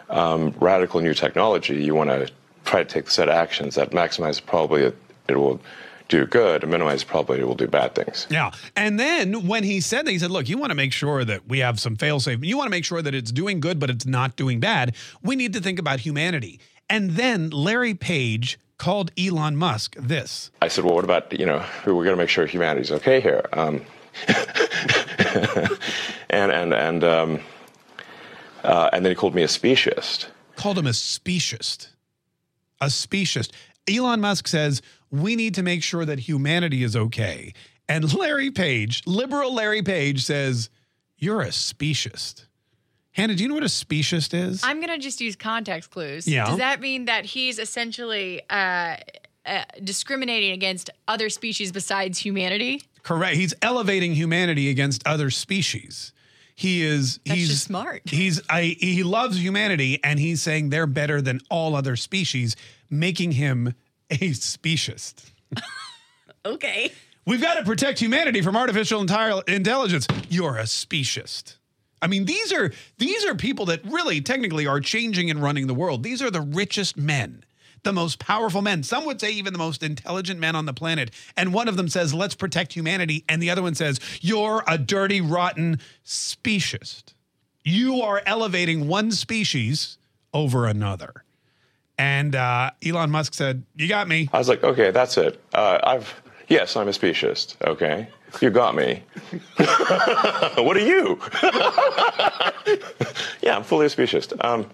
um, 0.09 0.55
radical 0.59 1.01
new 1.01 1.15
technology, 1.15 1.83
you 1.83 1.95
want 1.95 2.11
to 2.11 2.31
try 2.65 2.83
to 2.83 2.89
take 2.89 3.05
the 3.07 3.11
set 3.11 3.29
of 3.29 3.35
actions 3.35 3.75
that 3.75 3.91
maximize 3.91 4.37
the 4.37 4.47
probability 4.47 4.97
it 5.29 5.37
will 5.37 5.61
do 6.09 6.27
good 6.27 6.63
and 6.63 6.71
minimize 6.71 7.03
the 7.03 7.09
probability 7.09 7.43
it 7.43 7.47
will 7.47 7.55
do 7.55 7.67
bad 7.67 7.95
things. 7.95 8.27
Yeah. 8.31 8.53
And 8.77 8.99
then 8.99 9.47
when 9.47 9.65
he 9.65 9.81
said 9.81 10.07
that, 10.07 10.11
he 10.11 10.19
said, 10.19 10.31
look, 10.31 10.49
you 10.49 10.59
want 10.59 10.71
to 10.71 10.75
make 10.75 10.93
sure 10.93 11.25
that 11.25 11.49
we 11.49 11.61
have 11.61 11.81
some 11.81 11.97
fail 11.97 12.21
safe. 12.21 12.39
You 12.43 12.57
want 12.57 12.67
to 12.67 12.71
make 12.71 12.85
sure 12.85 13.03
that 13.03 13.15
it's 13.15 13.33
doing 13.33 13.61
good, 13.61 13.79
but 13.79 13.91
it's 13.91 14.07
not 14.07 14.37
doing 14.37 14.61
bad. 14.61 14.95
We 15.23 15.37
need 15.37 15.53
to 15.55 15.61
think 15.61 15.79
about 15.79 16.01
humanity. 16.01 16.61
And 16.91 17.13
then 17.13 17.51
Larry 17.51 17.95
Page 17.95 18.59
called 18.83 19.13
Elon 19.17 19.57
Musk 19.57 19.95
this. 19.95 20.51
I 20.61 20.67
said, 20.67 20.85
well, 20.85 20.97
what 20.97 21.05
about, 21.05 21.39
you 21.39 21.47
know, 21.47 21.65
we're 21.87 21.93
going 21.93 22.09
to 22.09 22.17
make 22.17 22.29
sure 22.29 22.47
humanity's 22.47 22.91
okay 22.91 23.21
here. 23.21 23.49
Um, 23.53 23.83
and, 26.29 26.51
and, 26.51 26.75
and, 26.75 27.05
um, 27.05 27.41
uh, 28.65 28.91
and 28.93 29.05
then 29.05 29.13
he 29.13 29.15
called 29.15 29.37
me 29.37 29.45
a 29.45 29.49
speciest. 29.49 30.31
Called 30.57 30.79
him 30.79 30.89
a 30.89 30.93
speciest. 30.93 31.91
A 32.81 32.91
speciest. 32.91 33.53
Elon 33.89 34.21
Musk 34.21 34.49
says 34.49 34.83
we 35.13 35.37
need 35.37 35.55
to 35.55 35.63
make 35.63 35.85
sure 35.85 36.05
that 36.05 36.19
humanity 36.19 36.83
is 36.83 36.97
okay. 36.97 37.55
And 37.89 38.13
Larry 38.13 38.51
Page, 38.51 39.05
liberal 39.07 39.55
Larry 39.55 39.83
Page, 39.83 40.25
says, 40.25 40.71
You're 41.17 41.43
a 41.43 41.51
speciesist. 41.51 42.47
Hannah, 43.13 43.35
do 43.35 43.43
you 43.43 43.49
know 43.49 43.55
what 43.55 43.63
a 43.63 43.67
speciesist 43.67 44.35
is? 44.35 44.63
I'm 44.65 44.81
gonna 44.81 44.99
just 44.99 45.21
use 45.21 45.37
context 45.37 45.91
clues. 45.91 46.27
Yeah. 46.27 46.47
Does 46.47 46.59
that 46.59 46.81
mean 46.81 47.05
that 47.05 47.25
he's 47.25 47.59
essentially 47.59 48.41
uh, 48.49 48.97
uh, 49.45 49.65
discriminating 49.85 50.53
against 50.53 50.91
other 51.07 51.29
species 51.29 51.73
besides 51.73 52.19
humanity? 52.19 52.83
Correct. 53.03 53.37
He's 53.37 53.55
elevating 53.61 54.15
humanity 54.15 54.71
against 54.71 55.07
other 55.07 55.31
species. 55.31 56.13
He 56.55 56.83
is 56.83 57.19
That's 57.27 57.39
he's 57.39 57.49
just 57.49 57.65
smart. 57.65 58.03
He's 58.07 58.41
I 58.49 58.77
he 58.79 59.03
loves 59.03 59.43
humanity 59.43 59.99
and 60.05 60.21
he's 60.21 60.43
saying 60.43 60.71
they're 60.71 60.87
better 60.87 61.21
than 61.21 61.41
all 61.51 61.75
other 61.75 61.97
species, 61.97 62.57
making 62.91 63.33
him 63.33 63.75
a 64.11 64.17
speciesist. 64.17 65.33
Okay. 66.45 66.93
We've 67.25 67.41
got 67.41 67.55
to 67.55 67.65
protect 67.65 68.01
humanity 68.01 68.43
from 68.43 68.57
artificial 68.57 69.01
intelligence. 69.01 70.07
You're 70.29 70.57
a 70.57 70.65
speciesist. 70.65 71.57
I 72.03 72.09
mean, 72.09 72.25
these 72.25 72.53
are 72.53 72.73
these 72.99 73.25
are 73.25 73.35
people 73.35 73.65
that 73.67 73.81
really 73.85 74.21
technically 74.21 74.67
are 74.67 74.81
changing 74.81 75.31
and 75.31 75.41
running 75.41 75.69
the 75.69 75.75
world. 75.75 76.03
These 76.03 76.21
are 76.21 76.31
the 76.31 76.41
richest 76.41 76.97
men, 76.97 77.45
the 77.85 77.93
most 77.93 78.19
powerful 78.19 78.61
men. 78.61 78.83
Some 78.83 79.07
would 79.07 79.21
say 79.21 79.31
even 79.31 79.53
the 79.53 79.59
most 79.59 79.83
intelligent 79.85 80.41
men 80.41 80.57
on 80.57 80.67
the 80.67 80.75
planet. 80.75 81.13
And 81.37 81.55
one 81.55 81.69
of 81.69 81.77
them 81.77 81.89
says, 81.89 82.13
"Let's 82.13 82.35
protect 82.35 82.73
humanity," 82.73 83.25
and 83.29 83.41
the 83.41 83.51
other 83.51 83.63
one 83.63 83.77
says, 83.77 84.01
"You're 84.21 84.65
a 84.67 84.77
dirty, 84.77 85.21
rotten 85.21 85.79
speciesist. 86.05 87.15
You 87.65 88.03
are 88.03 88.21
elevating 88.27 88.89
one 88.89 89.13
species 89.13 89.97
over 90.35 90.67
another." 90.67 91.25
And 91.99 92.35
uh, 92.35 92.71
Elon 92.85 93.11
Musk 93.11 93.33
said, 93.33 93.63
"You 93.77 93.87
got 93.87 94.09
me." 94.09 94.29
I 94.33 94.39
was 94.39 94.49
like, 94.49 94.65
okay, 94.65 94.91
that's 94.91 95.17
it. 95.17 95.41
Uh, 95.55 95.79
I've, 95.85 96.21
yes, 96.49 96.75
I'm 96.75 96.89
a 96.89 96.91
speciesist. 96.91 97.55
Okay. 97.65 98.09
You 98.41 98.51
got 98.51 98.75
me. 98.75 99.03
what 99.57 100.77
are 100.77 100.81
you? 100.81 101.21
yeah, 103.43 103.57
I'm 103.57 103.63
fully 103.63 103.87
a 103.87 103.89
speciesist. 103.89 104.33
Um, 104.45 104.69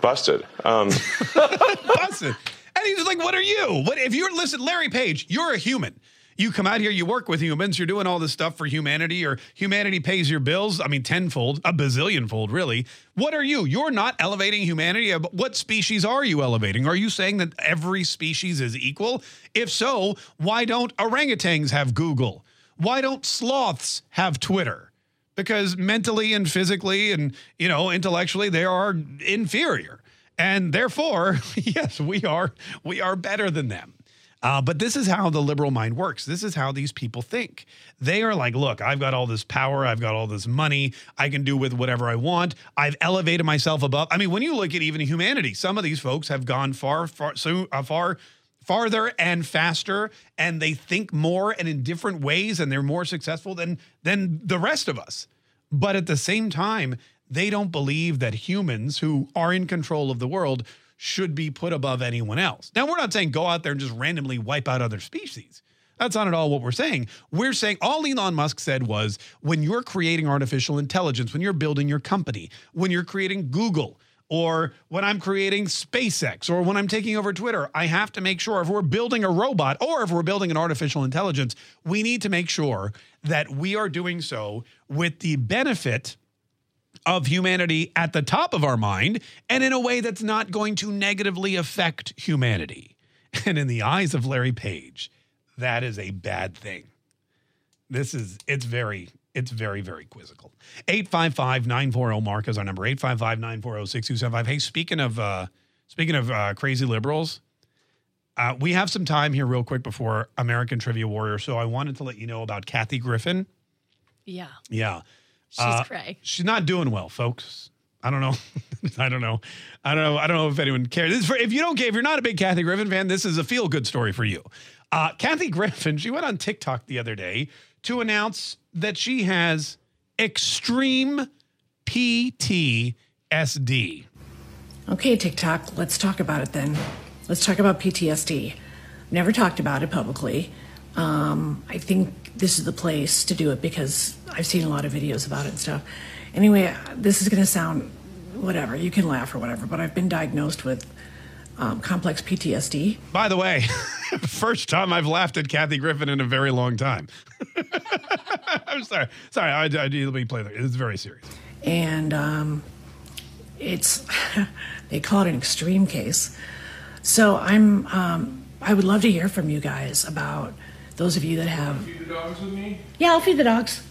busted. 0.00 0.44
Um, 0.64 0.90
busted. 1.94 2.36
And 2.76 2.86
he's 2.86 3.04
like, 3.04 3.18
"What 3.18 3.34
are 3.34 3.42
you? 3.42 3.82
What 3.84 3.98
if 3.98 4.14
you're 4.14 4.32
listen, 4.34 4.60
Larry 4.60 4.88
Page? 4.88 5.26
You're 5.28 5.52
a 5.52 5.58
human. 5.58 5.98
You 6.40 6.52
come 6.52 6.66
out 6.66 6.80
here, 6.80 6.90
you 6.90 7.04
work 7.04 7.28
with 7.28 7.42
humans, 7.42 7.78
you're 7.78 7.84
doing 7.84 8.06
all 8.06 8.18
this 8.18 8.32
stuff 8.32 8.56
for 8.56 8.64
humanity, 8.64 9.26
or 9.26 9.38
humanity 9.52 10.00
pays 10.00 10.30
your 10.30 10.40
bills. 10.40 10.80
I 10.80 10.86
mean, 10.88 11.02
tenfold, 11.02 11.60
a 11.66 11.72
bazillionfold, 11.74 12.50
really. 12.50 12.86
What 13.14 13.34
are 13.34 13.44
you? 13.44 13.66
You're 13.66 13.90
not 13.90 14.16
elevating 14.18 14.62
humanity. 14.62 15.12
Uh, 15.12 15.18
What 15.32 15.54
species 15.54 16.02
are 16.02 16.24
you 16.24 16.42
elevating? 16.42 16.86
Are 16.86 16.96
you 16.96 17.10
saying 17.10 17.36
that 17.36 17.52
every 17.58 18.04
species 18.04 18.62
is 18.62 18.74
equal? 18.74 19.22
If 19.52 19.68
so, 19.68 20.16
why 20.38 20.64
don't 20.64 20.96
orangutans 20.96 21.72
have 21.72 21.92
Google? 21.92 22.42
Why 22.78 23.02
don't 23.02 23.26
sloths 23.26 24.00
have 24.10 24.40
Twitter? 24.40 24.92
Because 25.34 25.76
mentally 25.76 26.32
and 26.32 26.50
physically 26.50 27.12
and 27.12 27.34
you 27.58 27.68
know 27.68 27.90
intellectually 27.90 28.48
they 28.48 28.64
are 28.64 28.96
inferior, 29.26 30.00
and 30.38 30.72
therefore, 30.72 31.40
yes, 31.54 32.00
we 32.00 32.24
are 32.24 32.54
we 32.82 32.98
are 33.02 33.14
better 33.14 33.50
than 33.50 33.68
them. 33.68 33.92
Uh, 34.42 34.62
but 34.62 34.78
this 34.78 34.96
is 34.96 35.06
how 35.06 35.28
the 35.28 35.42
liberal 35.42 35.70
mind 35.70 35.96
works. 35.96 36.24
This 36.24 36.42
is 36.42 36.54
how 36.54 36.72
these 36.72 36.92
people 36.92 37.20
think. 37.20 37.66
They 38.00 38.22
are 38.22 38.34
like, 38.34 38.54
look, 38.54 38.80
I've 38.80 38.98
got 38.98 39.12
all 39.12 39.26
this 39.26 39.44
power. 39.44 39.84
I've 39.84 40.00
got 40.00 40.14
all 40.14 40.26
this 40.26 40.46
money. 40.46 40.94
I 41.18 41.28
can 41.28 41.44
do 41.44 41.56
with 41.56 41.74
whatever 41.74 42.08
I 42.08 42.14
want. 42.14 42.54
I've 42.76 42.96
elevated 43.02 43.44
myself 43.44 43.82
above. 43.82 44.08
I 44.10 44.16
mean, 44.16 44.30
when 44.30 44.42
you 44.42 44.54
look 44.56 44.74
at 44.74 44.80
even 44.80 45.02
humanity, 45.02 45.52
some 45.52 45.76
of 45.76 45.84
these 45.84 46.00
folks 46.00 46.28
have 46.28 46.46
gone 46.46 46.72
far, 46.72 47.06
far, 47.06 47.36
so 47.36 47.68
uh, 47.70 47.82
far 47.82 48.16
farther 48.64 49.12
and 49.18 49.46
faster 49.46 50.10
and 50.36 50.60
they 50.60 50.74
think 50.74 51.12
more 51.12 51.54
and 51.58 51.66
in 51.66 51.82
different 51.82 52.20
ways 52.20 52.60
and 52.60 52.70
they're 52.70 52.82
more 52.82 53.04
successful 53.04 53.54
than 53.54 53.78
than 54.02 54.38
the 54.44 54.58
rest 54.58 54.86
of 54.86 54.98
us 54.98 55.26
but 55.72 55.96
at 55.96 56.06
the 56.06 56.16
same 56.16 56.50
time 56.50 56.94
they 57.28 57.48
don't 57.48 57.72
believe 57.72 58.18
that 58.18 58.34
humans 58.34 58.98
who 58.98 59.28
are 59.34 59.52
in 59.52 59.66
control 59.66 60.10
of 60.10 60.18
the 60.18 60.28
world 60.28 60.62
should 61.02 61.34
be 61.34 61.50
put 61.50 61.72
above 61.72 62.02
anyone 62.02 62.38
else 62.38 62.70
now 62.76 62.86
we're 62.86 62.96
not 62.96 63.12
saying 63.12 63.30
go 63.30 63.46
out 63.46 63.62
there 63.62 63.72
and 63.72 63.80
just 63.80 63.94
randomly 63.94 64.38
wipe 64.38 64.68
out 64.68 64.82
other 64.82 65.00
species 65.00 65.62
that's 65.98 66.14
not 66.14 66.26
at 66.26 66.32
all 66.32 66.48
what 66.48 66.62
we're 66.62 66.72
saying. 66.72 67.08
We're 67.30 67.52
saying 67.52 67.76
all 67.82 68.06
Elon 68.06 68.34
Musk 68.34 68.58
said 68.58 68.86
was 68.86 69.18
when 69.42 69.62
you're 69.62 69.82
creating 69.82 70.26
artificial 70.26 70.78
intelligence, 70.78 71.34
when 71.34 71.42
you're 71.42 71.52
building 71.52 71.88
your 71.88 72.00
company, 72.00 72.48
when 72.72 72.90
you're 72.90 73.04
creating 73.04 73.50
Google, 73.50 74.00
or 74.30 74.72
when 74.88 75.04
I'm 75.04 75.18
creating 75.20 75.66
SpaceX 75.66 76.48
or 76.48 76.62
when 76.62 76.76
I'm 76.76 76.88
taking 76.88 77.16
over 77.16 77.32
Twitter, 77.32 77.68
I 77.74 77.86
have 77.86 78.12
to 78.12 78.20
make 78.20 78.40
sure 78.40 78.62
if 78.62 78.68
we're 78.68 78.80
building 78.80 79.24
a 79.24 79.30
robot 79.30 79.76
or 79.82 80.02
if 80.02 80.10
we're 80.10 80.22
building 80.22 80.50
an 80.50 80.56
artificial 80.56 81.04
intelligence, 81.04 81.56
we 81.84 82.02
need 82.02 82.22
to 82.22 82.28
make 82.28 82.48
sure 82.48 82.92
that 83.24 83.50
we 83.50 83.76
are 83.76 83.88
doing 83.88 84.22
so 84.22 84.64
with 84.88 85.18
the 85.18 85.36
benefit 85.36 86.16
of 87.06 87.26
humanity 87.26 87.92
at 87.96 88.12
the 88.12 88.22
top 88.22 88.54
of 88.54 88.64
our 88.64 88.76
mind 88.76 89.20
and 89.48 89.64
in 89.64 89.72
a 89.72 89.80
way 89.80 90.00
that's 90.00 90.22
not 90.22 90.50
going 90.50 90.74
to 90.76 90.90
negatively 90.90 91.56
affect 91.56 92.14
humanity. 92.16 92.96
And 93.46 93.56
in 93.56 93.68
the 93.68 93.82
eyes 93.82 94.12
of 94.12 94.26
Larry 94.26 94.50
Page, 94.50 95.08
that 95.56 95.84
is 95.84 96.00
a 96.00 96.10
bad 96.10 96.56
thing. 96.56 96.88
This 97.88 98.12
is, 98.12 98.38
it's 98.48 98.64
very, 98.64 99.08
it's 99.36 99.52
very, 99.52 99.82
very 99.82 100.04
quizzical. 100.04 100.52
855 100.88 101.66
940 101.66 102.20
Mark 102.22 102.48
is 102.48 102.58
our 102.58 102.64
number. 102.64 102.84
855 102.84 103.38
940 103.38 103.86
6275. 103.86 104.46
Hey, 104.48 104.58
speaking 104.58 104.98
of 104.98 105.20
uh 105.20 105.46
speaking 105.86 106.16
of 106.16 106.28
uh 106.28 106.54
crazy 106.54 106.84
liberals, 106.84 107.40
uh, 108.36 108.56
we 108.58 108.72
have 108.72 108.90
some 108.90 109.04
time 109.04 109.32
here 109.32 109.46
real 109.46 109.62
quick 109.62 109.82
before 109.82 110.28
American 110.38 110.78
Trivia 110.78 111.06
Warrior. 111.06 111.38
So 111.38 111.58
I 111.58 111.66
wanted 111.66 111.96
to 111.96 112.04
let 112.04 112.16
you 112.16 112.26
know 112.26 112.42
about 112.42 112.66
Kathy 112.66 112.98
Griffin. 112.98 113.46
Yeah. 114.24 114.48
Yeah. 114.68 115.02
She's 115.50 115.64
Uh, 115.64 115.84
cray. 115.84 116.18
She's 116.22 116.44
not 116.44 116.66
doing 116.66 116.90
well, 116.90 117.08
folks. 117.08 117.70
I 118.02 118.10
don't 118.10 118.20
know. 118.20 118.34
I 118.98 119.08
don't 119.10 119.20
know. 119.20 119.40
I 119.84 119.94
don't 119.94 120.04
know. 120.04 120.16
I 120.16 120.26
don't 120.26 120.36
know 120.36 120.48
if 120.48 120.58
anyone 120.58 120.86
cares. 120.86 121.10
This 121.10 121.20
is 121.20 121.26
for, 121.26 121.36
if 121.36 121.52
you 121.52 121.60
don't 121.60 121.76
care, 121.76 121.88
if 121.88 121.94
you're 121.94 122.02
not 122.02 122.18
a 122.18 122.22
big 122.22 122.38
Kathy 122.38 122.62
Griffin 122.62 122.88
fan, 122.88 123.08
this 123.08 123.26
is 123.26 123.36
a 123.36 123.44
feel 123.44 123.68
good 123.68 123.86
story 123.86 124.12
for 124.12 124.24
you. 124.24 124.42
Uh, 124.90 125.10
Kathy 125.18 125.50
Griffin, 125.50 125.98
she 125.98 126.10
went 126.10 126.24
on 126.24 126.38
TikTok 126.38 126.86
the 126.86 126.98
other 126.98 127.14
day 127.14 127.48
to 127.82 128.00
announce 128.00 128.56
that 128.72 128.96
she 128.96 129.24
has 129.24 129.76
extreme 130.18 131.26
PTSD. 131.86 132.94
Okay, 134.88 135.16
TikTok, 135.16 135.76
let's 135.76 135.98
talk 135.98 136.20
about 136.20 136.42
it 136.42 136.52
then. 136.52 136.76
Let's 137.28 137.44
talk 137.44 137.58
about 137.58 137.80
PTSD. 137.80 138.54
Never 139.10 139.32
talked 139.32 139.60
about 139.60 139.82
it 139.82 139.90
publicly. 139.90 140.50
Um, 140.96 141.62
I 141.68 141.78
think 141.78 142.12
this 142.36 142.58
is 142.58 142.64
the 142.64 142.72
place 142.72 143.24
to 143.24 143.34
do 143.34 143.50
it 143.50 143.60
because 143.60 144.16
I've 144.30 144.46
seen 144.46 144.64
a 144.64 144.68
lot 144.68 144.84
of 144.84 144.92
videos 144.92 145.26
about 145.26 145.46
it 145.46 145.50
and 145.50 145.58
stuff. 145.58 145.82
Anyway, 146.34 146.74
this 146.94 147.22
is 147.22 147.28
going 147.28 147.42
to 147.42 147.46
sound 147.46 147.90
whatever. 148.34 148.76
You 148.76 148.90
can 148.90 149.06
laugh 149.08 149.34
or 149.34 149.38
whatever, 149.38 149.66
but 149.66 149.80
I've 149.80 149.94
been 149.94 150.08
diagnosed 150.08 150.64
with 150.64 150.86
um, 151.58 151.80
complex 151.80 152.22
PTSD. 152.22 152.98
By 153.12 153.28
the 153.28 153.36
way, 153.36 153.60
first 154.26 154.68
time 154.68 154.92
I've 154.92 155.06
laughed 155.06 155.36
at 155.36 155.48
Kathy 155.48 155.78
Griffin 155.78 156.08
in 156.08 156.20
a 156.20 156.24
very 156.24 156.50
long 156.50 156.76
time. 156.76 157.08
I'm 158.66 158.82
sorry. 158.84 159.08
Sorry, 159.30 159.50
I, 159.50 159.64
I, 159.64 159.88
let 159.88 160.14
me 160.14 160.24
play 160.24 160.42
that. 160.42 160.52
It's 160.52 160.74
very 160.74 160.96
serious. 160.96 161.24
and 161.64 162.14
um, 162.14 162.62
it's 163.58 164.06
they 164.88 165.00
call 165.00 165.22
it 165.22 165.28
an 165.28 165.36
extreme 165.36 165.86
case. 165.86 166.36
So 167.02 167.36
I'm 167.36 167.86
um, 167.88 168.44
I 168.60 168.74
would 168.74 168.84
love 168.84 169.02
to 169.02 169.10
hear 169.10 169.28
from 169.28 169.48
you 169.50 169.60
guys 169.60 170.04
about 170.04 170.54
those 171.00 171.16
of 171.16 171.24
you 171.24 171.38
that 171.38 171.48
have. 171.48 171.86
the 171.86 172.04
dogs 172.04 172.38
with 172.42 172.52
me? 172.52 172.78
Yeah, 172.98 173.12
I'll 173.12 173.20
feed 173.20 173.38
the 173.38 173.44
dogs. 173.44 173.82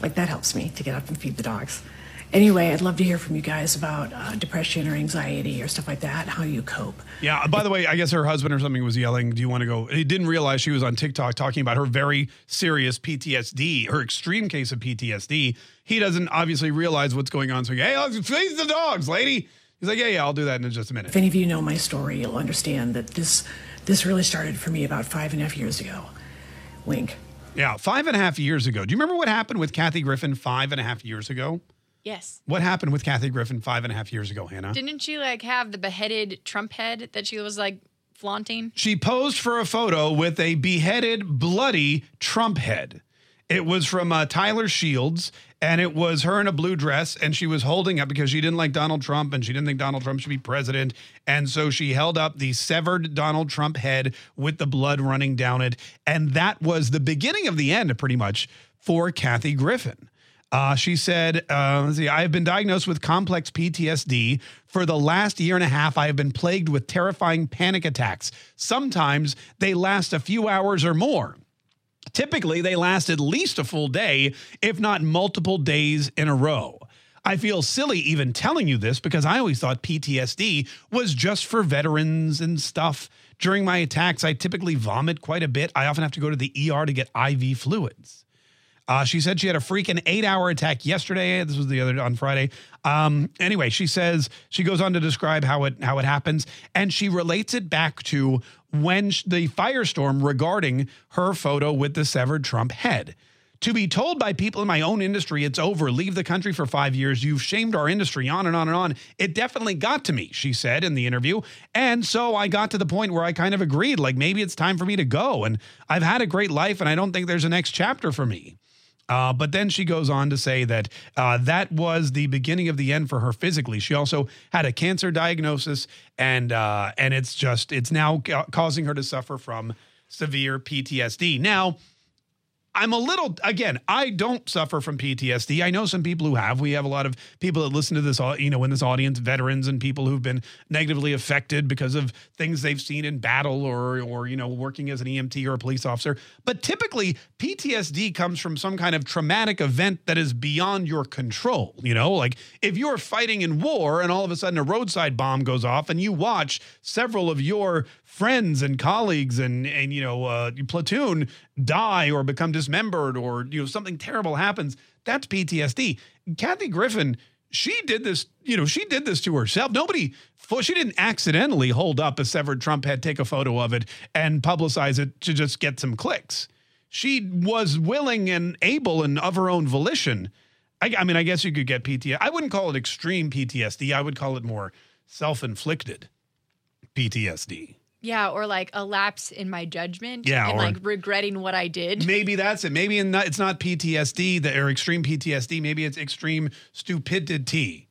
Like 0.00 0.16
that 0.16 0.28
helps 0.28 0.52
me 0.56 0.72
to 0.74 0.82
get 0.82 0.96
up 0.96 1.06
and 1.06 1.16
feed 1.16 1.36
the 1.36 1.44
dogs. 1.44 1.80
Anyway, 2.32 2.72
I'd 2.72 2.80
love 2.80 2.96
to 2.96 3.04
hear 3.04 3.18
from 3.18 3.36
you 3.36 3.42
guys 3.42 3.76
about 3.76 4.12
uh, 4.12 4.34
depression 4.34 4.88
or 4.88 4.94
anxiety 4.94 5.62
or 5.62 5.68
stuff 5.68 5.86
like 5.86 6.00
that. 6.00 6.26
How 6.26 6.42
you 6.42 6.62
cope. 6.62 7.00
Yeah. 7.20 7.46
By 7.46 7.62
the 7.62 7.70
way, 7.70 7.86
I 7.86 7.94
guess 7.94 8.10
her 8.10 8.24
husband 8.24 8.52
or 8.52 8.58
something 8.58 8.82
was 8.82 8.96
yelling, 8.96 9.30
"Do 9.30 9.40
you 9.40 9.48
want 9.48 9.60
to 9.60 9.66
go?" 9.66 9.86
He 9.86 10.02
didn't 10.02 10.26
realize 10.26 10.60
she 10.60 10.72
was 10.72 10.82
on 10.82 10.96
TikTok 10.96 11.34
talking 11.34 11.60
about 11.60 11.76
her 11.76 11.86
very 11.86 12.28
serious 12.48 12.98
PTSD, 12.98 13.88
her 13.88 14.02
extreme 14.02 14.48
case 14.48 14.72
of 14.72 14.80
PTSD. 14.80 15.56
He 15.84 15.98
doesn't 16.00 16.28
obviously 16.30 16.72
realize 16.72 17.14
what's 17.14 17.30
going 17.30 17.52
on. 17.52 17.64
So, 17.64 17.74
hey, 17.74 17.96
let's 17.96 18.16
feed 18.28 18.56
the 18.56 18.66
dogs, 18.66 19.08
lady. 19.08 19.48
He's 19.78 19.88
like, 19.88 19.98
yeah, 19.98 20.08
yeah, 20.08 20.24
I'll 20.24 20.32
do 20.32 20.46
that 20.46 20.60
in 20.60 20.68
just 20.72 20.90
a 20.90 20.94
minute. 20.94 21.10
If 21.10 21.16
any 21.16 21.28
of 21.28 21.34
you 21.36 21.46
know 21.46 21.62
my 21.62 21.76
story, 21.76 22.20
you'll 22.20 22.36
understand 22.36 22.94
that 22.94 23.08
this 23.08 23.44
this 23.84 24.04
really 24.04 24.24
started 24.24 24.56
for 24.56 24.70
me 24.70 24.84
about 24.84 25.04
five 25.04 25.32
and 25.32 25.40
a 25.40 25.44
half 25.44 25.56
years 25.56 25.80
ago. 25.80 26.06
Wink. 26.90 27.16
Yeah, 27.54 27.76
five 27.76 28.08
and 28.08 28.16
a 28.16 28.18
half 28.18 28.36
years 28.36 28.66
ago. 28.66 28.84
Do 28.84 28.90
you 28.90 28.96
remember 28.96 29.14
what 29.14 29.28
happened 29.28 29.60
with 29.60 29.72
Kathy 29.72 30.00
Griffin 30.02 30.34
five 30.34 30.72
and 30.72 30.80
a 30.80 30.82
half 30.82 31.04
years 31.04 31.30
ago? 31.30 31.60
Yes. 32.02 32.42
What 32.46 32.62
happened 32.62 32.90
with 32.90 33.04
Kathy 33.04 33.30
Griffin 33.30 33.60
five 33.60 33.84
and 33.84 33.92
a 33.92 33.96
half 33.96 34.12
years 34.12 34.32
ago, 34.32 34.48
Hannah? 34.48 34.72
Didn't 34.72 35.00
she 35.00 35.16
like 35.16 35.42
have 35.42 35.70
the 35.70 35.78
beheaded 35.78 36.40
Trump 36.44 36.72
head 36.72 37.10
that 37.12 37.28
she 37.28 37.38
was 37.38 37.56
like 37.56 37.78
flaunting? 38.12 38.72
She 38.74 38.96
posed 38.96 39.38
for 39.38 39.60
a 39.60 39.64
photo 39.64 40.10
with 40.10 40.40
a 40.40 40.56
beheaded, 40.56 41.38
bloody 41.38 42.06
Trump 42.18 42.58
head. 42.58 43.02
It 43.48 43.64
was 43.64 43.86
from 43.86 44.10
uh, 44.10 44.26
Tyler 44.26 44.66
Shields, 44.66 45.30
and 45.62 45.80
it 45.80 45.94
was 45.94 46.22
her 46.22 46.40
in 46.40 46.46
a 46.46 46.52
blue 46.52 46.76
dress, 46.76 47.16
and 47.16 47.36
she 47.36 47.46
was 47.46 47.62
holding 47.62 48.00
up 48.00 48.08
because 48.08 48.30
she 48.30 48.40
didn't 48.40 48.56
like 48.56 48.72
Donald 48.72 49.02
Trump, 49.02 49.34
and 49.34 49.44
she 49.44 49.52
didn't 49.52 49.66
think 49.66 49.78
Donald 49.78 50.02
Trump 50.02 50.20
should 50.20 50.30
be 50.30 50.38
president, 50.38 50.94
and 51.26 51.48
so 51.48 51.70
she 51.70 51.92
held 51.92 52.16
up 52.16 52.38
the 52.38 52.52
severed 52.52 53.14
Donald 53.14 53.50
Trump 53.50 53.76
head 53.76 54.14
with 54.36 54.58
the 54.58 54.66
blood 54.66 55.00
running 55.00 55.36
down 55.36 55.60
it, 55.60 55.76
and 56.06 56.32
that 56.32 56.60
was 56.62 56.90
the 56.90 57.00
beginning 57.00 57.46
of 57.46 57.56
the 57.56 57.72
end, 57.72 57.96
pretty 57.98 58.16
much, 58.16 58.48
for 58.78 59.10
Kathy 59.10 59.54
Griffin. 59.54 60.08
Uh, 60.52 60.74
she 60.74 60.96
said, 60.96 61.44
uh, 61.48 61.84
let's 61.84 61.96
see, 61.96 62.08
I 62.08 62.22
have 62.22 62.32
been 62.32 62.44
diagnosed 62.44 62.88
with 62.88 63.00
complex 63.00 63.50
PTSD. 63.50 64.40
For 64.66 64.84
the 64.84 64.98
last 64.98 65.38
year 65.38 65.54
and 65.54 65.62
a 65.62 65.68
half, 65.68 65.96
I 65.96 66.06
have 66.06 66.16
been 66.16 66.32
plagued 66.32 66.68
with 66.68 66.88
terrifying 66.88 67.46
panic 67.46 67.84
attacks. 67.84 68.32
Sometimes 68.56 69.36
they 69.60 69.74
last 69.74 70.12
a 70.12 70.18
few 70.18 70.48
hours 70.48 70.84
or 70.84 70.94
more. 70.94 71.36
Typically, 72.12 72.60
they 72.60 72.76
last 72.76 73.10
at 73.10 73.20
least 73.20 73.58
a 73.58 73.64
full 73.64 73.88
day, 73.88 74.34
if 74.62 74.80
not 74.80 75.02
multiple 75.02 75.58
days 75.58 76.10
in 76.16 76.28
a 76.28 76.34
row. 76.34 76.78
I 77.24 77.36
feel 77.36 77.62
silly 77.62 77.98
even 77.98 78.32
telling 78.32 78.66
you 78.66 78.78
this 78.78 78.98
because 78.98 79.26
I 79.26 79.38
always 79.38 79.60
thought 79.60 79.82
PTSD 79.82 80.66
was 80.90 81.12
just 81.12 81.46
for 81.46 81.62
veterans 81.62 82.40
and 82.40 82.60
stuff. 82.60 83.10
During 83.38 83.64
my 83.64 83.78
attacks, 83.78 84.24
I 84.24 84.32
typically 84.32 84.74
vomit 84.74 85.20
quite 85.20 85.42
a 85.42 85.48
bit. 85.48 85.70
I 85.76 85.86
often 85.86 86.02
have 86.02 86.12
to 86.12 86.20
go 86.20 86.30
to 86.30 86.36
the 86.36 86.52
ER 86.70 86.86
to 86.86 86.92
get 86.92 87.10
IV 87.14 87.58
fluids. 87.58 88.24
Uh, 88.90 89.04
she 89.04 89.20
said 89.20 89.38
she 89.38 89.46
had 89.46 89.54
a 89.54 89.60
freaking 89.60 90.02
eight 90.04 90.24
hour 90.24 90.50
attack 90.50 90.84
yesterday. 90.84 91.44
This 91.44 91.56
was 91.56 91.68
the 91.68 91.80
other 91.80 92.00
on 92.00 92.16
Friday. 92.16 92.50
Um, 92.82 93.30
anyway, 93.38 93.70
she 93.70 93.86
says 93.86 94.28
she 94.48 94.64
goes 94.64 94.80
on 94.80 94.94
to 94.94 95.00
describe 95.00 95.44
how 95.44 95.62
it 95.62 95.80
how 95.80 96.00
it 96.00 96.04
happens, 96.04 96.44
and 96.74 96.92
she 96.92 97.08
relates 97.08 97.54
it 97.54 97.70
back 97.70 98.02
to 98.04 98.40
when 98.72 99.12
sh- 99.12 99.22
the 99.22 99.46
firestorm 99.46 100.24
regarding 100.24 100.88
her 101.10 101.34
photo 101.34 101.72
with 101.72 101.94
the 101.94 102.04
severed 102.04 102.42
Trump 102.42 102.72
head. 102.72 103.14
To 103.60 103.72
be 103.72 103.86
told 103.86 104.18
by 104.18 104.32
people 104.32 104.60
in 104.60 104.66
my 104.66 104.80
own 104.80 105.02
industry 105.02 105.44
it's 105.44 105.58
over, 105.58 105.92
leave 105.92 106.16
the 106.16 106.24
country 106.24 106.52
for 106.52 106.66
five 106.66 106.96
years, 106.96 107.22
you've 107.22 107.42
shamed 107.42 107.76
our 107.76 107.88
industry, 107.88 108.28
on 108.28 108.48
and 108.48 108.56
on 108.56 108.66
and 108.66 108.76
on. 108.76 108.96
It 109.18 109.36
definitely 109.36 109.74
got 109.74 110.04
to 110.06 110.12
me, 110.12 110.30
she 110.32 110.52
said 110.52 110.82
in 110.82 110.94
the 110.94 111.06
interview. 111.06 111.42
And 111.76 112.04
so 112.04 112.34
I 112.34 112.48
got 112.48 112.72
to 112.72 112.78
the 112.78 112.86
point 112.86 113.12
where 113.12 113.22
I 113.22 113.32
kind 113.34 113.54
of 113.54 113.60
agreed, 113.60 114.00
like 114.00 114.16
maybe 114.16 114.42
it's 114.42 114.56
time 114.56 114.78
for 114.78 114.84
me 114.84 114.96
to 114.96 115.04
go. 115.04 115.44
And 115.44 115.60
I've 115.88 116.02
had 116.02 116.22
a 116.22 116.26
great 116.26 116.50
life, 116.50 116.80
and 116.80 116.88
I 116.88 116.96
don't 116.96 117.12
think 117.12 117.28
there's 117.28 117.44
a 117.44 117.48
next 117.48 117.70
chapter 117.70 118.10
for 118.10 118.26
me. 118.26 118.56
Uh, 119.10 119.32
but 119.32 119.50
then 119.50 119.68
she 119.68 119.84
goes 119.84 120.08
on 120.08 120.30
to 120.30 120.36
say 120.36 120.62
that 120.64 120.88
uh, 121.16 121.36
that 121.38 121.70
was 121.72 122.12
the 122.12 122.28
beginning 122.28 122.68
of 122.68 122.76
the 122.76 122.92
end 122.92 123.08
for 123.08 123.18
her 123.20 123.32
physically. 123.32 123.80
She 123.80 123.92
also 123.92 124.28
had 124.52 124.64
a 124.64 124.72
cancer 124.72 125.10
diagnosis, 125.10 125.88
and 126.16 126.52
uh, 126.52 126.92
and 126.96 127.12
it's 127.12 127.34
just 127.34 127.72
it's 127.72 127.90
now 127.90 128.22
ca- 128.24 128.46
causing 128.52 128.84
her 128.84 128.94
to 128.94 129.02
suffer 129.02 129.36
from 129.36 129.74
severe 130.06 130.60
PTSD. 130.60 131.40
Now, 131.40 131.78
I'm 132.74 132.92
a 132.92 132.98
little 132.98 133.36
again. 133.42 133.80
I 133.88 134.10
don't 134.10 134.48
suffer 134.48 134.80
from 134.80 134.96
PTSD. 134.96 135.62
I 135.62 135.70
know 135.70 135.86
some 135.86 136.04
people 136.04 136.26
who 136.26 136.36
have. 136.36 136.60
We 136.60 136.72
have 136.72 136.84
a 136.84 136.88
lot 136.88 137.04
of 137.04 137.16
people 137.40 137.62
that 137.62 137.74
listen 137.74 137.96
to 137.96 138.00
this, 138.00 138.20
you 138.38 138.48
know, 138.48 138.62
in 138.62 138.70
this 138.70 138.82
audience, 138.82 139.18
veterans 139.18 139.66
and 139.66 139.80
people 139.80 140.06
who've 140.06 140.22
been 140.22 140.42
negatively 140.68 141.12
affected 141.12 141.66
because 141.66 141.96
of 141.96 142.12
things 142.36 142.62
they've 142.62 142.80
seen 142.80 143.04
in 143.04 143.18
battle 143.18 143.64
or, 143.64 144.00
or 144.00 144.28
you 144.28 144.36
know, 144.36 144.46
working 144.48 144.88
as 144.90 145.00
an 145.00 145.08
EMT 145.08 145.44
or 145.46 145.54
a 145.54 145.58
police 145.58 145.84
officer. 145.84 146.16
But 146.44 146.62
typically, 146.62 147.16
PTSD 147.38 148.14
comes 148.14 148.38
from 148.38 148.56
some 148.56 148.76
kind 148.76 148.94
of 148.94 149.04
traumatic 149.04 149.60
event 149.60 150.06
that 150.06 150.16
is 150.16 150.32
beyond 150.32 150.86
your 150.86 151.04
control. 151.04 151.74
You 151.82 151.94
know, 151.94 152.12
like 152.12 152.36
if 152.62 152.78
you're 152.78 152.98
fighting 152.98 153.42
in 153.42 153.60
war 153.60 154.00
and 154.00 154.12
all 154.12 154.24
of 154.24 154.30
a 154.30 154.36
sudden 154.36 154.58
a 154.58 154.62
roadside 154.62 155.16
bomb 155.16 155.42
goes 155.42 155.64
off 155.64 155.90
and 155.90 156.00
you 156.00 156.12
watch 156.12 156.60
several 156.82 157.30
of 157.30 157.40
your 157.40 157.86
friends 158.10 158.60
and 158.60 158.76
colleagues 158.76 159.38
and 159.38 159.66
and 159.66 159.94
you 159.94 160.02
know 160.02 160.24
uh, 160.24 160.50
platoon 160.66 161.28
die 161.62 162.10
or 162.10 162.24
become 162.24 162.50
dismembered 162.50 163.16
or 163.16 163.46
you 163.50 163.60
know 163.60 163.66
something 163.66 163.96
terrible 163.96 164.34
happens 164.34 164.76
that's 165.04 165.26
PTSD 165.28 165.98
Kathy 166.36 166.68
Griffin 166.68 167.16
she 167.50 167.80
did 167.86 168.04
this 168.04 168.26
you 168.42 168.56
know 168.56 168.66
she 168.66 168.84
did 168.86 169.04
this 169.04 169.20
to 169.22 169.36
herself. 169.36 169.72
Nobody 169.72 170.14
she 170.60 170.74
didn't 170.74 170.96
accidentally 170.98 171.70
hold 171.70 172.00
up 172.00 172.18
a 172.18 172.24
severed 172.24 172.60
Trump 172.60 172.84
head 172.84 173.02
take 173.02 173.20
a 173.20 173.24
photo 173.24 173.60
of 173.60 173.72
it 173.72 173.84
and 174.14 174.42
publicize 174.42 174.98
it 174.98 175.20
to 175.20 175.32
just 175.32 175.60
get 175.60 175.78
some 175.78 175.96
clicks. 175.96 176.48
She 176.88 177.20
was 177.32 177.78
willing 177.78 178.28
and 178.28 178.58
able 178.60 179.04
and 179.04 179.18
of 179.20 179.36
her 179.36 179.48
own 179.48 179.68
volition. 179.68 180.30
I, 180.82 180.94
I 180.98 181.04
mean 181.04 181.16
I 181.16 181.22
guess 181.22 181.44
you 181.44 181.52
could 181.52 181.66
get 181.66 181.84
PTSD 181.84 182.18
I 182.20 182.30
wouldn't 182.30 182.52
call 182.52 182.70
it 182.70 182.76
extreme 182.76 183.30
PTSD 183.30 183.94
I 183.94 184.02
would 184.02 184.16
call 184.16 184.36
it 184.36 184.44
more 184.44 184.72
self-inflicted 185.06 186.08
PTSD 186.94 187.76
Yeah, 188.00 188.30
or 188.30 188.46
like 188.46 188.70
a 188.72 188.84
lapse 188.84 189.30
in 189.30 189.50
my 189.50 189.64
judgment. 189.66 190.26
Yeah, 190.28 190.48
and 190.48 190.58
or- 190.58 190.62
like 190.62 190.76
regretting 190.82 191.40
what 191.40 191.54
I 191.54 191.68
did. 191.68 192.06
Maybe 192.10 192.34
that's 192.34 192.64
it. 192.64 192.72
Maybe 192.72 193.02
not, 193.02 193.26
it's 193.26 193.38
not 193.38 193.60
PTSD 193.60 194.42
that 194.42 194.56
or 194.56 194.70
extreme 194.70 195.02
PTSD. 195.02 195.60
Maybe 195.60 195.84
it's 195.84 195.98
extreme 195.98 196.50
stupidity. 196.72 197.88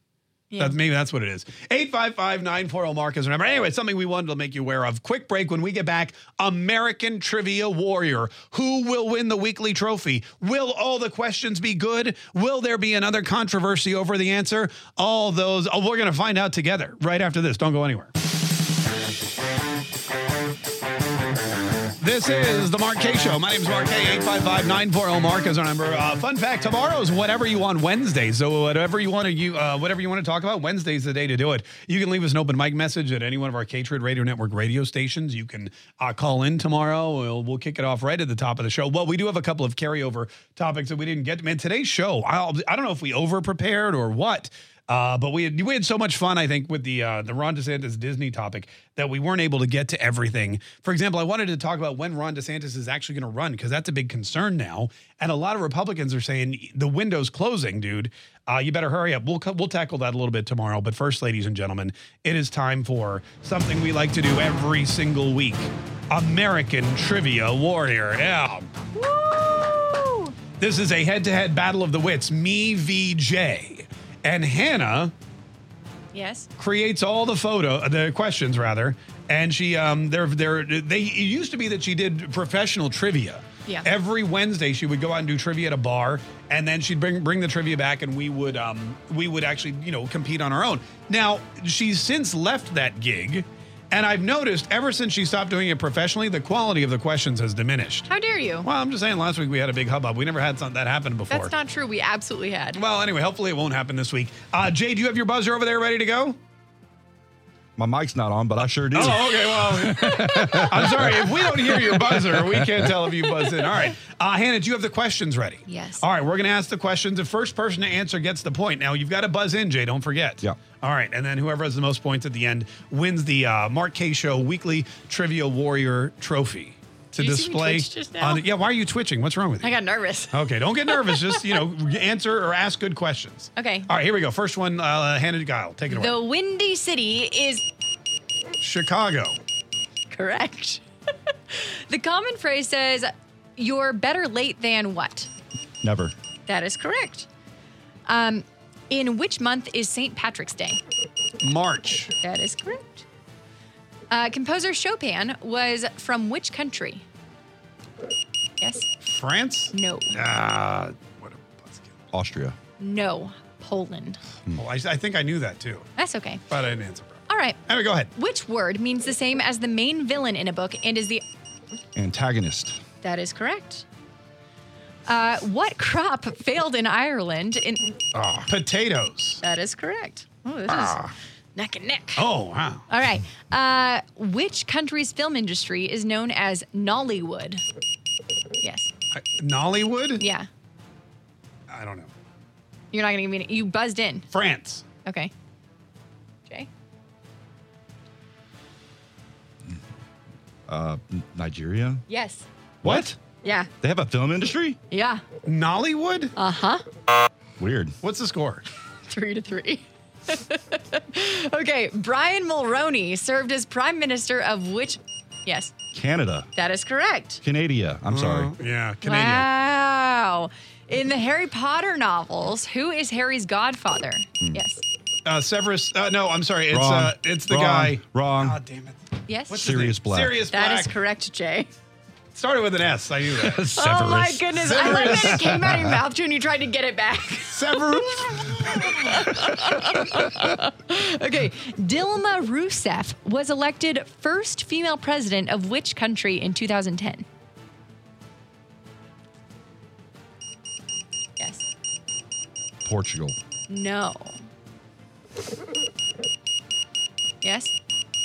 Yeah. 0.50 0.64
That's, 0.64 0.74
maybe 0.74 0.96
that's 0.96 1.14
what 1.14 1.22
it 1.22 1.30
is. 1.30 1.46
855-940 1.70 2.96
Mark 2.96 3.18
is 3.18 3.26
the 3.26 3.30
number. 3.30 3.46
Anyway, 3.46 3.68
it's 3.68 3.76
something 3.76 3.96
we 3.96 4.08
wanted 4.08 4.28
to 4.30 4.36
make 4.36 4.56
you 4.56 4.62
aware 4.62 4.84
of. 4.84 5.04
Quick 5.04 5.28
break 5.28 5.52
when 5.52 5.62
we 5.62 5.72
get 5.72 5.86
back. 5.86 6.14
American 6.40 7.20
Trivia 7.20 7.70
Warrior. 7.70 8.30
Who 8.56 8.84
will 8.84 9.10
win 9.10 9.28
the 9.28 9.38
weekly 9.38 9.74
trophy? 9.74 10.24
Will 10.42 10.72
all 10.72 10.98
the 10.98 11.12
questions 11.12 11.60
be 11.60 11.76
good? 11.76 12.16
Will 12.34 12.62
there 12.62 12.80
be 12.80 12.96
another 12.96 13.22
controversy 13.22 13.94
over 13.94 14.18
the 14.18 14.32
answer? 14.32 14.72
All 14.98 15.32
those, 15.32 15.68
oh, 15.72 15.88
we're 15.88 15.98
going 15.98 16.12
to 16.12 16.18
find 16.18 16.36
out 16.36 16.52
together 16.52 16.96
right 17.02 17.22
after 17.22 17.42
this. 17.42 17.56
Don't 17.56 17.74
go 17.74 17.84
anywhere. 17.84 18.10
This 22.20 22.48
is 22.48 22.70
the 22.70 22.78
Mark 22.78 22.98
Kaye 22.98 23.14
Show. 23.14 23.40
My 23.40 23.52
name 23.52 23.62
is 23.62 23.70
Mark 23.70 23.88
Kaye. 23.88 24.18
855-940 24.20 25.22
Mark 25.22 25.48
is 25.48 25.58
our 25.58 25.64
number. 25.64 25.86
Uh, 25.86 26.18
fun 26.18 26.36
fact: 26.36 26.64
tomorrow's 26.64 27.14
whatever 27.14 27.48
you 27.48 27.58
want 27.58 27.80
Wednesday. 27.80 28.34
So 28.34 28.64
whatever 28.64 29.00
you 29.00 29.10
want 29.10 29.28
to 29.28 29.32
you 29.32 29.58
uh, 29.58 29.78
whatever 29.78 30.02
you 30.02 30.10
want 30.10 30.26
to 30.26 30.30
talk 30.30 30.44
about, 30.44 30.60
Wednesday's 30.60 31.06
the 31.06 31.14
day 31.14 31.28
to 31.28 31.38
do 31.38 31.54
it. 31.54 31.64
You 31.88 31.98
can 31.98 32.10
leave 32.10 32.26
us 32.26 32.32
an 32.32 32.38
open 32.38 32.58
mic 32.58 32.74
message 32.74 33.14
at 33.14 33.24
any 33.24 33.38
one 33.38 33.48
of 33.48 33.56
our 33.56 33.64
Kaytriot 33.64 34.02
Radio 34.02 34.26
Network 34.26 34.54
radio 34.54 34.84
stations. 34.84 35.34
You 35.34 35.46
can 35.46 35.72
uh, 36.02 36.12
call 36.12 36.44
in 36.44 36.58
tomorrow. 36.58 37.18
We'll, 37.18 37.44
we'll 37.44 37.58
kick 37.58 37.80
it 37.80 37.86
off 37.86 38.04
right 38.04 38.20
at 38.20 38.28
the 38.28 38.36
top 38.36 38.60
of 38.60 38.66
the 38.66 38.70
show. 38.70 38.90
Well, 38.90 39.06
we 39.06 39.16
do 39.16 39.28
have 39.28 39.38
a 39.38 39.42
couple 39.42 39.66
of 39.66 39.78
carryover 39.78 40.28
topics 40.58 40.90
that 40.90 40.98
we 40.98 41.06
didn't 41.06 41.24
get. 41.24 41.42
Man, 41.42 41.58
today's 41.58 41.88
show, 41.88 42.22
I'll, 42.24 42.54
I 42.68 42.76
don't 42.76 42.84
know 42.84 42.92
if 42.92 43.02
we 43.02 43.14
over 43.14 43.40
prepared 43.40 43.96
or 43.96 44.10
what. 44.10 44.50
Uh, 44.90 45.20
but 45.20 45.30
we 45.30 45.44
had, 45.44 45.62
we 45.62 45.76
had 45.76 45.86
so 45.86 46.00
much 46.00 46.18
fun, 46.18 46.40
I 46.40 46.48
think, 46.48 46.68
with 46.68 46.84
the 46.84 47.04
uh, 47.04 47.22
the 47.22 47.36
Ron 47.36 47.56
DeSantis 47.56 47.98
Disney 47.98 48.32
topic 48.32 48.68
that 48.96 49.08
we 49.08 49.20
weren't 49.20 49.40
able 49.40 49.60
to 49.60 49.68
get 49.68 49.88
to 49.90 50.02
everything. 50.02 50.60
For 50.82 50.92
example, 50.92 51.20
I 51.20 51.24
wanted 51.24 51.48
to 51.50 51.58
talk 51.58 51.78
about 51.78 51.96
when 51.96 52.16
Ron 52.16 52.36
DeSantis 52.36 52.76
is 52.76 52.88
actually 52.88 53.20
going 53.20 53.32
to 53.32 53.38
run 53.38 53.52
because 53.52 53.70
that's 53.70 53.88
a 53.88 53.92
big 53.92 54.10
concern 54.10 54.58
now, 54.58 54.90
and 55.22 55.32
a 55.32 55.36
lot 55.36 55.56
of 55.56 55.62
Republicans 55.62 56.12
are 56.16 56.22
saying 56.22 56.58
the 56.74 56.88
window's 56.88 57.30
closing, 57.30 57.80
dude. 57.80 58.10
Uh, 58.48 58.58
you 58.58 58.72
better 58.72 58.90
hurry 58.90 59.14
up. 59.14 59.26
We'll 59.26 59.40
we'll 59.56 59.68
tackle 59.68 60.00
that 60.00 60.16
a 60.16 60.18
little 60.18 60.32
bit 60.32 60.48
tomorrow. 60.48 60.82
But 60.82 60.96
first, 60.96 61.22
ladies 61.22 61.46
and 61.46 61.56
gentlemen, 61.56 61.94
it 62.24 62.36
is 62.36 62.50
time 62.50 62.84
for 62.84 63.22
something 63.44 63.80
we 63.82 63.92
like 63.92 64.12
to 64.14 64.24
do 64.24 64.40
every 64.40 64.86
single 64.86 65.36
week: 65.36 65.56
American 66.10 66.84
Trivia 66.96 67.54
Warrior. 67.54 68.16
Yeah. 68.18 68.60
Woo! 68.96 70.34
This 70.60 70.80
is 70.80 70.92
a 70.92 71.04
head-to-head 71.04 71.54
battle 71.54 71.84
of 71.84 71.92
the 71.92 72.00
wits. 72.00 72.32
Me 72.32 72.74
v. 72.74 73.14
Jay. 73.14 73.86
And 74.24 74.44
Hannah 74.44 75.12
Yes. 76.14 76.50
creates 76.58 77.04
all 77.04 77.26
the 77.26 77.36
photo, 77.36 77.88
the 77.88 78.12
questions 78.14 78.58
rather, 78.58 78.96
and 79.30 79.54
she 79.54 79.76
um 79.78 80.10
they're 80.10 80.26
they're 80.28 80.64
they 80.66 81.02
it 81.02 81.14
used 81.16 81.52
to 81.52 81.58
be 81.58 81.68
that 81.70 81.84
she 81.84 81.94
did 81.96 82.34
professional 82.34 82.90
trivia. 82.90 83.42
Yeah. 83.68 83.84
Every 83.86 84.24
Wednesday 84.24 84.74
she 84.74 84.88
would 84.88 85.00
go 85.02 85.14
out 85.14 85.20
and 85.20 85.28
do 85.28 85.38
trivia 85.38 85.68
at 85.68 85.74
a 85.74 85.78
bar, 85.78 86.20
and 86.50 86.68
then 86.68 86.82
she'd 86.82 87.00
bring 87.00 87.24
bring 87.24 87.40
the 87.40 87.48
trivia 87.48 87.78
back, 87.78 88.02
and 88.02 88.18
we 88.18 88.28
would 88.30 88.58
um 88.58 88.98
we 89.14 89.28
would 89.28 89.44
actually 89.44 89.76
you 89.84 89.92
know 89.92 90.08
compete 90.08 90.42
on 90.42 90.52
our 90.52 90.64
own. 90.66 90.80
Now 91.10 91.40
she's 91.64 92.02
since 92.02 92.34
left 92.34 92.74
that 92.74 93.00
gig, 93.00 93.46
and 93.92 94.06
I've 94.06 94.22
noticed 94.22 94.68
ever 94.72 94.92
since 94.92 95.14
she 95.14 95.26
stopped 95.26 95.50
doing 95.50 95.70
it 95.70 95.80
professionally, 95.80 96.30
the 96.30 96.40
quality 96.40 96.84
of 96.84 96.90
the 96.90 97.00
questions 97.00 97.40
has 97.40 97.54
diminished. 97.54 98.08
How 98.08 98.20
dare 98.20 98.38
you? 98.40 98.62
Well, 98.62 98.78
I'm 98.78 98.92
just 98.92 99.02
saying. 99.02 99.18
Last 99.18 99.40
week 99.40 99.50
we 99.50 99.58
had 99.60 99.70
a 99.70 99.74
big 99.74 99.88
hubbub. 99.88 100.16
We 100.16 100.26
never 100.26 100.40
had 100.40 100.60
something 100.60 100.76
that 100.76 100.88
happen 100.88 101.18
before. 101.18 101.40
That's 101.40 101.52
not 101.52 101.68
true. 101.70 101.88
We 101.88 102.02
absolutely 102.02 102.52
had. 102.52 102.76
Well, 102.78 103.02
anyway, 103.02 103.22
hopefully 103.22 103.52
it 103.52 103.58
won't 103.58 103.74
happen 103.74 103.96
this 103.96 104.14
week. 104.14 104.28
Uh, 104.54 104.72
Jay, 104.72 104.94
do 104.94 105.02
you 105.02 105.08
have 105.08 105.18
your 105.18 105.26
buzzer 105.26 105.56
over 105.56 105.66
there 105.66 105.80
ready 105.80 105.98
to 105.98 106.06
go? 106.06 106.36
My 107.80 107.86
mic's 107.86 108.18
not 108.18 108.34
on, 108.34 108.50
but 108.50 108.60
I 108.60 108.68
sure 108.68 108.90
do. 108.90 108.98
Oh, 109.00 109.28
okay. 109.30 109.46
Well, 109.46 110.70
I'm 110.74 110.90
sorry. 110.90 111.14
If 111.14 111.32
we 111.32 111.40
don't 111.40 111.58
hear 111.58 111.80
your 111.80 111.98
buzzer, 111.98 112.44
we 112.44 112.56
can't 112.56 112.86
tell 112.88 113.06
if 113.06 113.14
you 113.14 113.24
buzzed 113.24 113.54
in. 113.54 113.64
All 113.64 113.72
right. 113.72 113.96
Uh, 114.20 114.32
Hannah, 114.36 114.60
do 114.60 114.68
you 114.68 114.74
have 114.74 114.82
the 114.82 114.90
questions 114.90 115.38
ready? 115.38 115.60
Yes. 115.66 116.04
All 116.04 116.12
right. 116.12 116.22
We're 116.22 116.36
going 116.36 116.44
to 116.44 116.50
ask 116.50 116.70
the 116.70 116.78
questions. 116.78 117.16
The 117.16 117.24
first 117.24 117.56
person 117.56 117.82
to 117.84 117.88
answer 117.88 118.20
gets 118.20 118.42
the 118.42 118.52
point. 118.52 118.82
Now, 118.82 118.96
you've 118.96 119.10
got 119.10 119.22
to 119.22 119.30
buzz 119.30 119.54
in, 119.54 119.72
Jay. 119.72 119.86
Don't 119.86 120.02
forget. 120.02 120.44
Yeah. 120.44 120.56
All 120.82 120.92
right. 120.92 121.10
And 121.12 121.26
then 121.26 121.38
whoever 121.38 121.64
has 121.64 121.76
the 121.76 121.82
most 121.82 122.02
points 122.02 122.26
at 122.26 122.34
the 122.34 122.46
end 122.46 122.66
wins 122.92 123.26
the 123.26 123.46
uh, 123.46 123.70
Mark 123.70 123.94
Kaye 123.94 124.14
Show 124.14 124.40
Weekly 124.40 124.86
Trivia 125.10 125.48
Warrior 125.48 126.14
Trophy 126.22 126.76
to 127.12 127.22
Did 127.24 127.30
you 127.30 127.36
see 127.36 127.42
me 127.50 127.54
display. 127.54 127.72
twitch 127.74 127.94
just 127.96 128.14
now? 128.14 128.30
on- 128.30 128.46
yeah. 128.46 128.54
Why 128.54 128.68
are 128.68 128.72
you 128.72 128.86
twitching? 128.86 129.22
What's 129.22 129.36
wrong 129.36 129.50
with 129.52 129.62
you? 129.64 129.68
I 129.68 129.72
got 129.72 129.84
nervous. 129.84 130.34
Okay. 130.34 130.58
Don't 130.60 130.76
get 130.76 130.86
nervous. 130.88 131.20
Just, 131.22 131.44
you 131.44 131.54
know, 131.56 131.74
answer 131.98 132.46
or 132.46 132.54
ask 132.54 132.80
good 132.80 132.96
questions. 132.96 133.52
Okay. 133.58 133.84
All 133.90 133.96
right. 133.98 134.06
Here 134.06 134.14
we 134.14 134.22
go. 134.22 134.32
First 134.32 134.58
one, 134.58 134.80
uh, 134.80 135.18
Hannah 135.20 135.44
Guile. 135.44 135.74
Take 135.74 135.92
it 135.92 135.98
away. 135.98 136.08
The 136.08 136.22
Windy 136.24 136.76
City 136.76 137.22
is 137.34 137.60
Chicago. 138.54 139.24
correct. 140.12 140.80
the 141.90 141.98
common 142.00 142.38
phrase 142.38 142.68
says, 142.68 143.04
"You're 143.58 143.92
better 143.94 144.28
late 144.28 144.62
than 144.62 144.96
what?" 144.96 145.28
Never. 145.84 146.12
That 146.48 146.64
is 146.64 146.78
correct. 146.78 147.28
Um, 148.08 148.44
in 148.90 149.18
which 149.18 149.40
month 149.40 149.70
is 149.74 149.88
St. 149.90 150.16
Patrick's 150.16 150.54
Day? 150.54 150.82
March. 151.52 152.10
That 152.24 152.40
is 152.40 152.56
correct. 152.56 153.06
Uh, 154.12 154.30
composer 154.30 154.74
Chopin 154.74 155.36
was 155.42 155.86
from 155.98 156.30
which 156.30 156.52
country? 156.52 157.02
Yes. 158.62 158.82
France? 159.20 159.74
No. 159.74 160.00
Ah, 160.18 160.92
Austria. 162.14 162.54
No. 162.80 163.32
Poland. 163.60 164.18
oh, 164.58 164.66
I, 164.68 164.76
I 164.76 164.98
think 164.98 165.16
I 165.16 165.22
knew 165.22 165.38
that 165.40 165.60
too, 165.60 165.80
That's 165.98 166.16
okay. 166.16 166.40
but 166.50 166.66
I 166.66 166.70
didn't 166.72 166.86
answer. 166.86 167.04
All 167.30 167.38
right. 167.38 167.56
Anyway, 167.68 167.84
go 167.84 167.92
ahead. 167.92 168.08
Which 168.18 168.50
word 168.50 168.80
means 168.80 169.06
the 169.06 169.14
same 169.14 169.40
as 169.42 169.60
the 169.60 169.68
main 169.68 170.08
villain 170.08 170.36
in 170.36 170.48
a 170.48 170.54
book 170.54 170.74
and 170.84 170.98
is 170.98 171.08
the. 171.08 171.22
Antagonist. 171.98 172.82
That 173.02 173.20
is 173.20 173.32
correct. 173.32 173.86
Uh, 175.10 175.40
what 175.40 175.78
crop 175.78 176.24
failed 176.38 176.76
in 176.76 176.86
Ireland? 176.86 177.58
In 177.58 177.76
Ah, 178.14 178.46
potatoes. 178.48 179.40
that 179.42 179.58
is 179.58 179.74
correct. 179.76 180.28
Oh, 180.46 180.56
this 180.56 180.68
Ah. 180.70 181.06
is 181.06 181.56
neck 181.58 181.76
and 181.76 181.88
neck. 181.88 182.12
Oh, 182.18 182.46
wow. 182.50 182.82
All 182.92 183.00
right. 183.00 183.22
Uh, 183.52 184.02
which 184.16 184.68
country's 184.68 185.12
film 185.12 185.36
industry 185.36 185.92
is 185.92 186.06
known 186.06 186.30
as 186.32 186.64
Nollywood? 186.76 187.60
Yes. 188.54 188.92
I- 189.16 189.22
Nollywood? 189.42 190.22
Yeah. 190.22 190.46
I 191.72 191.84
don't 191.86 191.98
know. 191.98 192.04
You're 192.92 193.04
not 193.04 193.10
gonna 193.10 193.22
give 193.24 193.32
me. 193.32 193.44
Any, 193.44 193.54
you 193.54 193.66
buzzed 193.66 194.00
in. 194.00 194.22
France. 194.30 194.84
Okay. 195.08 195.32
Jay. 196.50 196.68
Uh, 200.68 200.98
Nigeria. 201.36 201.98
Yes. 202.08 202.44
What? 202.84 203.16
Yeah. 203.44 203.66
They 203.82 203.88
have 203.88 204.00
a 204.00 204.06
film 204.06 204.32
industry? 204.32 204.78
Yeah. 204.92 205.20
Nollywood? 205.48 206.30
Uh 206.36 206.52
huh. 206.52 207.30
Weird. 207.60 207.90
What's 208.02 208.20
the 208.20 208.28
score? 208.28 208.64
Three 209.04 209.34
to 209.34 209.42
three. 209.42 209.82
okay. 211.54 211.90
Brian 211.94 212.44
Mulroney 212.46 213.18
served 213.18 213.52
as 213.52 213.66
prime 213.66 213.98
minister 214.00 214.40
of 214.42 214.70
which? 214.72 215.00
Yes, 215.48 215.74
Canada. 215.96 216.46
that 216.58 216.70
is 216.70 216.84
correct. 216.84 217.42
Canada. 217.44 218.00
I'm 218.04 218.18
sorry. 218.18 218.46
Oh, 218.46 218.58
yeah, 218.64 218.94
Canadian. 219.02 219.26
Wow. 219.26 220.50
In 220.90 221.08
the 221.08 221.18
Harry 221.18 221.48
Potter 221.48 221.98
novels, 221.98 222.66
who 222.66 222.92
is 222.92 223.10
Harry's 223.10 223.46
godfather? 223.48 224.12
Hmm. 224.40 224.56
Yes. 224.56 224.80
Uh, 225.26 225.42
Severus. 225.42 225.92
Uh, 225.96 226.10
no, 226.10 226.30
I'm 226.30 226.44
sorry. 226.44 226.68
It's 226.68 226.78
Wrong. 226.78 226.94
uh, 226.94 227.14
it's 227.24 227.46
the 227.46 227.56
Wrong. 227.56 227.64
guy. 227.64 228.00
Wrong. 228.14 228.48
God 228.48 228.66
damn 228.66 228.88
it. 228.88 228.94
Yes. 229.28 229.50
What's 229.50 229.64
his 229.64 229.74
Sirius? 229.76 230.00
Black. 230.00 230.20
Sirius 230.20 230.52
Black. 230.52 230.80
is 230.80 230.88
correct, 230.88 231.32
Jay. 231.34 231.68
Started 232.34 232.62
with 232.62 232.76
an 232.76 232.82
S. 232.82 233.12
I 233.12 233.20
knew 233.20 233.36
that. 233.38 233.58
Oh 233.86 234.10
my 234.10 234.32
goodness! 234.40 234.72
I 234.72 234.92
love 234.92 235.22
that 235.22 235.34
it 235.34 235.40
came 235.42 235.64
out 235.64 235.76
of 235.76 235.82
your 235.82 235.90
mouth 235.90 236.14
too, 236.14 236.24
and 236.24 236.32
you 236.34 236.40
tried 236.40 236.60
to 236.60 236.68
get 236.68 236.84
it 236.86 236.96
back. 236.96 237.20
Severus. 237.20 238.00
okay, 241.22 241.50
Dilma 241.78 242.46
Rousseff 242.46 243.14
was 243.26 243.50
elected 243.50 244.06
first 244.20 244.64
female 244.64 244.98
president 244.98 245.50
of 245.50 245.70
which 245.70 245.96
country 245.96 246.40
in 246.40 246.54
2010? 246.54 247.26
Yes. 251.38 251.60
Portugal. 252.86 253.30
No. 253.70 254.14
Yes. 257.42 257.68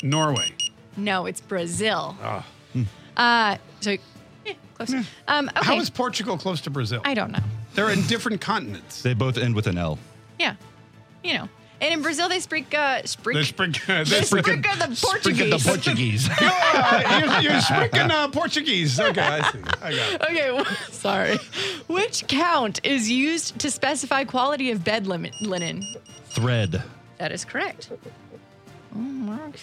Norway. 0.03 0.53
No, 0.97 1.27
it's 1.27 1.41
Brazil. 1.41 2.17
Ah. 2.23 2.47
Uh, 3.17 3.57
so 3.81 3.97
yeah, 4.45 4.53
close. 4.75 4.93
Um, 5.29 5.49
okay. 5.49 5.65
How 5.65 5.77
is 5.81 5.91
Portugal 5.91 6.37
close 6.37 6.61
to 6.63 6.71
Brazil? 6.71 7.01
I 7.05 7.15
don't 7.15 7.33
know. 7.33 7.41
They're 7.75 7.91
in 7.91 8.03
different 8.07 8.41
continents. 8.41 9.03
They 9.03 9.15
both 9.15 9.37
end 9.37 9.55
with 9.55 9.67
an 9.67 9.79
L. 9.79 9.99
Yeah, 10.39 10.57
you 11.23 11.35
know. 11.35 11.49
And 11.81 11.93
in 11.93 12.03
Brazil, 12.03 12.29
they 12.29 12.41
speak 12.41 12.73
uh, 12.73 13.03
speak. 13.05 13.35
They 13.35 13.43
speak. 13.43 13.85
They 13.87 14.05
They 14.05 14.23
speak 14.23 14.47
speak 14.47 14.63
the 14.63 14.99
Portuguese. 15.03 15.51
the 15.51 15.71
Portuguese. 15.71 16.29
you're, 16.41 17.41
you're 17.53 17.61
speaking 17.61 18.11
uh, 18.11 18.29
Portuguese. 18.29 18.99
Okay, 18.99 19.21
I 19.21 19.51
see. 19.51 19.59
I 19.83 19.91
got 19.91 20.13
it. 20.15 20.23
Okay, 20.23 20.53
well, 20.53 20.65
sorry. 20.91 21.37
Which 21.89 22.27
count 22.29 22.81
is 22.85 23.11
used 23.11 23.59
to 23.59 23.71
specify 23.71 24.25
quality 24.25 24.71
of 24.71 24.85
bed 24.85 25.07
lim- 25.07 25.27
linen? 25.43 25.83
Thread. 26.27 26.83
That 27.19 27.33
is 27.33 27.45
correct. 27.45 27.91
Mark. 28.95 29.57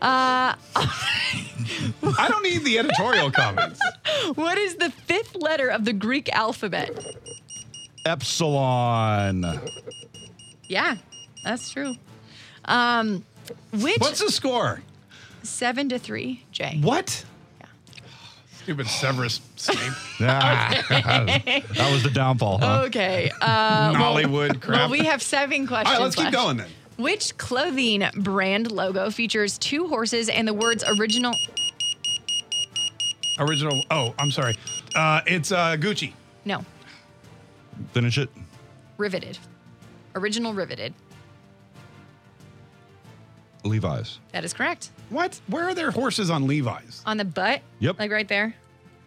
Uh, 0.00 0.54
I 0.54 2.26
don't 2.28 2.42
need 2.42 2.64
the 2.64 2.78
editorial 2.78 3.30
comments. 3.30 3.80
what 4.34 4.58
is 4.58 4.76
the 4.76 4.90
fifth 4.90 5.34
letter 5.36 5.68
of 5.68 5.84
the 5.84 5.92
Greek 5.92 6.28
alphabet? 6.34 7.16
Epsilon. 8.04 9.60
Yeah, 10.68 10.96
that's 11.44 11.70
true. 11.70 11.94
Um, 12.64 13.24
which 13.72 13.98
What's 13.98 14.20
the 14.20 14.30
score? 14.30 14.82
seven 15.42 15.88
to 15.88 15.98
three, 15.98 16.44
Jay? 16.52 16.78
What? 16.82 17.24
Stupid 18.62 18.86
Severus 18.86 19.40
Snape. 19.56 19.78
Ah, 20.22 20.70
that 20.90 21.88
was 21.92 22.02
the 22.02 22.10
downfall, 22.10 22.58
huh? 22.58 22.82
Okay. 22.86 23.30
Uh, 23.40 23.94
well- 23.98 24.14
Nollywood 24.16 24.60
crap. 24.60 24.78
Well, 24.80 24.90
we 24.90 25.06
have 25.06 25.22
seven 25.22 25.62
All 25.62 25.66
questions. 25.66 25.96
right, 25.98 26.02
let's 26.04 26.14
keep 26.14 26.24
left. 26.26 26.36
going 26.36 26.56
then. 26.58 26.68
Which 27.00 27.36
clothing 27.38 28.04
brand 28.16 28.70
logo 28.70 29.08
features 29.10 29.56
two 29.56 29.88
horses 29.88 30.28
and 30.28 30.46
the 30.46 30.52
words 30.52 30.84
original? 30.98 31.32
Original. 33.38 33.82
Oh, 33.90 34.14
I'm 34.18 34.30
sorry. 34.30 34.54
Uh, 34.94 35.22
it's 35.26 35.50
uh, 35.50 35.76
Gucci. 35.78 36.12
No, 36.44 36.62
Finish 37.92 38.18
it. 38.18 38.28
riveted. 38.98 39.38
Original 40.14 40.52
riveted. 40.52 40.92
Levi's. 43.64 44.18
That 44.32 44.44
is 44.44 44.52
correct. 44.52 44.90
What? 45.08 45.40
Where 45.46 45.64
are 45.68 45.74
there 45.74 45.90
horses 45.90 46.28
on 46.28 46.46
Levi's? 46.46 47.02
On 47.06 47.16
the 47.16 47.24
butt? 47.24 47.62
Yep. 47.78 47.98
Like 47.98 48.10
right 48.10 48.28
there? 48.28 48.54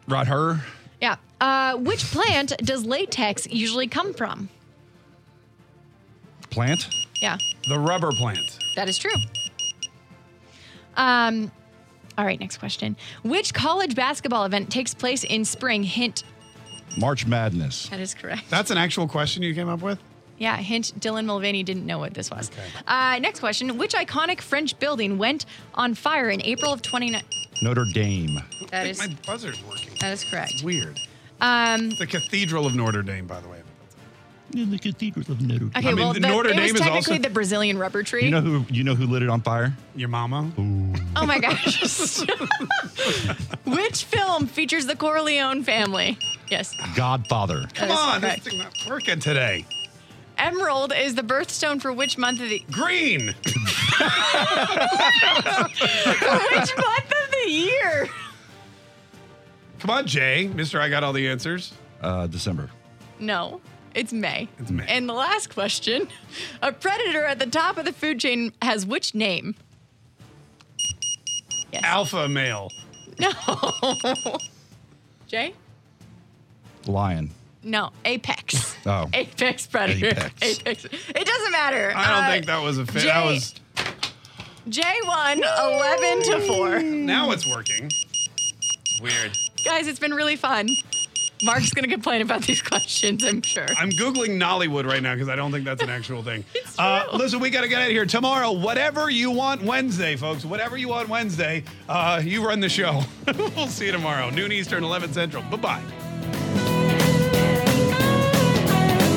Right 0.07 0.25
her. 0.27 0.61
Yeah. 0.99 1.17
Uh, 1.39 1.75
which 1.77 2.03
plant 2.05 2.57
does 2.57 2.85
latex 2.85 3.47
usually 3.47 3.87
come 3.87 4.13
from? 4.15 4.49
Plant. 6.49 6.87
Yeah, 7.23 7.37
The 7.69 7.79
rubber 7.79 8.11
plant. 8.11 8.59
that 8.75 8.89
is 8.89 8.97
true. 8.97 9.15
Um, 10.97 11.51
all 12.17 12.25
right, 12.25 12.37
next 12.39 12.57
question. 12.57 12.97
Which 13.23 13.53
college 13.53 13.95
basketball 13.95 14.43
event 14.43 14.69
takes 14.69 14.93
place 14.93 15.23
in 15.23 15.45
spring? 15.45 15.83
Hint. 15.83 16.23
March 16.97 17.25
Madness. 17.25 17.87
That 17.89 18.01
is 18.01 18.13
correct. 18.13 18.43
That's 18.49 18.71
an 18.71 18.77
actual 18.77 19.07
question 19.07 19.41
you 19.41 19.55
came 19.55 19.69
up 19.69 19.81
with? 19.81 19.99
Yeah, 20.37 20.57
hint 20.57 20.99
Dylan 20.99 21.25
Mulvaney 21.25 21.63
didn't 21.63 21.85
know 21.85 21.97
what 21.97 22.13
this 22.13 22.29
was. 22.29 22.51
Okay. 22.51 22.61
Uh, 22.85 23.19
next 23.19 23.39
question. 23.39 23.77
Which 23.77 23.93
iconic 23.93 24.41
French 24.41 24.77
building 24.79 25.17
went 25.17 25.45
on 25.75 25.95
fire 25.95 26.29
in 26.29 26.41
April 26.41 26.73
of 26.73 26.81
29? 26.81 27.23
Notre 27.61 27.85
Dame. 27.93 28.37
That 28.69 28.85
is 28.87 28.99
My 28.99 29.07
buzzer's 29.25 29.63
working. 29.63 29.93
that 30.01 30.11
is 30.11 30.25
correct. 30.25 30.51
It's 30.55 30.63
weird. 30.63 30.99
Um, 31.39 31.91
The 31.91 32.05
Cathedral 32.05 32.65
of 32.67 32.75
Notre 32.75 33.01
Dame, 33.01 33.25
by 33.27 33.39
the 33.39 33.47
way. 33.47 33.61
In 34.53 34.69
the 34.69 34.77
Cathedral 34.77 35.25
of 35.31 35.41
Notre 35.41 35.59
Dame. 35.65 35.71
okay, 35.75 35.87
I 35.87 35.91
mean, 35.93 36.03
well, 36.03 36.13
the 36.13 36.19
the, 36.19 36.27
Notre 36.27 36.49
it 36.49 36.53
Dame 36.55 36.61
was 36.61 36.73
is 36.73 36.79
technically 36.81 37.13
also- 37.15 37.23
the 37.23 37.29
Brazilian 37.31 37.77
rubber 37.79 38.03
tree. 38.03 38.25
You 38.25 38.29
know 38.31 38.41
who? 38.41 38.65
You 38.69 38.83
know 38.83 38.93
who 38.93 39.07
lit 39.07 39.23
it 39.23 39.29
on 39.29 39.41
fire? 39.41 39.73
Your 39.95 40.09
mama? 40.09 40.51
oh 41.15 41.25
my 41.25 41.39
gosh. 41.39 42.19
Which 43.65 44.03
film 44.03 44.45
features 44.47 44.85
the 44.85 44.95
Corleone 44.95 45.63
family? 45.63 46.17
Yes. 46.51 46.71
Godfather. 46.95 47.65
Come 47.73 47.89
is 47.89 47.97
on, 47.97 48.21
this 48.21 48.29
correct. 48.31 48.43
thing's 48.43 48.63
not 48.63 48.73
working 48.87 49.19
today. 49.19 49.65
Emerald 50.37 50.93
is 50.95 51.15
the 51.15 51.21
birthstone 51.23 51.81
for 51.81 51.91
which 51.91 52.17
month 52.19 52.39
of 52.41 52.49
the 52.49 52.63
Green. 52.71 53.33
for 53.43 53.49
which 56.51 56.77
month 56.77 57.11
of 57.11 57.31
the 57.31 57.49
year? 57.49 58.07
Come 59.79 59.89
on, 59.89 60.05
Jay. 60.05 60.47
Mister, 60.53 60.79
I 60.79 60.89
got 60.89 61.03
all 61.03 61.13
the 61.13 61.27
answers. 61.27 61.73
Uh, 62.01 62.27
December. 62.27 62.69
No, 63.19 63.61
it's 63.95 64.11
May. 64.13 64.47
It's 64.59 64.71
May. 64.71 64.85
And 64.87 65.07
the 65.07 65.13
last 65.13 65.49
question: 65.53 66.07
A 66.61 66.71
predator 66.71 67.23
at 67.25 67.39
the 67.39 67.45
top 67.47 67.77
of 67.77 67.85
the 67.85 67.93
food 67.93 68.19
chain 68.19 68.53
has 68.61 68.85
which 68.85 69.13
name? 69.15 69.55
Yes. 71.71 71.83
Alpha 71.85 72.27
male. 72.29 72.69
No. 73.19 73.31
Jay? 75.27 75.53
Lion. 76.85 77.31
No. 77.63 77.91
Apex. 78.05 78.75
Oh. 78.85 79.09
Apex 79.13 79.65
predator. 79.67 80.07
Apex. 80.07 80.33
Apex. 80.65 80.85
It 80.85 81.25
doesn't 81.25 81.51
matter. 81.51 81.93
I 81.95 82.07
don't 82.09 82.23
Uh, 82.25 82.31
think 82.31 82.45
that 82.47 82.61
was 82.61 82.77
a 82.77 82.85
fit. 82.85 83.01
Jay, 83.03 83.07
That 83.07 83.25
was. 83.25 83.55
Jay 84.69 84.99
won 85.05 85.41
11 85.43 86.23
to 86.23 86.39
4. 86.47 86.79
Now 86.81 87.31
it's 87.31 87.47
working. 87.47 87.85
It's 87.87 89.01
weird. 89.01 89.35
Guys, 89.65 89.87
it's 89.87 89.99
been 89.99 90.13
really 90.13 90.35
fun. 90.35 90.69
Mark's 91.43 91.73
going 91.73 91.83
to 91.83 91.91
complain 91.91 92.21
about 92.21 92.43
these 92.43 92.61
questions, 92.61 93.23
I'm 93.25 93.41
sure. 93.41 93.65
I'm 93.77 93.89
Googling 93.91 94.39
Nollywood 94.39 94.85
right 94.85 95.03
now 95.03 95.13
because 95.13 95.29
I 95.29 95.35
don't 95.35 95.51
think 95.51 95.65
that's 95.65 95.83
an 95.83 95.89
actual 95.89 96.23
thing. 96.23 96.43
Uh, 96.79 97.05
listen, 97.13 97.39
we 97.39 97.51
got 97.51 97.61
to 97.61 97.67
get 97.67 97.81
out 97.81 97.85
of 97.85 97.91
here. 97.91 98.05
Tomorrow, 98.05 98.51
whatever 98.53 99.11
you 99.11 99.29
want 99.29 99.61
Wednesday, 99.61 100.15
folks. 100.15 100.43
Whatever 100.43 100.75
you 100.75 100.87
want 100.87 101.07
Wednesday, 101.07 101.63
uh, 101.87 102.19
you 102.23 102.43
run 102.43 102.59
the 102.59 102.67
show. 102.69 103.01
we'll 103.37 103.67
see 103.67 103.85
you 103.85 103.91
tomorrow. 103.91 104.31
Noon 104.31 104.51
Eastern, 104.51 104.83
11 104.83 105.13
Central. 105.13 105.43
Bye 105.43 105.57
bye. 105.57 106.62